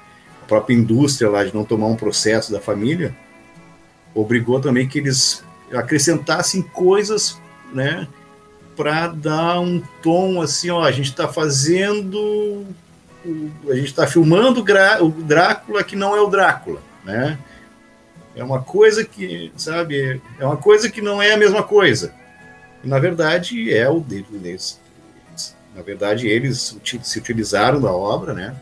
a 0.43 0.47
própria 0.47 0.75
indústria 0.75 1.29
lá 1.29 1.45
de 1.45 1.55
não 1.55 1.65
tomar 1.65 1.87
um 1.87 1.97
processo 1.97 2.53
da 2.53 2.61
família, 2.61 3.15
obrigou 4.15 4.61
também 4.61 4.87
que 4.87 4.99
eles 4.99 5.45
acrescentassem 5.73 6.63
coisas, 6.63 7.41
né, 7.73 8.07
para 8.81 9.09
dar 9.09 9.61
um 9.61 9.79
tom 10.03 10.41
assim, 10.41 10.71
ó, 10.71 10.83
a 10.83 10.91
gente 10.91 11.11
está 11.11 11.29
fazendo, 11.29 12.65
a 13.69 13.75
gente 13.75 13.89
está 13.89 14.07
filmando 14.07 14.65
o 15.03 15.11
Drácula 15.11 15.85
que 15.85 15.95
não 15.95 16.17
é 16.17 16.21
o 16.23 16.29
Drácula, 16.29 16.81
né? 17.05 17.39
É 18.35 18.43
uma 18.43 18.63
coisa 18.63 19.05
que, 19.05 19.53
sabe, 19.55 20.19
é 20.39 20.47
uma 20.47 20.57
coisa 20.57 20.89
que 20.89 21.03
não 21.03 21.21
é 21.21 21.35
a 21.35 21.37
mesma 21.37 21.63
coisa. 21.63 22.15
E, 22.83 22.89
na 22.89 22.99
verdade, 22.99 23.71
é 23.71 23.87
o 23.91 24.01
deles. 24.01 24.81
Na 25.77 25.83
verdade, 25.83 26.27
eles 26.27 26.75
se 27.03 27.19
utilizaram 27.19 27.83
da 27.83 27.93
obra, 27.93 28.33
né? 28.33 28.57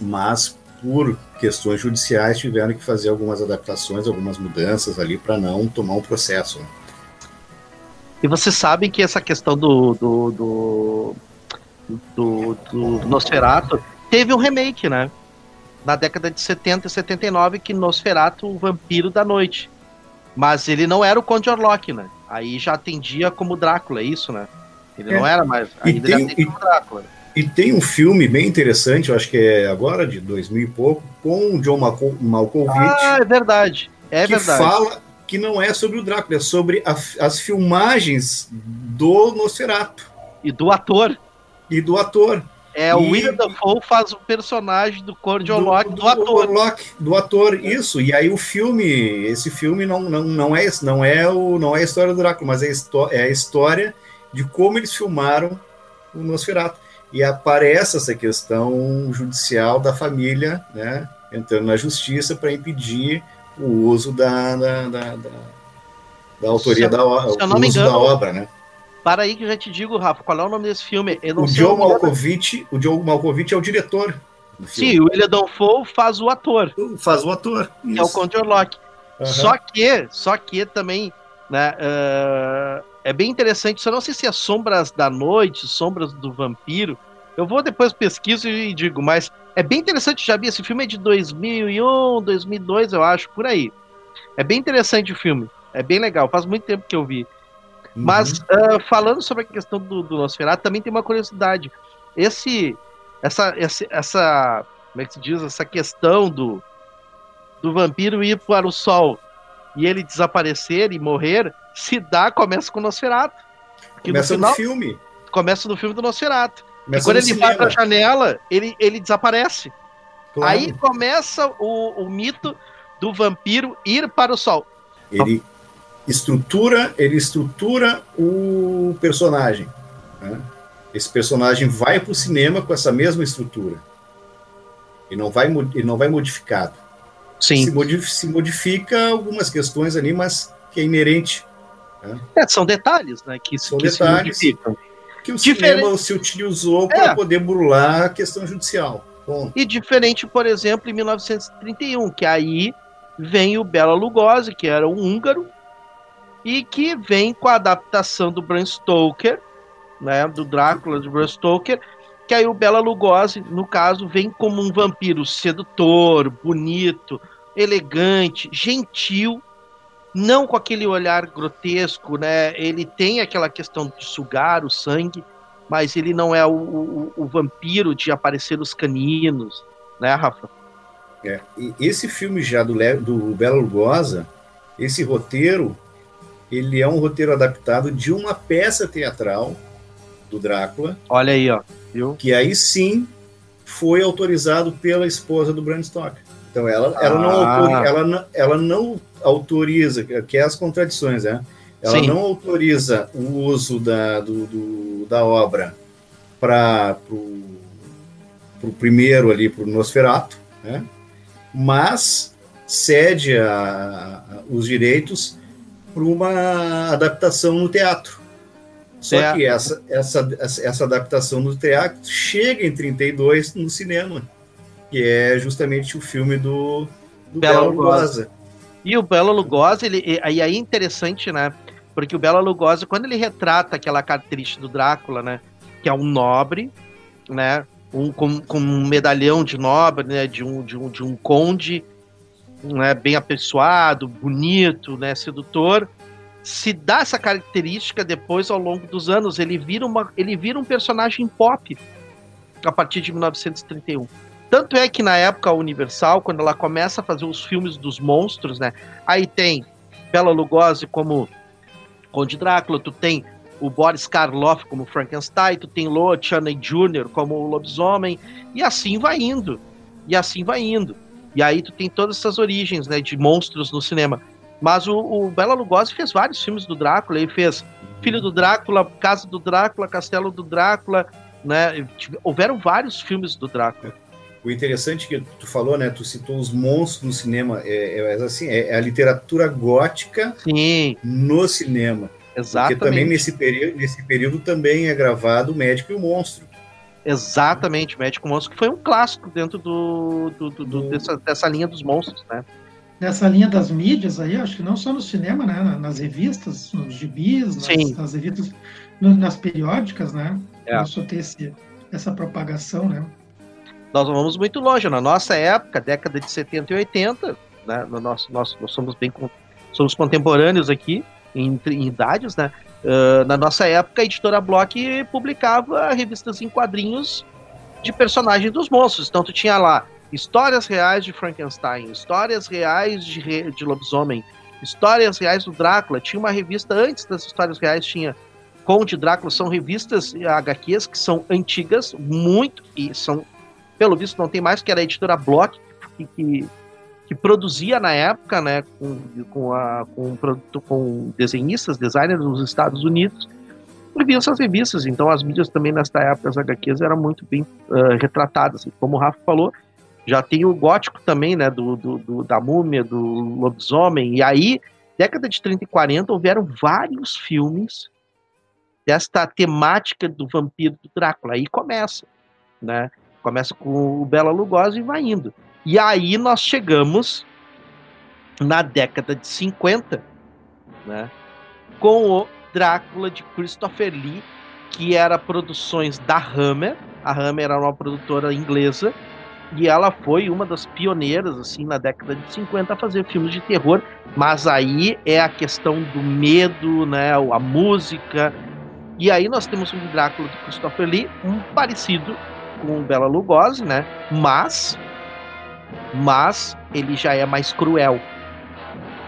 Mas 0.00 0.56
por 0.80 1.18
questões 1.40 1.80
judiciais 1.80 2.38
tiveram 2.38 2.74
que 2.74 2.84
fazer 2.84 3.08
algumas 3.08 3.42
adaptações, 3.42 4.06
algumas 4.06 4.38
mudanças 4.38 5.00
ali 5.00 5.18
para 5.18 5.36
não 5.36 5.66
tomar 5.66 5.94
um 5.94 6.02
processo. 6.02 6.60
Né? 6.60 6.66
E 8.22 8.26
vocês 8.26 8.54
sabem 8.56 8.90
que 8.90 9.02
essa 9.02 9.20
questão 9.20 9.56
do, 9.56 9.94
do, 9.94 10.30
do, 10.32 11.16
do, 12.16 12.54
do 12.70 13.06
Nosferatu 13.06 13.82
teve 14.10 14.34
um 14.34 14.38
remake, 14.38 14.88
né? 14.88 15.10
Na 15.84 15.94
década 15.94 16.30
de 16.30 16.40
70 16.40 16.88
e 16.88 16.90
79, 16.90 17.58
que 17.58 17.72
Nosferatu, 17.72 18.48
o 18.48 18.58
Vampiro 18.58 19.10
da 19.10 19.24
Noite. 19.24 19.70
Mas 20.34 20.68
ele 20.68 20.86
não 20.86 21.04
era 21.04 21.18
o 21.18 21.22
Conde 21.22 21.48
Orlok, 21.48 21.92
né? 21.92 22.06
Aí 22.28 22.58
já 22.58 22.74
atendia 22.74 23.30
como 23.30 23.56
Drácula, 23.56 24.00
é 24.00 24.04
isso, 24.04 24.32
né? 24.32 24.48
Ele 24.98 25.14
é. 25.14 25.18
não 25.18 25.26
era 25.26 25.44
mais. 25.44 25.68
Ainda 25.80 26.08
tem, 26.08 26.18
já 26.18 26.24
atendia 26.24 26.46
como 26.46 26.58
Drácula. 26.58 27.04
E 27.36 27.44
tem 27.44 27.72
um 27.72 27.80
filme 27.80 28.26
bem 28.26 28.48
interessante, 28.48 29.10
eu 29.10 29.16
acho 29.16 29.30
que 29.30 29.38
é 29.38 29.68
agora 29.68 30.04
de 30.04 30.18
2000 30.18 30.62
e 30.62 30.66
pouco, 30.66 31.02
com 31.22 31.54
o 31.54 31.60
John 31.60 31.78
Malkovich. 32.20 32.78
Ah, 33.00 33.18
é 33.20 33.24
verdade. 33.24 33.90
É 34.10 34.26
que 34.26 34.34
verdade. 34.34 34.58
fala 34.58 35.00
que 35.28 35.38
não 35.38 35.60
é 35.60 35.72
sobre 35.74 36.00
o 36.00 36.02
Drácula, 36.02 36.38
é 36.38 36.40
sobre 36.40 36.82
a, 36.84 36.96
as 37.20 37.38
filmagens 37.38 38.48
do 38.50 39.32
Nosferatu. 39.32 40.10
E 40.42 40.50
do 40.50 40.72
ator. 40.72 41.16
E 41.70 41.80
do 41.80 41.98
ator. 41.98 42.42
É, 42.74 42.94
o 42.94 43.10
William 43.10 43.34
Dafoe 43.34 43.80
faz 43.82 44.12
o 44.12 44.16
personagem 44.16 45.04
do 45.04 45.14
Cordy 45.14 45.50
Orlock 45.50 45.90
do, 45.90 45.96
do, 45.96 46.02
do, 46.02 46.08
ator. 46.08 46.28
Orlock, 46.28 46.84
do 46.98 47.16
ator, 47.16 47.54
isso. 47.64 48.00
E 48.00 48.14
aí 48.14 48.30
o 48.30 48.36
filme, 48.36 48.84
esse 48.84 49.50
filme 49.50 49.84
não, 49.84 50.00
não, 50.00 50.22
não, 50.22 50.56
é, 50.56 50.66
não, 50.82 51.04
é, 51.04 51.28
o, 51.28 51.58
não 51.58 51.76
é 51.76 51.80
a 51.80 51.84
história 51.84 52.14
do 52.14 52.18
Drácula, 52.18 52.46
mas 52.46 52.62
é 52.62 52.70
a, 52.70 53.14
é 53.14 53.22
a 53.24 53.28
história 53.28 53.94
de 54.32 54.44
como 54.44 54.78
eles 54.78 54.94
filmaram 54.94 55.58
o 56.14 56.20
Nosferatu 56.20 56.78
e 57.12 57.22
aparece 57.22 57.96
essa 57.96 58.14
questão 58.14 59.12
judicial 59.12 59.80
da 59.80 59.94
família, 59.94 60.64
né, 60.74 61.08
entrando 61.32 61.66
na 61.66 61.76
justiça 61.76 62.36
para 62.36 62.52
impedir 62.52 63.22
o 63.58 63.88
uso 63.88 64.12
da, 64.12 64.56
da, 64.56 64.82
da, 64.88 65.16
da, 65.16 65.30
da 66.40 66.48
autoria 66.48 66.84
se, 66.84 66.90
da, 66.90 67.04
o 67.04 67.14
uso 67.16 67.34
engano, 67.34 67.90
da 67.90 67.98
obra, 67.98 68.32
né? 68.32 68.48
Para 69.02 69.22
aí 69.22 69.36
que 69.36 69.44
eu 69.44 69.48
já 69.48 69.56
te 69.56 69.70
digo, 69.70 69.96
Rafa, 69.96 70.22
qual 70.22 70.38
é 70.38 70.44
o 70.44 70.48
nome 70.48 70.64
desse 70.64 70.84
filme? 70.84 71.18
o 71.36 71.46
Joe 71.46 71.76
Malkovich, 71.76 72.66
o 72.70 72.80
Joe 72.80 73.02
Malkovich 73.02 73.54
é 73.54 73.56
o 73.56 73.60
diretor. 73.60 74.14
Sim, 74.66 75.00
o 75.00 75.04
William 75.04 75.28
Dafoe 75.28 75.84
faz 75.84 76.20
o 76.20 76.28
ator. 76.28 76.74
Faz 76.98 77.24
o 77.24 77.30
ator. 77.30 77.70
Que 77.82 77.98
é 77.98 78.02
o 78.02 78.08
Conde 78.08 78.36
Orlock. 78.36 78.76
Uhum. 79.20 79.26
Só 79.26 79.56
que, 79.56 80.08
só 80.10 80.36
que 80.36 80.66
também, 80.66 81.12
né, 81.48 81.74
uh, 81.74 82.84
é 83.04 83.12
bem 83.12 83.30
interessante. 83.30 83.84
Eu 83.86 83.92
não 83.92 84.00
sei 84.00 84.14
se 84.14 84.26
é 84.26 84.32
Sombras 84.32 84.90
da 84.90 85.08
Noite, 85.08 85.66
Sombras 85.66 86.12
do 86.12 86.32
Vampiro. 86.32 86.98
Eu 87.36 87.46
vou 87.46 87.62
depois 87.62 87.92
pesquiso 87.92 88.48
e 88.48 88.74
digo, 88.74 89.00
mas 89.00 89.30
é 89.58 89.62
bem 89.64 89.80
interessante. 89.80 90.24
Já 90.24 90.36
vi 90.36 90.46
esse 90.46 90.62
filme 90.62 90.84
é 90.84 90.86
de 90.86 90.96
2001, 90.98 92.22
2002, 92.22 92.92
eu 92.92 93.02
acho, 93.02 93.28
por 93.30 93.44
aí. 93.44 93.72
É 94.36 94.44
bem 94.44 94.56
interessante 94.56 95.12
o 95.12 95.16
filme. 95.16 95.50
É 95.74 95.82
bem 95.82 95.98
legal. 95.98 96.28
Faz 96.28 96.46
muito 96.46 96.62
tempo 96.62 96.84
que 96.88 96.94
eu 96.94 97.04
vi. 97.04 97.26
Uhum. 97.96 98.04
Mas 98.04 98.38
uh, 98.38 98.80
falando 98.88 99.20
sobre 99.20 99.42
a 99.42 99.46
questão 99.46 99.80
do, 99.80 100.00
do 100.04 100.16
Nosferatu, 100.16 100.62
também 100.62 100.80
tem 100.80 100.92
uma 100.92 101.02
curiosidade. 101.02 101.72
Esse, 102.16 102.78
essa, 103.20 103.52
essa, 103.56 103.84
essa, 103.90 104.66
como 104.92 105.02
é 105.02 105.04
que 105.04 105.14
se 105.14 105.20
diz? 105.20 105.42
Essa 105.42 105.64
questão 105.64 106.30
do, 106.30 106.62
do 107.60 107.72
vampiro 107.72 108.22
ir 108.22 108.38
para 108.38 108.64
o 108.64 108.70
sol 108.70 109.18
e 109.74 109.86
ele 109.86 110.04
desaparecer 110.04 110.92
e 110.92 111.00
morrer 111.00 111.52
se 111.74 111.98
dá, 111.98 112.30
começa 112.30 112.70
com 112.70 112.78
o 112.78 112.82
Nosferatu. 112.84 113.34
Começa 114.04 114.34
no, 114.34 114.38
final, 114.38 114.50
no 114.50 114.56
filme. 114.56 114.98
Começa 115.32 115.68
no 115.68 115.76
filme 115.76 115.96
do 115.96 116.02
Nosferatu. 116.02 116.67
E 116.90 117.02
quando 117.02 117.18
ele 117.18 117.34
vai 117.34 117.54
pra 117.54 117.68
janela, 117.68 118.40
ele, 118.50 118.74
ele 118.78 119.00
desaparece. 119.00 119.72
Claro. 120.32 120.50
Aí 120.50 120.72
começa 120.72 121.46
o, 121.58 122.02
o 122.02 122.08
mito 122.08 122.56
do 123.00 123.12
vampiro 123.12 123.76
ir 123.84 124.08
para 124.08 124.32
o 124.32 124.36
sol. 124.36 124.66
Ele 125.10 125.42
estrutura, 126.06 126.94
ele 126.96 127.16
estrutura 127.16 128.02
o 128.18 128.96
personagem. 129.00 129.68
Né? 130.20 130.40
Esse 130.94 131.08
personagem 131.08 131.68
vai 131.68 132.00
para 132.00 132.12
o 132.12 132.14
cinema 132.14 132.62
com 132.62 132.72
essa 132.72 132.90
mesma 132.90 133.22
estrutura. 133.22 133.76
E 135.10 135.16
não 135.16 135.30
vai, 135.30 135.46
ele 135.46 135.84
não 135.84 135.96
vai 135.96 136.08
modificado. 136.08 136.74
Sim. 137.38 137.64
Se, 137.64 137.70
modifica, 137.70 138.08
se 138.08 138.26
modifica 138.26 139.08
algumas 139.08 139.50
questões 139.50 139.96
ali, 139.96 140.12
mas 140.12 140.52
que 140.72 140.80
é 140.80 140.84
inerente. 140.84 141.44
Né? 142.02 142.18
É, 142.34 142.48
são 142.48 142.64
detalhes, 142.64 143.22
né? 143.24 143.38
Que, 143.38 143.58
são 143.58 143.78
que 143.78 143.88
detalhes 143.88 144.38
se 144.38 144.58
que 145.28 145.32
o 145.32 145.36
Diferente... 145.36 145.80
cinema 145.80 145.98
se 145.98 146.12
utilizou 146.14 146.88
para 146.88 147.10
é. 147.10 147.14
poder 147.14 147.38
burlar 147.38 148.02
a 148.04 148.08
questão 148.08 148.46
judicial. 148.46 149.04
Bom. 149.26 149.52
E 149.54 149.64
diferente, 149.66 150.26
por 150.26 150.46
exemplo, 150.46 150.88
em 150.88 150.94
1931, 150.94 152.10
que 152.10 152.24
aí 152.24 152.72
vem 153.18 153.58
o 153.58 153.64
Bela 153.64 153.92
Lugosi, 153.92 154.54
que 154.54 154.66
era 154.66 154.88
um 154.88 154.98
húngaro, 154.98 155.46
e 156.42 156.64
que 156.64 156.96
vem 156.96 157.34
com 157.34 157.46
a 157.46 157.56
adaptação 157.56 158.32
do 158.32 158.40
Bram 158.40 158.64
Stoker, 158.64 159.40
né, 160.00 160.26
do 160.26 160.46
Drácula 160.46 160.98
de 160.98 161.10
Bram 161.10 161.28
Stoker, 161.28 161.78
que 162.26 162.32
aí 162.32 162.46
o 162.46 162.54
Bela 162.54 162.80
Lugosi, 162.80 163.44
no 163.50 163.66
caso, 163.66 164.08
vem 164.08 164.30
como 164.30 164.62
um 164.62 164.72
vampiro 164.72 165.26
sedutor, 165.26 166.30
bonito, 166.30 167.20
elegante, 167.54 168.48
gentil, 168.50 169.42
não 170.18 170.46
com 170.46 170.56
aquele 170.56 170.86
olhar 170.86 171.26
grotesco, 171.26 172.18
né? 172.18 172.52
Ele 172.60 172.84
tem 172.84 173.20
aquela 173.20 173.48
questão 173.48 173.90
de 173.96 174.04
sugar 174.04 174.64
o 174.64 174.70
sangue, 174.70 175.22
mas 175.68 175.96
ele 175.96 176.12
não 176.12 176.34
é 176.34 176.44
o, 176.44 176.52
o, 176.52 177.12
o 177.16 177.26
vampiro 177.26 177.94
de 177.94 178.10
aparecer 178.10 178.60
os 178.60 178.74
caninos, 178.74 179.64
né, 180.00 180.14
Rafa? 180.14 180.48
É, 181.24 181.40
esse 181.80 182.08
filme 182.08 182.42
já 182.42 182.62
do, 182.62 182.74
do 183.00 183.34
Bela 183.34 183.56
Lugosa, 183.56 184.26
esse 184.78 185.02
roteiro, 185.02 185.76
ele 186.50 186.80
é 186.80 186.88
um 186.88 186.98
roteiro 186.98 187.32
adaptado 187.32 187.90
de 187.90 188.12
uma 188.12 188.34
peça 188.34 188.86
teatral 188.86 189.56
do 190.30 190.38
Drácula. 190.38 190.98
Olha 191.08 191.32
aí, 191.32 191.50
ó. 191.50 191.62
Viu? 191.92 192.14
Que 192.18 192.32
aí 192.34 192.54
sim 192.54 193.06
foi 193.64 194.02
autorizado 194.02 194.72
pela 194.72 195.06
esposa 195.06 195.52
do 195.52 195.62
Bram 195.62 195.82
Stoker. 195.82 196.22
Então 196.58 196.68
ela, 196.68 196.96
ela, 197.00 197.16
ah. 197.16 197.62
não, 197.62 197.84
ela, 197.86 198.04
não, 198.04 198.24
ela 198.34 198.58
não 198.58 199.00
autoriza, 199.22 200.02
que 200.02 200.36
é 200.36 200.42
as 200.42 200.56
contradições, 200.56 201.22
né? 201.22 201.40
Ela 201.80 202.00
sim. 202.00 202.06
não 202.08 202.18
autoriza 202.18 203.08
o 203.14 203.44
uso 203.44 203.78
da, 203.78 204.18
do, 204.18 204.46
do 204.46 205.06
da 205.08 205.24
obra 205.24 205.76
para 206.40 206.96
o 207.08 208.72
primeiro 208.76 209.30
ali, 209.30 209.48
para 209.48 209.62
o 209.62 209.66
Nosferato, 209.68 210.36
né? 210.64 210.82
mas 211.54 212.34
cede 212.66 213.38
a, 213.38 214.24
a, 214.28 214.40
os 214.50 214.66
direitos 214.66 215.38
para 215.94 216.02
uma 216.02 216.90
adaptação 216.90 217.54
no 217.54 217.68
teatro. 217.68 218.20
Só 219.00 219.16
é. 219.16 219.32
que 219.34 219.46
essa, 219.46 219.80
essa, 219.88 220.28
essa 220.40 220.84
adaptação 220.84 221.40
no 221.40 221.54
teatro 221.54 222.00
chega 222.04 222.66
em 222.66 222.74
32 222.74 223.54
no 223.54 223.70
cinema, 223.70 224.28
que 224.90 225.02
é 225.02 225.38
justamente 225.38 225.96
o 225.96 226.00
filme 226.00 226.36
do, 226.36 226.86
do 227.32 227.40
Bela 227.40 227.66
Lugosi. 227.66 228.26
E 228.84 228.96
o 228.96 229.02
Bela 229.02 229.32
Lugosi, 229.32 229.86
ele, 229.86 230.02
e 230.06 230.20
aí 230.22 230.40
é 230.40 230.50
interessante, 230.50 231.30
né? 231.32 231.52
Porque 231.94 232.14
o 232.14 232.18
Bela 232.18 232.40
Lugosi, 232.40 232.86
quando 232.86 233.04
ele 233.04 233.16
retrata 233.16 233.76
aquela 233.76 234.02
característica 234.02 234.60
do 234.60 234.68
Drácula, 234.68 235.22
né? 235.22 235.40
Que 235.82 235.88
é 235.88 235.92
um 235.92 236.04
nobre, 236.04 236.70
né? 237.28 237.66
Um, 237.92 238.12
com, 238.12 238.40
com 238.40 238.58
um 238.58 238.86
medalhão 238.86 239.42
de 239.42 239.58
nobre, 239.58 240.06
né? 240.06 240.26
De 240.26 240.44
um, 240.44 240.62
de 240.62 240.76
um, 240.76 240.88
de 240.88 241.02
um 241.02 241.16
conde, 241.16 241.84
né? 242.62 242.94
bem 242.94 243.16
apessoado, 243.16 244.06
bonito, 244.06 244.96
né? 244.96 245.14
Sedutor 245.14 245.88
se 246.48 246.72
dá 246.72 247.00
essa 247.00 247.18
característica 247.18 248.02
depois 248.02 248.50
ao 248.50 248.58
longo 248.58 248.86
dos 248.86 249.10
anos. 249.10 249.38
Ele 249.38 249.58
vira, 249.58 249.84
uma, 249.84 250.10
ele 250.16 250.34
vira 250.34 250.58
um 250.58 250.64
personagem 250.64 251.28
pop 251.28 251.76
a 252.64 252.72
partir 252.72 253.02
de 253.02 253.12
1931. 253.12 254.06
Tanto 254.50 254.76
é 254.76 254.88
que 254.88 255.02
na 255.02 255.16
época 255.16 255.52
Universal, 255.52 256.22
quando 256.22 256.40
ela 256.40 256.54
começa 256.54 257.00
a 257.00 257.04
fazer 257.04 257.24
os 257.24 257.44
filmes 257.44 257.76
dos 257.76 258.00
monstros, 258.00 258.58
né? 258.58 258.72
Aí 259.06 259.26
tem 259.26 259.64
Bela 260.10 260.30
Lugosi 260.30 260.86
como 260.86 261.28
Conde 262.10 262.36
Drácula, 262.36 262.80
tu 262.80 262.90
tem 262.90 263.24
o 263.60 263.68
Boris 263.68 264.06
Karloff 264.06 264.64
como 264.66 264.86
Frankenstein, 264.86 265.58
tu 265.58 265.66
tem 265.66 265.88
Lou 265.88 266.16
Chaney 266.20 266.54
Jr. 266.54 267.08
como 267.12 267.34
o 267.34 267.48
lobisomem, 267.48 268.18
e 268.54 268.62
assim 268.62 268.98
vai 268.98 269.18
indo. 269.18 269.60
E 270.06 270.16
assim 270.16 270.44
vai 270.44 270.60
indo. 270.60 270.96
E 271.34 271.42
aí 271.42 271.60
tu 271.60 271.72
tem 271.72 271.90
todas 271.90 272.18
essas 272.18 272.38
origens, 272.38 272.86
né, 272.86 273.00
de 273.00 273.16
monstros 273.16 273.70
no 273.70 273.82
cinema. 273.82 274.20
Mas 274.60 274.88
o, 274.88 274.98
o 274.98 275.30
Bela 275.30 275.54
Lugosi 275.54 275.94
fez 275.94 276.12
vários 276.12 276.42
filmes 276.42 276.66
do 276.66 276.74
Drácula. 276.74 277.18
Ele 277.18 277.30
fez 277.30 277.64
Filho 278.00 278.20
do 278.20 278.30
Drácula, 278.30 278.84
Casa 278.84 279.26
do 279.26 279.38
Drácula, 279.38 279.86
Castelo 279.86 280.30
do 280.30 280.42
Drácula, 280.42 281.06
né? 281.44 281.86
Houveram 282.24 282.58
vários 282.58 283.00
filmes 283.00 283.36
do 283.36 283.46
Drácula. 283.46 283.92
O 284.48 284.50
interessante 284.50 285.06
que 285.06 285.20
tu 285.38 285.46
falou, 285.46 285.76
né? 285.76 285.90
Tu 285.90 286.02
citou 286.04 286.38
os 286.38 286.50
monstros 286.50 287.02
no 287.02 287.12
cinema. 287.12 287.60
É, 287.66 287.98
é 287.98 288.14
assim, 288.14 288.48
é, 288.48 288.68
é, 288.68 288.76
a 288.76 288.80
literatura 288.80 289.46
gótica 289.46 290.34
Sim. 290.42 290.96
no 291.04 291.46
cinema. 291.46 292.10
Exatamente. 292.34 292.78
Porque 292.78 292.90
também 292.90 293.06
nesse 293.06 293.32
período, 293.32 293.76
nesse 293.76 294.02
período 294.06 294.38
também 294.38 294.88
é 294.88 294.94
gravado 294.94 295.52
o 295.52 295.54
Médico 295.54 295.92
e 295.92 295.94
o 295.94 296.00
Monstro. 296.00 296.46
Exatamente, 297.04 297.96
o 297.96 297.98
Médico 297.98 298.26
e 298.26 298.30
o 298.30 298.32
Monstro, 298.32 298.52
que 298.52 298.58
foi 298.58 298.70
um 298.70 298.76
clássico 298.76 299.28
dentro 299.28 299.58
do, 299.58 300.30
do, 300.38 300.48
do, 300.48 300.64
do 300.64 300.88
dessa, 300.88 301.18
dessa 301.18 301.46
linha 301.46 301.68
dos 301.68 301.82
monstros, 301.82 302.24
né? 302.30 302.42
nessa 302.98 303.28
linha 303.28 303.48
das 303.48 303.70
mídias 303.70 304.18
aí, 304.18 304.36
acho 304.36 304.56
que 304.56 304.62
não 304.62 304.76
só 304.76 304.92
no 304.92 305.00
cinema, 305.00 305.44
né? 305.44 305.76
Nas 305.78 305.98
revistas, 305.98 306.72
nos 306.72 306.94
gibis, 306.94 307.54
nas, 307.54 307.96
nas 307.96 308.14
revistas, 308.14 308.52
nas 309.00 309.36
periódicas, 309.36 310.14
né? 310.14 310.40
É. 310.66 310.74
Começou 310.74 311.02
a 311.02 311.06
ter 311.06 311.16
esse, 311.16 311.52
essa 311.92 312.12
propagação, 312.12 312.88
né? 312.88 313.04
Nós 313.92 314.06
não 314.06 314.14
vamos 314.14 314.36
muito 314.36 314.60
longe. 314.60 314.88
Na 314.88 315.00
nossa 315.00 315.34
época, 315.34 315.80
década 315.80 316.20
de 316.20 316.30
70 316.30 316.72
e 316.72 316.76
80, 316.76 317.36
né? 317.66 317.86
No 317.88 318.00
nosso, 318.00 318.32
nosso, 318.32 318.56
nós 318.60 318.72
somos 318.72 318.94
bem 318.94 319.12
somos 319.72 319.94
contemporâneos 319.94 320.70
aqui, 320.70 321.04
em, 321.34 321.60
em 321.66 321.86
idades, 321.86 322.36
né? 322.36 322.50
Uh, 322.82 323.24
na 323.26 323.36
nossa 323.36 323.66
época, 323.66 324.02
a 324.02 324.04
editora 324.04 324.40
Block 324.40 325.04
publicava 325.10 325.92
revistas 325.92 326.40
em 326.40 326.48
quadrinhos 326.48 327.24
de 327.82 327.92
personagens 327.92 328.50
dos 328.52 328.68
monstros. 328.68 329.08
Então, 329.08 329.22
tu 329.22 329.32
tinha 329.32 329.58
lá 329.58 329.86
histórias 330.12 330.66
reais 330.66 331.04
de 331.04 331.12
Frankenstein, 331.12 331.90
histórias 331.90 332.46
reais 332.46 333.04
de, 333.04 333.50
de 333.50 333.64
lobisomem, 333.64 334.24
histórias 334.62 335.18
reais 335.18 335.44
do 335.44 335.52
Drácula. 335.52 336.00
Tinha 336.00 336.18
uma 336.18 336.30
revista 336.30 336.74
antes 336.74 337.04
das 337.04 337.24
histórias 337.24 337.58
reais, 337.58 337.84
tinha 337.84 338.16
Conde 338.64 338.96
Drácula. 338.96 339.30
São 339.30 339.48
revistas 339.48 340.14
HQs 340.14 340.86
que 340.86 340.98
são 340.98 341.24
antigas, 341.28 341.94
muito, 341.98 342.62
e 342.76 342.94
são, 342.94 343.24
pelo 343.78 343.96
visto, 343.96 344.18
não 344.18 344.28
tem 344.28 344.40
mais, 344.40 344.60
que 344.62 344.70
era 344.70 344.80
a 344.80 344.84
editora 344.84 345.16
Block, 345.16 345.58
que, 345.96 346.04
que 346.06 346.48
que 347.08 347.14
produzia 347.14 347.80
na 347.80 347.90
época, 347.90 348.42
né, 348.42 348.62
com, 348.78 349.24
com, 349.30 349.52
a, 349.54 349.86
com, 349.96 350.14
com 350.60 351.10
desenhistas, 351.16 351.78
designers 351.78 352.20
dos 352.20 352.44
Estados 352.44 352.84
Unidos, 352.84 353.26
escreviam 353.88 354.18
essas 354.18 354.38
revistas. 354.38 354.84
Então, 354.84 355.08
as 355.08 355.22
mídias 355.22 355.48
também, 355.48 355.72
nesta 355.72 356.00
época, 356.00 356.28
as 356.28 356.36
HQs 356.36 356.82
eram 356.82 356.98
muito 356.98 357.24
bem 357.24 357.46
uh, 357.70 357.96
retratadas. 357.98 358.68
Como 358.78 358.96
o 358.96 359.00
Rafa 359.00 359.18
falou, 359.24 359.50
já 360.06 360.22
tem 360.22 360.44
o 360.44 360.54
gótico 360.54 361.00
também, 361.00 361.34
né, 361.34 361.48
do, 361.48 361.76
do, 361.76 361.98
do, 361.98 362.24
da 362.24 362.38
múmia, 362.38 362.84
do 362.84 363.00
lobisomem. 363.00 364.16
E 364.16 364.22
aí, 364.22 364.60
década 364.98 365.30
de 365.30 365.40
30 365.40 365.64
e 365.64 365.66
40, 365.66 366.12
houveram 366.12 366.46
vários 366.60 367.16
filmes 367.16 367.88
desta 368.86 369.26
temática 369.26 370.06
do 370.06 370.28
vampiro 370.28 370.76
do 370.82 370.90
Drácula. 370.94 371.34
Aí 371.34 371.46
começa, 371.46 372.06
né? 372.60 372.90
Começa 373.28 373.54
com 373.54 374.00
o 374.00 374.06
Bela 374.06 374.30
Lugosi 374.30 374.78
e 374.78 374.82
vai 374.82 375.02
indo. 375.02 375.34
E 375.66 375.78
aí 375.78 376.16
nós 376.16 376.40
chegamos 376.40 377.26
na 378.40 378.62
década 378.62 379.14
de 379.14 379.26
50, 379.26 380.02
né, 380.86 381.10
com 381.78 382.10
o 382.10 382.26
Drácula 382.54 383.10
de 383.10 383.22
Christopher 383.22 383.92
Lee, 383.92 384.24
que 384.70 384.94
era 384.94 385.18
produções 385.18 385.98
da 385.98 386.16
Hammer. 386.16 386.74
A 387.04 387.12
Hammer 387.12 387.44
era 387.44 387.60
uma 387.60 387.74
produtora 387.74 388.32
inglesa 388.32 388.94
e 389.54 389.68
ela 389.68 389.90
foi 389.90 390.30
uma 390.30 390.46
das 390.46 390.64
pioneiras 390.64 391.36
assim 391.38 391.66
na 391.66 391.76
década 391.76 392.16
de 392.16 392.32
50 392.32 392.72
a 392.72 392.76
fazer 392.78 393.04
filmes 393.04 393.34
de 393.34 393.42
terror, 393.42 393.82
mas 394.16 394.46
aí 394.46 394.98
é 395.04 395.20
a 395.20 395.28
questão 395.28 395.82
do 395.82 396.02
medo, 396.02 396.86
né, 396.86 397.12
a 397.12 397.38
música. 397.38 398.32
E 398.98 399.10
aí 399.10 399.28
nós 399.28 399.46
temos 399.46 399.70
um 399.74 399.86
Drácula 399.88 400.30
de 400.30 400.38
Christopher 400.38 400.88
Lee, 400.88 401.10
um 401.22 401.40
parecido 401.54 402.16
com 402.60 402.82
Bela 402.82 403.06
Lugosi, 403.06 403.64
né? 403.64 403.84
Mas 404.10 404.78
mas 405.94 406.56
ele 406.74 406.96
já 406.96 407.14
é 407.14 407.24
mais 407.26 407.52
cruel. 407.52 408.00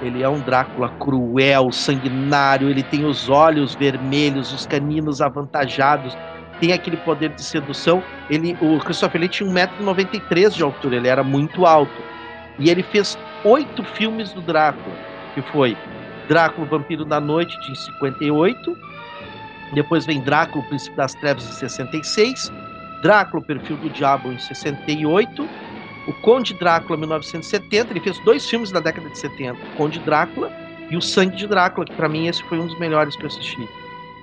Ele 0.02 0.22
é 0.22 0.28
um 0.28 0.40
Drácula 0.40 0.88
cruel, 0.98 1.70
sanguinário, 1.70 2.70
ele 2.70 2.82
tem 2.82 3.04
os 3.04 3.28
olhos 3.28 3.74
vermelhos, 3.74 4.52
os 4.52 4.66
caninos 4.66 5.20
avantajados, 5.20 6.16
tem 6.58 6.72
aquele 6.72 6.96
poder 6.98 7.30
de 7.30 7.42
sedução. 7.42 8.02
Ele, 8.30 8.56
o 8.62 8.78
Christopher 8.78 9.20
Lee 9.20 9.28
tinha 9.28 9.48
1,93m 9.50 10.50
de 10.54 10.62
altura, 10.62 10.96
ele 10.96 11.08
era 11.08 11.22
muito 11.22 11.66
alto. 11.66 12.02
E 12.58 12.70
ele 12.70 12.82
fez 12.82 13.18
oito 13.44 13.84
filmes 13.84 14.32
do 14.32 14.40
Drácula, 14.40 14.96
que 15.34 15.42
foi 15.42 15.76
Drácula, 16.28 16.66
Vampiro 16.66 17.04
da 17.04 17.20
Noite, 17.20 17.58
de 17.60 17.78
58. 17.78 18.76
Depois 19.74 20.06
vem 20.06 20.20
Drácula, 20.20 20.64
Príncipe 20.64 20.96
das 20.96 21.14
Trevas, 21.14 21.46
de 21.46 21.54
66. 21.54 22.50
Drácula, 23.02 23.42
o 23.42 23.44
Perfil 23.44 23.76
do 23.76 23.90
Diabo, 23.90 24.32
em 24.32 24.38
68 24.38 25.48
o 26.06 26.12
Conde 26.14 26.54
Drácula 26.54 26.98
1970, 26.98 27.92
ele 27.92 28.00
fez 28.00 28.18
dois 28.20 28.48
filmes 28.48 28.70
da 28.70 28.80
década 28.80 29.08
de 29.08 29.18
70, 29.18 29.54
o 29.54 29.76
Conde 29.76 30.00
Drácula 30.00 30.50
e 30.90 30.96
o 30.96 31.02
Sangue 31.02 31.36
de 31.36 31.46
Drácula, 31.46 31.86
que 31.86 31.92
para 31.92 32.08
mim 32.08 32.26
esse 32.26 32.42
foi 32.44 32.58
um 32.58 32.66
dos 32.66 32.78
melhores 32.78 33.14
que 33.14 33.22
eu 33.22 33.28
assisti. 33.28 33.68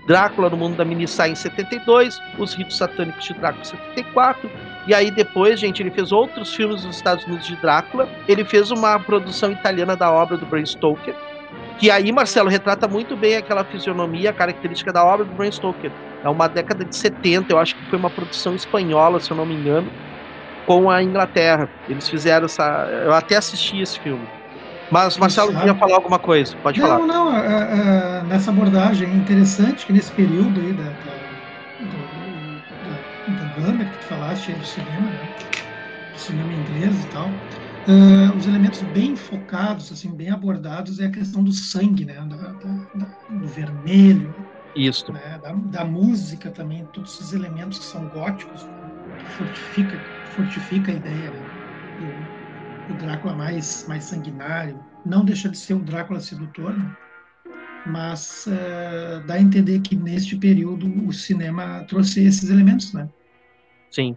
Drácula 0.06 0.50
no 0.50 0.58
Mundo 0.58 0.76
da 0.76 0.86
Minissai 0.86 1.32
em 1.32 1.36
72, 1.36 2.20
Os 2.38 2.54
Ritos 2.56 2.78
Satânicos 2.78 3.26
de 3.26 3.34
Drácula 3.36 3.62
em 3.62 3.66
74, 3.66 4.50
e 4.88 4.94
aí 4.94 5.12
depois, 5.12 5.60
gente, 5.60 5.82
ele 5.84 5.92
fez 5.92 6.12
outros 6.12 6.54
filmes 6.54 6.84
nos 6.84 6.96
Estados 6.96 7.26
Unidos 7.26 7.46
de 7.46 7.56
Drácula, 7.58 8.10
ele 8.28 8.44
fez 8.44 8.72
uma 8.72 9.00
produção 9.00 9.52
italiana 9.52 9.96
da 9.96 10.12
obra 10.12 10.38
do 10.38 10.46
Bram 10.46 10.66
Stoker, 10.66 11.16
que 11.80 11.92
aí, 11.92 12.12
Marcelo, 12.12 12.50
retrata 12.50 12.88
muito 12.88 13.16
bem 13.16 13.36
aquela 13.36 13.64
fisionomia 13.64 14.34
característica 14.34 14.92
da 14.92 15.06
obra 15.06 15.26
do 15.26 15.34
Bram 15.34 15.52
Stoker. 15.52 15.92
É 16.24 16.30
uma 16.30 16.48
década 16.48 16.84
de 16.84 16.96
70, 16.96 17.54
eu 17.54 17.60
acho 17.60 17.76
que 17.76 17.90
foi 17.90 18.00
uma 18.00 18.10
produção 18.10 18.56
espanhola, 18.56 19.20
se 19.20 19.32
eu 19.32 19.38
não 19.38 19.46
me 19.46 19.56
engano, 19.56 19.88
com 20.66 20.90
a 20.90 21.04
Inglaterra. 21.04 21.70
Eles 21.88 22.10
fizeram 22.10 22.46
essa. 22.46 22.64
Eu 23.06 23.14
até 23.14 23.38
assisti 23.38 23.80
esse 23.80 24.00
filme. 24.00 24.28
Mas 24.90 25.18
Marcelo 25.18 25.54
queria 25.54 25.76
falar 25.76 25.96
alguma 25.96 26.18
coisa, 26.18 26.56
pode 26.64 26.80
não, 26.80 26.88
falar. 26.88 27.06
Não, 27.06 27.08
não, 27.08 27.38
é, 27.38 28.20
é, 28.20 28.24
nessa 28.24 28.52
abordagem 28.52 29.14
interessante 29.14 29.86
que 29.86 29.92
nesse 29.92 30.12
período 30.14 30.60
aí 30.62 30.72
da, 30.72 30.84
da, 30.84 30.92
da, 33.62 33.72
da 33.72 33.86
que 33.86 33.98
tu 33.98 34.06
falaste 34.06 34.54
do 34.54 34.66
cinema, 34.66 35.10
né? 35.10 35.28
do 36.14 36.20
cinema 36.20 36.54
inglês 36.54 37.04
e 37.04 37.08
tal, 37.08 37.30
uh, 37.88 38.38
os 38.38 38.46
elementos 38.46 38.82
bem 38.94 39.16
focados, 39.16 39.92
assim, 39.92 40.12
bem 40.12 40.30
abordados 40.30 41.00
é 41.00 41.06
a 41.06 41.12
questão 41.12 41.44
do 41.44 41.52
sangue, 41.52 42.06
né? 42.06 42.16
do 43.30 43.48
vermelho. 43.48 44.34
Isso. 44.76 45.12
Né? 45.12 45.40
Da, 45.72 45.86
música 45.86 46.52
também, 46.52 46.86
todos 46.94 47.16
esses 47.16 47.34
elementos 47.34 47.80
que 47.80 47.86
são 47.86 48.08
góticos, 48.10 48.68
que 49.18 49.26
fortifica 49.38 50.00
fortifica 50.36 50.92
a 50.92 50.96
ideia 50.96 51.32
né, 51.32 51.50
do, 52.88 52.94
do, 52.94 53.00
Drácula 53.00 53.34
mais, 53.34 53.86
mais 53.88 54.04
sanguinário. 54.04 54.80
Não 55.04 55.26
deixa 55.26 55.50
de 55.50 55.58
ser 55.58 55.74
um 55.74 55.84
Drácula 55.84 56.20
sedutor, 56.20 56.78
né? 56.78 56.96
mas 57.88 58.46
uh, 58.46 59.26
dá 59.26 59.36
a 59.36 59.42
entender 59.42 59.80
que 59.80 59.96
neste 59.96 60.36
período 60.36 60.88
o 61.08 61.12
cinema 61.12 61.84
trouxe 61.88 62.24
esses 62.24 62.50
elementos, 62.50 62.94
né? 62.94 63.10
Sim. 63.90 64.16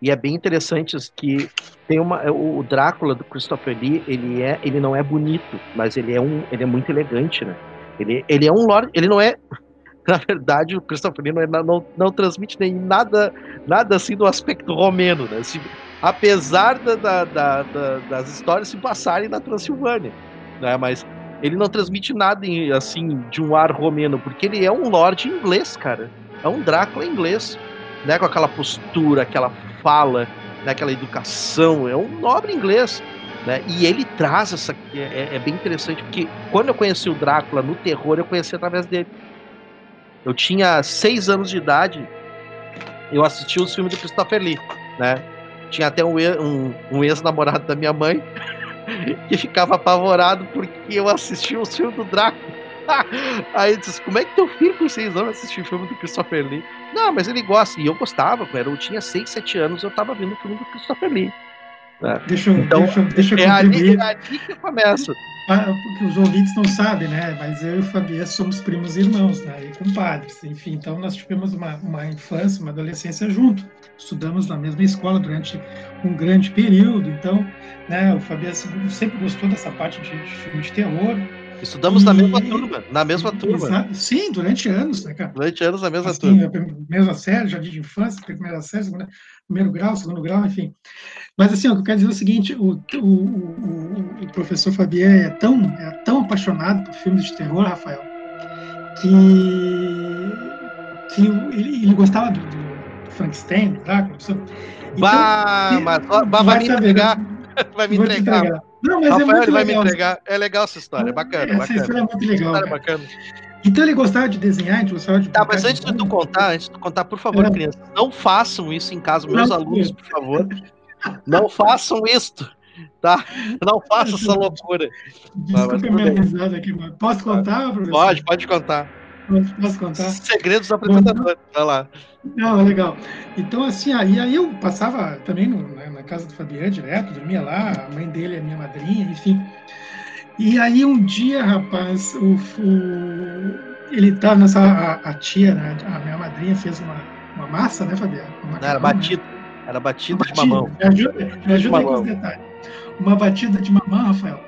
E 0.00 0.10
é 0.10 0.16
bem 0.16 0.34
interessante 0.34 0.96
que 1.16 1.50
tem 1.88 1.98
uma 1.98 2.22
o 2.30 2.62
Drácula 2.62 3.14
do 3.14 3.24
Christopher 3.24 3.76
Lee, 3.76 4.04
ele 4.06 4.42
é 4.42 4.58
ele 4.62 4.78
não 4.78 4.94
é 4.94 5.02
bonito, 5.02 5.60
mas 5.74 5.96
ele 5.96 6.14
é 6.14 6.20
um 6.20 6.44
ele 6.52 6.62
é 6.62 6.66
muito 6.66 6.90
elegante, 6.90 7.44
né? 7.44 7.56
Ele, 7.98 8.22
ele 8.28 8.46
é 8.46 8.52
um 8.52 8.66
lord, 8.66 8.88
ele 8.94 9.08
não 9.08 9.20
é 9.20 9.34
na 10.06 10.18
verdade, 10.18 10.76
o 10.76 10.82
Christopher 10.82 11.24
Lee 11.24 11.32
não, 11.32 11.64
não, 11.64 11.86
não, 11.96 12.12
transmite 12.12 12.56
nem 12.60 12.74
nada, 12.74 13.32
nada 13.66 13.96
assim 13.96 14.16
do 14.16 14.26
aspecto 14.26 14.72
romeno, 14.74 15.26
né? 15.28 15.40
Apesar 16.00 16.78
da, 16.78 16.94
da, 16.94 17.24
da, 17.24 17.62
das 18.08 18.28
histórias 18.30 18.68
se 18.68 18.80
passarem 18.80 19.28
na 19.28 19.40
Transilvânia, 19.40 20.12
né? 20.60 20.76
Mas 20.76 21.04
ele 21.42 21.56
não 21.56 21.68
transmite 21.68 22.14
nada 22.14 22.46
assim 22.76 23.22
de 23.30 23.42
um 23.42 23.54
ar 23.54 23.72
romeno, 23.72 24.18
porque 24.18 24.46
ele 24.46 24.64
é 24.64 24.72
um 24.72 24.88
lord 24.88 25.28
inglês, 25.28 25.76
cara. 25.76 26.10
É 26.42 26.48
um 26.48 26.62
Drácula 26.62 27.04
inglês, 27.04 27.58
né? 28.04 28.18
Com 28.18 28.26
aquela 28.26 28.48
postura, 28.48 29.22
aquela 29.22 29.50
fala, 29.82 30.26
né? 30.64 30.72
aquela 30.72 30.92
educação. 30.92 31.88
É 31.88 31.96
um 31.96 32.20
nobre 32.20 32.52
inglês. 32.52 33.02
Né? 33.46 33.62
E 33.68 33.86
ele 33.86 34.04
traz 34.04 34.52
essa. 34.52 34.74
É, 34.94 34.98
é, 34.98 35.36
é 35.36 35.38
bem 35.38 35.54
interessante, 35.54 36.02
porque 36.02 36.28
quando 36.50 36.68
eu 36.68 36.74
conheci 36.74 37.08
o 37.08 37.14
Drácula 37.14 37.62
no 37.62 37.74
terror, 37.76 38.18
eu 38.18 38.24
conheci 38.24 38.54
através 38.54 38.86
dele. 38.86 39.06
Eu 40.24 40.34
tinha 40.34 40.82
seis 40.82 41.28
anos 41.28 41.48
de 41.48 41.56
idade, 41.56 42.06
eu 43.12 43.24
assisti 43.24 43.60
os 43.60 43.74
filmes 43.74 43.94
de 43.94 43.98
Christopher 43.98 44.42
Lee, 44.42 44.58
né? 44.98 45.14
Tinha 45.70 45.88
até 45.88 46.04
um, 46.04 46.16
um, 46.16 46.74
um 46.90 47.04
ex-namorado 47.04 47.66
da 47.66 47.74
minha 47.74 47.92
mãe 47.92 48.22
que 49.28 49.36
ficava 49.36 49.76
apavorado 49.76 50.44
porque 50.46 50.98
eu 50.98 51.08
assistia 51.08 51.60
os 51.60 51.74
filmes 51.74 51.96
do 51.96 52.04
Drácula. 52.04 52.57
Aí 53.54 53.76
disse, 53.76 54.00
como 54.02 54.18
é 54.18 54.24
que 54.24 54.34
teu 54.34 54.48
filho 54.48 54.76
com 54.78 54.88
seis 54.88 55.14
anos 55.16 55.36
assistiu 55.36 55.64
o 55.64 55.66
filme 55.66 55.86
do 55.86 55.94
Christopher 55.96 56.46
Lee? 56.46 56.64
Não, 56.94 57.12
mas 57.12 57.28
ele 57.28 57.42
gosta, 57.42 57.80
e 57.80 57.86
eu 57.86 57.94
gostava, 57.94 58.48
eu 58.52 58.76
tinha 58.76 59.00
seis, 59.00 59.30
sete 59.30 59.58
anos, 59.58 59.82
eu 59.82 59.90
tava 59.90 60.14
vendo 60.14 60.32
o 60.32 60.36
filme 60.36 60.56
do 60.56 60.64
Christopher 60.66 61.10
Lee. 61.10 61.32
Né? 62.00 62.20
Deixa, 62.26 62.50
então, 62.50 62.84
deixa, 62.84 63.02
deixa 63.02 63.34
eu 63.34 63.38
é 63.38 63.48
ali, 63.48 63.96
é 63.96 64.02
ali 64.02 64.38
que 64.38 64.54
começa. 64.54 65.12
Ah, 65.50 65.64
porque 65.82 66.04
os 66.04 66.16
ouvintes 66.16 66.54
não 66.54 66.64
sabem, 66.64 67.08
né? 67.08 67.34
Mas 67.38 67.62
eu 67.62 67.76
e 67.76 67.78
o 67.78 67.82
Fabiano 67.82 68.26
somos 68.26 68.60
primos 68.60 68.96
irmãos, 68.98 69.42
né? 69.44 69.64
E 69.64 69.84
compadres. 69.84 70.44
Enfim, 70.44 70.74
então 70.74 70.98
nós 70.98 71.16
tivemos 71.16 71.54
uma, 71.54 71.76
uma 71.76 72.06
infância, 72.06 72.60
uma 72.62 72.70
adolescência 72.70 73.30
junto. 73.30 73.64
Estudamos 73.96 74.46
na 74.46 74.56
mesma 74.56 74.82
escola 74.82 75.18
durante 75.18 75.58
um 76.04 76.14
grande 76.14 76.50
período. 76.50 77.08
Então, 77.08 77.44
né? 77.88 78.14
O 78.14 78.20
Fabiano 78.20 78.54
sempre 78.90 79.18
gostou 79.18 79.48
dessa 79.48 79.70
parte 79.70 80.00
de, 80.02 80.10
de 80.10 80.30
filme 80.36 80.60
de 80.60 80.72
terror. 80.72 81.16
Estudamos 81.62 82.02
e... 82.02 82.06
na 82.06 82.14
mesma 82.14 82.40
turma, 82.40 82.84
na 82.90 83.04
mesma 83.04 83.32
turma. 83.32 83.88
Sim, 83.92 84.30
durante 84.32 84.68
anos, 84.68 85.04
né, 85.04 85.14
cara? 85.14 85.32
Durante 85.32 85.64
anos 85.64 85.82
na 85.82 85.90
mesma 85.90 86.10
assim, 86.10 86.48
turma. 86.48 86.76
Mesma 86.88 87.14
série, 87.14 87.48
jardim 87.48 87.70
de 87.70 87.80
infância, 87.80 88.22
primeira 88.24 88.60
série, 88.62 88.84
segunda, 88.84 89.08
primeiro 89.46 89.72
grau, 89.72 89.96
segundo 89.96 90.22
grau, 90.22 90.44
enfim. 90.44 90.74
Mas 91.36 91.52
assim, 91.52 91.68
o 91.68 91.74
que 91.74 91.80
eu 91.80 91.84
quero 91.84 91.98
dizer 91.98 92.10
é 92.10 92.12
o 92.12 92.16
seguinte, 92.16 92.54
o, 92.54 92.82
o, 92.94 93.04
o, 93.04 94.22
o 94.22 94.32
professor 94.32 94.72
Fabian 94.72 95.10
é 95.10 95.30
tão, 95.30 95.64
é 95.78 95.90
tão 96.04 96.22
apaixonado 96.22 96.84
por 96.84 96.94
filmes 96.94 97.24
de 97.26 97.36
terror, 97.36 97.64
Rafael, 97.64 98.02
que, 99.00 99.08
que 101.14 101.26
ele, 101.56 101.82
ele 101.84 101.94
gostava 101.94 102.30
do, 102.30 102.40
do 102.40 103.10
Frankenstein, 103.10 103.80
Drácula. 103.84 104.16
Então, 104.20 104.44
bah, 104.98 105.80
mas, 105.82 106.06
bah, 106.28 106.42
vai 106.42 106.58
me 106.58 106.68
entregar. 106.68 107.37
vai 107.76 107.88
me 107.88 107.96
entregar. 107.96 108.38
entregar. 108.38 108.62
Não, 108.82 109.00
mas 109.00 109.08
é 109.08 109.10
Rafael, 109.10 109.26
muito 109.26 109.42
ele 109.44 109.50
vai 109.52 109.64
me 109.64 109.68
legal. 109.70 109.84
entregar. 109.84 110.18
É 110.26 110.38
legal 110.38 110.64
essa 110.64 110.78
história, 110.78 111.10
é 111.10 111.12
bacana, 111.12 111.44
Essa 111.44 111.58
bacana. 111.58 111.80
história 111.80 111.98
é 111.98 112.02
muito 112.02 112.26
legal. 112.26 112.52
Cara. 112.54 112.66
bacana. 112.66 113.04
Então 113.64 113.82
ele 113.84 113.94
gostava 113.94 114.28
de 114.28 114.38
desenhar, 114.38 114.80
gente 114.80 114.92
gostava 114.92 115.20
de 115.20 115.28
Tá, 115.30 115.44
mas 115.44 115.62
de 115.62 115.68
antes 115.68 115.84
de 115.84 115.92
tu 115.92 116.06
contar, 116.06 116.52
antes 116.52 116.66
de 116.66 116.72
tu 116.72 116.78
contar, 116.78 117.04
por 117.04 117.18
favor, 117.18 117.44
É. 117.44 117.50
crianças, 117.50 117.80
não 117.94 118.10
façam 118.10 118.72
isso 118.72 118.94
em 118.94 119.00
casa, 119.00 119.26
meus 119.26 119.48
Não. 119.48 119.56
alunos, 119.56 119.90
por 119.90 120.04
favor. 120.06 120.48
Não 121.26 121.48
façam 121.48 122.02
isto, 122.06 122.48
tá? 123.00 123.24
Não 123.64 123.80
façam 123.88 124.14
essa 124.16 124.34
loucura. 124.34 124.88
Desculpa 125.34 125.74
tudo 125.78 125.92
minha 125.92 126.12
risada 126.12 126.56
aqui, 126.56 126.72
mas 126.72 126.90
posso 126.98 127.24
contar, 127.24 127.62
professor? 127.72 127.90
Pode, 127.90 128.24
pode 128.24 128.46
contar. 128.46 128.88
Posso, 129.28 129.54
posso 129.56 129.78
contar? 129.78 130.10
Segredos 130.10 130.68
do 130.68 130.74
apresentador. 130.74 131.36
Vai 131.54 131.64
lá. 131.64 131.88
Não, 132.36 132.64
legal. 132.64 132.96
Então, 133.36 133.62
assim, 133.64 133.92
aí, 133.92 134.18
aí 134.18 134.34
eu 134.34 134.54
passava 134.54 135.16
também 135.18 135.46
no- 135.46 135.74
na, 135.74 135.90
na 135.90 136.02
casa 136.02 136.26
do 136.26 136.34
Fabiano 136.34 136.70
direto, 136.70 137.12
dormia 137.12 137.42
lá, 137.42 137.86
a 137.86 137.90
mãe 137.90 138.08
dele 138.08 138.36
é 138.36 138.40
minha 138.40 138.56
madrinha, 138.56 139.04
enfim. 139.04 139.38
E 140.38 140.58
aí 140.58 140.84
um 140.84 141.04
dia, 141.04 141.44
rapaz, 141.44 142.14
o, 142.14 142.34
o- 142.60 143.68
ele 143.90 144.12
tava 144.18 144.40
nessa. 144.40 144.60
A, 144.60 144.94
a 145.10 145.14
tia, 145.14 145.54
né, 145.54 145.76
a 145.86 145.98
minha 146.00 146.16
madrinha 146.18 146.54
fez 146.56 146.80
uma, 146.80 146.96
uma 147.34 147.46
massa, 147.48 147.84
né, 147.84 147.96
Fabiano? 147.96 148.34
Uma 148.44 148.58
Não, 148.58 148.68
era 148.68 148.78
né? 148.78 148.80
batido. 148.80 149.22
Era 149.66 149.80
batido 149.80 150.24
de 150.24 150.30
Batida, 150.30 150.46
mamão. 150.46 150.70
Me 150.80 150.86
ajuda, 150.86 151.12
me 151.44 151.52
ajuda 151.52 151.78
aí 151.78 151.84
com 151.84 151.94
os 151.94 152.02
detalhes. 152.02 152.40
Uma 152.98 153.16
batida 153.16 153.60
de 153.60 153.70
mamão, 153.70 154.06
Rafael. 154.06 154.40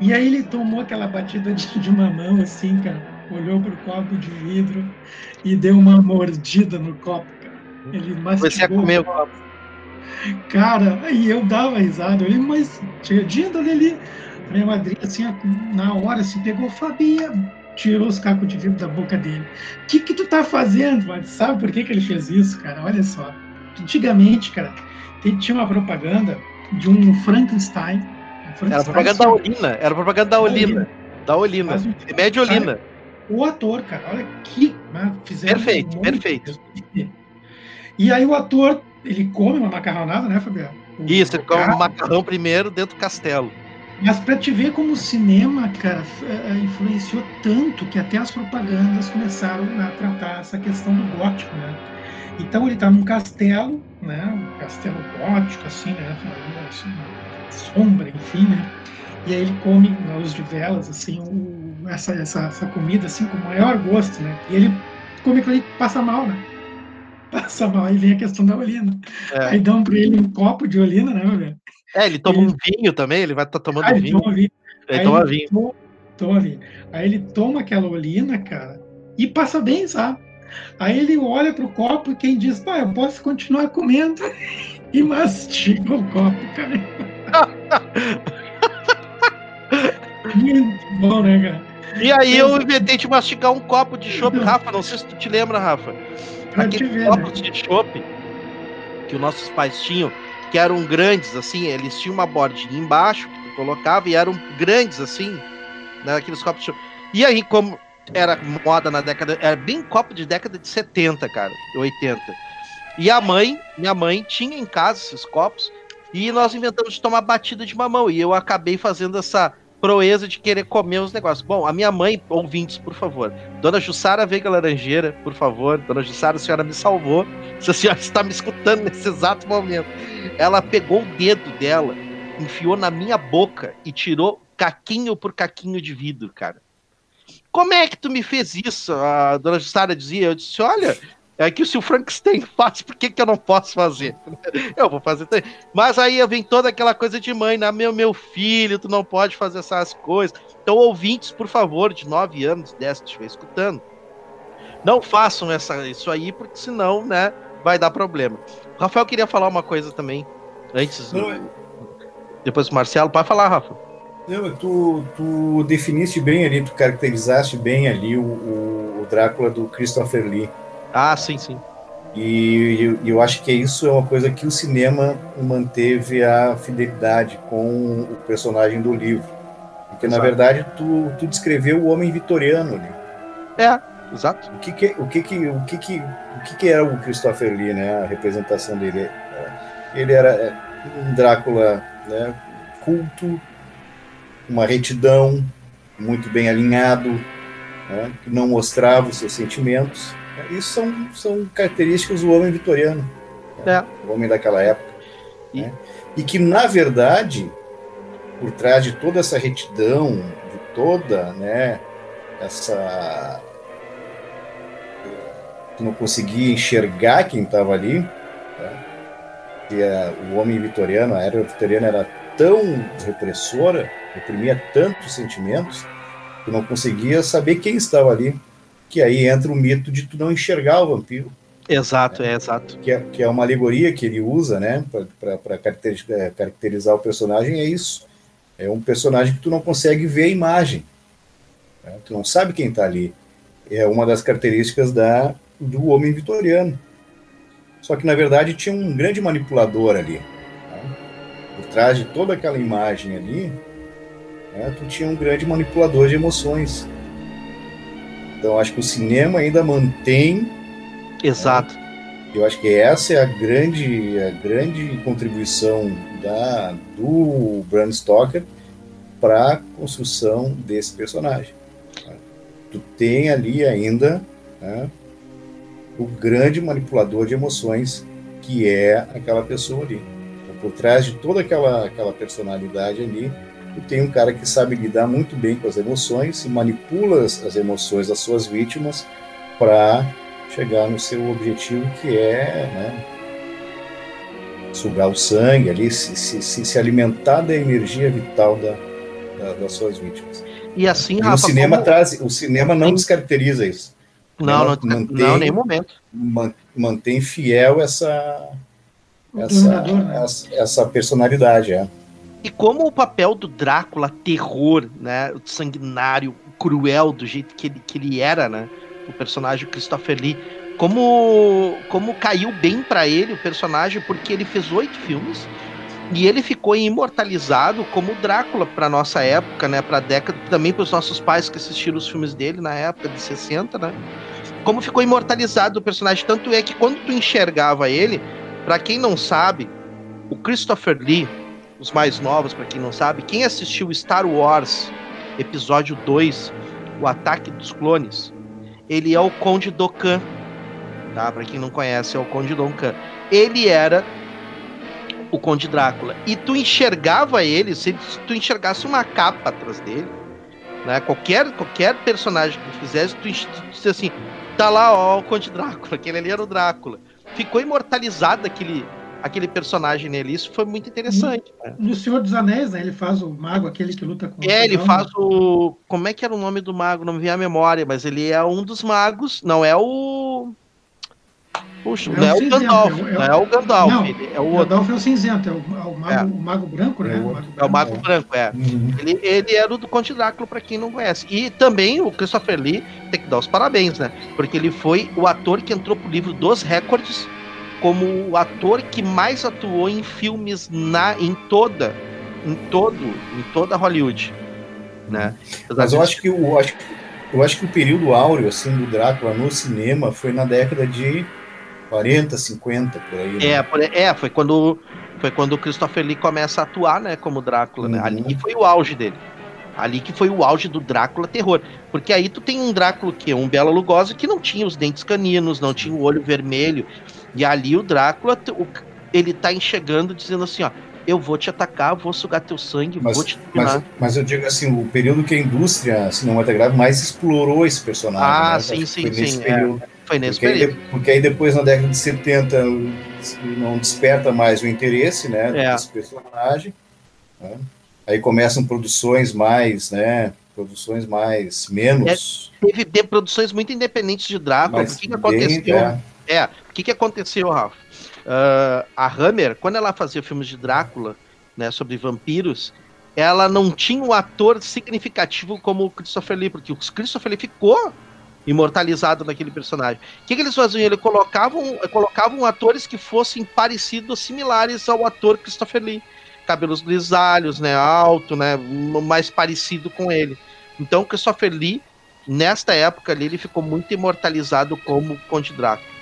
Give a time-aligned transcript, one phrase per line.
[0.00, 4.30] E aí ele tomou aquela batida de, de mamão, assim, cara, olhou pro copo de
[4.30, 4.88] vidro
[5.44, 7.60] e deu uma mordida no copo, cara.
[7.92, 9.32] Ele Comecei a mastigou comer o o copo.
[10.48, 14.00] Cara, aí eu dava risada, eu mas tinha dali ali.
[14.48, 15.22] A minha madrinha, assim,
[15.72, 17.32] na hora, assim, pegou, Fabia,
[17.74, 19.44] tirou os cacos de vidro da boca dele.
[19.44, 21.06] O que que tu tá fazendo?
[21.06, 22.82] Mas sabe por que que ele fez isso, cara?
[22.84, 23.34] Olha só.
[23.80, 24.74] Antigamente, cara,
[25.38, 28.00] tinha uma propaganda de um Frankenstein.
[28.44, 29.68] Um Frankenstein Era propaganda da Olina.
[29.80, 30.86] Era propaganda da Olina.
[31.24, 31.82] Da Olina.
[32.08, 32.80] Remédio Olina.
[33.30, 36.52] O ator, cara, olha que né, fizeram Perfeito, um perfeito.
[36.92, 37.14] de.
[37.98, 40.78] E aí o ator, ele come uma macarronada, né, Fabiano?
[40.96, 43.54] O- Isso, ele come um macarrão primeiro dentro do castelo.
[44.02, 48.30] Mas para te ver como o cinema, cara, f- eh, influenciou tanto que até as
[48.30, 51.78] propagandas começaram a tratar essa questão do gótico, né?
[52.38, 54.26] Então ele tá num castelo, né?
[54.34, 56.18] Um castelo gótico, assim, né?
[56.68, 57.14] Assim, uma
[57.48, 58.70] sombra, enfim, né?
[59.24, 63.28] E aí ele come na luz de velas, assim, o- essa, essa, essa comida, assim,
[63.28, 64.38] com o maior gosto, né?
[64.48, 64.80] E ele
[65.22, 66.42] come aquilo ali passa mal, né?
[67.30, 68.98] Passa mal, aí vem a questão da olina.
[69.32, 69.50] É.
[69.50, 71.56] Aí dão para ele um copo de olina, né, meu velho?
[71.94, 74.20] É, ele toma um vinho também, ele vai estar tomando Ah, ele vinho.
[74.20, 74.50] toma vinho.
[74.88, 75.48] Ele Aí toma ele vinho.
[75.48, 75.76] to-
[76.16, 76.58] Toma vinho.
[76.92, 78.80] Aí ele toma aquela olina, cara,
[79.16, 80.18] e passa bem, sabe?
[80.78, 84.20] Aí ele olha pro copo e quem diz, pá, eu posso continuar comendo.
[84.92, 86.74] E mastiga o copo, cara.
[90.34, 91.69] Muito bom, né, cara?
[91.96, 94.38] E aí eu inventei de mastigar um copo de chopp.
[94.38, 95.94] Rafa, não sei se tu te lembra, Rafa.
[96.56, 97.50] Aqueles ver, copos né?
[97.50, 98.02] de chopp
[99.08, 100.12] que os nossos pais tinham,
[100.50, 105.00] que eram grandes, assim, eles tinham uma bordinha embaixo que tu colocava e eram grandes,
[105.00, 105.32] assim,
[106.04, 106.78] né, aqueles copos de chopp.
[107.12, 107.78] E aí, como
[108.14, 112.20] era moda na década, era bem copo de década de 70, cara, 80.
[112.98, 115.72] E a mãe, minha mãe, tinha em casa esses copos
[116.12, 118.10] e nós inventamos de tomar batida de mamão.
[118.10, 121.46] E eu acabei fazendo essa proeza de querer comer os negócios.
[121.46, 123.32] Bom, a minha mãe, ouvintes, por favor.
[123.60, 125.78] Dona Jussara Veiga Laranjeira, por favor.
[125.78, 127.26] Dona Jussara, a senhora me salvou.
[127.58, 129.88] Se a senhora está me escutando nesse exato momento.
[130.38, 131.94] Ela pegou o dedo dela,
[132.38, 136.60] enfiou na minha boca e tirou caquinho por caquinho de vidro, cara.
[137.50, 138.92] Como é que tu me fez isso?
[138.92, 140.26] A dona Jussara dizia.
[140.26, 140.96] Eu disse: olha.
[141.42, 144.14] É que se o Frankenstein faz, por que, que eu não posso fazer?
[144.76, 145.50] Eu vou fazer também.
[145.72, 147.72] Mas aí vem toda aquela coisa de mãe, né?
[147.72, 150.38] Meu, meu filho, tu não pode fazer essas coisas.
[150.62, 153.80] Então, ouvintes, por favor, de 9 anos, 10 que estiver escutando,
[154.84, 157.32] não façam essa, isso aí, porque senão, né,
[157.64, 158.38] vai dar problema.
[158.78, 160.26] O Rafael queria falar uma coisa também,
[160.74, 161.40] antes, Não, é-
[162.44, 163.08] depois do Marcelo.
[163.08, 163.74] Pode falar, Rafa.
[164.28, 169.64] Não, tu, tu definiste bem ali, tu caracterizaste bem ali o, o- o Drácula do
[169.64, 170.48] Christopher Lee.
[170.92, 171.58] Ah, sim, sim.
[172.14, 177.38] E eu, eu acho que isso é uma coisa que o cinema manteve a fidelidade
[177.48, 179.28] com o personagem do livro.
[179.90, 180.22] Porque, na Exato.
[180.22, 182.88] verdade, tu, tu descreveu o homem vitoriano ali.
[183.58, 183.78] É,
[184.12, 184.50] exato.
[184.50, 187.56] O que que, o que, que, o que, que, o que, que era o Christopher
[187.56, 188.02] Lee, né?
[188.02, 189.08] A representação dele.
[189.94, 190.52] Ele era é,
[191.04, 192.34] um Drácula né,
[192.80, 193.40] culto,
[194.48, 195.44] uma retidão,
[195.98, 197.10] muito bem alinhado,
[197.88, 200.14] né, que não mostrava os seus sentimentos.
[200.50, 203.08] Isso são, são características do homem vitoriano,
[203.64, 204.90] né, o homem daquela época.
[205.52, 205.72] E- né,
[206.16, 207.50] e que, na verdade,
[208.40, 210.16] por trás de toda essa retidão,
[210.50, 211.78] de toda né,
[212.40, 213.40] essa
[215.82, 218.02] não conseguia enxergar quem estava ali.
[218.56, 218.72] Tá?
[219.70, 222.60] E a, o homem vitoriano, a era vitoriana era tão
[223.04, 225.86] repressora, reprimia tantos sentimentos,
[226.44, 228.38] que não conseguia saber quem estava ali.
[228.90, 231.32] Que aí entra o mito de tu não enxergar o vampiro,
[231.68, 232.76] Exato, é exato.
[232.78, 234.84] que é, que é uma alegoria que ele usa, né,
[235.20, 237.60] para caracterizar, é, caracterizar o personagem.
[237.60, 238.08] É isso.
[238.58, 240.82] É um personagem que tu não consegue ver a imagem.
[241.84, 241.94] né?
[242.04, 243.14] Tu não sabe quem está ali.
[243.70, 246.76] É uma das características da, do homem vitoriano.
[247.80, 250.14] Só que, na verdade, tinha um grande manipulador ali,
[250.70, 250.96] né,
[251.56, 253.52] por trás de toda aquela imagem ali,
[254.52, 256.84] né, tu tinha um grande manipulador de emoções.
[258.40, 260.50] Então acho que o cinema ainda mantém.
[261.22, 261.74] Exato.
[261.74, 265.92] Né, eu acho que essa é a grande, a grande contribuição
[266.22, 268.42] da, do Bram Stoker
[269.20, 271.52] para a construção desse personagem.
[272.06, 272.14] Né.
[272.72, 274.22] Tu tem ali ainda
[274.58, 274.88] né,
[275.98, 278.06] o grande manipulador de emoções
[278.40, 280.00] que é aquela pessoa ali.
[280.42, 283.30] Então, por trás de toda aquela, aquela personalidade ali,
[283.74, 287.44] tu tem um cara que sabe lidar muito bem com as emoções e manipula as,
[287.44, 289.06] as emoções das suas vítimas
[289.58, 290.06] para
[290.50, 293.04] chegar no seu objetivo que é né,
[294.72, 298.76] sugar o sangue ali, se, se, se, alimentar da energia vital da,
[299.38, 300.44] da, das suas vítimas.
[300.76, 301.84] E assim, e Rafa, o cinema como...
[301.84, 303.94] traz, o cinema não descaracteriza isso.
[304.38, 305.94] Não, não, mantém, não, nenhum momento.
[306.74, 308.50] Mantém fiel essa
[309.36, 310.22] essa, né?
[310.24, 311.86] essa, essa personalidade, é.
[312.42, 317.98] E como o papel do Drácula, terror, né, sanguinário, cruel do jeito que ele, que
[317.98, 318.68] ele era, né,
[319.06, 320.38] o personagem Christopher Lee,
[320.78, 325.50] como como caiu bem para ele o personagem, porque ele fez oito filmes
[326.12, 330.90] e ele ficou imortalizado como Drácula para nossa época, né, para década, também para os
[330.90, 333.94] nossos pais que assistiram os filmes dele na época de 60, né?
[334.64, 338.20] Como ficou imortalizado o personagem, tanto é que quando tu enxergava ele,
[338.64, 339.70] para quem não sabe,
[340.28, 341.28] o Christopher Lee,
[341.80, 344.92] os mais novos, para quem não sabe, quem assistiu Star Wars
[345.38, 346.52] Episódio 2,
[347.00, 348.32] O Ataque dos Clones,
[348.88, 350.20] ele é o Conde Dokkan,
[351.14, 351.32] tá?
[351.32, 352.94] Para quem não conhece, é o Conde Dokkan.
[353.32, 354.04] Ele era
[355.30, 356.14] o Conde Drácula.
[356.26, 357.96] E tu enxergava ele, se
[358.26, 360.08] tu enxergasse uma capa atrás dele,
[360.84, 361.00] né?
[361.00, 364.10] Qualquer, qualquer personagem que tu fizesse, tu, tu, tu assim,
[364.58, 367.00] tá lá, ó, o Conde Drácula, aquele ali era o Drácula
[367.34, 368.84] ficou imortalizado aquele,
[369.22, 370.32] aquele personagem nele.
[370.32, 371.52] Isso foi muito interessante.
[371.58, 371.76] No, né?
[371.78, 372.80] no Senhor dos Anéis, né?
[372.80, 375.76] Ele faz o mago, aquele que luta com É, ele faz o.
[375.88, 377.04] Como é que era o nome do mago?
[377.04, 379.42] Não me vem à memória, mas ele é um dos magos.
[379.42, 380.52] Não é o.
[381.82, 384.68] Puxa, não é, o Gandalf, é não é o Gandalf, não, é o outro.
[384.68, 386.22] Gandalf é o cinzento, é o, é o, mago, é.
[386.24, 387.16] o mago, branco, né?
[387.16, 388.52] É o, é o mago branco, é.
[388.54, 388.94] Uhum.
[388.98, 391.26] Ele, ele era o do Conde Drácula, para quem não conhece.
[391.30, 394.12] E também o Christopher Lee tem que dar os parabéns, né?
[394.36, 397.26] Porque ele foi o ator que entrou pro livro dos recordes
[397.80, 401.94] como o ator que mais atuou em filmes na em toda
[402.44, 404.32] em todo em toda Hollywood,
[405.08, 405.34] né?
[405.76, 406.74] Mas eu acho que eu acho
[407.32, 411.24] eu acho que o período áureo assim do Drácula no cinema foi na década de
[411.90, 413.32] 40, 50 por aí.
[413.32, 413.46] Né?
[413.46, 414.78] É, é, foi quando
[415.20, 417.92] foi quando o Christopher Lee começa a atuar, né, como Drácula, uhum.
[417.92, 418.00] né?
[418.02, 419.16] Ali foi o auge dele.
[419.76, 421.60] Ali que foi o auge do Drácula terror.
[421.90, 424.76] Porque aí tu tem um Drácula que é um Bela Lugosi que não tinha os
[424.76, 426.86] dentes caninos, não tinha o olho vermelho,
[427.34, 428.66] e ali o Drácula, o,
[429.12, 430.70] ele tá enxergando, dizendo assim, ó,
[431.06, 434.46] eu vou te atacar, vou sugar teu sangue, mas, vou te mas, mas, eu digo
[434.46, 438.28] assim, o período que a indústria cinematográfica mais explorou esse personagem.
[438.28, 438.60] Ah, né?
[438.60, 439.42] sim, sim, foi sim.
[439.42, 440.78] É, foi nesse porque período.
[440.78, 442.64] Aí, porque aí depois, na década de 70,
[443.58, 445.72] não desperta mais o interesse, né, é.
[445.72, 446.74] desse personagem.
[447.40, 447.56] Né?
[448.06, 452.52] Aí começam produções mais, né, produções mais, menos...
[452.62, 455.76] É, teve produções muito independentes de Drácula, o que, que aconteceu?
[455.76, 455.98] É.
[456.30, 456.48] É,
[456.80, 457.74] que, que aconteceu, Ralph?
[458.20, 461.16] Uh, a Hammer, quando ela fazia filmes de Drácula,
[461.56, 462.72] né, sobre vampiros,
[463.14, 467.92] ela não tinha um ator significativo como o Christopher Lee, porque o Christopher Lee ficou
[468.46, 470.00] imortalizado naquele personagem.
[470.22, 470.82] O que, que eles faziam?
[470.82, 476.02] Eles colocavam, colocavam atores que fossem parecidos, similares ao ator Christopher Lee.
[476.46, 480.38] Cabelos grisalhos, né, alto, né, mais parecido com ele.
[480.78, 481.82] Então, Christopher Lee,
[482.26, 485.99] nesta época ali, ele ficou muito imortalizado como Conde Drácula.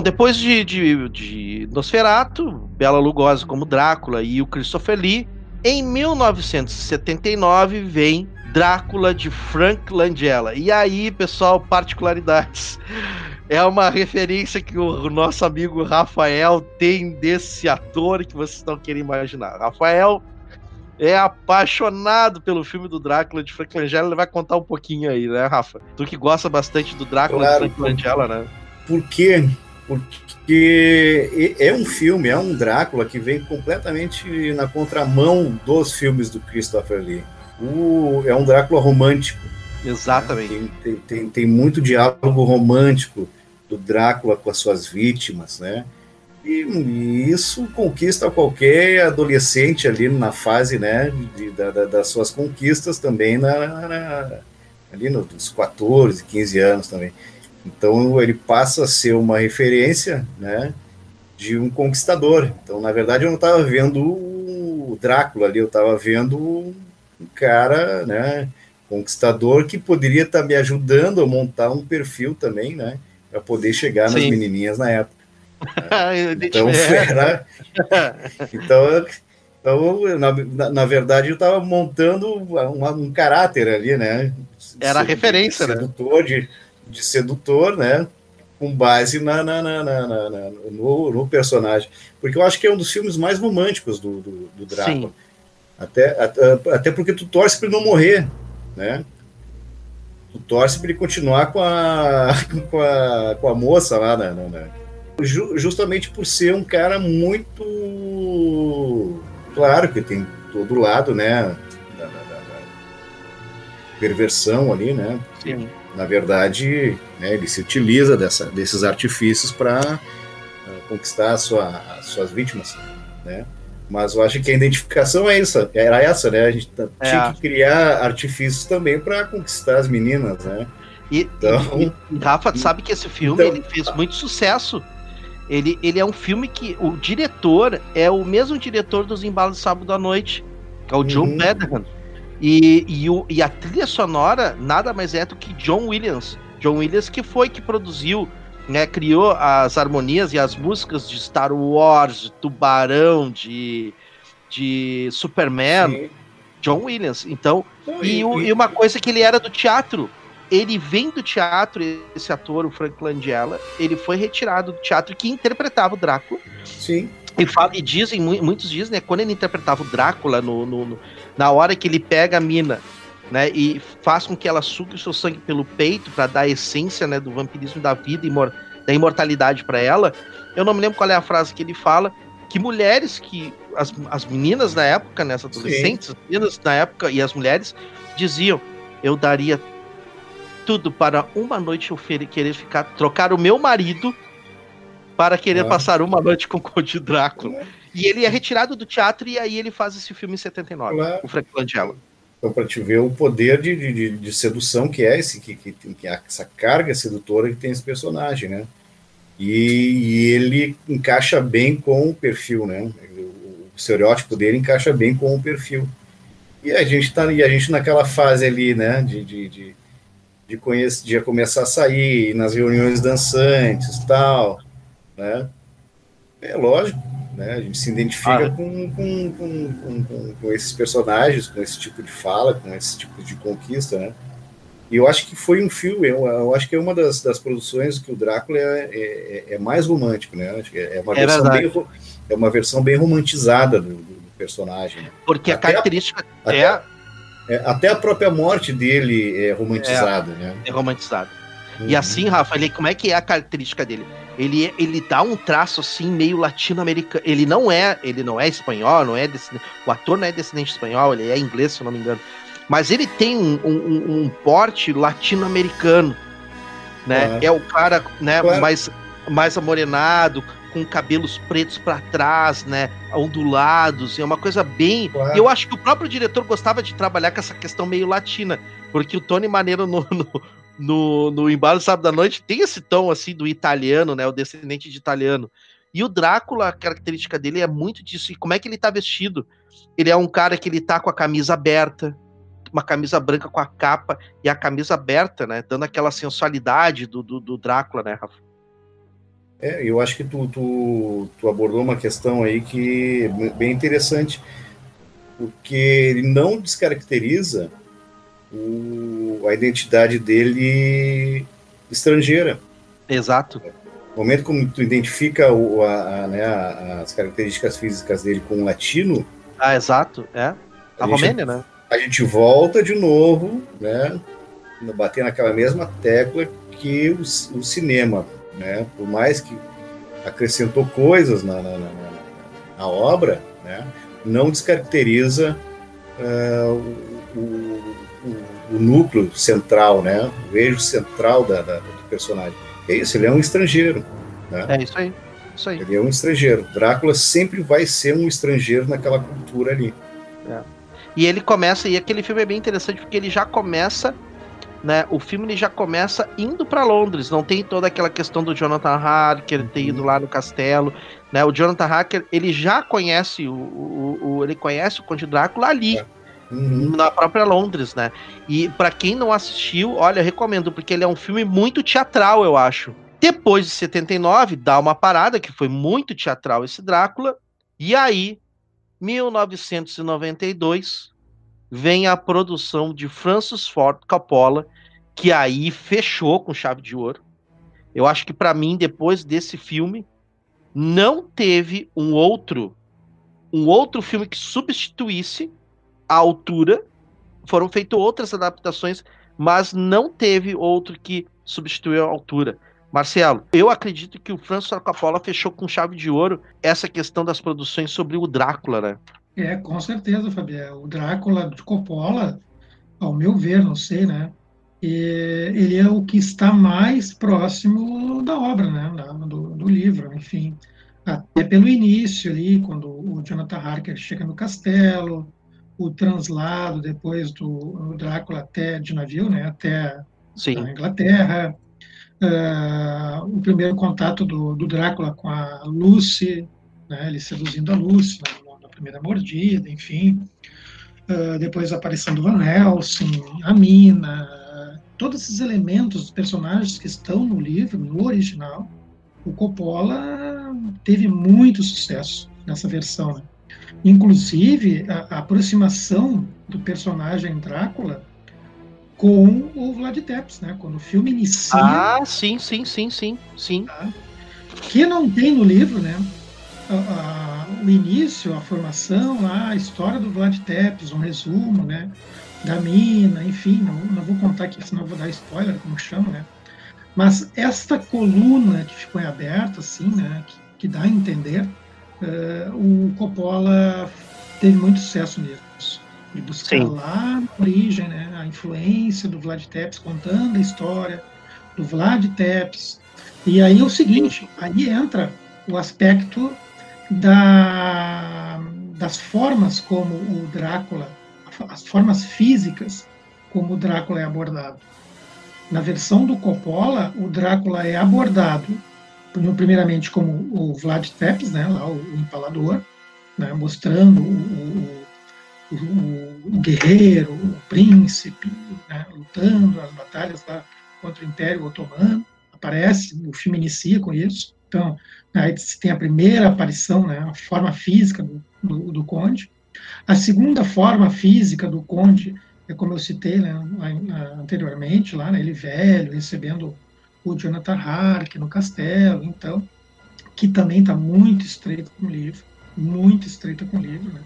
[0.00, 5.28] Bom, depois de, de, de Nosferatu, Bela Lugosi como Drácula e o Christopher Lee,
[5.62, 10.54] em 1979 vem Drácula de Frank Langella.
[10.54, 12.78] E aí, pessoal, particularidades.
[13.52, 19.02] É uma referência que o nosso amigo Rafael tem desse ator que vocês não querem
[19.02, 19.58] imaginar.
[19.58, 20.22] Rafael
[21.00, 24.06] é apaixonado pelo filme do Drácula de Frank Langella.
[24.06, 25.80] Ele vai contar um pouquinho aí, né, Rafa?
[25.96, 28.46] Tu que gosta bastante do Drácula claro, de Frank Langella, né?
[28.86, 29.50] Por quê?
[29.90, 36.38] Porque é um filme, é um Drácula que vem completamente na contramão dos filmes do
[36.38, 37.24] Christopher Lee.
[37.60, 39.40] O, é um Drácula romântico.
[39.84, 40.54] Exatamente.
[40.54, 40.68] Né?
[40.82, 43.28] Tem, tem, tem, tem muito diálogo romântico
[43.68, 45.84] do Drácula com as suas vítimas, né?
[46.44, 52.98] E, e isso conquista qualquer adolescente ali na fase, né, de, da, das suas conquistas
[52.98, 54.38] também na, na,
[54.90, 57.12] ali nos 14, 15 anos também.
[57.76, 60.72] Então ele passa a ser uma referência, né,
[61.36, 62.52] de um conquistador.
[62.62, 68.04] Então, na verdade, eu não estava vendo o Drácula ali, eu estava vendo um cara,
[68.04, 68.48] né,
[68.88, 72.98] conquistador que poderia estar tá me ajudando a montar um perfil também, né,
[73.30, 75.20] para poder chegar nas menininhas na época.
[76.42, 77.46] então, era,
[78.52, 79.06] então,
[79.60, 84.32] então na, na verdade, eu estava montando um, um, caráter ali, né?
[84.80, 85.88] Era a referência, né?
[86.26, 86.48] De,
[86.90, 88.06] de sedutor, né?
[88.58, 91.88] Com base na, na, na, na, no, no, personagem.
[92.20, 95.10] Porque eu acho que é um dos filmes mais românticos do, do, do Drácula.
[95.78, 98.28] Até, até, até porque tu torce para ele não morrer,
[98.76, 99.02] né?
[100.30, 102.34] Tu torce para ele continuar com a,
[102.70, 104.34] com a, com a moça lá, né?
[105.22, 107.64] Justamente por ser um cara muito.
[109.54, 111.56] Claro que tem todo lado, né?
[111.98, 112.60] Da, da, da
[113.98, 115.18] perversão ali, né?
[115.42, 115.66] Sim.
[116.00, 120.00] Na verdade, né, ele se utiliza dessa, desses artifícios para
[120.66, 122.74] uh, conquistar sua, as suas vítimas,
[123.22, 123.44] né?
[123.90, 126.46] Mas eu acho que a identificação é essa, era essa, né?
[126.46, 127.06] A gente é.
[127.06, 130.66] tinha que criar artifícios também para conquistar as meninas, né?
[131.10, 131.60] E, então,
[132.10, 134.82] e, Rafa, sabe que esse filme então, ele fez muito sucesso.
[135.50, 139.62] Ele, ele é um filme que o diretor é o mesmo diretor dos Embalos de
[139.62, 140.42] Sábado à Noite,
[140.88, 141.36] que é o Joe uhum.
[142.40, 146.38] E, e, o, e a trilha sonora nada mais é do que John Williams.
[146.58, 148.28] John Williams que foi que produziu
[148.68, 153.92] né, criou as harmonias e as músicas de Star Wars, de Tubarão, de,
[154.48, 156.10] de Superman, Sim.
[156.62, 157.26] John Williams.
[157.26, 157.64] Então,
[158.00, 160.08] e, e, e, uma coisa que ele era do teatro.
[160.50, 161.80] Ele vem do teatro,
[162.14, 166.40] esse ator, o Frank Langella, ele foi retirado do teatro que interpretava o Drácula.
[166.64, 167.08] Sim.
[167.42, 170.98] E, fala, e dizem, muitos dizem, né, quando ele interpretava o Drácula, no, no, no,
[171.36, 172.80] na hora que ele pega a mina
[173.30, 176.48] né, e faz com que ela sugue o seu sangue pelo peito para dar a
[176.48, 178.30] essência, né, do vampirismo da vida e
[178.86, 180.12] da imortalidade para ela.
[180.56, 182.12] Eu não me lembro qual é a frase que ele fala,
[182.48, 186.12] que mulheres que as, as meninas na época, né, as adolescentes, Sim.
[186.12, 187.74] as meninas na época e as mulheres
[188.16, 188.60] diziam:
[189.02, 189.60] "Eu daria
[190.66, 191.98] tudo para uma noite eu
[192.28, 194.14] querer ficar trocar o meu marido
[195.20, 195.64] para querer ah.
[195.66, 197.62] passar uma noite com o Conde Drácula".
[197.94, 201.28] E ele é retirado do teatro e aí ele faz esse filme em 79, o
[201.28, 201.94] Frank Langella.
[202.38, 205.72] Então, para te ver o poder de, de, de, sedução que é esse, que, que,
[205.72, 208.64] que essa carga sedutora que tem esse personagem, né?
[209.38, 212.90] E, e, ele encaixa bem com o perfil, né?
[213.14, 215.86] O, o estereótipo dele encaixa bem com o perfil.
[216.64, 219.02] E a gente tá, e a gente naquela fase ali, né?
[219.02, 219.76] De, de, de,
[220.48, 224.60] de, conhecer, de começar a sair nas reuniões dançantes, tal,
[225.20, 225.48] né?
[226.40, 226.98] É lógico,
[227.36, 227.52] né?
[227.52, 228.50] A gente se identifica ah.
[228.50, 233.36] com, com, com, com, esses personagens, com esse tipo de fala, com esse tipo de
[233.36, 234.14] conquista, né?
[234.90, 237.38] E eu acho que foi um filme, eu, eu acho que é uma das, das
[237.38, 240.50] produções que o Drácula é, é, é mais romântico, né?
[240.58, 241.86] Acho que é uma, é versão, bem,
[242.28, 245.02] é uma versão bem romantizada do, do personagem.
[245.02, 245.10] Né?
[245.24, 246.64] Porque até a característica a, é...
[246.64, 246.84] Até,
[247.48, 250.56] é, até a própria morte dele é romantizada, né?
[250.64, 251.28] É romantizada.
[251.78, 251.88] Uhum.
[251.88, 254.06] E assim, Rafa, ele, como é que é a característica dele?
[254.40, 257.22] Ele, ele dá um traço assim meio latino-americano.
[257.26, 259.28] Ele não é, ele não é espanhol, não é
[259.86, 262.18] o ator não é descendente espanhol, ele é inglês, se eu não me engano.
[262.66, 266.16] Mas ele tem um, um, um porte latino-americano,
[267.06, 267.38] né?
[267.42, 267.46] É.
[267.46, 268.60] é o cara, né, claro.
[268.62, 268.88] mais
[269.28, 270.42] mais amorenado,
[270.72, 275.10] com cabelos pretos para trás, né, ondulados, é uma coisa bem.
[275.10, 275.36] Claro.
[275.36, 278.58] Eu acho que o próprio diretor gostava de trabalhar com essa questão meio latina,
[278.90, 280.42] porque o Tony Maneiro no, no,
[280.80, 284.26] no, no Embalo Sábado da Noite tem esse tom assim do italiano, né?
[284.26, 285.50] O descendente de italiano.
[285.92, 288.32] E o Drácula, a característica dele é muito disso.
[288.32, 289.46] E como é que ele tá vestido?
[289.98, 292.16] Ele é um cara que ele tá com a camisa aberta,
[292.72, 295.62] uma camisa branca com a capa e a camisa aberta, né?
[295.68, 298.38] Dando aquela sensualidade do, do, do Drácula, né, Rafa?
[299.60, 304.40] É, eu acho que tu, tu, tu abordou uma questão aí que é bem interessante,
[305.36, 307.70] porque ele não descaracteriza
[308.52, 311.46] o, a identidade dele
[311.90, 312.58] estrangeira.
[313.08, 313.60] Exato.
[314.16, 316.44] No momento como tu identifica o, a, a, né,
[317.02, 319.24] as características físicas dele com o latino.
[319.58, 320.42] Ah, exato, é.
[320.42, 320.56] A,
[320.98, 321.64] a Romênia, né?
[321.88, 324.20] A gente volta de novo, né?
[324.94, 328.26] Bater naquela mesma tecla que o, o cinema
[328.60, 328.86] né?
[328.96, 329.56] Por mais que
[330.24, 331.90] acrescentou coisas na, na, na,
[332.78, 333.86] na obra, né?
[334.24, 335.56] Não descaracteriza
[336.18, 336.72] uh,
[337.34, 337.96] o, o,
[338.70, 340.30] o, núcleo central, né?
[340.52, 342.54] O eixo central da, da, do personagem.
[342.88, 344.04] É isso, ele é um estrangeiro.
[344.50, 344.66] Né?
[344.68, 345.12] É isso aí.
[345.56, 345.80] Isso aí.
[345.80, 346.66] Ele é um estrangeiro.
[346.72, 349.94] Drácula sempre vai ser um estrangeiro naquela cultura ali.
[350.48, 350.60] É.
[351.16, 354.14] E ele começa, e aquele filme é bem interessante porque ele já começa
[354.82, 355.04] né?
[355.10, 358.94] O filme ele já começa indo para Londres, não tem toda aquela questão do Jonathan
[358.94, 360.06] Harker ter ido uhum.
[360.06, 360.92] lá no castelo,
[361.30, 361.44] né?
[361.44, 365.98] O Jonathan Harker ele já conhece o, o, o ele conhece o Conde Drácula ali.
[365.98, 366.06] É.
[366.50, 366.96] Uhum.
[366.96, 368.10] Na própria Londres, né?
[368.48, 372.56] E para quem não assistiu, olha, recomendo, porque ele é um filme muito teatral, eu
[372.56, 372.94] acho.
[373.20, 377.36] Depois de 79, dá uma parada, que foi muito teatral esse Drácula.
[377.78, 378.40] E aí,
[379.00, 381.10] 1992,
[381.70, 384.66] vem a produção de Francis Ford Coppola,
[385.14, 387.22] que aí fechou com chave de ouro.
[387.94, 390.06] Eu acho que para mim depois desse filme
[390.74, 392.76] não teve um outro
[393.52, 395.52] um outro filme que substituísse
[396.10, 396.82] a altura.
[397.46, 399.04] Foram feitas outras adaptações,
[399.38, 402.58] mas não teve outro que substituiu a altura.
[402.92, 407.40] Marcelo, eu acredito que o Ford Coppola fechou com chave de ouro essa questão das
[407.40, 408.98] produções sobre o Drácula, né?
[409.36, 410.82] É, com certeza, Fabiano.
[410.82, 412.40] O Drácula de Coppola,
[412.98, 414.32] ao meu ver, não sei, né?
[414.82, 418.90] Ele é o que está mais próximo da obra, né?
[419.26, 420.56] Do, do livro, enfim.
[421.06, 425.32] Até pelo início ali, quando o Jonathan Harker chega no castelo,
[425.80, 429.44] o translado depois do Drácula até de navio, né?
[429.44, 429.98] Até
[430.36, 430.58] Sim.
[430.58, 431.56] a Inglaterra.
[432.22, 436.46] Uh, o primeiro contato do, do, Drácula com a Lucy,
[436.88, 437.08] né?
[437.08, 438.40] Ele seduzindo a Lucy, né?
[438.70, 440.22] primeira mordida, enfim.
[441.08, 444.28] Uh, depois a aparição do Van Helsing, a mina,
[444.98, 448.70] todos esses elementos dos personagens que estão no livro, no original,
[449.24, 450.54] o Coppola
[450.84, 453.14] teve muito sucesso nessa versão.
[453.14, 453.22] Né?
[453.84, 458.02] Inclusive, a, a, aproximação do personagem Drácula
[458.96, 460.56] com o Vlad Tepes, né?
[460.58, 461.58] Quando o filme inicia...
[461.58, 463.64] Ah, sim, sim, sim, sim, sim.
[463.64, 463.88] Tá?
[464.62, 465.96] Que não tem no livro, né?
[466.70, 471.90] a, o início, a formação, a história do Vlad Tepes, um resumo, né,
[472.44, 476.24] da mina, enfim, não, não vou contar aqui, senão vou dar spoiler, como chama, né,
[476.94, 481.46] mas esta coluna que ficou em aberto, assim, né, que, que dá a entender,
[482.54, 483.90] o Coppola
[484.40, 485.80] teve muito sucesso nisso,
[486.14, 486.64] de buscar Sim.
[486.64, 491.02] lá na origem, né, a influência do Vlad Tepes, contando a história
[491.56, 492.80] do Vlad Tepes,
[493.26, 495.12] e aí é o seguinte, aí entra
[495.46, 496.32] o aspecto
[496.90, 498.40] da,
[498.76, 500.88] das formas como o Drácula,
[501.48, 502.86] as formas físicas
[503.32, 504.58] como o Drácula é abordado.
[505.50, 508.46] Na versão do Coppola, o Drácula é abordado
[509.36, 512.60] primeiramente como o Vlad Tepes, né, lá o, o empalador,
[513.18, 514.84] né, mostrando o,
[515.52, 518.30] o, o, guerreiro, o príncipe,
[518.68, 520.44] né, lutando as batalhas lá
[520.80, 522.04] contra o Império Otomano.
[522.32, 524.34] Aparece, o filme inicia com isso.
[524.48, 524.78] Então,
[525.14, 529.30] Aí tem a primeira aparição, né, a forma física do, do, do, conde.
[529.86, 532.14] A segunda forma física do conde
[532.48, 533.32] é como eu citei né,
[534.18, 536.54] anteriormente, lá, né, ele velho, recebendo
[537.04, 539.46] o Jonathan Hark no castelo, então,
[540.14, 542.24] que também está muito estreito com o livro,
[542.56, 543.92] muito estreita com o livro.
[543.92, 544.02] Né.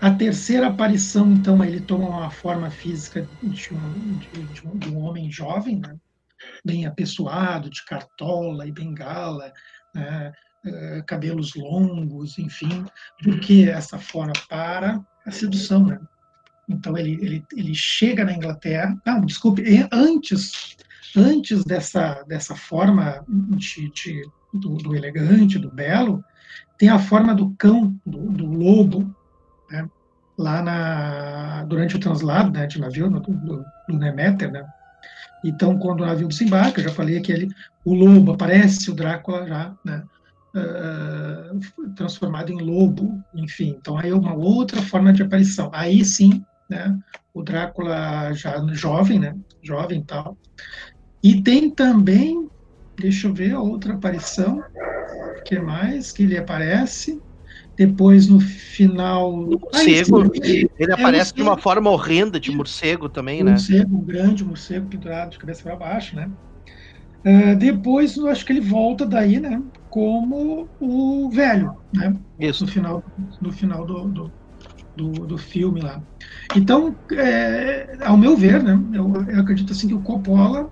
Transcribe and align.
A 0.00 0.10
terceira 0.10 0.66
aparição, 0.68 1.32
então, 1.32 1.64
ele 1.64 1.80
toma 1.80 2.08
uma 2.08 2.30
forma 2.30 2.70
física 2.70 3.26
de 3.42 3.74
um, 3.74 4.18
de, 4.18 4.66
um, 4.66 4.78
de 4.78 4.88
um 4.90 4.98
homem 4.98 5.30
jovem, 5.30 5.80
né, 5.80 5.96
bem 6.64 6.84
apessoado, 6.84 7.70
de 7.70 7.84
cartola 7.84 8.66
e 8.66 8.72
bengala, 8.72 9.52
né, 9.94 10.32
eh, 10.66 11.02
cabelos 11.06 11.54
longos, 11.54 12.38
enfim, 12.38 12.86
porque 13.22 13.66
essa 13.70 13.98
forma 13.98 14.32
para 14.48 14.98
a 15.26 15.30
sedução, 15.30 15.86
né? 15.86 16.00
Então 16.66 16.96
ele, 16.96 17.18
ele, 17.20 17.44
ele 17.54 17.74
chega 17.74 18.24
na 18.24 18.32
Inglaterra, 18.32 18.96
não, 19.04 19.26
desculpe, 19.26 19.62
antes 19.92 20.74
antes 21.16 21.64
dessa 21.64 22.22
dessa 22.26 22.54
forma 22.54 23.24
de, 23.28 23.90
de 23.90 24.22
do, 24.52 24.76
do, 24.76 24.94
elegante, 24.94 25.58
do 25.58 25.70
belo, 25.70 26.24
tem 26.78 26.88
a 26.88 26.98
forma 26.98 27.34
do 27.34 27.50
cão, 27.58 27.98
do, 28.06 28.30
do 28.30 28.46
lobo, 28.46 29.14
né? 29.70 29.88
lá 30.38 30.62
na 30.62 31.64
durante 31.64 31.96
o 31.96 32.00
translado 32.00 32.50
né, 32.50 32.66
de 32.66 32.80
navio 32.80 33.08
do, 33.10 33.20
do, 33.20 33.64
do 33.88 33.98
né? 33.98 34.66
Então, 35.44 35.78
quando 35.78 36.00
o 36.00 36.06
navio 36.06 36.26
desembarca, 36.26 36.82
já 36.82 36.90
falei 36.90 37.20
que 37.20 37.30
ele, 37.30 37.48
o 37.84 37.92
lobo 37.92 38.32
aparece, 38.32 38.90
o 38.90 38.94
Drácula 38.94 39.46
já, 39.46 39.74
né, 39.84 40.02
uh, 40.56 41.90
transformado 41.94 42.50
em 42.50 42.62
lobo, 42.62 43.22
enfim. 43.34 43.76
Então, 43.78 43.98
aí 43.98 44.08
é 44.08 44.14
uma 44.14 44.32
outra 44.32 44.80
forma 44.80 45.12
de 45.12 45.22
aparição. 45.22 45.70
Aí 45.74 46.02
sim, 46.02 46.42
né, 46.68 46.98
o 47.34 47.42
Drácula 47.42 48.32
já 48.32 48.56
jovem, 48.72 49.18
né, 49.18 49.36
jovem 49.62 50.00
e 50.00 50.04
tal. 50.04 50.38
E 51.24 51.42
tem 51.42 51.70
também 51.70 52.46
deixa 52.98 53.26
eu 53.26 53.34
ver 53.34 53.52
a 53.52 53.60
outra 53.60 53.94
aparição. 53.94 54.58
O 54.58 55.42
que 55.44 55.58
mais 55.58 56.12
que 56.12 56.22
ele 56.22 56.36
aparece? 56.36 57.20
Depois, 57.76 58.28
no 58.28 58.40
final. 58.40 59.32
Morcego, 59.36 60.22
ah, 60.22 60.30
ele, 60.34 60.70
ele 60.78 60.90
é 60.90 60.94
aparece 60.94 61.32
morcego. 61.32 61.36
de 61.36 61.42
uma 61.42 61.58
forma 61.58 61.90
horrenda 61.90 62.38
de 62.38 62.52
morcego 62.52 63.08
também, 63.08 63.42
um 63.42 63.46
né? 63.46 63.50
Morcego, 63.52 63.96
um 63.96 64.04
grande 64.04 64.44
morcego 64.44 64.86
pendurado 64.88 65.30
de 65.30 65.38
cabeça 65.38 65.62
para 65.62 65.76
baixo, 65.76 66.14
né? 66.14 66.30
Uh, 67.26 67.56
depois, 67.56 68.16
eu 68.16 68.28
acho 68.28 68.44
que 68.44 68.52
ele 68.52 68.60
volta 68.60 69.04
daí, 69.04 69.40
né? 69.40 69.60
Como 69.88 70.68
o 70.78 71.30
velho, 71.30 71.74
né? 71.92 72.14
Isso. 72.38 72.64
No 72.64 72.70
final, 72.70 73.04
no 73.40 73.52
final 73.52 73.86
do, 73.86 74.08
do, 74.08 74.32
do, 74.94 75.26
do 75.26 75.38
filme 75.38 75.80
lá. 75.80 76.00
Então, 76.54 76.94
é, 77.12 77.96
ao 78.04 78.16
meu 78.16 78.36
ver, 78.36 78.62
né? 78.62 78.78
Eu, 78.92 79.12
eu 79.28 79.40
acredito 79.40 79.72
assim 79.72 79.88
que 79.88 79.94
o 79.94 80.02
Coppola, 80.02 80.70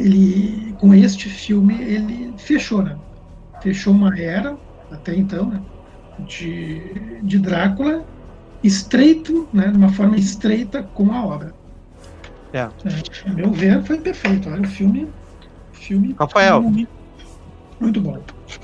ele, 0.00 0.74
com 0.80 0.94
este 0.94 1.28
filme, 1.28 1.74
ele 1.82 2.32
fechou, 2.38 2.82
né? 2.82 2.96
Fechou 3.62 3.92
uma 3.92 4.18
era, 4.18 4.56
até 4.90 5.14
então, 5.14 5.46
né? 5.46 5.60
de, 6.26 7.20
de 7.22 7.38
Drácula 7.38 8.04
estreito, 8.62 9.48
né, 9.52 9.68
de 9.68 9.76
uma 9.76 9.88
forma 9.90 10.16
estreita 10.16 10.82
com 10.94 11.12
a 11.12 11.24
obra. 11.24 11.54
É. 12.52 12.68
é 13.24 13.30
meu 13.30 13.50
ver, 13.52 13.82
foi 13.84 13.98
perfeito. 13.98 14.48
Olha, 14.50 14.62
o 14.62 14.68
filme, 14.68 15.08
filme 15.72 16.14
Rafael, 16.18 16.60
muito, 16.62 16.90
muito 17.80 18.00
bom. 18.00 18.18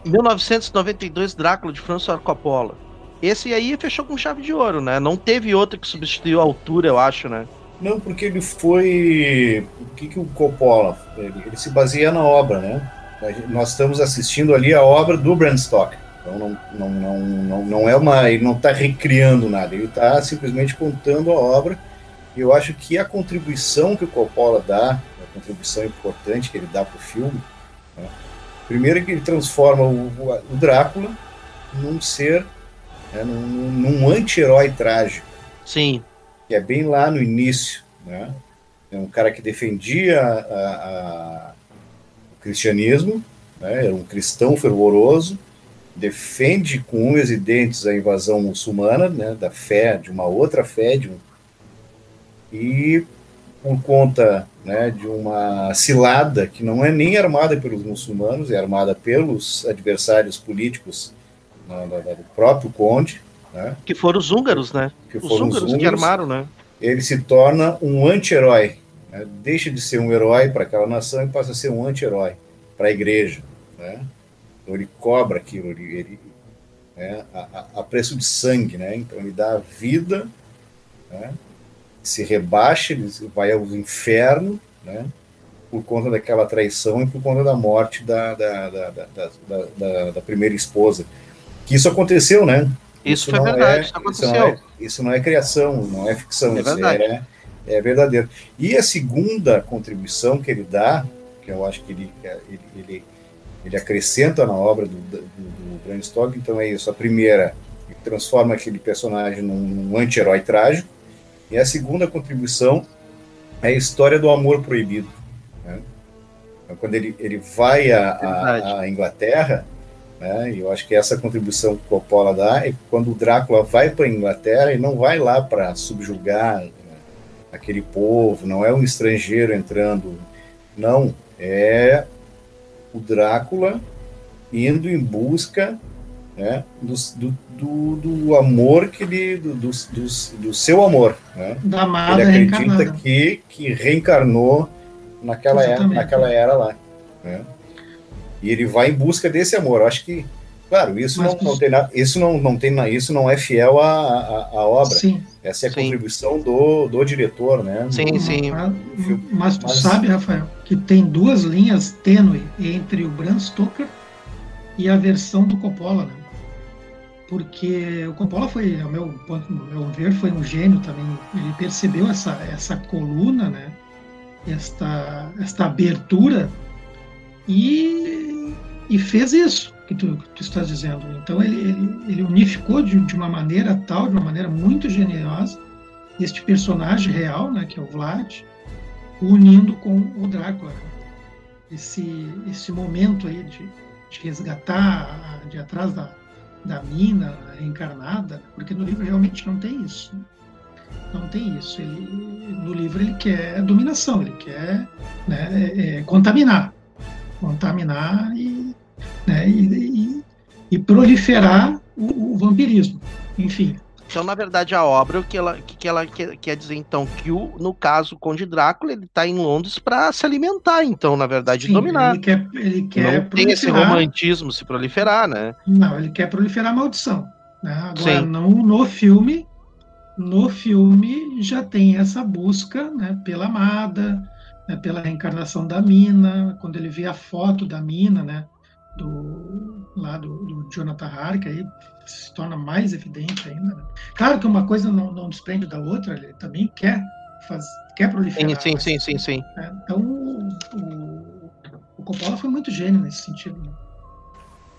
1992, 0.05 1.35
Drácula, 1.35 1.73
de 1.73 1.81
François 1.81 2.21
Coppola. 2.21 2.75
Esse 3.23 3.55
aí 3.55 3.77
fechou 3.79 4.05
com 4.05 4.19
chave 4.19 4.43
de 4.43 4.53
ouro, 4.53 4.81
né? 4.81 5.01
Não 5.01 5.17
teve 5.17 5.55
outro 5.55 5.81
que 5.81 5.87
substituiu 5.87 6.41
a 6.41 6.45
altura, 6.45 6.89
eu 6.89 6.99
acho, 6.99 7.29
né? 7.29 7.47
Não, 7.81 8.01
porque 8.01 8.25
ele 8.25 8.41
foi. 8.41 9.67
O 9.81 9.95
que, 9.95 10.09
que 10.09 10.19
o 10.19 10.25
Coppola. 10.25 10.99
Ele, 11.17 11.43
ele 11.47 11.57
se 11.57 11.71
baseia 11.71 12.11
na 12.11 12.23
obra, 12.23 12.59
né? 12.59 12.93
Nós 13.49 13.71
estamos 13.71 14.01
assistindo 14.01 14.55
ali 14.55 14.75
a 14.75 14.83
obra 14.83 15.17
do 15.17 15.35
Bram 15.35 15.57
Stoker. 15.57 15.99
Então 16.21 16.39
não, 16.39 16.59
não, 16.73 16.89
não, 16.91 17.19
não, 17.21 17.65
não 17.65 17.89
é 17.89 17.97
uma. 17.97 18.31
Ele 18.31 18.43
não 18.43 18.53
está 18.53 18.73
recriando 18.73 19.49
nada, 19.49 19.75
ele 19.75 19.85
está 19.85 20.21
simplesmente 20.23 20.75
contando 20.75 21.31
a 21.31 21.35
obra. 21.35 21.79
E 22.37 22.41
eu 22.41 22.53
acho 22.53 22.75
que 22.75 22.99
a 22.99 23.05
contribuição 23.05 23.97
que 23.97 24.05
o 24.05 24.09
Coppola 24.09 24.63
dá, 24.67 24.93
a 24.93 25.35
contribuição 25.35 25.85
importante 25.85 26.51
que 26.51 26.59
ele 26.59 26.69
dá 26.71 26.85
para 26.85 26.97
o 26.97 27.01
filme, 27.01 27.41
né, 27.97 28.07
primeiro 28.69 29.03
que 29.05 29.13
ele 29.13 29.23
transforma 29.23 29.85
o, 29.85 30.43
o 30.53 30.57
Drácula 30.57 31.11
num 31.73 31.99
ser, 31.99 32.45
né, 33.13 33.25
num, 33.25 33.71
num 33.71 34.11
anti-herói 34.11 34.71
trágico. 34.71 35.27
Sim. 35.65 36.03
Que 36.49 36.55
é 36.55 36.61
bem 36.61 36.85
lá 36.85 37.11
no 37.11 37.23
início. 37.23 37.83
Né? 38.05 38.33
É 38.91 38.97
um 38.97 39.07
cara 39.07 39.31
que 39.31 39.43
defendia 39.43 40.21
a, 40.21 40.31
a, 40.31 41.53
o 42.33 42.41
cristianismo, 42.41 43.23
né? 43.61 43.87
era 43.87 43.95
um 43.95 44.05
cristão 44.05 44.57
fervoroso, 44.57 45.39
defende 45.95 46.81
com 46.81 47.13
unhas 47.13 47.31
e 47.31 47.37
dentes 47.37 47.87
a 47.87 47.95
invasão 47.95 48.43
muçulmana, 48.43 49.09
né, 49.09 49.35
da 49.35 49.51
fé, 49.51 49.97
de 49.97 50.11
uma 50.11 50.27
outra 50.27 50.63
fé, 50.63 50.99
de 50.99 51.09
um, 51.09 51.17
e 52.53 53.05
por 53.63 53.83
conta 53.83 54.47
né, 54.65 54.91
de 54.91 55.07
uma 55.07 55.75
cilada 55.75 56.47
que 56.47 56.63
não 56.63 56.85
é 56.85 56.93
nem 56.93 57.17
armada 57.17 57.57
pelos 57.57 57.83
muçulmanos, 57.83 58.51
é 58.51 58.57
armada 58.57 58.95
pelos 58.95 59.67
adversários 59.67 60.37
políticos 60.37 61.13
né, 61.69 61.87
do 61.87 62.25
próprio 62.35 62.71
conde. 62.71 63.21
Né, 63.57 63.75
que 63.87 63.95
foram 63.95 64.19
os 64.19 64.31
húngaros, 64.31 64.71
né? 64.71 64.93
Que 65.11 65.17
os 65.17 65.25
húngaros, 65.25 65.63
húngaros 65.63 65.77
que 65.79 65.87
armaram, 65.87 66.27
né? 66.27 66.47
Ele 66.79 67.01
se 67.01 67.23
torna 67.23 67.79
um 67.81 68.07
anti-herói. 68.07 68.77
Né, 69.11 69.27
deixa 69.43 69.71
de 69.71 69.81
ser 69.81 69.99
um 69.99 70.13
herói 70.13 70.51
para 70.51 70.65
aquela 70.65 70.87
nação 70.87 71.25
e 71.25 71.29
passa 71.29 71.53
a 71.53 71.55
ser 71.55 71.71
um 71.71 71.87
anti-herói 71.87 72.35
para 72.77 72.89
a 72.89 72.91
igreja. 72.91 73.43
Né? 73.79 74.05
Então 74.63 74.75
ele 74.75 74.87
cobra 75.01 75.39
aquilo, 75.39 75.71
ele, 75.71 75.97
ele 75.97 76.19
né, 76.95 77.25
a, 77.33 77.65
a, 77.77 77.83
preço 77.83 78.15
de 78.15 78.25
sangue, 78.25 78.77
né? 78.77 78.95
Então 78.95 79.19
ele 79.19 79.31
dá 79.31 79.55
a 79.55 79.59
vida, 79.59 80.29
né, 81.11 81.33
se 82.03 82.23
rebaixa, 82.25 82.93
ele 82.93 83.11
vai 83.35 83.53
ao 83.53 83.65
inferno, 83.65 84.61
né? 84.85 85.07
Por 85.71 85.83
conta 85.83 86.11
daquela 86.11 86.45
traição 86.45 87.01
e 87.01 87.07
por 87.07 87.23
conta 87.23 87.43
da 87.43 87.55
morte 87.55 88.05
da, 88.05 88.35
da, 88.35 88.69
da, 88.69 88.91
da, 88.91 89.31
da, 89.79 90.11
da 90.11 90.21
primeira 90.21 90.55
esposa. 90.55 91.07
Que 91.65 91.75
isso 91.75 91.89
aconteceu, 91.89 92.45
né? 92.45 92.71
Isso, 93.13 93.31
isso 93.31 93.31
foi 93.31 93.41
verdade, 93.41 93.79
é, 93.79 93.81
isso 93.83 93.97
aconteceu. 93.97 94.29
Isso 94.29 94.39
não, 94.39 94.47
é, 94.47 94.59
isso 94.81 95.03
não 95.03 95.13
é 95.13 95.21
criação, 95.21 95.83
não 95.83 96.11
é 96.11 96.15
ficção, 96.15 96.57
é 96.57 96.61
isso 96.61 96.75
verdade. 96.75 97.03
é, 97.03 97.23
é 97.67 97.81
verdadeiro. 97.81 98.29
E 98.59 98.77
a 98.77 98.83
segunda 98.83 99.61
contribuição 99.61 100.39
que 100.43 100.51
ele 100.51 100.67
dá, 100.69 101.07
que 101.43 101.51
eu 101.51 101.65
acho 101.65 101.83
que 101.85 101.93
ele, 101.93 102.11
ele, 102.49 102.61
ele 102.77 103.05
ele 103.67 103.77
acrescenta 103.77 104.47
na 104.47 104.53
obra 104.53 104.87
do, 104.87 104.97
do, 104.97 105.19
do 105.19 105.81
Bram 105.85 106.01
Stoker, 106.01 106.39
então 106.39 106.61
é 106.61 106.69
isso. 106.69 106.89
A 106.89 106.95
primeira, 106.95 107.53
ele 107.89 107.99
transforma 108.05 108.55
aquele 108.55 108.79
personagem 108.79 109.43
num, 109.43 109.59
num 109.59 109.99
anti-herói 109.99 110.41
trágico, 110.41 110.89
e 111.51 111.59
a 111.59 111.67
segunda 111.67 112.07
contribuição 112.07 112.87
é 113.61 113.69
a 113.69 113.73
história 113.73 114.21
do 114.21 114.31
amor 114.31 114.63
proibido. 114.63 115.09
Né? 115.65 115.81
Então, 116.65 116.77
quando 116.77 116.95
ele, 116.95 117.17
ele 117.19 117.39
vai 117.39 117.91
à 117.91 118.85
Inglaterra, 118.87 119.67
né, 120.21 120.53
e 120.53 120.61
eu 120.61 120.73
acho 120.73 120.87
que 120.87 120.95
essa 120.95 121.19
contribuição 121.19 121.77
que 121.77 121.83
o 121.83 121.89
Coppola 121.89 122.35
dá 122.35 122.67
é 122.67 122.73
quando 122.91 123.11
o 123.11 123.15
Drácula 123.15 123.63
vai 123.63 123.91
para 123.91 124.07
a 124.07 124.09
Inglaterra 124.09 124.73
e 124.73 124.79
não 124.79 124.97
vai 124.97 125.19
lá 125.19 125.43
para 125.43 125.75
subjugar 125.75 126.61
né, 126.61 126.71
aquele 127.53 127.83
povo, 127.83 128.47
não 128.47 128.65
é 128.65 128.73
um 128.73 128.83
estrangeiro 128.83 129.55
entrando, 129.55 130.19
não, 130.77 131.15
é 131.39 132.05
o 132.95 132.99
Drácula 132.99 133.81
indo 134.53 134.89
em 134.89 134.99
busca 134.99 135.79
né, 136.37 136.65
do, 136.81 136.95
do, 137.51 137.97
do, 137.97 138.37
amor 138.37 138.89
que 138.89 139.03
ele 139.03 139.37
do, 139.39 139.55
do, 139.55 139.71
do 140.39 140.55
seu 140.55 140.85
amor 140.85 141.17
né? 141.35 141.57
da 141.65 141.83
amada 141.83 142.23
ele 142.23 142.47
acredita 142.47 142.93
que 142.93 143.41
que 143.49 143.73
reencarnou 143.73 144.69
naquela 145.23 145.65
era, 145.65 145.87
naquela 145.87 146.31
era 146.31 146.55
lá 146.55 146.77
né? 147.25 147.41
E 148.47 148.51
ele 148.51 148.67
vai 148.67 148.91
em 148.91 148.95
busca 148.95 149.29
desse 149.29 149.57
amor 149.57 149.81
Eu 149.81 149.87
acho 149.87 150.05
que 150.05 150.25
claro 150.69 150.99
isso 150.99 151.23
Mas, 151.23 151.35
não, 151.35 151.43
não 151.43 151.59
tem 151.59 151.71
nada 151.71 151.91
isso 151.95 152.19
não, 152.19 152.39
não 152.39 152.57
tem 152.57 152.95
isso 152.95 153.13
não 153.13 153.31
é 153.31 153.37
fiel 153.37 153.79
à, 153.79 153.91
à, 153.91 154.49
à 154.53 154.67
obra 154.67 154.99
sim, 154.99 155.23
essa 155.43 155.67
é 155.67 155.69
a 155.69 155.73
sim. 155.73 155.83
contribuição 155.83 156.41
do, 156.41 156.89
do 156.89 157.05
diretor 157.05 157.63
né 157.63 157.87
sim 157.91 158.19
sim 158.19 158.51
mas, 158.51 158.73
mas 159.31 159.59
tu 159.59 159.67
Mas, 159.69 159.79
sabe 159.79 160.09
Rafael 160.09 160.49
que 160.65 160.75
tem 160.75 161.05
duas 161.05 161.43
linhas 161.43 161.93
tênues 162.03 162.43
entre 162.59 163.05
o 163.05 163.09
Bram 163.09 163.39
Stoker 163.39 163.87
e 164.79 164.89
a 164.89 164.97
versão 164.97 165.45
do 165.45 165.57
Coppola, 165.57 166.05
né? 166.05 166.13
Porque 167.29 168.07
o 168.07 168.15
Coppola 168.15 168.49
foi, 168.49 168.81
ao 168.81 168.91
meu 168.91 169.09
ponto, 169.27 169.53
ao 169.53 169.67
meu 169.67 169.87
ver, 169.89 170.13
foi 170.13 170.31
um 170.31 170.45
gênio 170.45 170.79
também. 170.81 171.05
Ele 171.35 171.53
percebeu 171.59 172.09
essa 172.09 172.33
essa 172.53 172.77
coluna, 172.77 173.49
né? 173.49 173.73
Esta 174.47 175.31
esta 175.41 175.67
abertura 175.67 176.49
e 177.49 178.36
e 178.89 178.99
fez 178.99 179.33
isso 179.33 179.75
que 179.87 179.95
tu, 179.95 180.17
que 180.17 180.29
tu 180.31 180.43
estás 180.43 180.69
dizendo. 180.69 181.07
Então 181.19 181.43
ele, 181.43 181.57
ele, 181.57 182.05
ele 182.09 182.23
unificou 182.23 182.83
de, 182.83 182.99
de 183.01 183.15
uma 183.15 183.29
maneira 183.29 183.75
tal, 183.87 184.09
de 184.09 184.13
uma 184.13 184.25
maneira 184.25 184.49
muito 184.49 184.89
generosa, 184.89 185.59
este 186.19 186.43
personagem 186.43 187.13
real, 187.13 187.53
né, 187.53 187.65
que 187.65 187.79
é 187.79 187.83
o 187.83 187.87
Vlad, 187.87 188.43
unindo 189.21 189.75
com 189.77 189.99
o 190.17 190.27
Drácula. 190.27 190.73
Esse, 191.71 192.31
esse 192.51 192.71
momento 192.71 193.27
aí 193.27 193.43
de, 193.43 193.69
de 194.11 194.21
resgatar 194.23 195.41
de 195.51 195.59
atrás 195.59 195.93
da, 195.93 196.11
da 196.65 196.83
mina 196.83 197.37
reencarnada, 197.59 198.43
porque 198.55 198.73
no 198.73 198.85
livro 198.85 199.05
realmente 199.05 199.47
não 199.47 199.57
tem 199.57 199.83
isso. 199.83 200.15
Não 201.13 201.27
tem 201.29 201.57
isso. 201.57 201.81
Ele, 201.81 202.53
no 202.53 202.73
livro 202.73 203.03
ele 203.03 203.15
quer 203.15 203.63
dominação, 203.63 204.23
ele 204.23 204.33
quer 204.33 204.89
né, 205.27 205.49
é, 205.53 205.99
é, 205.99 206.03
contaminar. 206.03 206.73
Contaminar 207.41 208.33
e, 208.37 208.56
né, 209.27 209.49
e, 209.49 209.75
e, 209.75 210.25
e 210.73 210.79
proliferar 210.79 211.81
o, 211.97 212.35
o 212.35 212.39
vampirismo. 212.39 213.01
Enfim, 213.39 213.77
então, 214.09 214.23
na 214.23 214.35
verdade, 214.35 214.75
a 214.75 214.85
obra, 214.85 215.19
o 215.19 215.25
que 215.25 215.37
ela, 215.37 215.59
que, 215.59 215.89
ela 215.89 216.07
quer, 216.07 216.37
quer 216.37 216.57
dizer, 216.57 216.77
então, 216.77 217.07
que 217.07 217.31
o, 217.31 217.57
no 217.59 217.75
caso, 217.75 218.15
o 218.15 218.19
Conde 218.19 218.47
Drácula, 218.47 218.93
ele 218.93 219.05
está 219.05 219.27
em 219.27 219.37
Londres 219.37 219.79
para 219.79 220.13
se 220.13 220.25
alimentar, 220.25 220.85
então, 220.85 221.17
na 221.17 221.27
verdade, 221.27 221.67
Sim, 221.67 221.73
dominar. 221.73 222.15
Ele 222.15 222.19
quer, 222.21 222.49
ele 222.55 222.83
quer 222.83 223.23
Não 223.23 223.29
tem 223.31 223.51
esse 223.51 223.69
romantismo 223.69 224.53
se 224.53 224.65
proliferar, 224.65 225.29
né? 225.29 225.55
Não, 225.67 225.99
ele 225.99 226.11
quer 226.11 226.31
proliferar 226.31 226.73
a 226.73 226.77
maldição. 226.77 227.27
Né? 227.63 227.73
Agora, 227.73 228.23
não 228.23 228.49
no 228.51 228.87
filme, 228.87 229.47
no 230.17 230.49
filme 230.49 231.43
já 231.43 231.63
tem 231.63 231.97
essa 231.97 232.23
busca 232.23 232.89
né, 232.91 233.19
pela 233.25 233.47
amada, 233.47 234.23
né, 234.69 234.77
pela 234.77 235.01
reencarnação 235.01 235.67
da 235.67 235.83
mina, 235.83 236.57
quando 236.61 236.77
ele 236.77 236.89
vê 236.89 237.07
a 237.07 237.15
foto 237.15 237.67
da 237.67 237.81
mina, 237.81 238.23
né, 238.23 238.47
do, 238.97 239.87
lá 239.97 240.19
do, 240.19 240.45
do 240.47 240.69
Jonathan 240.71 241.07
Harker, 241.07 241.53
aí 241.53 241.67
se 242.07 242.33
torna 242.35 242.57
mais 242.57 242.93
evidente 242.93 243.49
ainda. 243.49 243.75
Né? 243.75 243.83
Claro 244.15 244.39
que 244.39 244.47
uma 244.47 244.67
coisa 244.67 244.91
não, 244.91 245.13
não 245.13 245.29
desprende 245.29 245.67
da 245.67 245.79
outra, 245.79 246.15
ele 246.15 246.33
também 246.35 246.71
quer 246.75 247.03
faz, 247.47 247.65
quer 247.97 248.11
proliferar. 248.11 248.61
Sim, 248.61 248.73
sim, 248.73 248.79
sim, 248.79 248.99
sim, 248.99 249.19
sim. 249.19 249.45
Né? 249.57 249.73
Então, 249.83 249.99
o, 249.99 251.51
o, 251.99 252.03
Coppola 252.03 252.37
foi 252.37 252.51
muito 252.51 252.71
gênio 252.71 253.01
nesse 253.01 253.23
sentido. 253.23 253.59
Né? 253.61 253.71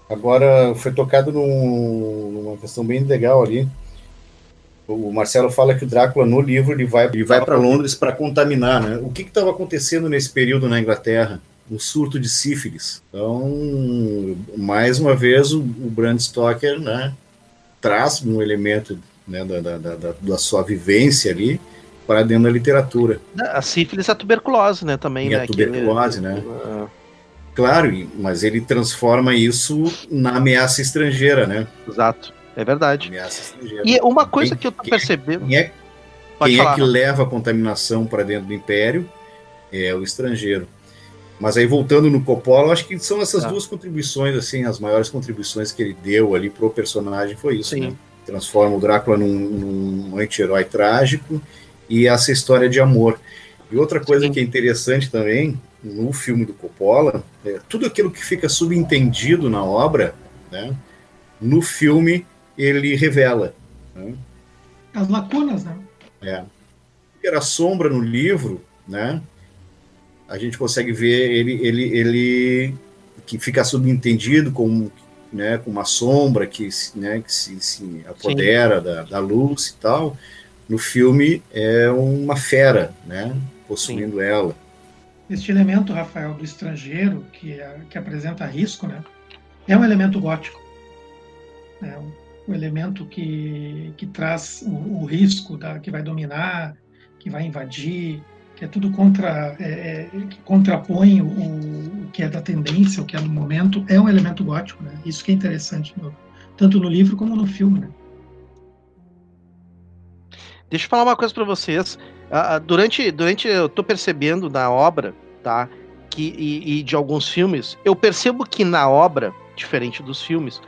Agora, 0.10 0.74
foi 0.76 0.94
tocado 0.94 1.32
num, 1.32 2.32
numa 2.32 2.58
questão 2.58 2.86
bem 2.86 3.04
legal 3.04 3.44
ali. 3.44 3.68
O 4.88 5.12
Marcelo 5.12 5.52
fala 5.52 5.76
que 5.76 5.84
o 5.84 5.88
Drácula, 5.88 6.26
no 6.26 6.40
livro, 6.40 6.72
ele 6.72 6.86
vai, 6.86 7.08
ele 7.08 7.26
vai 7.26 7.44
para 7.44 7.58
Londres 7.58 7.94
para 7.94 8.14
contaminar. 8.14 8.82
Né? 8.82 8.98
O 8.98 9.10
que 9.10 9.24
estava 9.24 9.52
acontecendo 9.52 10.08
nesse 10.08 10.30
período 10.30 10.70
na 10.70 10.80
Inglaterra? 10.80 11.42
O 11.70 11.80
surto 11.80 12.18
de 12.20 12.30
sífilis. 12.30 13.04
Então, 13.10 14.38
mais 14.58 15.00
uma 15.00 15.16
vez, 15.16 15.52
o, 15.52 15.60
o 15.60 15.90
Bram 15.90 16.18
Stoker 16.18 16.80
né, 16.80 17.14
traz 17.82 18.24
um 18.24 18.42
elemento 18.42 18.98
né, 19.28 19.44
da, 19.44 19.60
da, 19.60 19.78
da, 19.78 20.14
da 20.20 20.38
sua 20.38 20.64
vivência 20.64 21.32
ali 21.32 21.60
para 22.08 22.24
dentro 22.24 22.46
da 22.46 22.50
literatura. 22.50 23.20
A 23.38 23.62
sífilis 23.62 24.08
é 24.08 24.14
a 24.14 24.16
tuberculose, 24.16 24.86
né, 24.86 24.96
também, 24.96 25.28
e 25.28 25.30
né? 25.32 25.44
A 25.44 25.48
tuberculose, 25.48 26.22
né? 26.22 26.42
Uh... 26.46 26.90
Claro, 27.54 27.92
mas 28.16 28.44
ele 28.44 28.62
transforma 28.62 29.34
isso 29.34 29.92
na 30.10 30.38
ameaça 30.38 30.82
estrangeira, 30.82 31.48
né? 31.48 31.68
Exato, 31.88 32.32
é 32.56 32.64
verdade. 32.64 33.08
Ameaça 33.10 33.42
estrangeira. 33.42 33.84
E 33.84 34.00
uma 34.02 34.26
coisa 34.26 34.56
quem, 34.56 34.60
que 34.60 34.68
eu 34.68 34.72
tô 34.72 34.84
percebendo... 34.84 35.48
Quem 35.48 35.58
é, 35.58 35.72
quem 36.40 36.60
é 36.62 36.76
que 36.76 36.82
leva 36.82 37.24
a 37.24 37.26
contaminação 37.26 38.06
para 38.06 38.24
dentro 38.24 38.48
do 38.48 38.54
império 38.54 39.10
é 39.74 39.94
o 39.94 40.04
estrangeiro. 40.04 40.68
Mas 41.40 41.56
aí 41.56 41.68
voltando 41.68 42.10
no 42.10 42.24
Coppola, 42.24 42.74
acho 42.74 42.88
que 42.88 42.98
são 42.98 43.22
essas 43.22 43.44
tá. 43.44 43.50
duas 43.50 43.66
contribuições, 43.68 44.36
assim, 44.36 44.64
as 44.64 44.80
maiores 44.80 45.10
contribuições 45.10 45.72
que 45.72 45.82
ele 45.82 45.96
deu 46.04 46.34
ali 46.34 46.50
pro 46.50 46.70
personagem 46.70 47.36
foi 47.36 47.58
isso, 47.58 47.72
Sim. 47.72 47.82
né? 47.82 47.94
Transforma 48.26 48.76
o 48.76 48.80
Drácula 48.80 49.18
num, 49.18 49.28
num 49.28 50.20
anti-herói 50.20 50.66
trágico 50.66 51.42
e 51.88 52.08
essa 52.08 52.32
história 52.32 52.68
de 52.68 52.80
amor. 52.80 53.20
E 53.72 53.78
outra 53.78 54.00
coisa 54.00 54.26
Sim. 54.26 54.32
que 54.32 54.40
é 54.40 54.44
interessante 54.44 55.12
também 55.12 55.60
no 55.84 56.12
filme 56.12 56.44
do 56.44 56.54
Coppola, 56.54 57.24
é 57.46 57.60
tudo 57.70 57.86
aquilo 57.86 58.12
que 58.12 58.24
fica 58.24 58.50
subentendido 58.50 59.50
na 59.50 59.64
obra, 59.64 60.16
né, 60.52 60.76
no 61.40 61.62
filme 61.62 62.26
ele 62.58 62.96
revela. 62.96 63.54
Né? 63.96 64.16
As 64.94 65.08
lacunas, 65.08 65.64
né? 65.64 65.78
É. 66.22 66.44
Era 67.24 67.42
sombra 67.42 67.90
no 67.90 68.02
livro, 68.02 68.64
né? 68.88 69.22
A 70.28 70.38
gente 70.38 70.58
consegue 70.58 70.92
ver 70.92 71.32
ele, 71.32 71.54
ele, 71.66 71.84
ele 71.98 72.76
que 73.26 73.40
fica 73.40 73.64
subentendido 73.64 74.52
com, 74.52 74.90
né, 75.32 75.58
com 75.58 75.72
uma 75.72 75.86
sombra 75.86 76.46
que, 76.46 76.68
né, 76.96 77.22
que 77.22 77.34
se, 77.34 77.60
se 77.60 78.06
apodera 78.08 78.82
da, 78.82 79.04
da 79.04 79.20
luz 79.20 79.68
e 79.68 79.76
tal 79.76 80.18
no 80.68 80.78
filme 80.78 81.42
é 81.52 81.90
uma 81.90 82.36
fera, 82.36 82.94
né? 83.06 83.36
Possuindo 83.68 84.18
Sim. 84.18 84.24
ela. 84.24 84.56
Este 85.30 85.52
elemento, 85.52 85.94
Rafael, 85.94 86.34
do 86.34 86.44
estrangeiro, 86.44 87.26
que, 87.34 87.54
é, 87.54 87.80
que 87.90 87.98
apresenta 87.98 88.46
risco, 88.46 88.88
né? 88.88 89.04
É 89.68 89.78
um 89.78 89.84
elemento 89.84 90.20
gótico. 90.20 90.60
É 91.82 91.98
um, 91.98 92.12
um 92.48 92.54
elemento 92.54 93.06
que, 93.06 93.94
que 93.98 94.06
traz 94.06 94.62
o, 94.66 95.02
o, 95.02 95.06
risco 95.06 95.58
da, 95.58 95.80
que 95.80 95.92
vai 95.92 96.02
dominar, 96.02 96.76
que 97.20 97.30
vai 97.30 97.44
invadir, 97.44 98.22
que 98.58 98.66
é 98.66 98.68
tudo 98.68 98.90
contra, 98.90 99.56
é, 99.60 100.10
é, 100.14 100.20
que 100.28 100.40
contrapõe 100.40 101.22
o, 101.22 101.28
o, 101.28 102.10
que 102.12 102.24
é 102.24 102.28
da 102.28 102.42
tendência, 102.42 103.04
o 103.04 103.06
que 103.06 103.16
é 103.16 103.22
do 103.22 103.30
momento, 103.30 103.86
é 103.88 104.02
um 104.02 104.10
elemento 104.10 104.44
gótico, 104.44 104.84
né? 104.84 104.92
Isso 105.06 105.24
que 105.24 105.32
é 105.32 105.36
interessante, 105.36 105.94
no, 105.96 106.14
tanto 106.58 106.80
no 106.80 106.90
livro 106.90 107.16
como 107.16 107.36
no 107.36 107.46
filme, 107.46 107.82
né? 107.82 107.90
Deixa 110.72 110.86
eu 110.86 110.90
falar 110.90 111.04
uma 111.04 111.16
coisa 111.16 111.32
para 111.34 111.44
vocês. 111.44 112.00
Uh, 112.30 112.60
durante, 112.66 113.12
durante 113.12 113.48
eu 113.48 113.70
tô 113.70 113.84
percebendo 113.84 114.50
na 114.50 114.72
obra, 114.72 115.14
tá? 115.44 115.70
Que, 116.10 116.34
e, 116.36 116.80
e, 116.80 116.84
de 116.84 116.96
alguns 116.96 117.30
filmes, 117.30 117.78
eu 117.86 117.96
percebo 117.96 118.44
que 118.44 118.66
na 118.66 118.90
obra, 118.90 119.32
diferente 119.56 120.02
dos 120.02 120.24
filmes, 120.24 120.60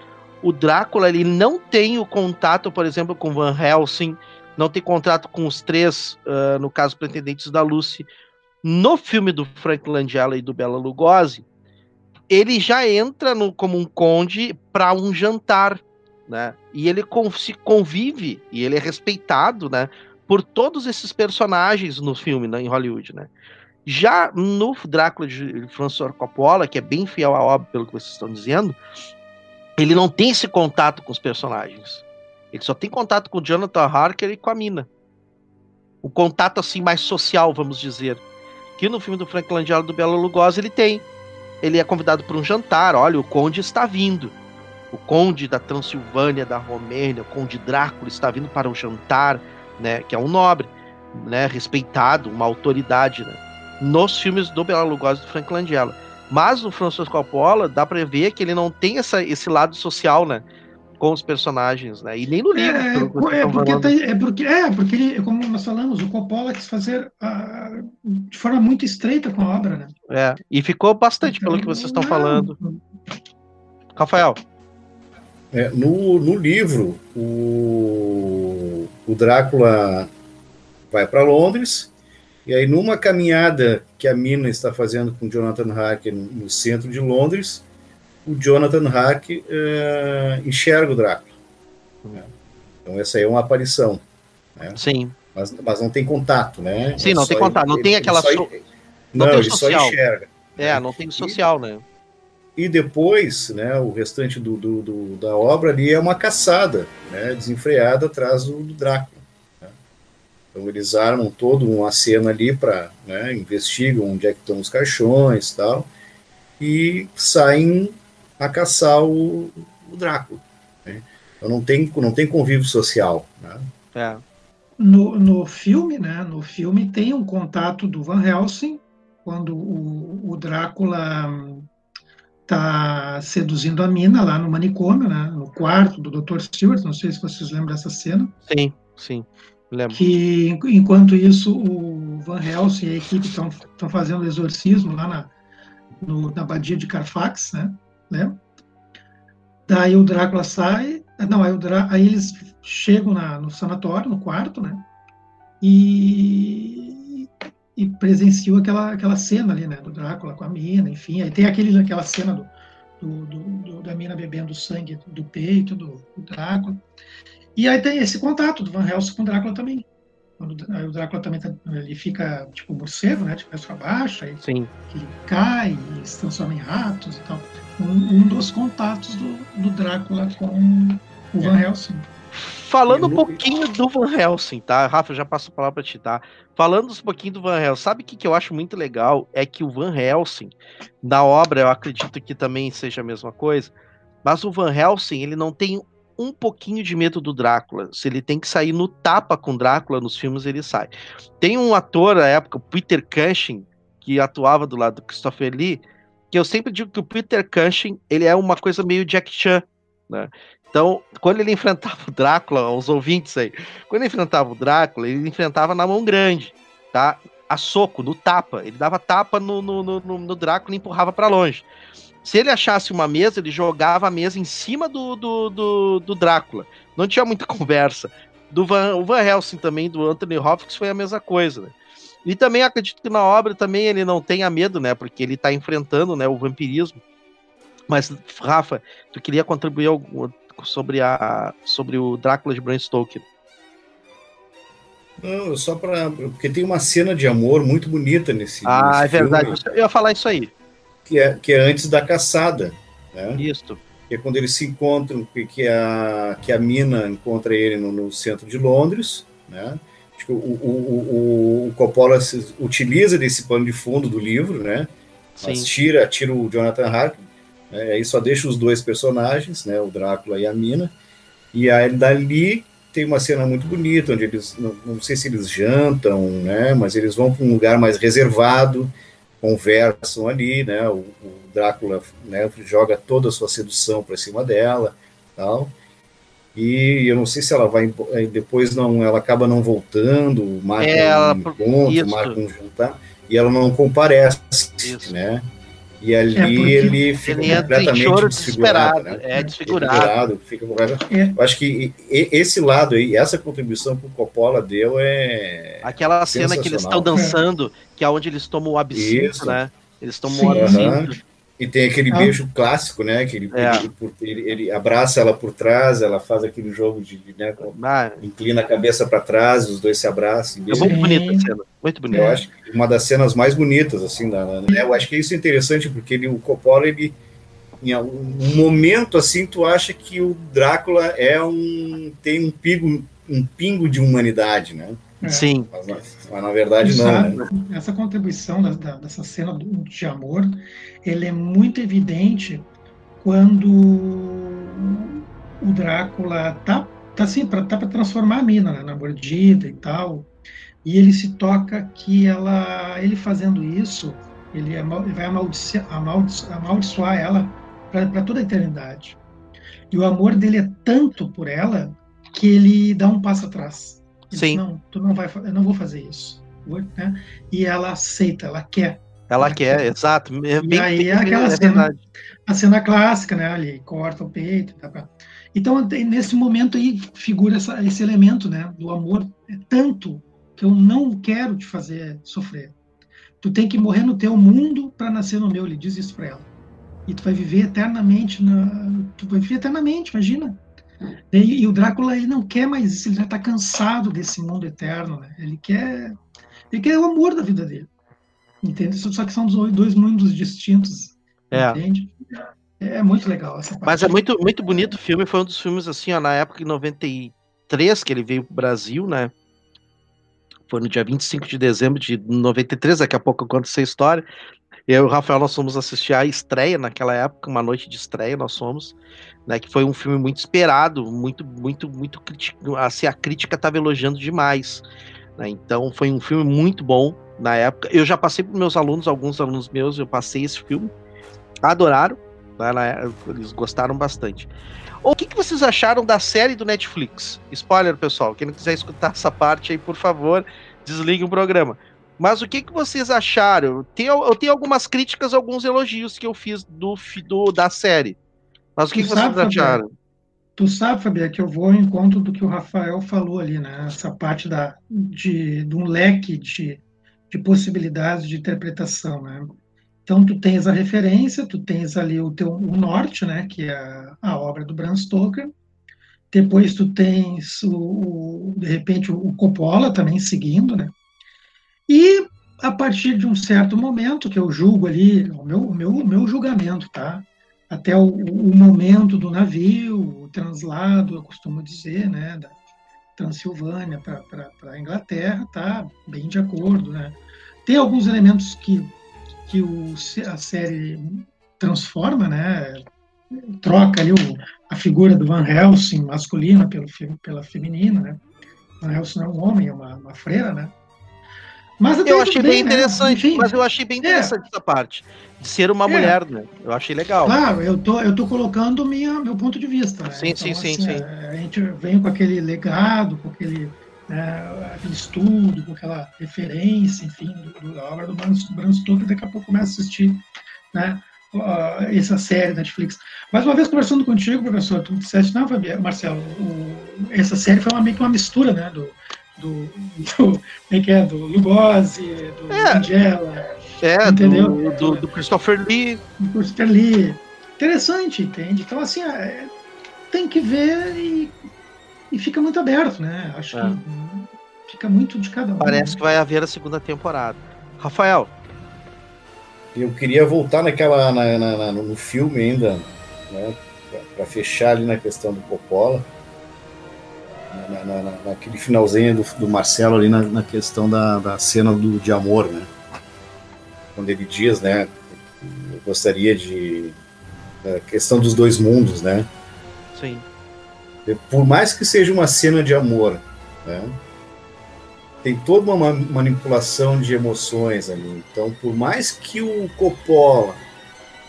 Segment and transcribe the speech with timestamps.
[0.43, 4.15] o Drácula ele não tem o contato, por exemplo, com Van Helsing,
[4.59, 8.05] não tem contato com os três, uh, no caso, pretendentes da Lucy.
[8.61, 11.45] No filme do Frank Langella e do Bela Lugosi,
[12.29, 15.79] ele já entra no, como um conde para um jantar
[16.29, 16.53] né?
[16.71, 17.03] E ele
[17.35, 19.89] se convive e ele é respeitado, né?
[20.27, 23.27] Por todos esses personagens no filme, né, em Hollywood, né?
[23.83, 28.11] Já no Drácula de François Coppola, que é bem fiel à obra, pelo que vocês
[28.11, 28.75] estão dizendo,
[29.75, 32.05] ele não tem esse contato com os personagens.
[32.51, 34.87] Ele só tem contato com o Jonathan Harker e com a Mina.
[36.01, 38.17] O contato assim mais social, vamos dizer.
[38.77, 41.01] Que no filme do Frank Langella do Bela Lugosi ele tem.
[41.61, 44.31] Ele é convidado para um jantar, olha, o conde está vindo.
[44.91, 49.39] O conde da Transilvânia, da Romênia, o conde Drácula está vindo para um jantar,
[49.79, 50.67] né, que é um nobre,
[51.25, 53.35] né, respeitado, uma autoridade, né,
[53.81, 55.95] nos filmes do Bela Lugosi e do Frank Langella.
[56.31, 60.25] Mas no Francisco Coppola dá para ver que ele não tem essa, esse lado social,
[60.25, 60.41] né,
[60.99, 62.19] com os personagens, né?
[62.19, 62.77] E nem no livro.
[62.77, 66.67] É, é, porque, tem, é, porque, é porque ele, como nós falamos, o Coppola quis
[66.67, 69.87] fazer uh, de forma muito estreita com a obra, né?
[70.11, 72.57] É, e ficou bastante então, pelo que vocês estão falando.
[73.95, 74.35] Rafael.
[75.53, 80.07] É, no, no livro, o, o Drácula
[80.91, 81.91] vai para Londres,
[82.45, 86.89] e aí numa caminhada que a Mina está fazendo com Jonathan Harker no, no centro
[86.89, 87.63] de Londres,
[88.29, 91.33] o Jonathan Harker é, enxerga o Drácula.
[92.05, 92.23] Né?
[92.81, 93.99] Então essa aí é uma aparição.
[94.55, 94.71] Né?
[94.75, 95.11] Sim.
[95.33, 96.95] Mas, mas não tem contato, né?
[96.97, 98.21] Sim, não tem contato, não ele, tem aquela...
[98.21, 98.47] Só, não,
[99.13, 99.81] não tem ele social.
[99.81, 100.27] só enxerga.
[100.55, 100.79] É, né?
[100.79, 101.79] não tem social, e, né?
[102.55, 107.33] E depois, né, o restante do, do, do, da obra ali é uma caçada, né,
[107.33, 109.21] desenfreada atrás do, do Drácula.
[109.59, 109.69] Né?
[110.51, 114.69] Então eles armam toda uma cena ali para, né, investigam onde é que estão os
[114.69, 115.87] caixões tal,
[116.61, 117.91] e saem
[118.39, 119.51] a caçar o,
[119.91, 120.39] o Drácula.
[120.85, 121.03] Né?
[121.37, 123.27] Então não tem, não tem convívio social.
[123.41, 123.59] Né?
[123.95, 124.17] É.
[124.77, 128.79] No, no filme, né, no filme tem um contato do Van Helsing,
[129.25, 131.29] quando o, o Drácula
[132.41, 136.39] está seduzindo a mina lá no manicômio, né, no quarto do Dr.
[136.39, 138.27] Stewart, não sei se vocês lembram dessa cena.
[138.47, 139.25] Sim, sim,
[139.69, 139.95] lembro.
[139.95, 143.51] Que, enquanto isso, o Van Helsing e a equipe estão
[143.89, 145.29] fazendo exorcismo lá na,
[146.01, 147.71] no, na abadia de Carfax, né,
[148.09, 148.35] né?
[149.67, 154.61] Daí o Drácula sai, não, aí, Drá, aí eles chegam na, no sanatório, no quarto,
[154.61, 154.75] né,
[155.61, 157.27] e
[157.77, 161.45] e presenciou aquela, aquela cena ali, né, do Drácula com a mina, enfim, aí tem
[161.45, 162.45] aquele, aquela cena
[163.01, 166.75] do, do, do da mina bebendo sangue do peito do, do, Drácula,
[167.55, 169.85] e aí tem esse contato do Van Helsing com o Drácula também,
[170.39, 173.35] Quando, o Drácula também tá, ele fica tipo morcego, né?
[173.35, 174.65] De cabeça para baixo, aí Sim.
[174.95, 177.37] ele cai e se transforma em ratos e tal.
[177.77, 180.45] Um, um dos contatos do, do Drácula com
[181.33, 181.95] o Van Helsing.
[182.31, 184.87] Falando um Eu- pouquinho do Van Helsing, tá?
[184.87, 186.21] Rafa, eu já passo a palavra pra ti, tá?
[186.55, 189.27] Falando um pouquinho do Van Helsing, sabe o que, que eu acho muito legal?
[189.33, 190.51] É que o Van Helsing,
[191.03, 193.71] na obra, eu acredito que também seja a mesma coisa,
[194.23, 195.81] mas o Van Helsing, ele não tem
[196.19, 197.89] um pouquinho de medo do Drácula.
[197.93, 200.89] Se ele tem que sair no tapa com Drácula nos filmes, ele sai.
[201.39, 203.65] Tem um ator à época, Peter Cushing,
[204.01, 205.79] que atuava do lado do Christopher Lee,
[206.29, 209.63] que eu sempre digo que o Peter Cushing, ele é uma coisa meio Jack Chan,
[210.09, 210.29] né?
[210.69, 213.51] Então, quando ele enfrentava o Drácula, os ouvintes aí,
[213.87, 216.53] quando ele enfrentava o Drácula, ele enfrentava na mão grande,
[216.91, 217.17] tá?
[217.47, 218.61] A soco, no tapa.
[218.63, 221.63] Ele dava tapa no, no, no, no- Drácula e empurrava pra longe.
[222.23, 226.15] Se ele achasse uma mesa, ele jogava a mesa em cima do, do, do, do
[226.15, 226.65] Drácula.
[226.95, 228.11] Não tinha muita conversa.
[228.51, 231.69] Do Van, o Van Helsing também, do Anthony Hopkins, foi a mesma coisa, né?
[232.25, 234.93] E também acredito que na obra também ele não tenha medo, né?
[234.93, 237.01] Porque ele tá enfrentando né, o vampirismo.
[237.87, 238.81] Mas, Rafa,
[239.11, 240.29] tu queria contribuir algum,
[240.63, 243.21] sobre, a, sobre o Drácula de Bram Stoker?
[245.21, 248.65] Não, só para porque tem uma cena de amor muito bonita nesse.
[248.65, 249.45] Ah, nesse é verdade.
[249.45, 250.49] filme, Eu ia falar isso aí.
[251.09, 252.71] Que é que é antes da caçada,
[253.13, 253.35] né?
[253.39, 253.77] Isso.
[254.07, 258.11] Que é quando eles se encontram, que, a que a mina encontra ele no, no
[258.11, 259.77] centro de Londres, né?
[260.15, 264.63] Acho que o, o, o, o Coppola se- utiliza desse pano de fundo do livro,
[264.63, 264.87] né?
[265.43, 265.65] Mas Sim.
[265.65, 267.19] tira, tira o Jonathan Harker,
[267.71, 270.91] né, aí só deixa os dois personagens, né, o Drácula e a Mina,
[271.53, 275.49] e aí dali tem uma cena muito bonita, onde eles, não, não sei se eles
[275.49, 278.91] jantam, né, mas eles vão para um lugar mais reservado,
[279.41, 284.95] conversam ali, né, o, o Drácula né, joga toda a sua sedução para cima dela,
[285.35, 285.69] tal,
[286.55, 290.89] e eu não sei se ela vai, aí depois não, ela acaba não voltando, marca
[290.89, 292.07] É, ela- um encontro, isso.
[292.07, 292.99] marca um jantar,
[293.29, 294.39] e ela não comparece,
[294.77, 295.13] Isso.
[295.13, 295.41] né?
[296.01, 299.19] E ali É, ele fica Ele completamente choro desfigurado, né?
[299.21, 300.39] É, desfigurado.
[300.45, 301.33] fica completamente- É.
[301.35, 305.79] Eu acho que esse lado aí, essa contribuição que o Coppola deu é.
[305.83, 309.45] Aquela cena que eles estão dançando, que é onde eles tomam o absinto, Isso.
[309.45, 309.69] né?
[310.01, 310.45] Eles tomam Sim.
[310.47, 310.81] o absinto.
[310.87, 311.28] Aham.
[311.59, 312.17] E tem aquele Ah.
[312.17, 313.25] beijo clássico, né?
[313.25, 313.71] Que ele, É.
[314.21, 317.53] ele, ele- abraça ela por trás, ela faz aquele jogo de, de, né,
[317.83, 320.63] Ah, inclina a cabeça para trás, os dois se abraçam.
[320.63, 321.63] é muito bonita a cena.
[321.83, 322.27] Muito Eu bonita.
[322.29, 324.81] acho que uma das cenas mais bonitas, assim, da, da- né?
[324.83, 327.13] eu acho que isso é interessante, porque ele, o Coppola, ele,
[327.83, 333.03] em um um momento, assim, tu acha que o Drácula é um, tem um pingo,
[333.29, 334.89] um pingo de humanidade, né?
[335.21, 335.27] É.
[335.29, 335.67] Sim.
[335.71, 335.97] Mas, na-
[336.31, 337.47] mas na verdade não, Sabe, né?
[337.71, 340.49] Essa contribuição da- da- dessa cena de amor,
[341.05, 342.63] ele é muito evidente
[343.23, 343.69] quando
[345.61, 349.73] o Drácula tá, tá assim, para tá pra transformar a mina né, na mordida e
[349.73, 350.25] tal,
[350.85, 354.13] e ele se toca que ela, ele fazendo isso,
[354.53, 357.47] ele, amal- ele vai amaldiçoar ela
[357.91, 359.17] para toda a eternidade.
[359.91, 361.91] E o amor dele é tanto por ela
[362.33, 363.98] que ele dá um passo atrás.
[364.31, 364.47] Ele Sim.
[364.47, 366.43] diz, não, tu não vai, eu não vou fazer isso.
[366.65, 367.13] Vou, né?
[367.51, 369.01] E ela aceita, ela quer.
[369.29, 370.33] Ela quer, exato.
[370.45, 371.95] É bem- aí bem- é aquela é cena-.
[372.47, 373.47] A cena clássica, né?
[373.47, 374.73] Ali corta o peito.
[374.75, 375.09] Tá, tá.
[375.53, 378.73] Então nesse momento aí figura essa- esse elemento, né?
[378.77, 380.21] Do amor é tanto
[380.55, 382.73] que eu não quero te fazer sofrer.
[383.41, 385.65] Tu tem que morrer no teu mundo para nascer no meu.
[385.65, 386.41] Ele diz isso para ela.
[387.07, 388.67] E tu vai viver eternamente na,
[389.15, 390.55] tu vai viver eternamente, imagina.
[391.31, 393.09] E, e o Drácula ele não quer mais isso.
[393.09, 395.35] Ele já está cansado desse mundo eterno, né?
[395.37, 396.13] Ele quer
[396.71, 397.87] ele quer o amor da vida dele.
[398.61, 398.97] Entende?
[398.97, 401.17] Só que são dois dois mundos distintos.
[401.49, 401.69] É.
[401.71, 402.11] Entende?
[402.79, 403.85] É muito legal essa parte.
[403.85, 405.25] Mas é muito, muito bonito o filme.
[405.25, 409.05] Foi um dos filmes, assim, ó, na época, em 93, que ele veio pro Brasil,
[409.05, 409.29] né?
[410.69, 414.23] Foi no dia 25 de dezembro de 93, daqui a pouco eu conto essa história.
[414.87, 418.37] Eu e o Rafael, nós fomos assistir a estreia naquela época, uma noite de estreia,
[418.37, 418.95] nós fomos,
[419.49, 419.57] né?
[419.57, 422.75] Que foi um filme muito esperado, muito, muito, muito crítico.
[422.75, 424.83] Assim, a crítica estava elogiando demais.
[425.35, 425.49] Né?
[425.49, 427.89] Então foi um filme muito bom na época.
[427.91, 430.87] Eu já passei para meus alunos, alguns alunos meus, eu passei esse filme,
[431.63, 432.15] adoraram,
[432.59, 432.91] né?
[432.91, 434.47] É- eles gostaram bastante.
[435.01, 437.41] O que, que vocês acharam da série do Netflix?
[437.51, 438.35] Spoiler, pessoal.
[438.35, 440.45] Quem não quiser escutar essa parte aí, por favor,
[440.85, 441.75] desligue o programa.
[442.19, 443.83] Mas o que, que vocês acharam?
[443.95, 446.95] Tem, eu tenho algumas críticas, alguns elogios que eu fiz do,
[447.25, 448.15] do da série.
[448.79, 449.91] Mas o que, que vocês sabe, Fabiano, acharam?
[450.55, 453.83] Tu sabe, Fabiano, que eu vou ao encontro do que o Rafael falou ali, né?
[453.85, 456.79] Essa parte da, de, de um leque de,
[457.29, 459.45] de possibilidades de interpretação, né?
[460.01, 463.47] Então, tu tens a referência, tu tens ali o teu o norte, né?
[463.49, 465.49] Que é a, a obra do Bram Stoker,
[466.31, 470.87] depois tu tens, o, o de repente, o Coppola também seguindo, né?
[471.89, 472.25] E
[472.61, 476.07] a partir de um certo momento, que eu julgo ali, o meu, o meu, o
[476.07, 477.21] meu julgamento, tá?
[477.69, 482.37] Até o, o momento do navio, o translado, eu costumo dizer, né?
[482.37, 482.49] Da
[483.15, 487.13] Transilvânia para a Inglaterra, tá bem de acordo, né?
[487.65, 488.83] Tem alguns elementos que,
[489.47, 489.93] que o,
[490.25, 490.99] a série
[491.59, 492.81] transforma, né?
[493.61, 494.15] Troca ali o,
[494.71, 496.87] a figura do Van Helsing masculina pelo,
[497.21, 498.19] pela feminina, né?
[498.81, 500.71] Van Helsing é um homem, é uma, uma freira, né?
[501.79, 502.73] Mas eu achei bem, bem né?
[502.73, 503.37] interessante, né?
[503.37, 504.47] mas eu achei bem interessante é.
[504.51, 505.03] essa parte
[505.39, 505.87] de ser uma é.
[505.87, 506.43] mulher, né?
[506.63, 507.25] Eu achei legal.
[507.25, 510.03] Claro, eu tô, eu tô colocando minha, meu ponto de vista.
[510.03, 510.11] Né?
[510.11, 511.03] Sim, então, sim, assim, sim, sim.
[511.29, 513.71] A gente vem com aquele legado, com aquele,
[514.09, 519.23] né, aquele estudo, com aquela referência, enfim, do, da obra do Bram, Bram Stoker, daqui
[519.23, 520.13] a pouco começa a assistir,
[520.73, 521.01] né?
[521.91, 522.97] Essa série da Netflix.
[523.31, 526.75] Mais uma vez conversando contigo, professor, tu disseste, não, Fabiano, Marcelo, o,
[527.11, 528.89] essa série foi uma, meio que uma mistura, né, do,
[529.39, 530.41] do, do como
[530.71, 532.77] é que é, do Lugosi, do é.
[532.77, 534.49] Angela, é, entendeu?
[534.49, 535.97] Do, do, do, Christopher Lee.
[536.19, 537.15] Do Christopher Lee.
[537.55, 538.61] Interessante, entende?
[538.61, 539.45] Então, assim, é,
[540.11, 541.31] tem que ver e,
[542.11, 543.33] e fica muito aberto, né?
[543.37, 543.61] Acho é.
[543.61, 545.57] que fica muito de cada um.
[545.57, 545.97] Parece né?
[545.97, 547.37] que vai haver a segunda temporada.
[547.77, 548.27] Rafael.
[549.75, 552.77] Eu queria voltar naquela, na, na, na no filme ainda,
[553.31, 553.53] né?
[554.15, 556.03] Para fechar ali na questão do Coppola
[557.53, 561.99] na, na, naquele finalzinho do, do Marcelo ali na, na questão da, da cena do,
[561.99, 562.61] de amor, né?
[563.95, 564.87] Quando ele diz, né?
[565.73, 566.93] Eu gostaria de.
[567.65, 569.25] A questão dos dois mundos, né?
[569.99, 570.17] Sim.
[571.29, 573.19] Por mais que seja uma cena de amor,
[573.65, 573.81] né?
[575.21, 578.23] Tem toda uma manipulação de emoções ali.
[578.31, 580.55] Então, por mais que o Coppola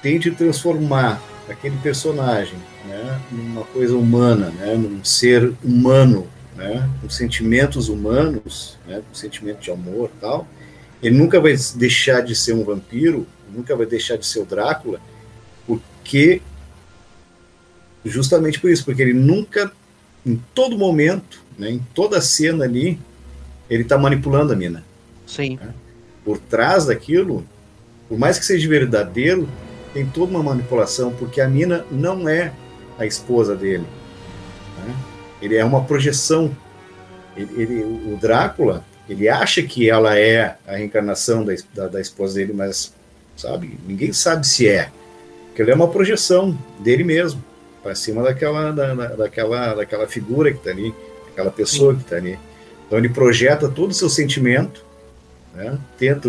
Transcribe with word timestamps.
tente 0.01 0.31
transformar 0.31 1.21
aquele 1.49 1.77
personagem 1.79 2.57
né, 2.85 3.21
numa 3.31 3.65
coisa 3.65 3.97
humana, 3.97 4.51
né, 4.51 4.75
num 4.75 5.05
ser 5.05 5.53
humano, 5.63 6.27
né, 6.57 6.89
com 7.01 7.09
sentimentos 7.09 7.89
humanos, 7.89 8.79
né, 8.87 9.03
com 9.09 9.15
sentimento 9.15 9.61
de 9.61 9.71
amor 9.71 10.11
tal, 10.21 10.47
ele 11.03 11.17
nunca 11.17 11.41
vai 11.41 11.55
deixar 11.75 12.21
de 12.21 12.35
ser 12.35 12.53
um 12.53 12.65
vampiro, 12.65 13.27
nunca 13.53 13.75
vai 13.75 13.87
deixar 13.87 14.17
de 14.17 14.27
ser 14.27 14.41
o 14.41 14.45
Drácula, 14.45 15.01
porque 15.67 16.43
justamente 18.05 18.61
por 18.61 18.71
isso, 18.71 18.85
porque 18.85 19.03
ele 19.03 19.15
nunca, 19.15 19.73
em 20.25 20.41
todo 20.55 20.79
momento, 20.79 21.43
né, 21.59 21.71
em 21.71 21.79
toda 21.95 22.21
cena 22.21 22.65
ali, 22.65 22.99
ele 23.69 23.83
está 23.83 23.97
manipulando 23.97 24.53
a 24.53 24.57
mina. 24.57 24.85
Sim. 25.27 25.57
Né? 25.57 25.73
Por 26.25 26.39
trás 26.39 26.87
daquilo, 26.87 27.45
por 28.09 28.19
mais 28.19 28.39
que 28.39 28.45
seja 28.45 28.69
verdadeiro, 28.69 29.49
tem 29.93 30.07
toda 30.07 30.31
uma 30.31 30.43
manipulação, 30.43 31.13
porque 31.13 31.41
a 31.41 31.49
mina 31.49 31.85
não 31.91 32.29
é 32.29 32.53
a 33.03 33.07
esposa 33.07 33.57
dele. 33.57 33.87
Né? 34.79 34.95
Ele 35.41 35.57
é 35.57 35.65
uma 35.65 35.85
projeção. 35.85 36.55
Ele, 37.37 37.63
ele, 37.63 37.83
o 38.13 38.19
Drácula, 38.21 38.85
ele 39.09 39.29
acha 39.29 39.63
que 39.63 39.89
ela 39.89 40.19
é 40.19 40.57
a 40.67 40.77
reencarnação 40.77 41.45
da, 41.45 41.55
da, 41.75 41.89
da 41.89 42.01
esposa 42.01 42.35
dele, 42.35 42.53
mas, 42.53 42.93
sabe, 43.37 43.79
ninguém 43.87 44.13
sabe 44.13 44.47
se 44.47 44.69
é. 44.69 44.91
Porque 45.47 45.63
ele 45.63 45.71
é 45.71 45.75
uma 45.75 45.89
projeção 45.89 46.57
dele 46.79 47.03
mesmo, 47.03 47.43
para 47.83 47.95
cima 47.95 48.23
daquela, 48.23 48.71
da, 48.71 48.95
daquela, 48.95 49.75
daquela 49.75 50.07
figura 50.07 50.53
que 50.53 50.59
está 50.59 50.71
ali, 50.71 50.95
aquela 51.33 51.51
pessoa 51.51 51.95
que 51.95 52.03
está 52.03 52.17
ali. 52.17 52.39
Então 52.87 52.99
ele 52.99 53.09
projeta 53.09 53.69
todo 53.69 53.93
o 53.93 53.95
seu 53.95 54.11
sentimento, 54.11 54.85
né? 55.55 55.79
tenta, 55.99 56.29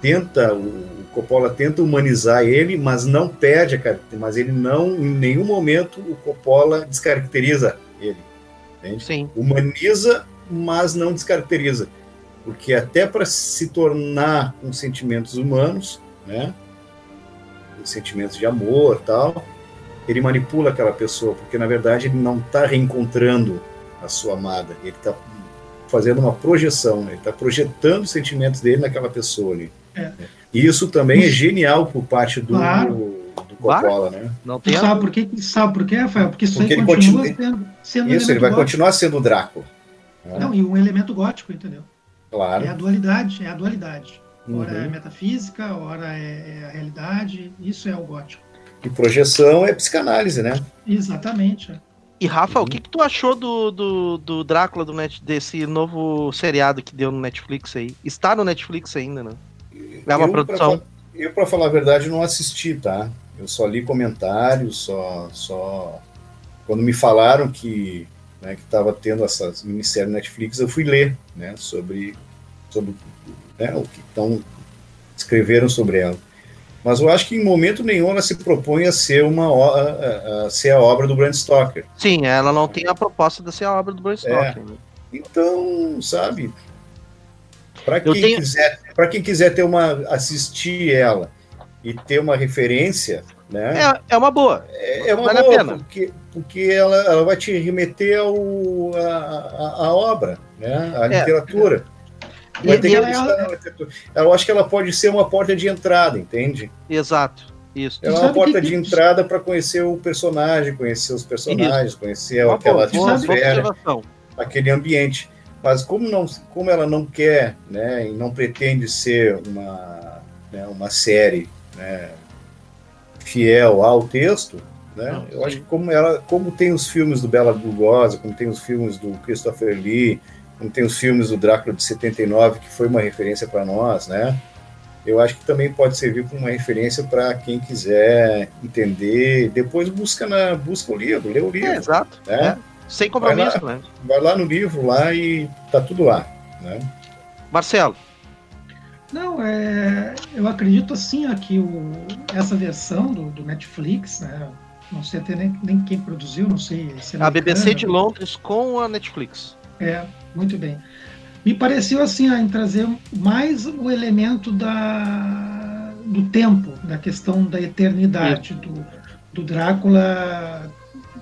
tenta 0.00 0.54
o, 0.54 0.96
Coppola 1.16 1.48
tenta 1.48 1.82
humanizar 1.82 2.44
ele, 2.44 2.76
mas 2.76 3.06
não 3.06 3.26
perde, 3.26 3.80
mas 4.18 4.36
ele 4.36 4.52
não, 4.52 4.94
em 4.94 5.08
nenhum 5.08 5.46
momento, 5.46 5.98
o 5.98 6.14
Coppola 6.16 6.84
descaracteriza 6.84 7.78
ele. 7.98 8.18
Entende? 8.78 9.02
Sim. 9.02 9.30
Humaniza, 9.34 10.26
mas 10.50 10.94
não 10.94 11.14
descaracteriza. 11.14 11.88
Porque 12.44 12.74
até 12.74 13.06
para 13.06 13.24
se 13.24 13.68
tornar 13.68 14.54
com 14.60 14.70
sentimentos 14.74 15.38
humanos, 15.38 15.98
né, 16.26 16.52
sentimentos 17.82 18.36
de 18.36 18.44
amor 18.44 19.00
tal, 19.06 19.42
ele 20.06 20.20
manipula 20.20 20.68
aquela 20.68 20.92
pessoa, 20.92 21.34
porque 21.34 21.56
na 21.56 21.66
verdade 21.66 22.08
ele 22.08 22.16
não 22.16 22.40
está 22.40 22.66
reencontrando 22.66 23.58
a 24.02 24.08
sua 24.08 24.34
amada, 24.34 24.76
ele 24.82 24.90
está 24.90 25.14
fazendo 25.88 26.20
uma 26.20 26.32
projeção, 26.32 27.04
ele 27.06 27.14
está 27.14 27.32
projetando 27.32 28.02
os 28.02 28.10
sentimentos 28.10 28.60
dele 28.60 28.82
naquela 28.82 29.08
pessoa 29.08 29.54
ali. 29.54 29.72
É. 29.96 30.12
Isso 30.52 30.88
também 30.88 31.24
é 31.24 31.28
genial 31.28 31.86
por 31.86 32.04
parte 32.04 32.40
do, 32.40 32.48
claro. 32.48 32.94
do 32.94 33.54
Coppola, 33.56 34.10
claro. 34.10 34.10
né? 34.10 34.30
Não 34.44 34.60
tem 34.60 34.76
sabe, 34.76 35.00
por 35.00 35.10
quê? 35.10 35.28
sabe 35.38 35.74
por 35.74 35.86
quê, 35.86 35.96
Rafael? 35.96 36.28
Porque 36.28 36.44
isso 36.44 36.58
Porque 36.58 36.74
ele 36.74 36.84
continua, 36.84 37.22
continua 37.22 37.50
sendo, 37.50 37.66
sendo 37.82 38.14
Isso, 38.14 38.30
ele 38.30 38.40
vai 38.40 38.50
gótico. 38.50 38.64
continuar 38.64 38.92
sendo 38.92 39.16
o 39.16 39.20
Drácula. 39.20 39.64
Né? 40.24 40.38
Não, 40.38 40.54
e 40.54 40.62
um 40.62 40.76
elemento 40.76 41.14
gótico, 41.14 41.52
entendeu? 41.52 41.82
Claro. 42.30 42.64
É 42.64 42.68
a 42.68 42.74
dualidade, 42.74 43.44
é 43.44 43.48
a 43.48 43.54
dualidade. 43.54 44.20
Ora 44.48 44.72
uhum. 44.72 44.84
é 44.84 44.88
metafísica, 44.88 45.74
ora 45.74 46.06
é, 46.16 46.60
é, 46.62 46.66
a 46.66 46.70
realidade, 46.70 47.52
isso 47.60 47.88
é 47.88 47.96
o 47.96 48.02
gótico. 48.02 48.42
E 48.84 48.90
projeção 48.90 49.66
é 49.66 49.72
psicanálise, 49.72 50.42
né? 50.42 50.60
Exatamente. 50.86 51.72
E 52.20 52.26
Rafa, 52.26 52.60
uhum. 52.60 52.64
o 52.64 52.68
que, 52.68 52.78
que 52.78 52.88
tu 52.88 53.02
achou 53.02 53.34
do, 53.34 53.70
do, 53.70 54.18
do 54.18 54.44
Drácula 54.44 54.84
do 54.84 54.92
net, 54.92 55.22
desse 55.24 55.66
novo 55.66 56.32
seriado 56.32 56.82
que 56.82 56.94
deu 56.94 57.10
no 57.10 57.20
Netflix 57.20 57.74
aí? 57.74 57.94
Está 58.04 58.36
no 58.36 58.44
Netflix 58.44 58.96
ainda, 58.96 59.24
né? 59.24 59.32
É 60.06 60.16
uma 60.16 60.26
eu, 60.26 60.32
produção. 60.32 60.78
Pra, 60.78 60.86
eu, 61.14 61.32
para 61.32 61.46
falar 61.46 61.66
a 61.66 61.70
verdade, 61.70 62.08
não 62.08 62.22
assisti, 62.22 62.74
tá? 62.74 63.10
Eu 63.38 63.48
só 63.48 63.66
li 63.66 63.82
comentários, 63.82 64.78
só, 64.78 65.28
só 65.32 66.00
quando 66.66 66.82
me 66.82 66.92
falaram 66.92 67.48
que 67.48 68.08
né, 68.40 68.54
que 68.54 68.62
estava 68.62 68.92
tendo 68.92 69.24
essa 69.24 69.52
minissérie 69.64 70.12
Netflix, 70.12 70.58
eu 70.58 70.68
fui 70.68 70.84
ler, 70.84 71.16
né, 71.34 71.54
sobre 71.56 72.14
sobre 72.70 72.94
né, 73.58 73.74
o 73.74 73.82
que 73.82 74.00
estão 74.00 74.42
escreveram 75.16 75.68
sobre 75.68 75.98
ela. 75.98 76.16
Mas 76.84 77.00
eu 77.00 77.08
acho 77.08 77.26
que 77.26 77.36
em 77.36 77.42
momento 77.42 77.82
nenhum 77.82 78.10
ela 78.10 78.22
se 78.22 78.36
propõe 78.36 78.86
a 78.86 78.92
ser 78.92 79.24
uma 79.24 79.48
a, 79.48 80.46
a 80.46 80.50
ser 80.50 80.70
a 80.70 80.80
obra 80.80 81.06
do 81.06 81.16
Bram 81.16 81.32
Stoker. 81.32 81.84
Sim, 81.96 82.26
ela 82.26 82.52
não 82.52 82.68
tem 82.68 82.86
a 82.86 82.94
proposta 82.94 83.42
de 83.42 83.52
ser 83.52 83.64
a 83.64 83.72
obra 83.72 83.92
do 83.92 84.02
Bram 84.02 84.16
Stoker. 84.16 84.58
É. 84.58 84.86
Então, 85.12 86.00
sabe, 86.00 86.52
para 87.84 88.00
quem, 88.00 88.12
tenho... 88.12 88.38
quiser, 88.38 88.80
quem 89.06 89.22
quiser 89.22 89.54
ter 89.54 89.62
uma 89.62 89.92
assistir 90.08 90.94
ela 90.94 91.30
e 91.84 91.92
ter 91.92 92.18
uma 92.18 92.36
referência, 92.36 93.22
né? 93.50 93.74
É, 93.80 94.14
é 94.14 94.16
uma 94.16 94.30
boa. 94.30 94.64
É, 94.70 95.10
é 95.10 95.14
uma 95.14 95.32
vale 95.32 95.42
boa, 95.42 95.78
porque, 95.78 96.10
porque 96.32 96.60
ela, 96.72 96.96
ela 97.04 97.24
vai 97.24 97.36
te 97.36 97.56
remeter 97.58 98.18
ao, 98.18 98.96
a, 98.96 99.06
a, 99.06 99.86
a 99.86 99.94
obra, 99.94 100.38
né? 100.58 100.92
A 100.96 101.04
é. 101.04 101.18
literatura. 101.18 101.84
É. 102.62 102.66
Vai 102.66 102.78
ter 102.78 102.94
ela, 102.94 103.10
ela, 103.10 103.58
eu 104.14 104.32
acho 104.32 104.46
que 104.46 104.50
ela 104.50 104.66
pode 104.66 104.92
ser 104.92 105.10
uma 105.10 105.28
porta 105.28 105.54
de 105.54 105.68
entrada, 105.68 106.18
entende? 106.18 106.70
Exato. 106.88 107.54
Isso. 107.74 108.00
Ela 108.02 108.18
é 108.18 108.22
uma 108.22 108.32
porta 108.32 108.60
que... 108.60 108.68
de 108.68 108.74
entrada 108.74 109.22
para 109.22 109.38
conhecer 109.38 109.82
o 109.84 109.98
personagem, 109.98 110.74
conhecer 110.74 111.12
os 111.12 111.22
personagens, 111.22 111.88
Isso. 111.88 111.98
conhecer 111.98 112.48
aquela 112.48 112.84
atmosfera, 112.84 113.62
aquele 114.38 114.70
ambiente. 114.70 115.28
Mas 115.66 115.82
como, 115.82 116.08
não, 116.08 116.26
como 116.54 116.70
ela 116.70 116.86
não 116.86 117.04
quer 117.04 117.56
né, 117.68 118.08
e 118.08 118.12
não 118.12 118.30
pretende 118.30 118.88
ser 118.88 119.40
uma, 119.48 120.22
né, 120.52 120.64
uma 120.68 120.88
série 120.90 121.48
né, 121.74 122.10
fiel 123.24 123.82
ao 123.82 124.06
texto, 124.06 124.62
Né? 124.94 125.10
Ah, 125.12 125.24
eu 125.28 125.44
acho 125.44 125.56
que 125.56 125.64
como 125.64 125.90
ela, 125.90 126.22
como 126.28 126.52
tem 126.52 126.72
os 126.72 126.88
filmes 126.88 127.20
do 127.20 127.26
Bela 127.26 127.50
Lugosi, 127.50 128.18
como 128.18 128.32
tem 128.32 128.46
os 128.46 128.60
filmes 128.60 128.96
do 128.96 129.10
Christopher 129.24 129.76
Lee, 129.76 130.20
como 130.56 130.70
tem 130.70 130.84
os 130.84 130.96
filmes 130.96 131.30
do 131.30 131.36
Drácula 131.36 131.74
de 131.74 131.82
79, 131.82 132.60
que 132.60 132.68
foi 132.68 132.86
uma 132.86 133.00
referência 133.00 133.48
para 133.48 133.64
nós, 133.64 134.06
né? 134.06 134.38
Eu 135.04 135.18
acho 135.18 135.36
que 135.36 135.44
também 135.44 135.72
pode 135.72 135.96
servir 135.98 136.28
como 136.28 136.42
uma 136.42 136.50
referência 136.50 137.02
para 137.02 137.34
quem 137.34 137.58
quiser 137.58 138.50
entender. 138.62 139.50
Depois 139.50 139.88
busca 139.88 140.28
na 140.28 140.54
busca 140.54 140.92
o 140.92 140.96
livro, 140.96 141.28
lê 141.28 141.40
o 141.40 141.50
livro. 141.50 141.70
É, 141.70 141.76
exato. 141.76 142.22
Né? 142.24 142.56
É. 142.56 142.75
Sem 142.88 143.10
compromisso, 143.10 143.58
vai 143.60 143.74
lá, 143.74 143.80
né? 143.80 143.82
Vai 144.04 144.20
lá 144.20 144.36
no 144.36 144.44
livro 144.44 144.86
lá 144.86 145.12
e 145.12 145.48
tá 145.72 145.80
tudo 145.80 146.04
lá, 146.04 146.26
né? 146.60 146.78
Marcelo. 147.50 147.96
Não, 149.12 149.40
é, 149.40 150.14
eu 150.34 150.48
acredito 150.48 150.94
assim 150.94 151.32
que 151.36 151.58
o, 151.58 151.92
essa 152.34 152.56
versão 152.56 153.12
do, 153.12 153.30
do 153.30 153.44
Netflix, 153.44 154.20
né, 154.20 154.48
não 154.90 155.02
sei 155.02 155.20
até 155.20 155.36
nem, 155.36 155.58
nem 155.62 155.80
quem 155.82 156.00
produziu, 156.00 156.48
não 156.48 156.58
sei. 156.58 156.94
Se 157.00 157.16
é 157.16 157.22
a 157.22 157.30
BBC 157.30 157.74
de 157.74 157.86
Londres 157.86 158.36
com 158.36 158.80
a 158.80 158.88
Netflix. 158.88 159.56
É, 159.80 160.04
muito 160.34 160.58
bem. 160.58 160.78
Me 161.44 161.54
pareceu 161.54 162.02
assim 162.02 162.32
em 162.32 162.48
trazer 162.48 162.88
mais 163.16 163.66
o 163.66 163.90
elemento 163.90 164.50
da, 164.50 165.92
do 166.04 166.28
tempo, 166.30 166.72
da 166.84 166.98
questão 166.98 167.44
da 167.44 167.60
eternidade, 167.60 168.54
do, 168.54 168.84
do 169.32 169.42
Drácula 169.44 170.72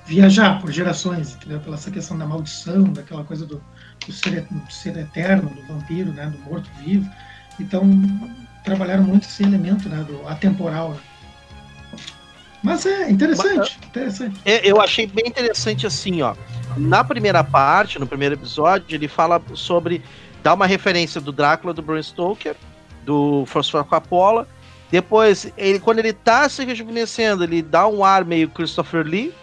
viajar 0.07 0.60
por 0.60 0.70
gerações, 0.70 1.34
entendeu? 1.34 1.60
Pela 1.60 1.76
essa 1.76 1.91
questão 1.91 2.16
da 2.18 2.26
maldição, 2.26 2.84
daquela 2.84 3.24
coisa 3.24 3.47
do, 3.47 3.62
do, 4.07 4.12
ser, 4.12 4.47
do 4.50 4.73
ser 4.73 4.97
eterno, 4.97 5.50
do 5.50 5.62
vampiro, 5.66 6.12
né? 6.12 6.26
do 6.26 6.39
morto-vivo. 6.50 7.08
Então, 7.58 7.83
trabalharam 8.65 9.05
muito 9.05 9.24
esse 9.24 9.42
elemento 9.42 9.89
né? 9.89 10.05
do 10.05 10.26
atemporal. 10.28 10.91
Né? 10.91 11.00
Mas 12.62 12.86
é 12.86 13.10
interessante, 13.10 13.58
Mas, 13.58 13.89
interessante. 13.89 14.41
É, 14.44 14.68
eu 14.68 14.81
achei 14.81 15.07
bem 15.07 15.26
interessante 15.26 15.86
assim, 15.86 16.23
ó. 16.23 16.34
Na 16.76 17.05
primeira 17.05 17.44
parte, 17.44 17.99
no 17.99 18.07
primeiro 18.07 18.34
episódio, 18.34 18.94
ele 18.94 19.07
fala 19.07 19.41
sobre. 19.52 20.02
dá 20.42 20.55
uma 20.55 20.66
referência 20.66 21.20
do 21.20 21.31
Drácula 21.31 21.74
do 21.74 21.83
Bram 21.83 22.02
Stoker, 22.02 22.57
do 23.05 23.44
François 23.47 23.86
Coppola. 23.86 24.49
Depois, 24.91 25.52
ele, 25.58 25.78
quando 25.78 25.99
ele 25.99 26.12
tá 26.12 26.49
se 26.49 26.65
rejuvenescendo, 26.65 27.44
ele 27.44 27.60
dá 27.60 27.86
um 27.86 28.02
ar 28.02 28.24
meio 28.24 28.49
Christopher 28.49 29.05
Lee. 29.05 29.34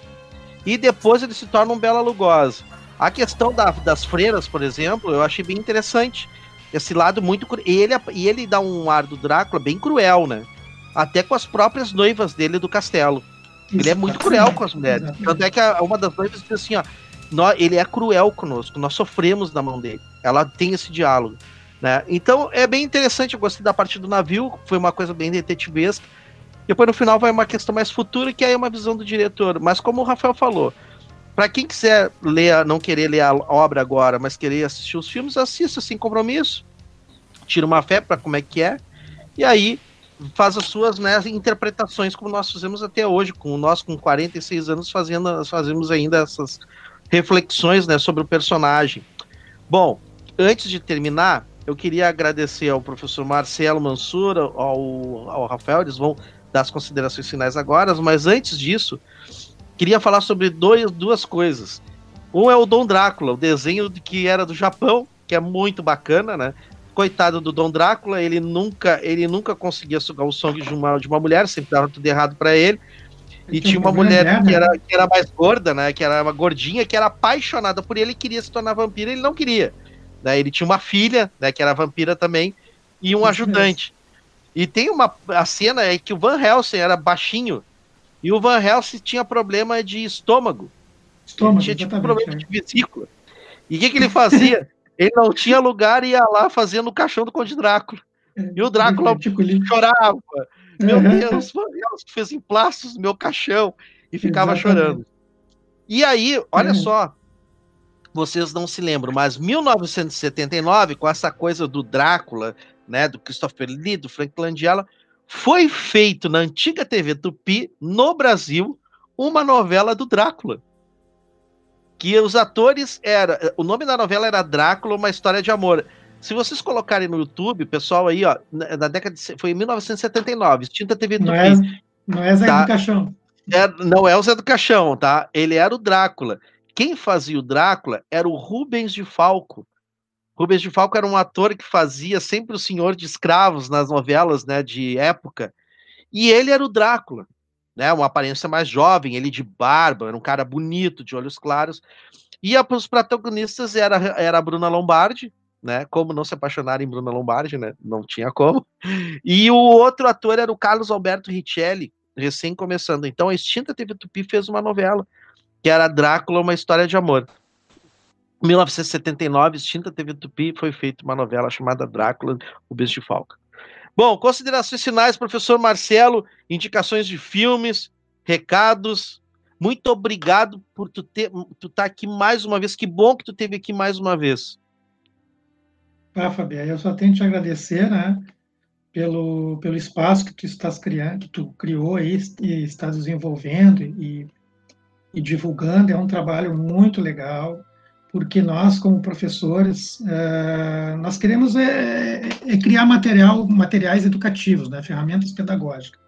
E 0.66 0.78
depois 0.78 1.24
ele 1.24 1.34
se 1.34 1.46
torna 1.46 1.74
um 1.74 1.80
Bela 1.80 2.02
Lugosi. 2.02 2.64
A 3.00 3.10
questão 3.10 3.52
da, 3.52 3.72
das 3.72 4.06
freiras, 4.06 4.48
por 4.48 4.62
exemplo, 4.62 5.12
eu 5.12 5.24
achei 5.24 5.44
bem 5.44 5.58
interessante. 5.58 6.30
Esse 6.74 6.94
lado 6.94 7.22
muito. 7.22 7.48
E 7.66 7.78
ele, 7.78 7.94
e 8.14 8.28
ele 8.28 8.46
dá 8.46 8.60
um 8.60 8.90
ar 8.90 9.06
do 9.06 9.18
Drácula 9.18 9.62
bem 9.62 9.80
cruel, 9.80 10.28
né? 10.28 10.46
até 10.96 11.24
com 11.24 11.34
as 11.34 11.46
próprias 11.46 11.92
noivas 11.92 12.34
dele 12.34 12.60
do 12.60 12.70
castelo. 12.70 13.24
Ele 13.74 13.90
é 13.90 13.96
muito 13.96 14.20
cruel 14.20 14.52
com 14.54 14.64
as 14.64 14.74
mulheres. 14.74 15.04
Exatamente. 15.04 15.26
Tanto 15.26 15.44
é 15.44 15.52
que 15.52 15.60
a, 15.60 15.82
uma 15.82 15.98
das 15.98 16.14
noivas 16.16 16.42
diz 16.42 16.52
assim, 16.52 16.76
ó, 16.76 16.84
nós, 17.32 17.56
ele 17.58 17.78
é 17.78 17.86
cruel 17.86 18.32
conosco, 18.32 18.78
nós 18.78 18.94
sofremos 18.94 19.54
na 19.54 19.62
mão 19.62 19.80
dele. 19.80 20.02
Ela 20.22 20.46
tem 20.46 20.74
esse 20.74 20.92
diálogo. 20.92 21.38
Né? 21.82 22.04
Então 22.08 22.50
é 22.52 22.68
bem 22.68 22.84
interessante, 22.84 23.34
eu 23.34 23.40
gostei 23.40 23.64
da 23.64 23.74
parte 23.74 23.98
do 23.98 24.08
navio, 24.08 24.54
foi 24.66 24.78
uma 24.78 24.92
coisa 24.92 25.14
bem 25.14 25.32
detetivesca. 25.32 26.06
Depois 26.72 26.88
no 26.88 26.94
final 26.94 27.20
vai 27.20 27.30
uma 27.30 27.46
questão 27.46 27.76
mais 27.76 27.92
futura, 27.92 28.32
que 28.32 28.46
aí 28.46 28.54
é 28.54 28.56
uma 28.56 28.70
visão 28.70 28.96
do 28.96 29.04
diretor. 29.04 29.60
Mas 29.60 29.82
como 29.82 30.00
o 30.00 30.04
Rafael 30.06 30.34
falou, 30.34 30.74
para 31.36 31.50
quem 31.50 31.68
quiser 31.68 32.10
ler, 32.22 32.64
não 32.66 32.80
querer 32.80 33.10
ler 33.10 33.20
a 33.20 33.34
obra 33.34 33.82
agora, 33.82 34.18
mas 34.18 34.38
querer 34.38 34.64
assistir 34.64 34.96
os 34.96 35.10
filmes, 35.10 35.36
assista 35.36 35.82
sem 35.82 35.98
compromisso. 35.98 36.66
Tira 37.46 37.66
uma 37.66 37.82
fé 37.82 38.00
para 38.00 38.16
como 38.16 38.38
é 38.38 38.42
que 38.42 38.62
é. 38.62 38.78
E 39.38 39.44
aí 39.44 39.82
faz 40.34 40.56
as 40.56 40.64
suas 40.64 40.98
né, 40.98 41.22
interpretações, 41.26 42.16
como 42.16 42.32
nós 42.32 42.50
fizemos 42.50 42.82
até 42.82 43.06
hoje, 43.06 43.34
com 43.34 43.58
nós 43.58 43.82
com 43.82 43.98
46 43.98 44.70
anos 44.70 44.90
fazendo, 44.90 45.44
fazemos 45.44 45.92
ainda 45.92 46.20
essas 46.20 46.58
reflexões 47.10 47.86
né, 47.86 47.98
sobre 47.98 48.24
o 48.24 48.26
personagem. 48.26 49.04
Bom, 49.70 50.00
antes 50.40 50.72
de 50.72 50.80
terminar, 50.80 51.46
eu 51.68 51.76
queria 51.76 52.08
agradecer 52.08 52.70
ao 52.70 52.80
professor 52.80 53.26
Marcelo 53.26 53.82
Mansura, 53.82 54.44
ao, 54.44 55.30
ao 55.30 55.48
Rafael, 55.48 55.82
eles 55.82 55.98
vão 55.98 56.16
dar 56.52 56.62
as 56.62 56.70
considerações 56.70 57.30
finais 57.30 57.56
agora, 57.56 57.94
mas 57.96 58.26
antes 58.26 58.58
disso, 58.58 59.00
queria 59.78 60.00
falar 60.00 60.22
sobre 60.22 60.50
dois, 60.50 60.90
duas 60.92 61.26
coisas. 61.26 61.82
Um 62.34 62.50
é 62.50 62.56
o 62.56 62.66
Dom 62.66 62.86
Drácula, 62.86 63.34
o 63.34 63.38
desenho 63.38 63.90
que 63.90 64.28
era 64.28 64.46
do 64.46 64.54
Japão, 64.54 65.08
que 65.28 65.36
é 65.36 65.40
muito 65.40 65.82
bacana, 65.82 66.38
né? 66.38 66.54
coitado 66.94 67.40
do 67.40 67.52
Dom 67.52 67.72
Drácula, 67.72 68.22
ele 68.22 68.40
nunca, 68.40 69.00
ele 69.02 69.28
nunca 69.28 69.56
conseguia 69.56 70.00
sugar 70.00 70.26
o 70.26 70.32
sangue 70.32 70.62
de 70.62 70.74
uma, 70.74 70.98
de 70.98 71.08
uma 71.08 71.20
mulher, 71.20 71.48
sempre 71.48 71.72
dava 71.72 71.90
tudo 71.90 72.06
errado 72.06 72.36
para 72.36 72.56
ele. 72.56 72.80
E 73.50 73.60
tinha 73.60 73.80
uma 73.80 73.92
mulher 73.92 74.44
que 74.44 74.52
né? 74.52 74.54
era, 74.54 74.78
que 74.78 74.94
era 74.94 75.08
mais 75.08 75.30
gorda, 75.30 75.74
né? 75.74 75.92
Que 75.92 76.04
era 76.04 76.22
uma 76.22 76.32
gordinha, 76.32 76.86
que 76.86 76.96
era 76.96 77.08
apaixonada 77.08 77.82
por 77.82 77.98
ele 77.98 78.12
e 78.12 78.16
queria 78.16 78.42
se 78.42 78.52
tornar 78.52 78.74
vampira, 78.74 79.12
ele 79.12 79.22
não 79.22 79.34
queria. 79.34 79.74
Né? 80.24 80.40
Ele 80.40 80.52
tinha 80.52 80.66
uma 80.66 80.80
filha, 80.80 81.32
né? 81.40 81.52
Que 81.52 81.62
era 81.62 81.74
vampira 81.74 82.16
também, 82.16 82.54
e 83.02 83.16
um 83.16 83.26
ajudante. 83.26 83.94
E 84.56 84.68
tem 84.68 84.90
uma 84.90 85.14
a 85.30 85.46
cena 85.46 85.84
é 85.84 85.98
que 85.98 86.14
o 86.14 86.18
Van 86.18 86.40
Helsing 86.40 86.78
era 86.78 86.98
baixinho 86.98 87.64
e 88.22 88.32
o 88.32 88.40
Van 88.40 88.62
Helsing 88.62 89.00
tinha 89.00 89.26
problema 89.26 89.84
de 89.84 90.04
estômago. 90.04 90.70
Estômago, 91.26 91.60
ele 91.60 91.76
tinha 91.76 91.88
tipo, 91.88 92.02
problema 92.02 92.36
de 92.36 92.46
vesícula. 92.46 93.08
E 93.70 93.78
o 93.78 93.80
que, 93.80 93.90
que 93.90 93.98
ele 93.98 94.10
fazia? 94.10 94.70
Ele 94.98 95.12
não 95.16 95.34
tinha 95.34 95.60
lugar 95.60 96.04
e 96.04 96.10
ia 96.10 96.24
lá 96.26 96.48
fazendo 96.48 96.88
o 96.88 96.94
caixão 96.94 97.26
do 97.26 97.32
Conde 97.32 97.56
Drácula. 97.56 98.00
É, 98.38 98.52
e 98.56 98.62
o 98.62 98.70
Drácula 98.70 99.18
tipo, 99.18 99.42
chorava. 99.66 100.22
Meu 100.80 100.98
uhum. 100.98 101.20
Deus, 101.20 101.52
Deus, 101.52 102.04
fez 102.08 102.32
emplastos 102.32 102.94
no 102.94 103.02
meu 103.02 103.16
caixão 103.16 103.74
e 104.12 104.20
ficava 104.20 104.52
Exatamente. 104.52 104.80
chorando. 104.80 105.06
E 105.90 106.04
aí, 106.04 106.40
olha 106.52 106.70
uhum. 106.70 106.76
só, 106.76 107.16
vocês 108.14 108.54
não 108.54 108.68
se 108.68 108.80
lembram, 108.80 109.12
mas 109.12 109.38
1979, 109.38 110.96
com 110.96 111.08
essa 111.08 111.32
coisa 111.32 111.68
do 111.68 111.82
Drácula, 111.82 112.56
né, 112.92 113.08
do 113.08 113.18
Christopher 113.18 113.70
Lee, 113.70 113.98
do 113.98 114.10
Frank 114.10 114.34
Langella, 114.38 114.86
foi 115.26 115.70
feito 115.70 116.30
na 116.30 116.40
antiga 116.40 116.86
TV 116.86 117.16
Tupi, 117.16 117.72
no 117.80 118.14
Brasil, 118.14 118.78
uma 119.18 119.44
novela 119.44 119.96
do 119.96 120.06
Drácula 120.06 120.62
que 122.02 122.20
os 122.20 122.36
atores 122.36 123.00
era, 123.04 123.54
o 123.56 123.64
nome 123.64 123.86
da 123.86 123.96
novela 123.96 124.26
era 124.26 124.42
Drácula, 124.42 124.96
uma 124.96 125.12
história 125.12 125.40
de 125.40 125.52
amor. 125.52 125.86
Se 126.20 126.34
vocês 126.34 126.60
colocarem 126.60 127.08
no 127.08 127.20
YouTube, 127.20 127.64
pessoal 127.64 128.08
aí, 128.08 128.26
ó, 128.26 128.40
na 128.52 128.88
década 128.88 129.16
de, 129.16 129.22
foi 129.38 129.52
em 129.52 129.54
1979, 129.54 130.64
extinta 130.64 130.96
TV 130.96 131.20
do 131.20 131.28
não 131.28 131.36
é, 131.36 131.52
não 132.08 132.24
é 132.24 132.36
Zé 132.36 132.48
tá? 132.48 132.62
do 132.62 132.68
Caixão. 132.68 133.16
É, 133.54 133.68
não 133.86 134.10
é 134.10 134.18
o 134.18 134.24
Zé 134.24 134.34
do 134.34 134.42
Caixão, 134.42 134.98
tá? 134.98 135.30
Ele 135.32 135.54
era 135.54 135.76
o 135.76 135.78
Drácula. 135.78 136.40
Quem 136.74 136.96
fazia 136.96 137.38
o 137.38 137.44
Drácula 137.44 138.02
era 138.10 138.28
o 138.28 138.36
Rubens 138.36 138.92
de 138.92 139.06
Falco. 139.06 139.64
Rubens 140.42 140.62
de 140.62 140.70
Falco 140.70 140.98
era 140.98 141.08
um 141.08 141.18
ator 141.18 141.56
que 141.56 141.64
fazia 141.64 142.20
sempre 142.20 142.56
o 142.56 142.60
senhor 142.60 142.96
de 142.96 143.06
escravos 143.06 143.70
nas 143.70 143.90
novelas, 143.90 144.46
né, 144.46 144.62
de 144.64 144.98
época. 144.98 145.54
E 146.12 146.30
ele 146.30 146.52
era 146.52 146.64
o 146.64 146.70
Drácula 146.70 147.28
né? 147.76 147.92
Uma 147.94 148.06
aparência 148.06 148.48
mais 148.50 148.68
jovem, 148.68 149.16
ele 149.16 149.30
de 149.30 149.44
barba, 149.44 150.08
era 150.08 150.18
um 150.18 150.22
cara 150.22 150.44
bonito, 150.44 151.04
de 151.04 151.16
olhos 151.16 151.38
claros. 151.38 151.82
E 152.42 152.56
os 152.58 152.88
protagonistas 152.88 153.76
era, 153.76 153.98
era 154.18 154.38
a 154.38 154.42
Bruna 154.42 154.68
Lombardi, 154.68 155.32
né? 155.62 155.86
Como 155.90 156.14
não 156.14 156.24
se 156.24 156.34
apaixonar 156.34 156.82
em 156.82 156.88
Bruna 156.88 157.12
Lombardi, 157.12 157.58
né? 157.58 157.74
Não 157.84 158.04
tinha 158.04 158.32
como. 158.32 158.66
E 159.24 159.50
o 159.52 159.56
outro 159.56 160.08
ator 160.08 160.40
era 160.40 160.52
o 160.52 160.58
Carlos 160.58 160.92
Alberto 160.92 161.32
Richelli, 161.32 161.94
recém 162.18 162.56
começando. 162.56 163.06
Então 163.06 163.30
a 163.30 163.34
extinta 163.34 163.74
TV 163.74 163.96
Tupi 163.96 164.24
fez 164.24 164.50
uma 164.50 164.62
novela, 164.62 165.08
que 165.64 165.70
era 165.70 165.88
Drácula, 165.88 166.42
uma 166.42 166.54
história 166.54 166.88
de 166.88 166.98
amor. 166.98 167.28
Em 168.44 168.48
1979, 168.48 169.58
extinta 169.58 169.92
TV 169.92 170.16
Tupi, 170.16 170.52
foi 170.58 170.72
feita 170.72 171.04
uma 171.04 171.16
novela 171.16 171.48
chamada 171.52 171.86
Drácula, 171.86 172.40
o 172.68 172.74
Beijo 172.74 173.00
de 173.00 173.06
Falca. 173.06 173.38
Bom, 173.96 174.18
considerações 174.18 174.84
finais, 174.84 175.16
professor 175.16 175.60
Marcelo, 175.60 176.26
indicações 176.50 177.06
de 177.06 177.20
filmes, 177.20 177.92
recados. 178.24 179.22
Muito 179.60 179.86
obrigado 179.88 180.60
por 180.74 180.90
tu 180.90 181.04
ter, 181.04 181.30
tu 181.60 181.70
tá 181.70 181.86
aqui 181.86 182.08
mais 182.08 182.44
uma 182.44 182.60
vez. 182.60 182.76
Que 182.76 182.88
bom 182.88 183.16
que 183.16 183.24
tu 183.24 183.32
esteve 183.32 183.58
aqui 183.58 183.72
mais 183.72 184.00
uma 184.00 184.18
vez. 184.18 184.60
Ah, 186.16 186.32
Fabiano, 186.32 186.72
eu 186.72 186.80
só 186.80 186.94
tenho 186.94 187.12
que 187.12 187.20
te 187.20 187.24
agradecer, 187.24 187.92
né, 187.92 188.20
pelo, 188.92 189.60
pelo 189.60 189.76
espaço 189.76 190.26
que 190.26 190.34
tu 190.34 190.48
estás 190.48 190.80
criando, 190.80 191.20
que 191.20 191.30
tu 191.30 191.54
criou 191.54 191.96
aí 191.96 192.18
e 192.42 192.64
está 192.64 192.90
desenvolvendo 192.90 193.84
e, 193.84 194.28
e 195.14 195.22
divulgando. 195.22 195.92
É 195.92 195.96
um 195.96 196.08
trabalho 196.08 196.58
muito 196.58 197.00
legal 197.00 197.64
porque 198.12 198.42
nós, 198.42 198.78
como 198.78 199.02
professores, 199.02 200.02
é, 200.06 200.96
nós 200.98 201.18
queremos 201.18 201.56
é, 201.56 202.22
é, 202.46 202.58
criar 202.58 202.86
material, 202.86 203.48
materiais 203.48 204.06
educativos, 204.06 204.70
né, 204.70 204.84
ferramentas 204.84 205.32
pedagógicas. 205.32 206.02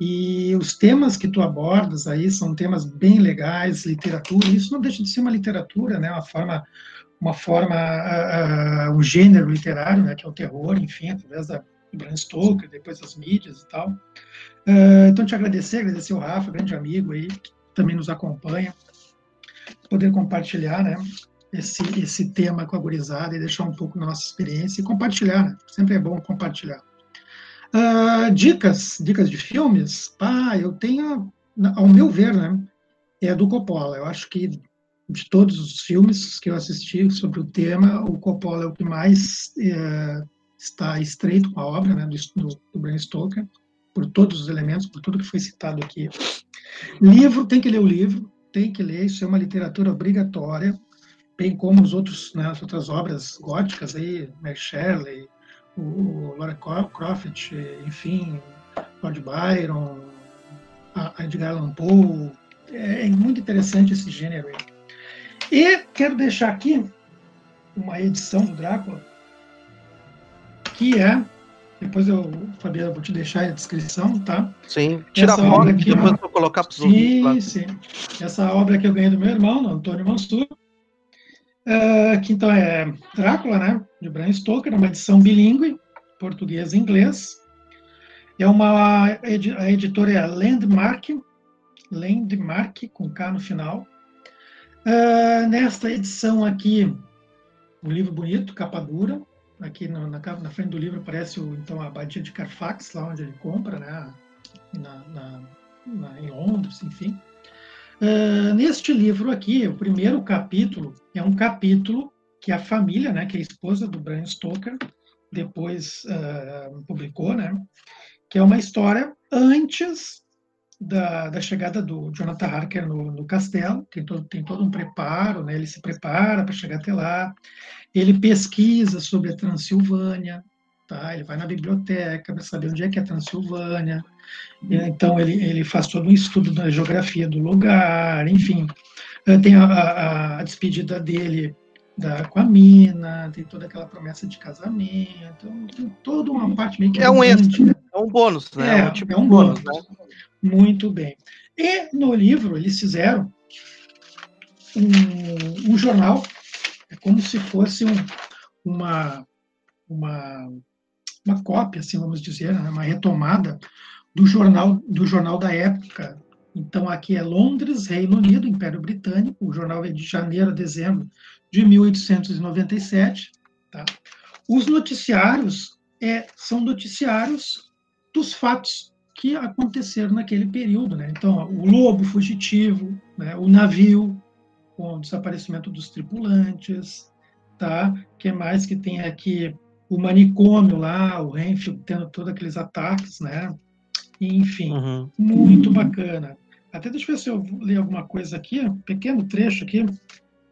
E 0.00 0.54
os 0.56 0.76
temas 0.76 1.16
que 1.16 1.26
tu 1.26 1.40
abordas 1.42 2.06
aí 2.06 2.30
são 2.30 2.54
temas 2.54 2.84
bem 2.84 3.18
legais, 3.18 3.86
literatura, 3.86 4.46
isso 4.48 4.72
não 4.72 4.80
deixa 4.80 5.02
de 5.02 5.08
ser 5.08 5.20
uma 5.20 5.30
literatura, 5.30 5.98
né, 5.98 6.10
uma 6.12 6.22
forma, 6.22 6.64
uma 7.20 7.34
forma, 7.34 7.74
um 8.94 9.02
gênero 9.02 9.50
literário, 9.50 10.04
né, 10.04 10.14
que 10.14 10.24
é 10.24 10.28
o 10.28 10.32
terror, 10.32 10.78
enfim, 10.78 11.10
através 11.10 11.48
da 11.48 11.62
Bram 11.94 12.16
Stoker, 12.16 12.68
depois 12.68 13.02
as 13.02 13.16
mídias 13.16 13.62
e 13.62 13.68
tal. 13.68 13.88
Uh, 14.68 15.08
então, 15.08 15.24
te 15.24 15.34
agradecer, 15.34 15.78
agradecer 15.78 16.12
o 16.12 16.18
Rafa, 16.18 16.50
grande 16.50 16.74
amigo 16.74 17.12
aí, 17.12 17.28
que 17.28 17.50
também 17.74 17.96
nos 17.96 18.08
acompanha, 18.08 18.74
poder 19.88 20.12
compartilhar, 20.12 20.82
né, 20.82 20.96
esse, 21.52 21.82
esse 22.00 22.32
tema 22.32 22.66
com 22.66 22.76
a 22.76 22.78
gurizada 22.78 23.36
e 23.36 23.38
deixar 23.38 23.64
um 23.64 23.74
pouco 23.74 23.98
nossa 23.98 24.24
experiência 24.24 24.80
e 24.80 24.84
compartilhar, 24.84 25.44
né? 25.44 25.56
sempre 25.68 25.94
é 25.94 25.98
bom 25.98 26.20
compartilhar. 26.20 26.82
Uh, 27.74 28.32
dicas, 28.32 28.98
dicas 29.00 29.28
de 29.28 29.36
filmes, 29.36 30.08
pá, 30.18 30.56
eu 30.56 30.72
tenho, 30.72 31.32
ao 31.74 31.88
meu 31.88 32.08
ver, 32.08 32.34
né, 32.34 32.58
é 33.20 33.34
do 33.34 33.48
Coppola. 33.48 33.96
Eu 33.96 34.06
acho 34.06 34.28
que 34.28 34.60
de 35.08 35.30
todos 35.30 35.58
os 35.58 35.80
filmes 35.80 36.38
que 36.38 36.50
eu 36.50 36.54
assisti 36.54 37.10
sobre 37.10 37.40
o 37.40 37.44
tema, 37.44 38.02
o 38.02 38.18
Coppola 38.18 38.64
é 38.64 38.66
o 38.66 38.72
que 38.72 38.84
mais 38.84 39.52
é, 39.58 40.22
está 40.58 41.00
estreito 41.00 41.50
com 41.52 41.60
a 41.60 41.66
obra 41.66 41.94
né, 41.94 42.06
do, 42.06 42.48
do 42.72 42.80
Bram 42.80 42.98
Stoker, 42.98 43.46
por 43.94 44.06
todos 44.06 44.42
os 44.42 44.48
elementos, 44.48 44.86
por 44.86 45.00
tudo 45.00 45.18
que 45.18 45.24
foi 45.24 45.40
citado 45.40 45.82
aqui. 45.82 46.08
Livro, 47.00 47.46
tem 47.46 47.60
que 47.60 47.70
ler 47.70 47.80
o 47.80 47.86
livro, 47.86 48.30
tem 48.56 48.72
que 48.72 48.82
ler, 48.82 49.04
isso 49.04 49.22
é 49.22 49.28
uma 49.28 49.36
literatura 49.36 49.92
obrigatória, 49.92 50.80
bem 51.36 51.54
como 51.54 51.82
os 51.82 51.92
outros, 51.92 52.32
né, 52.34 52.46
as 52.46 52.62
outras 52.62 52.88
obras 52.88 53.36
góticas 53.36 53.94
aí, 53.94 54.30
Mary 54.40 54.56
Shelley, 54.56 55.28
o, 55.76 56.34
Laura 56.38 56.54
Croft, 56.54 57.52
enfim, 57.86 58.40
Lord 59.02 59.20
Byron, 59.20 59.98
a 60.94 61.22
Edgar 61.22 61.50
Allan 61.50 61.74
Poe, 61.74 62.32
é, 62.72 63.04
é 63.04 63.08
muito 63.10 63.42
interessante 63.42 63.92
esse 63.92 64.10
gênero 64.10 64.48
aí. 64.48 64.56
E 65.52 65.76
quero 65.92 66.16
deixar 66.16 66.48
aqui 66.48 66.82
uma 67.76 68.00
edição 68.00 68.42
do 68.42 68.56
Drácula, 68.56 69.04
que 70.72 70.98
é, 70.98 71.22
depois 71.80 72.08
eu, 72.08 72.32
Fabiano, 72.58 72.94
vou 72.94 73.02
te 73.02 73.12
deixar 73.12 73.44
a 73.44 73.50
descrição, 73.50 74.18
tá? 74.20 74.52
Sim, 74.66 75.04
tira 75.12 75.32
Essa 75.32 75.46
a 75.46 75.50
foto 75.50 75.68
aqui, 75.68 75.84
depois 75.84 76.12
eu 76.12 76.18
vou 76.18 76.30
colocar 76.30 76.64
para 76.64 76.70
os 76.70 76.76
Sim, 76.76 77.40
sim. 77.40 77.66
Essa 78.20 78.50
obra 78.52 78.78
que 78.78 78.86
eu 78.86 78.94
ganhei 78.94 79.10
do 79.10 79.18
meu 79.18 79.28
irmão, 79.28 79.68
Antônio 79.68 80.06
Mansur, 80.06 80.46
uh, 81.66 82.20
que 82.22 82.32
então 82.32 82.50
é 82.50 82.92
Drácula, 83.14 83.58
né, 83.58 83.80
de 84.00 84.08
Bram 84.08 84.32
Stoker, 84.32 84.74
uma 84.74 84.86
edição 84.86 85.20
bilíngue, 85.20 85.78
português 86.18 86.72
e 86.72 86.78
inglês. 86.78 87.36
É 88.38 88.46
uma, 88.46 89.04
a 89.58 89.70
editora 89.70 90.12
é 90.12 90.18
a 90.18 90.26
Landmark, 90.26 91.08
Landmark, 91.90 92.88
com 92.92 93.08
K 93.10 93.32
no 93.32 93.40
final. 93.40 93.86
Uh, 94.86 95.48
nesta 95.48 95.90
edição 95.90 96.44
aqui, 96.44 96.94
um 97.82 97.90
livro 97.90 98.12
bonito, 98.12 98.54
capa 98.54 98.80
dura. 98.80 99.20
Aqui 99.60 99.88
no, 99.88 100.06
na, 100.08 100.18
na, 100.18 100.50
frente 100.50 100.70
do 100.70 100.78
livro 100.78 101.00
aparece 101.00 101.40
o, 101.40 101.54
então 101.54 101.80
a 101.80 101.86
abadia 101.86 102.22
de 102.22 102.32
Carfax, 102.32 102.92
lá 102.92 103.08
onde 103.08 103.22
ele 103.22 103.32
compra, 103.34 103.78
né? 103.78 104.14
Na, 104.74 104.98
na, 105.08 105.42
na 105.86 106.20
em 106.20 106.30
Londres, 106.30 106.82
enfim. 106.82 107.18
Uh, 108.00 108.52
neste 108.54 108.92
livro 108.92 109.30
aqui, 109.30 109.66
o 109.66 109.74
primeiro 109.74 110.22
capítulo 110.22 110.94
é 111.14 111.22
um 111.22 111.34
capítulo 111.34 112.12
que 112.42 112.52
a 112.52 112.58
família, 112.58 113.12
né, 113.12 113.24
que 113.24 113.36
é 113.36 113.40
a 113.40 113.42
esposa 113.42 113.88
do 113.88 113.98
Bram 113.98 114.24
Stoker, 114.26 114.76
depois 115.32 116.04
uh, 116.04 116.84
publicou, 116.86 117.34
né, 117.34 117.56
que 118.30 118.38
é 118.38 118.42
uma 118.42 118.58
história 118.58 119.14
antes 119.32 120.22
da, 120.80 121.28
da 121.30 121.40
chegada 121.40 121.80
do 121.80 122.10
Jonathan 122.12 122.46
Harker 122.46 122.86
no, 122.86 123.10
no 123.10 123.24
castelo, 123.24 123.86
tem 123.90 124.04
todo, 124.04 124.24
tem 124.24 124.44
todo 124.44 124.62
um 124.62 124.70
preparo, 124.70 125.42
né? 125.42 125.54
ele 125.54 125.66
se 125.66 125.80
prepara 125.80 126.44
para 126.44 126.54
chegar 126.54 126.76
até 126.76 126.92
lá, 126.92 127.34
ele 127.94 128.18
pesquisa 128.18 129.00
sobre 129.00 129.30
a 129.30 129.36
Transilvânia, 129.36 130.44
tá? 130.86 131.14
ele 131.14 131.24
vai 131.24 131.36
na 131.36 131.46
biblioteca 131.46 132.34
para 132.34 132.42
saber 132.42 132.70
onde 132.70 132.82
é 132.82 132.88
que 132.88 132.98
é 132.98 133.02
a 133.02 133.06
Transilvânia, 133.06 134.04
então 134.62 135.18
ele, 135.18 135.42
ele 135.42 135.64
faz 135.64 135.86
todo 135.86 136.08
um 136.08 136.12
estudo 136.12 136.52
da 136.52 136.68
geografia 136.68 137.26
do 137.26 137.38
lugar, 137.38 138.28
enfim, 138.28 138.66
eh, 139.26 139.38
tem 139.38 139.56
a, 139.56 139.64
a, 139.64 140.38
a 140.38 140.42
despedida 140.42 141.00
dele 141.00 141.56
da, 141.96 142.24
com 142.28 142.40
a 142.40 142.44
mina, 142.44 143.30
tem 143.32 143.44
toda 143.44 143.66
aquela 143.66 143.86
promessa 143.86 144.26
de 144.26 144.38
casamento, 144.38 145.48
tem 145.74 145.88
toda 146.02 146.30
uma 146.30 146.54
parte 146.54 146.78
meio 146.78 146.92
que. 146.92 147.00
É 147.00 147.10
um 147.10 147.20
né? 147.20 147.74
É 147.96 148.00
um 148.00 148.08
bônus, 148.08 148.50
né? 148.52 148.68
É, 148.68 148.80
é 148.80 148.84
um, 148.84 148.92
tipo 148.92 149.12
é 149.12 149.16
um 149.16 149.28
bônus, 149.28 149.60
bônus 149.60 149.88
né? 149.88 149.96
Muito 150.42 150.90
bem. 150.90 151.16
E 151.56 151.88
no 151.96 152.14
livro 152.14 152.56
eles 152.56 152.78
fizeram 152.78 153.32
um, 154.76 155.72
um 155.72 155.78
jornal, 155.78 156.22
é 156.90 156.96
como 156.96 157.20
se 157.20 157.38
fosse 157.38 157.84
um, 157.84 157.94
uma, 158.64 159.26
uma, 159.88 160.52
uma 161.26 161.42
cópia, 161.42 161.80
assim 161.80 161.98
vamos 161.98 162.20
dizer, 162.20 162.52
né? 162.52 162.68
uma 162.68 162.82
retomada 162.82 163.58
do 164.14 164.26
jornal 164.26 164.82
do 164.88 165.06
jornal 165.06 165.38
da 165.38 165.52
época. 165.52 166.20
Então 166.54 166.88
aqui 166.88 167.16
é 167.16 167.22
Londres, 167.22 167.86
Reino 167.86 168.16
Unido, 168.16 168.48
Império 168.48 168.80
Britânico. 168.80 169.46
O 169.46 169.52
jornal 169.52 169.84
é 169.84 169.90
de 169.90 170.02
janeiro 170.02 170.50
a 170.50 170.54
dezembro 170.54 171.08
de 171.52 171.64
1897. 171.64 173.32
Tá? 173.70 173.84
Os 174.48 174.66
noticiários 174.66 175.78
é, 176.00 176.26
são 176.34 176.60
noticiários 176.60 177.65
dos 178.16 178.32
fatos 178.32 178.92
que 179.14 179.36
aconteceram 179.36 180.14
naquele 180.14 180.46
período. 180.46 180.96
Né? 180.96 181.12
Então, 181.16 181.50
o 181.50 181.66
lobo 181.70 182.02
fugitivo, 182.04 182.98
né? 183.16 183.36
o 183.36 183.46
navio 183.46 184.20
com 184.76 184.94
o 184.94 185.00
desaparecimento 185.00 185.70
dos 185.70 185.90
tripulantes, 185.90 187.10
tá? 187.58 187.94
que 188.18 188.32
mais 188.32 188.66
que 188.66 188.76
tem 188.76 189.00
aqui 189.00 189.54
o 189.88 189.98
manicômio 189.98 190.76
lá, 190.76 191.20
o 191.22 191.30
Renfield 191.30 191.82
tendo 191.86 192.10
todos 192.10 192.32
aqueles 192.32 192.56
ataques, 192.56 193.20
né? 193.20 193.54
Enfim, 194.20 194.72
uhum. 194.72 195.08
muito 195.16 195.70
bacana. 195.70 196.36
Até 196.72 196.90
deixa 196.90 197.10
eu 197.10 197.14
ver 197.14 197.22
se 197.22 197.30
eu 197.30 197.44
ler 197.60 197.76
alguma 197.76 198.04
coisa 198.04 198.36
aqui, 198.36 198.60
um 198.60 198.78
pequeno 198.78 199.22
trecho 199.22 199.62
aqui. 199.62 199.86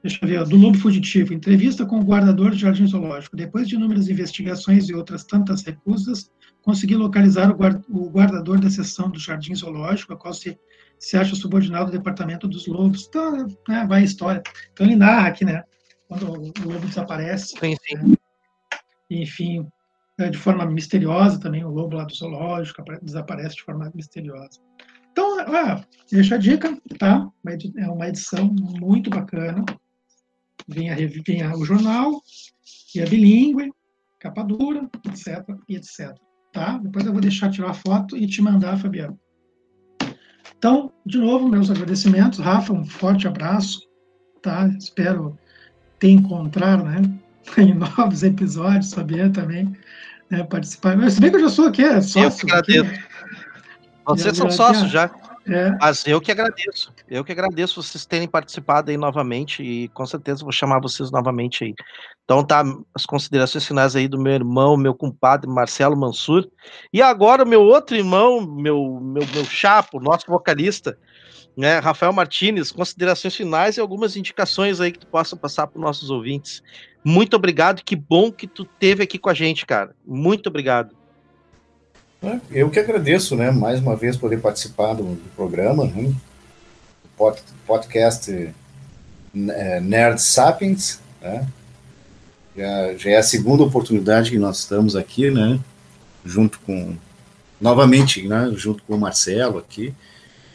Deixa 0.03 0.19
eu 0.23 0.29
ver, 0.29 0.45
do 0.45 0.57
Lobo 0.57 0.79
Fugitivo. 0.79 1.33
Entrevista 1.33 1.85
com 1.85 1.99
o 1.99 2.05
guardador 2.05 2.51
do 2.51 2.57
Jardim 2.57 2.87
Zoológico. 2.87 3.37
Depois 3.37 3.67
de 3.67 3.75
inúmeras 3.75 4.09
investigações 4.09 4.89
e 4.89 4.95
outras 4.95 5.25
tantas 5.25 5.63
recusas, 5.63 6.31
consegui 6.65 6.95
localizar 6.95 7.51
o, 7.51 7.55
guarda, 7.55 7.85
o 7.89 8.09
guardador 8.09 8.61
da 8.61 8.71
seção 8.71 9.11
do 9.11 9.19
Jardim 9.19 9.55
Zoológico, 9.55 10.13
a 10.13 10.17
qual 10.17 10.33
se, 10.33 10.59
se 10.99 11.17
acha 11.17 11.35
subordinado 11.35 11.87
ao 11.87 11.91
Departamento 11.91 12.49
dos 12.49 12.67
Lobos. 12.67 13.07
Então, 13.09 13.47
né, 13.69 13.87
vai 13.87 14.01
a 14.01 14.05
história. 14.05 14.43
Então, 14.73 14.87
ele 14.87 14.97
narra 14.97 15.29
aqui, 15.29 15.45
né? 15.45 15.63
Quando 16.09 16.27
o, 16.29 16.53
o 16.65 16.73
lobo 16.73 16.87
desaparece. 16.87 17.57
Sim, 17.59 17.77
sim. 17.87 17.97
Né, 17.97 18.17
enfim, 19.11 19.67
é, 20.19 20.31
de 20.31 20.39
forma 20.39 20.65
misteriosa 20.67 21.39
também, 21.39 21.65
o 21.65 21.71
lobo 21.71 21.97
lá 21.97 22.05
do 22.05 22.15
zoológico 22.15 22.83
desaparece 23.03 23.57
de 23.57 23.63
forma 23.63 23.93
misteriosa. 23.95 24.61
Então, 25.13 25.39
ah, 25.41 25.85
deixa 26.11 26.35
a 26.35 26.39
dica, 26.39 26.77
tá? 26.99 27.31
É 27.77 27.89
uma 27.89 28.09
edição 28.09 28.47
muito 28.81 29.11
bacana 29.11 29.65
vem, 30.67 30.91
a, 30.91 30.97
vem 30.97 31.53
o 31.55 31.65
jornal, 31.65 32.23
e 32.95 33.01
a 33.01 33.07
bilíngue, 33.07 33.73
capa 34.19 34.43
dura, 34.43 34.89
etc, 35.07 35.45
etc. 35.69 36.17
Tá? 36.55 36.79
Depois 36.79 37.05
eu 37.05 37.13
vou 37.13 37.21
deixar 37.21 37.51
tirar 37.51 37.71
a 37.71 37.75
foto 37.75 38.17
e 38.17 38.29
te 38.29 38.41
mandar, 38.41 38.79
Fabiano. 38.79 39.19
Então, 40.57 40.93
de 41.05 41.19
novo, 41.19 41.49
meus 41.49 41.69
agradecimentos. 41.69 42.39
Rafa, 42.39 42.73
um 42.73 42.85
forte 42.85 43.27
abraço. 43.27 43.81
Tá? 44.41 44.69
Espero 44.69 45.37
te 45.99 46.07
encontrar 46.07 46.83
né? 46.83 47.03
em 47.59 47.75
novos 47.75 48.23
episódios, 48.23 48.95
Fabiano 48.95 49.33
também 49.33 49.77
né? 50.31 50.45
participar. 50.45 51.11
Se 51.11 51.21
bem 51.21 51.31
que 51.31 51.37
eu 51.37 51.41
já 51.41 51.49
sou 51.49 51.67
aqui, 51.67 51.83
é 51.83 52.01
sócio. 52.01 52.47
Eu 52.47 52.47
que 52.47 52.53
agradeço. 52.53 52.95
Aqui. 52.95 53.15
Vocês 54.07 54.37
são 54.37 54.51
sócios 54.51 54.91
já. 54.91 55.11
É. 55.47 55.71
Mas 55.81 56.07
eu 56.07 56.21
que 56.21 56.33
agradeço. 56.33 56.93
Eu 57.09 57.25
que 57.25 57.33
agradeço 57.33 57.83
vocês 57.83 58.07
terem 58.07 58.27
participado 58.27 58.91
aí 58.91 58.97
novamente 58.97 59.63
e 59.63 59.89
com 59.89 60.07
certeza 60.07 60.43
vou 60.43 60.53
chamar 60.53 60.81
vocês 60.81 61.11
novamente 61.11 61.65
aí. 61.65 61.75
Então 62.25 62.43
tá 62.43 62.65
as 62.95 63.05
considerações 63.05 63.67
finais 63.67 63.95
aí 63.95 64.09
do 64.09 64.19
meu 64.19 64.33
irmão, 64.33 64.77
meu 64.77 64.95
compadre 64.95 65.49
Marcelo 65.49 65.97
Mansur. 65.97 66.49
E 66.93 67.03
agora 67.03 67.45
meu 67.45 67.63
outro 67.63 67.97
irmão, 67.97 68.41
meu 68.41 69.01
meu 69.01 69.27
meu 69.35 69.45
chapo, 69.45 70.01
nosso 70.01 70.27
vocalista, 70.29 70.97
né, 71.57 71.79
Rafael 71.79 72.13
Martinez, 72.13 72.73
considerações 72.73 73.37
finais 73.37 73.77
e 73.77 73.81
algumas 73.81 74.17
indicações 74.17 74.81
aí 74.81 74.91
que 74.93 75.01
tu 75.01 75.07
possa 75.07 75.37
passar 75.37 75.67
para 75.67 75.79
os 75.79 75.85
nossos 75.85 76.11
ouvintes. 76.11 76.63
Muito 77.05 77.37
obrigado, 77.37 77.85
que 77.85 77.95
bom 77.95 78.33
que 78.33 78.47
tu 78.47 78.65
teve 78.65 79.03
aqui 79.03 79.19
com 79.19 79.29
a 79.29 79.35
gente, 79.35 79.67
cara. 79.67 79.95
Muito 80.07 80.49
obrigado. 80.49 80.97
É, 82.27 82.41
eu 82.51 82.71
que 82.71 82.79
agradeço, 82.79 83.37
né, 83.37 83.51
mais 83.51 83.81
uma 83.81 83.95
vez 83.95 84.17
poder 84.17 84.41
participar 84.41 84.95
do, 84.95 85.03
do 85.03 85.31
programa, 85.37 85.85
né, 85.85 86.15
pod, 87.17 87.39
podcast 87.67 88.31
é, 88.33 89.81
Nerd 89.81 90.23
Sapiens, 90.23 91.01
né, 91.21 91.47
já, 92.57 92.95
já 92.97 93.11
é 93.11 93.17
a 93.19 93.23
segunda 93.23 93.63
oportunidade 93.63 94.31
que 94.31 94.39
nós 94.39 94.61
estamos 94.61 94.97
aqui, 94.97 95.31
né, 95.31 95.61
junto 96.25 96.59
com, 96.61 96.97
novamente, 97.61 98.27
né, 98.27 98.51
junto 98.57 98.83
com 98.85 98.95
o 98.95 98.99
Marcelo 98.99 99.59
aqui, 99.59 99.95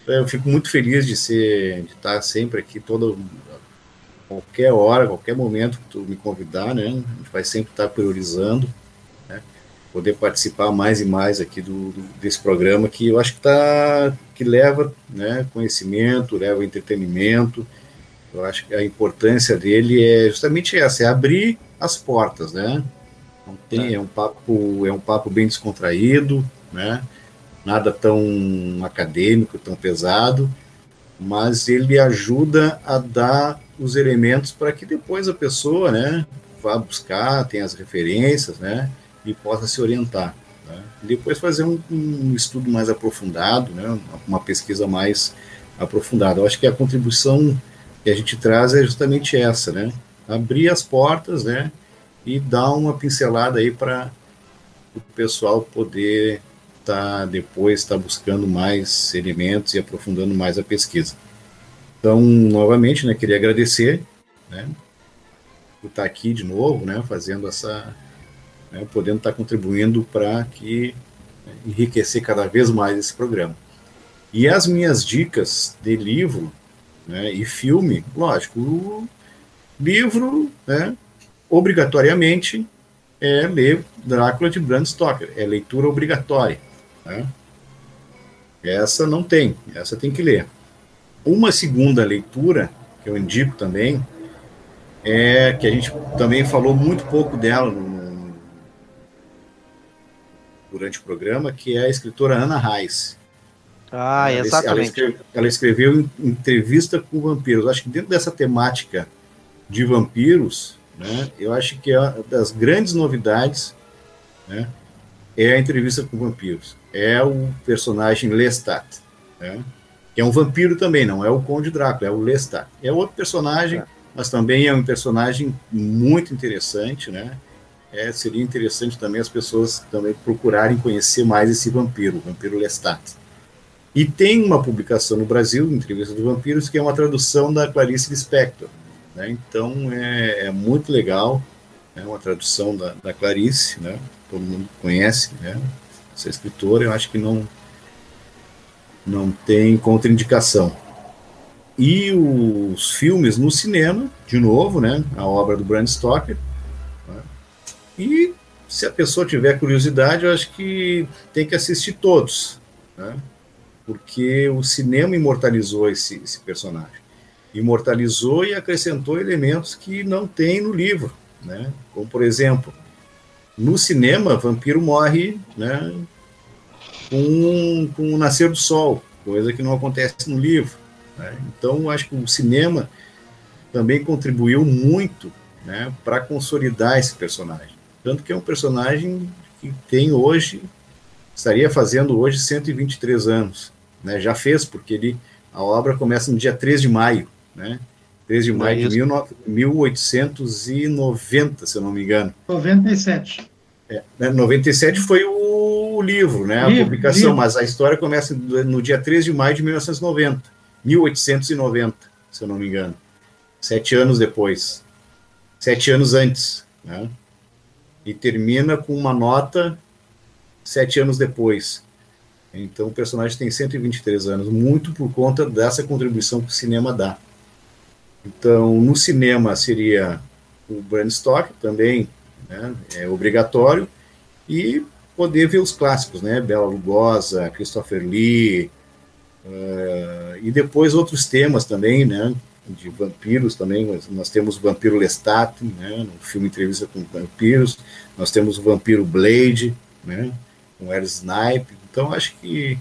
eu 0.07 0.27
fico 0.27 0.49
muito 0.49 0.72
feliz 0.72 1.06
de 1.06 1.15
ser, 1.15 1.83
de 1.83 1.91
estar 1.91 2.19
sempre 2.23 2.59
aqui, 2.59 2.80
toda, 2.80 3.15
qualquer 4.27 4.73
hora, 4.73 5.06
qualquer 5.06 5.35
momento 5.35 5.77
que 5.77 5.89
tu 5.91 5.99
me 5.99 6.15
convidar, 6.15 6.73
né, 6.73 6.85
a 6.85 6.89
gente 6.89 7.31
vai 7.31 7.43
sempre 7.43 7.72
estar 7.72 7.89
priorizando, 7.89 8.67
poder 9.92 10.16
participar 10.16 10.72
mais 10.72 11.01
e 11.01 11.06
mais 11.06 11.42
aqui 11.42 11.61
do, 11.61 11.92
do 11.92 12.01
desse 12.22 12.40
programa 12.40 12.88
que 12.88 13.08
eu 13.08 13.19
acho 13.19 13.35
que 13.35 13.42
tá 13.42 14.14
que 14.35 14.43
leva 14.43 14.93
né, 15.09 15.45
conhecimento, 15.53 16.38
leva 16.38 16.64
entretenimento. 16.64 17.66
Eu 18.34 18.45
acho 18.45 18.68
que 18.68 18.76
a 18.76 18.84
importância 18.84 19.58
dele 19.58 20.03
é 20.03 20.30
justamente 20.30 20.77
essa, 20.77 21.03
é 21.03 21.08
abrir 21.08 21.58
as 21.80 21.98
portas, 21.98 22.53
né? 22.53 22.84
Não 23.45 23.58
tem, 23.68 23.88
é. 23.88 23.93
é 23.93 24.00
um 24.00 24.06
papo 24.06 24.85
é 24.85 24.92
um 24.92 25.00
papo 25.00 25.30
bem 25.30 25.48
descontraído, 25.48 26.45
né? 26.72 27.01
Nada 27.66 27.92
tão 27.92 28.24
acadêmico, 28.84 29.58
tão 29.58 29.76
pesado, 29.76 30.50
mas 31.19 31.68
ele 31.68 32.00
ajuda 32.00 32.80
a 32.85 32.98
dar 32.98 33.59
os 33.77 33.95
elementos 33.95 34.51
para 34.51 34.72
que 34.72 34.85
depois 34.85 35.27
a 35.27 35.34
pessoa, 35.34 35.92
né, 35.92 36.26
vá 36.61 36.77
buscar, 36.77 37.45
tenha 37.45 37.66
as 37.66 37.74
referências, 37.74 38.58
né, 38.59 38.90
e 39.25 39.33
possa 39.33 39.67
se 39.67 39.81
orientar. 39.81 40.35
Né? 40.67 40.81
Depois 41.03 41.39
fazer 41.39 41.64
um, 41.64 41.80
um, 41.89 42.33
estudo 42.35 42.69
mais 42.69 42.89
aprofundado, 42.89 43.72
né, 43.73 43.99
uma 44.27 44.39
pesquisa 44.39 44.88
mais 44.88 45.33
aprofundada. 45.80 46.39
Eu 46.39 46.45
acho 46.45 46.59
que 46.59 46.67
a 46.67 46.72
contribuição 46.72 47.59
que 48.03 48.09
a 48.09 48.15
gente 48.15 48.38
traz 48.38 48.73
é 48.73 48.83
justamente 48.83 49.35
essa, 49.35 49.72
né, 49.72 49.91
abrir 50.27 50.69
as 50.69 50.83
portas, 50.83 51.43
né, 51.43 51.72
e 52.25 52.39
dar 52.39 52.72
uma 52.73 52.98
pincelada 52.98 53.59
aí 53.59 53.72
para 53.72 54.11
o 54.95 54.99
pessoal 55.15 55.61
poder 55.61 56.41
estar 56.80 57.19
tá, 57.19 57.25
depois 57.25 57.81
estar 57.81 57.95
tá 57.95 58.01
buscando 58.01 58.48
mais 58.48 59.14
elementos 59.15 59.73
e 59.73 59.80
aprofundando 59.80 60.33
mais 60.33 60.57
a 60.57 60.64
pesquisa. 60.64 61.15
Então, 61.99 62.22
novamente, 62.22 63.06
né, 63.06 63.14
queria 63.14 63.35
agradecer, 63.35 64.03
né, 64.49 64.67
por 65.81 65.88
estar 65.88 66.03
tá 66.03 66.06
aqui 66.06 66.33
de 66.33 66.43
novo, 66.43 66.85
né, 66.85 67.03
fazendo 67.07 67.48
essa, 67.48 67.95
né, 68.72 68.88
podendo 68.91 69.17
estar 69.17 69.33
contribuindo 69.33 70.03
para 70.11 70.43
que 70.45 70.95
né, 71.45 71.53
enriquecer 71.65 72.22
cada 72.22 72.48
vez 72.48 72.69
mais 72.69 72.98
esse 72.98 73.14
programa. 73.14 73.56
E 74.31 74.48
as 74.48 74.67
minhas 74.67 75.03
dicas 75.06 75.75
de 75.81 75.95
livro 75.95 76.51
né, 77.07 77.31
e 77.31 77.43
filme, 77.45 78.03
lógico, 78.15 79.07
livro, 79.80 80.51
né, 80.67 80.95
obrigatoriamente 81.49 82.65
é 83.19 83.48
ler 83.48 83.83
Drácula 83.98 84.49
de 84.49 84.59
Bram 84.59 84.85
Stoker, 84.85 85.33
é 85.35 85.45
leitura 85.45 85.88
obrigatória. 85.88 86.59
Né? 87.06 87.25
Essa 88.64 89.07
não 89.07 89.23
tem, 89.23 89.56
essa 89.73 89.95
tem 89.95 90.11
que 90.11 90.22
ler. 90.22 90.45
Uma 91.25 91.51
segunda 91.51 92.06
leitura, 92.06 92.69
que 93.03 93.09
eu 93.09 93.17
indico 93.17 93.57
também, 93.57 94.06
é 95.03 95.53
que 95.53 95.65
a 95.65 95.72
gente 95.72 95.91
também 96.17 96.45
falou 96.45 96.73
muito 96.73 97.06
pouco 97.06 97.35
dela 97.35 97.72
no, 97.72 97.98
durante 100.72 100.99
o 100.99 101.01
programa, 101.01 101.51
que 101.51 101.77
é 101.77 101.85
a 101.85 101.89
escritora 101.89 102.35
Ana 102.35 102.57
Reis. 102.57 103.17
Ah, 103.91 104.31
ela, 104.31 104.45
exatamente. 104.45 104.77
Ela 104.77 104.83
escreveu, 104.83 105.25
ela 105.33 105.48
escreveu 105.48 106.09
entrevista 106.19 106.99
com 106.99 107.19
vampiros. 107.19 107.67
Acho 107.67 107.83
que 107.83 107.89
dentro 107.89 108.09
dessa 108.09 108.31
temática 108.31 109.07
de 109.69 109.83
vampiros, 109.83 110.77
né, 110.98 111.31
eu 111.39 111.53
acho 111.53 111.80
que 111.80 111.91
é 111.91 112.14
das 112.30 112.51
grandes 112.51 112.93
novidades 112.93 113.75
né, 114.48 114.67
é 115.38 115.53
a 115.53 115.59
entrevista 115.59 116.03
com 116.03 116.17
vampiros. 116.17 116.75
É 116.93 117.22
o 117.23 117.49
personagem 117.65 118.30
Lestat, 118.30 118.85
né, 119.39 119.64
que 120.14 120.22
é 120.22 120.25
um 120.25 120.31
vampiro 120.31 120.75
também, 120.75 121.06
não 121.06 121.23
é 121.23 121.30
o 121.30 121.41
Conde 121.41 121.72
Drácula, 121.72 122.09
é 122.09 122.11
o 122.11 122.19
Lestat. 122.19 122.67
É 122.83 122.91
outro 122.91 123.15
personagem, 123.15 123.80
é. 123.80 123.85
mas 124.15 124.30
também 124.30 124.67
é 124.67 124.73
um 124.73 124.83
personagem 124.83 125.56
muito 125.72 126.33
interessante, 126.33 127.11
né? 127.11 127.38
É, 127.92 128.11
seria 128.11 128.43
interessante 128.43 128.98
também 128.98 129.19
as 129.19 129.30
pessoas 129.30 129.84
também 129.92 130.14
procurarem 130.14 130.77
conhecer 130.77 131.24
mais 131.24 131.50
esse 131.50 131.69
vampiro, 131.69 132.18
o 132.18 132.22
vampiro 132.22 132.58
Lestat. 132.58 133.01
E 133.95 134.06
tem 134.06 134.43
uma 134.43 134.61
publicação 134.61 135.18
no 135.18 135.26
Brasil, 135.26 135.72
Entrevista 135.72 136.14
dos 136.14 136.24
Vampiros, 136.24 136.69
que 136.69 136.77
é 136.77 136.82
uma 136.82 136.93
tradução 136.93 137.51
da 137.51 137.68
Clarice 137.68 138.09
Lispector. 138.11 138.69
Né? 139.16 139.30
Então 139.32 139.92
é, 139.92 140.45
é, 140.45 140.51
muito 140.51 140.92
legal, 140.92 141.42
é 141.95 142.01
uma 142.01 142.19
tradução 142.19 142.76
da, 142.76 142.93
da, 143.03 143.14
Clarice, 143.14 143.82
né? 143.82 143.98
todo 144.30 144.42
mundo 144.42 144.69
conhece 144.82 145.32
né? 145.42 145.59
essa 146.16 146.30
escritora, 146.30 146.85
eu 146.85 146.93
acho 146.93 147.09
que 147.09 147.18
não, 147.18 147.48
não 149.06 149.32
tem 149.32 149.76
contraindicação. 149.77 150.76
E 151.77 152.11
os 152.11 152.92
filmes 152.92 153.38
no 153.38 153.50
cinema, 153.50 154.09
de 154.27 154.40
novo, 154.40 154.80
né? 154.80 155.03
a 155.18 155.26
obra 155.26 155.58
do 155.58 155.64
Bram 155.64 155.88
Stoker. 155.88 156.38
E 157.99 158.33
se 158.67 158.85
a 158.85 158.91
pessoa 158.91 159.25
tiver 159.25 159.59
curiosidade, 159.59 160.25
eu 160.25 160.33
acho 160.33 160.51
que 160.53 161.07
tem 161.33 161.45
que 161.45 161.55
assistir 161.55 161.93
todos. 161.93 162.59
Né? 162.97 163.15
porque 163.89 164.47
o 164.49 164.61
cinema 164.61 165.15
imortalizou 165.15 165.89
esse, 165.89 166.21
esse 166.23 166.39
personagem. 166.41 166.99
Imortalizou 167.55 168.45
e 168.45 168.53
acrescentou 168.53 169.19
elementos 169.19 169.73
que 169.73 170.03
não 170.03 170.27
tem 170.27 170.61
no 170.61 170.71
livro, 170.71 171.11
né? 171.43 171.73
Como, 171.91 172.07
por 172.07 172.21
exemplo, 172.21 172.71
no 173.57 173.79
cinema, 173.79 174.37
vampiro 174.37 174.79
morre 174.79 175.39
né, 175.57 175.91
com, 177.09 177.89
com 177.95 178.13
o 178.13 178.17
nascer 178.19 178.47
do 178.47 178.55
sol, 178.55 179.03
coisa 179.25 179.51
que 179.51 179.63
não 179.63 179.73
acontece 179.73 180.29
no 180.29 180.37
livro. 180.37 180.77
Né? 181.17 181.35
Então, 181.47 181.89
acho 181.89 182.09
que 182.09 182.15
o 182.15 182.27
cinema 182.27 182.87
também 183.73 184.03
contribuiu 184.03 184.63
muito 184.63 185.33
né, 185.65 185.91
para 186.05 186.19
consolidar 186.19 186.99
esse 186.99 187.15
personagem. 187.15 187.68
Tanto 188.03 188.23
que 188.23 188.31
é 188.31 188.35
um 188.35 188.41
personagem 188.41 189.29
que 189.59 189.73
tem 189.89 190.11
hoje, 190.11 190.61
estaria 191.35 191.69
fazendo 191.69 192.19
hoje 192.19 192.39
123 192.39 193.27
anos 193.27 193.71
né, 194.03 194.19
já 194.19 194.35
fez, 194.35 194.65
porque 194.65 194.93
ele, 194.93 195.15
a 195.53 195.63
obra 195.63 195.95
começa 195.97 196.29
no 196.31 196.37
dia 196.37 196.53
3 196.53 196.81
de 196.81 196.89
maio, 196.89 197.27
né? 197.55 197.79
3 198.27 198.45
de 198.45 198.53
maio 198.53 198.85
é 198.85 198.87
de 198.87 199.03
1890, 199.47 201.65
se 201.65 201.77
eu 201.77 201.81
não 201.81 201.91
me 201.91 202.03
engano. 202.03 202.31
97. 202.47 203.49
É, 203.89 204.03
97 204.19 204.99
né, 204.99 205.05
foi 205.05 205.23
o 205.23 205.99
livro, 206.01 206.45
né, 206.45 206.67
livro, 206.67 206.81
a 206.81 206.85
publicação, 206.85 207.21
livro. 207.21 207.37
mas 207.37 207.55
a 207.57 207.63
história 207.63 207.97
começa 207.97 208.35
no 208.35 208.81
dia 208.81 208.99
3 208.99 209.25
de 209.25 209.33
maio 209.33 209.55
de 209.55 209.63
1990, 209.63 210.43
1890, 210.85 211.95
se 212.31 212.43
eu 212.43 212.47
não 212.47 212.55
me 212.55 212.67
engano. 212.67 212.95
Sete 213.59 213.95
anos 213.95 214.19
depois. 214.19 214.83
Sete 215.59 215.91
anos 215.91 216.13
antes, 216.13 216.63
né? 216.85 217.09
E 218.09 218.13
termina 218.13 218.75
com 218.75 218.95
uma 218.95 219.13
nota 219.13 219.77
sete 220.63 220.99
anos 220.99 221.17
depois. 221.17 221.83
Então 222.51 222.88
o 222.88 222.91
personagem 222.91 223.38
tem 223.38 223.51
123 223.51 224.27
anos, 224.27 224.49
muito 224.49 224.91
por 224.93 225.13
conta 225.13 225.47
dessa 225.47 225.83
contribuição 225.83 226.41
que 226.41 226.47
o 226.47 226.51
cinema 226.51 226.91
dá. 226.91 227.17
Então, 228.25 228.81
no 228.81 228.95
cinema 228.95 229.55
seria 229.55 230.19
o 230.67 230.81
Bram 230.81 231.09
Stoker 231.09 231.53
também, 231.61 232.09
né, 232.49 232.73
é 232.95 233.07
obrigatório, 233.07 233.88
e 234.47 234.83
poder 235.15 235.47
ver 235.47 235.59
os 235.59 235.71
clássicos, 235.71 236.21
né, 236.21 236.41
Bela 236.41 236.65
Lugosa, 236.65 237.49
Christopher 237.49 238.03
Lee, 238.03 238.71
uh, 239.45 240.38
e 240.41 240.51
depois 240.51 240.93
outros 240.93 241.27
temas 241.27 241.63
também, 241.63 242.05
né, 242.05 242.33
de 242.69 242.89
vampiros 242.89 243.56
também, 243.56 243.99
nós 244.11 244.30
temos 244.30 244.57
o 244.57 244.61
vampiro 244.61 244.98
Lestat, 244.98 245.53
né, 245.64 245.98
no 246.06 246.19
filme 246.19 246.48
Entrevista 246.48 246.88
com 246.88 247.03
Vampiros, 247.03 247.77
nós 248.17 248.31
temos 248.31 248.57
o 248.57 248.61
vampiro 248.61 249.03
Blade, 249.03 249.73
né, 250.03 250.31
com 250.77 250.91
Air 250.91 251.03
Snipe, 251.03 251.73
então, 251.91 252.14
acho 252.14 252.35
que 252.39 252.77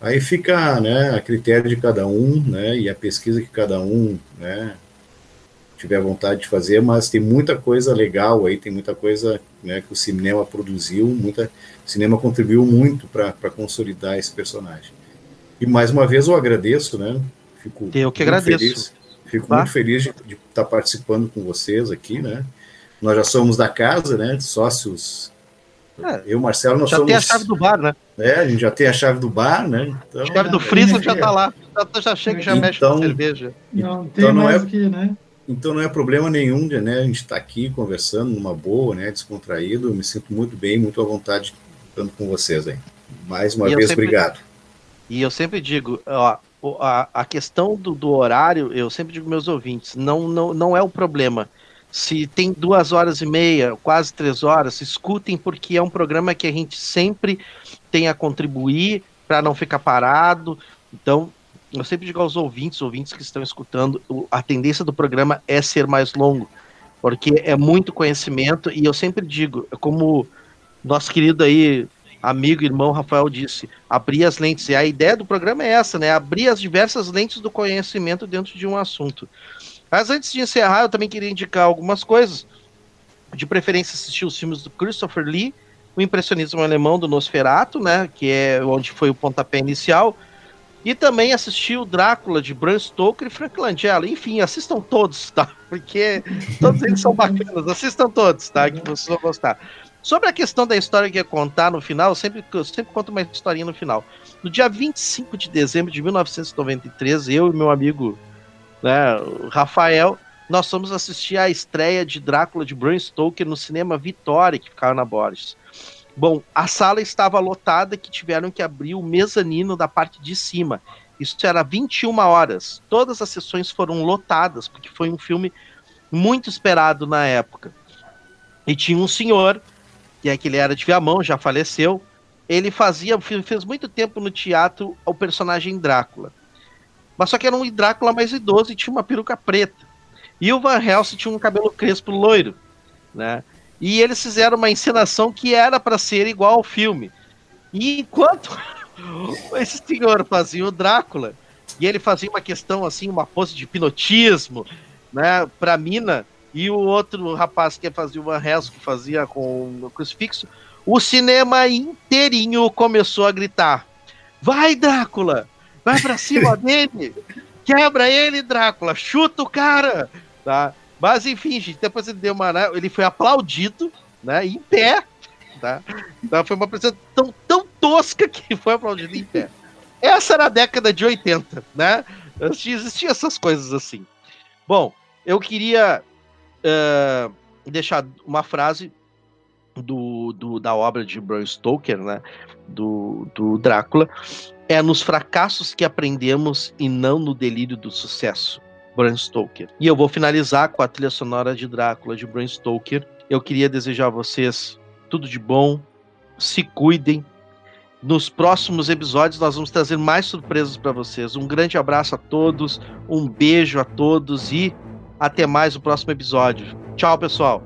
aí 0.00 0.20
fica 0.20 0.80
né, 0.80 1.10
a 1.10 1.20
critério 1.20 1.68
de 1.68 1.76
cada 1.76 2.06
um, 2.06 2.40
né, 2.40 2.78
e 2.78 2.88
a 2.88 2.94
pesquisa 2.94 3.40
que 3.40 3.48
cada 3.48 3.80
um 3.80 4.18
né, 4.38 4.74
tiver 5.76 6.00
vontade 6.00 6.42
de 6.42 6.48
fazer, 6.48 6.80
mas 6.80 7.08
tem 7.08 7.20
muita 7.20 7.56
coisa 7.56 7.94
legal 7.94 8.46
aí, 8.46 8.56
tem 8.56 8.72
muita 8.72 8.94
coisa 8.94 9.40
né, 9.62 9.80
que 9.80 9.92
o 9.92 9.96
cinema 9.96 10.44
produziu, 10.44 11.06
muita, 11.06 11.50
o 11.86 11.90
cinema 11.90 12.18
contribuiu 12.18 12.64
muito 12.64 13.06
para 13.08 13.50
consolidar 13.50 14.18
esse 14.18 14.30
personagem. 14.32 14.92
E 15.60 15.66
mais 15.66 15.90
uma 15.90 16.06
vez 16.06 16.28
eu 16.28 16.36
agradeço, 16.36 16.98
né? 16.98 17.20
Fico 17.68 17.90
eu 17.94 18.12
que 18.12 18.22
agradeço. 18.22 18.58
Feliz, 18.58 18.92
fico 19.26 19.54
muito 19.54 19.70
feliz 19.70 20.02
de, 20.02 20.12
de 20.26 20.38
estar 20.48 20.64
participando 20.64 21.28
com 21.28 21.42
vocês 21.42 21.90
aqui, 21.90 22.20
né? 22.20 22.44
Nós 23.00 23.16
já 23.16 23.24
somos 23.24 23.56
da 23.56 23.68
casa, 23.68 24.16
né? 24.16 24.38
Sócios 24.40 25.30
é, 26.02 26.22
eu, 26.26 26.38
Marcelo, 26.38 26.78
nós 26.78 26.90
já 26.90 26.96
somos. 26.96 27.10
Já 27.10 27.18
tem 27.18 27.26
a 27.26 27.32
chave 27.32 27.44
do 27.44 27.56
bar, 27.56 27.76
né? 27.76 27.96
É, 28.18 28.34
a 28.34 28.48
gente 28.48 28.60
já 28.60 28.70
tem 28.70 28.86
a 28.86 28.92
chave 28.92 29.18
do 29.18 29.28
bar, 29.28 29.68
né? 29.68 29.96
Então, 30.08 30.22
a 30.22 30.26
chave 30.26 30.48
do 30.48 30.60
freezer 30.60 31.02
já 31.02 31.16
tá 31.16 31.30
lá. 31.30 31.52
Já, 31.74 32.00
já 32.00 32.16
chega 32.16 32.40
e 32.40 32.42
já 32.42 32.52
então, 32.52 32.60
mexe 32.68 32.80
com 32.80 32.98
cerveja. 32.98 33.54
Não, 33.72 34.06
tem 34.06 34.24
então, 34.24 34.34
não 34.34 34.48
é, 34.48 34.56
aqui, 34.56 34.88
né? 34.88 35.16
Então 35.48 35.74
não 35.74 35.80
é 35.80 35.88
problema 35.88 36.30
nenhum 36.30 36.68
de 36.68 36.80
né, 36.80 37.00
a 37.00 37.04
gente 37.04 37.16
estar 37.16 37.34
tá 37.34 37.40
aqui 37.40 37.70
conversando 37.70 38.30
numa 38.30 38.54
boa, 38.54 38.94
né? 38.94 39.10
Descontraído. 39.10 39.88
Eu 39.88 39.94
me 39.94 40.04
sinto 40.04 40.32
muito 40.32 40.56
bem, 40.56 40.78
muito 40.78 41.00
à 41.00 41.04
vontade 41.04 41.54
estando 41.88 42.12
com 42.16 42.28
vocês 42.28 42.68
aí. 42.68 42.78
Mais 43.26 43.54
uma 43.54 43.68
e 43.68 43.74
vez, 43.74 43.88
sempre, 43.88 44.04
obrigado. 44.04 44.38
E 45.10 45.20
eu 45.20 45.30
sempre 45.30 45.60
digo, 45.60 46.00
ó, 46.06 46.36
a, 46.80 47.08
a 47.14 47.24
questão 47.24 47.76
do, 47.76 47.94
do 47.94 48.10
horário, 48.10 48.72
eu 48.72 48.90
sempre 48.90 49.12
digo 49.12 49.28
meus 49.28 49.48
ouvintes, 49.48 49.94
não, 49.94 50.26
não, 50.28 50.52
não 50.52 50.76
é 50.76 50.82
o 50.82 50.88
problema 50.88 51.48
Se 51.90 52.26
tem 52.26 52.52
duas 52.52 52.92
horas 52.92 53.20
e 53.20 53.26
meia, 53.26 53.76
quase 53.82 54.12
três 54.12 54.42
horas, 54.42 54.80
escutem, 54.80 55.36
porque 55.36 55.76
é 55.76 55.82
um 55.82 55.90
programa 55.90 56.34
que 56.34 56.46
a 56.46 56.52
gente 56.52 56.76
sempre 56.76 57.38
tem 57.90 58.08
a 58.08 58.14
contribuir 58.14 59.02
para 59.26 59.40
não 59.40 59.54
ficar 59.54 59.78
parado. 59.78 60.58
Então, 60.92 61.32
eu 61.72 61.84
sempre 61.84 62.06
digo 62.06 62.20
aos 62.20 62.36
ouvintes, 62.36 62.82
ouvintes 62.82 63.12
que 63.12 63.22
estão 63.22 63.42
escutando, 63.42 64.00
a 64.30 64.42
tendência 64.42 64.84
do 64.84 64.92
programa 64.92 65.42
é 65.46 65.62
ser 65.62 65.86
mais 65.86 66.14
longo, 66.14 66.48
porque 67.00 67.42
é 67.44 67.56
muito 67.56 67.92
conhecimento, 67.92 68.70
e 68.70 68.84
eu 68.84 68.92
sempre 68.92 69.24
digo, 69.24 69.66
como 69.80 70.26
nosso 70.82 71.10
querido 71.12 71.44
aí, 71.44 71.86
amigo, 72.22 72.64
irmão 72.64 72.92
Rafael 72.92 73.28
disse, 73.28 73.68
abrir 73.88 74.24
as 74.24 74.38
lentes, 74.38 74.68
e 74.68 74.74
a 74.74 74.84
ideia 74.84 75.16
do 75.16 75.24
programa 75.24 75.64
é 75.64 75.68
essa, 75.68 75.98
né, 75.98 76.12
abrir 76.12 76.48
as 76.48 76.60
diversas 76.60 77.10
lentes 77.10 77.40
do 77.40 77.50
conhecimento 77.50 78.26
dentro 78.26 78.58
de 78.58 78.66
um 78.66 78.76
assunto. 78.76 79.28
Mas 79.90 80.10
antes 80.10 80.32
de 80.32 80.40
encerrar, 80.40 80.82
eu 80.82 80.88
também 80.88 81.08
queria 81.08 81.30
indicar 81.30 81.64
algumas 81.64 82.04
coisas, 82.04 82.46
de 83.34 83.46
preferência 83.46 83.94
assistir 83.94 84.24
os 84.24 84.38
filmes 84.38 84.62
do 84.62 84.70
Christopher 84.70 85.24
Lee, 85.24 85.54
o 85.94 86.00
impressionismo 86.00 86.62
alemão 86.62 86.98
do 86.98 87.08
Nosferatu, 87.08 87.80
né, 87.80 88.08
que 88.14 88.30
é 88.30 88.60
onde 88.64 88.90
foi 88.90 89.10
o 89.10 89.14
pontapé 89.14 89.58
inicial, 89.58 90.16
e 90.84 90.94
também 90.94 91.32
assisti 91.32 91.76
o 91.76 91.84
Drácula 91.84 92.40
de 92.40 92.54
Bram 92.54 92.78
Stoker 92.78 93.26
e 93.26 93.30
Frank 93.30 93.60
Langella. 93.60 94.08
Enfim, 94.08 94.40
assistam 94.40 94.80
todos, 94.80 95.30
tá? 95.30 95.50
Porque 95.68 96.22
todos 96.60 96.82
eles 96.82 97.00
são 97.00 97.12
bacanas. 97.12 97.66
Assistam 97.66 98.08
todos, 98.08 98.48
tá? 98.48 98.70
Que 98.70 98.80
vocês 98.88 99.08
vão 99.08 99.18
gostar. 99.18 99.58
Sobre 100.08 100.26
a 100.26 100.32
questão 100.32 100.66
da 100.66 100.74
história 100.74 101.10
que 101.10 101.18
ia 101.18 101.22
contar 101.22 101.70
no 101.70 101.82
final, 101.82 102.12
eu 102.12 102.14
sempre, 102.14 102.42
eu 102.54 102.64
sempre 102.64 102.94
conto 102.94 103.10
uma 103.10 103.20
historinha 103.20 103.66
no 103.66 103.74
final. 103.74 104.02
No 104.42 104.48
dia 104.48 104.66
25 104.66 105.36
de 105.36 105.50
dezembro 105.50 105.92
de 105.92 106.00
1993, 106.00 107.28
eu 107.28 107.48
e 107.48 107.54
meu 107.54 107.70
amigo 107.70 108.18
né, 108.82 109.18
Rafael, 109.50 110.18
nós 110.48 110.70
fomos 110.70 110.92
assistir 110.92 111.36
a 111.36 111.50
estreia 111.50 112.06
de 112.06 112.20
Drácula 112.20 112.64
de 112.64 112.74
Bram 112.74 112.98
Stoker 112.98 113.46
no 113.46 113.54
cinema 113.54 113.98
Vitória, 113.98 114.58
que 114.58 114.70
ficava 114.70 114.94
na 114.94 115.04
Borges. 115.04 115.58
Bom, 116.16 116.42
a 116.54 116.66
sala 116.66 117.02
estava 117.02 117.38
lotada 117.38 117.94
que 117.94 118.10
tiveram 118.10 118.50
que 118.50 118.62
abrir 118.62 118.94
o 118.94 119.02
mezanino 119.02 119.76
da 119.76 119.86
parte 119.86 120.22
de 120.22 120.34
cima. 120.34 120.80
Isso 121.20 121.36
era 121.42 121.62
21 121.62 122.18
horas. 122.18 122.82
Todas 122.88 123.20
as 123.20 123.28
sessões 123.28 123.70
foram 123.70 124.02
lotadas, 124.02 124.68
porque 124.68 124.88
foi 124.88 125.10
um 125.10 125.18
filme 125.18 125.52
muito 126.10 126.48
esperado 126.48 127.06
na 127.06 127.26
época. 127.26 127.74
E 128.66 128.74
tinha 128.74 128.96
um 128.96 129.06
senhor, 129.06 129.60
que 130.20 130.28
é 130.28 130.36
que 130.36 130.48
ele 130.48 130.56
era 130.56 130.74
de 130.74 130.84
Viamão, 130.84 131.22
já 131.22 131.38
faleceu. 131.38 132.02
Ele 132.48 132.70
fazia, 132.70 133.18
fez 133.20 133.64
muito 133.64 133.88
tempo 133.88 134.20
no 134.20 134.30
teatro 134.30 134.96
o 135.04 135.14
personagem 135.14 135.78
Drácula. 135.78 136.32
Mas 137.16 137.30
só 137.30 137.38
que 137.38 137.46
era 137.46 137.56
um 137.56 137.68
Drácula 137.70 138.12
mais 138.12 138.32
idoso 138.32 138.72
e 138.72 138.76
tinha 138.76 138.92
uma 138.92 139.02
peruca 139.02 139.36
preta. 139.36 139.86
E 140.40 140.52
o 140.52 140.60
Van 140.60 140.82
Helsing 140.82 141.16
tinha 141.16 141.34
um 141.34 141.38
cabelo 141.38 141.70
crespo 141.70 142.10
loiro, 142.10 142.54
né? 143.14 143.42
E 143.80 144.00
eles 144.00 144.22
fizeram 144.22 144.56
uma 144.56 144.70
encenação 144.70 145.32
que 145.32 145.54
era 145.54 145.78
para 145.78 145.98
ser 145.98 146.26
igual 146.26 146.54
ao 146.54 146.62
filme. 146.62 147.10
E 147.72 148.00
enquanto 148.00 148.56
esse 149.56 149.78
senhor 149.78 150.24
fazia 150.24 150.64
o 150.64 150.70
Drácula, 150.70 151.34
e 151.80 151.86
ele 151.86 151.98
fazia 151.98 152.30
uma 152.30 152.40
questão 152.40 152.84
assim, 152.84 153.08
uma 153.08 153.26
pose 153.26 153.54
de 153.54 153.64
hipnotismo, 153.64 154.66
né, 155.12 155.46
pra 155.58 155.76
mina, 155.76 156.26
e 156.52 156.70
o 156.70 156.78
outro 156.78 157.34
rapaz 157.34 157.76
que 157.76 157.90
fazia 157.90 158.20
o 158.20 158.24
Van 158.24 158.42
Helsing, 158.42 158.72
que 158.72 158.80
fazia 158.80 159.26
com 159.26 159.80
o 159.82 159.90
crucifixo, 159.90 160.48
o 160.84 160.98
cinema 160.98 161.68
inteirinho 161.68 162.70
começou 162.70 163.26
a 163.26 163.32
gritar: 163.32 163.86
Vai, 164.40 164.74
Drácula! 164.74 165.48
Vai 165.84 166.00
pra 166.00 166.16
cima 166.16 166.56
dele! 166.58 167.14
Quebra 167.64 168.08
ele, 168.08 168.42
Drácula! 168.42 168.94
Chuta 168.94 169.42
o 169.42 169.48
cara! 169.48 170.10
Tá? 170.44 170.72
Mas 171.00 171.26
enfim, 171.26 171.60
gente, 171.60 171.78
depois 171.80 172.08
ele 172.08 172.18
deu 172.18 172.32
uma. 172.34 172.52
Né, 172.52 172.70
ele 172.74 172.88
foi 172.88 173.04
aplaudido, 173.04 173.92
né? 174.22 174.46
Em 174.46 174.58
pé. 174.58 175.04
Tá? 175.60 175.82
Então 176.22 176.44
foi 176.44 176.56
uma 176.56 176.64
apresentação 176.64 176.98
tão, 177.14 177.34
tão 177.46 177.66
tosca 177.80 178.28
que 178.28 178.56
foi 178.56 178.74
aplaudido 178.74 179.14
em 179.14 179.24
pé. 179.24 179.50
Essa 180.00 180.34
era 180.34 180.46
a 180.46 180.48
década 180.48 180.92
de 180.92 181.04
80, 181.04 181.64
né? 181.74 182.04
Existiam 182.40 183.10
essas 183.10 183.36
coisas 183.36 183.72
assim. 183.72 184.06
Bom, 184.66 184.92
eu 185.26 185.40
queria 185.40 186.02
uh, 186.64 187.32
deixar 187.66 188.06
uma 188.26 188.42
frase 188.42 188.92
do, 189.74 190.32
do, 190.32 190.58
da 190.58 190.74
obra 190.74 191.04
de 191.04 191.20
Bram 191.20 191.44
Stoker, 191.44 191.98
né? 191.98 192.20
Do, 192.66 193.26
do 193.34 193.58
Drácula. 193.58 194.08
É 194.68 194.82
nos 194.82 195.00
fracassos 195.00 195.74
que 195.74 195.84
aprendemos 195.84 196.74
e 196.78 196.88
não 196.88 197.18
no 197.18 197.34
delírio 197.34 197.76
do 197.76 197.90
sucesso. 197.90 198.60
Bram 198.96 199.16
Stoker. 199.16 199.68
E 199.78 199.86
eu 199.86 199.94
vou 199.94 200.08
finalizar 200.08 200.70
com 200.70 200.82
a 200.82 200.88
trilha 200.88 201.10
sonora 201.10 201.54
de 201.54 201.68
Drácula 201.68 202.16
de 202.16 202.26
Bram 202.26 202.46
Stoker. 202.46 203.06
Eu 203.30 203.40
queria 203.40 203.68
desejar 203.68 204.06
a 204.06 204.10
vocês 204.10 204.78
tudo 205.08 205.28
de 205.28 205.38
bom, 205.38 205.80
se 206.36 206.62
cuidem. 206.62 207.24
Nos 208.02 208.28
próximos 208.28 208.88
episódios 208.88 209.40
nós 209.40 209.54
vamos 209.54 209.70
trazer 209.70 209.96
mais 209.96 210.26
surpresas 210.26 210.76
para 210.76 210.92
vocês. 210.92 211.34
Um 211.34 211.46
grande 211.46 211.78
abraço 211.78 212.14
a 212.14 212.18
todos, 212.18 212.80
um 213.08 213.28
beijo 213.28 213.80
a 213.80 213.84
todos 213.84 214.52
e 214.52 214.74
até 215.18 215.46
mais 215.46 215.76
o 215.76 215.80
próximo 215.80 216.12
episódio. 216.12 216.66
Tchau, 216.96 217.18
pessoal. 217.18 217.62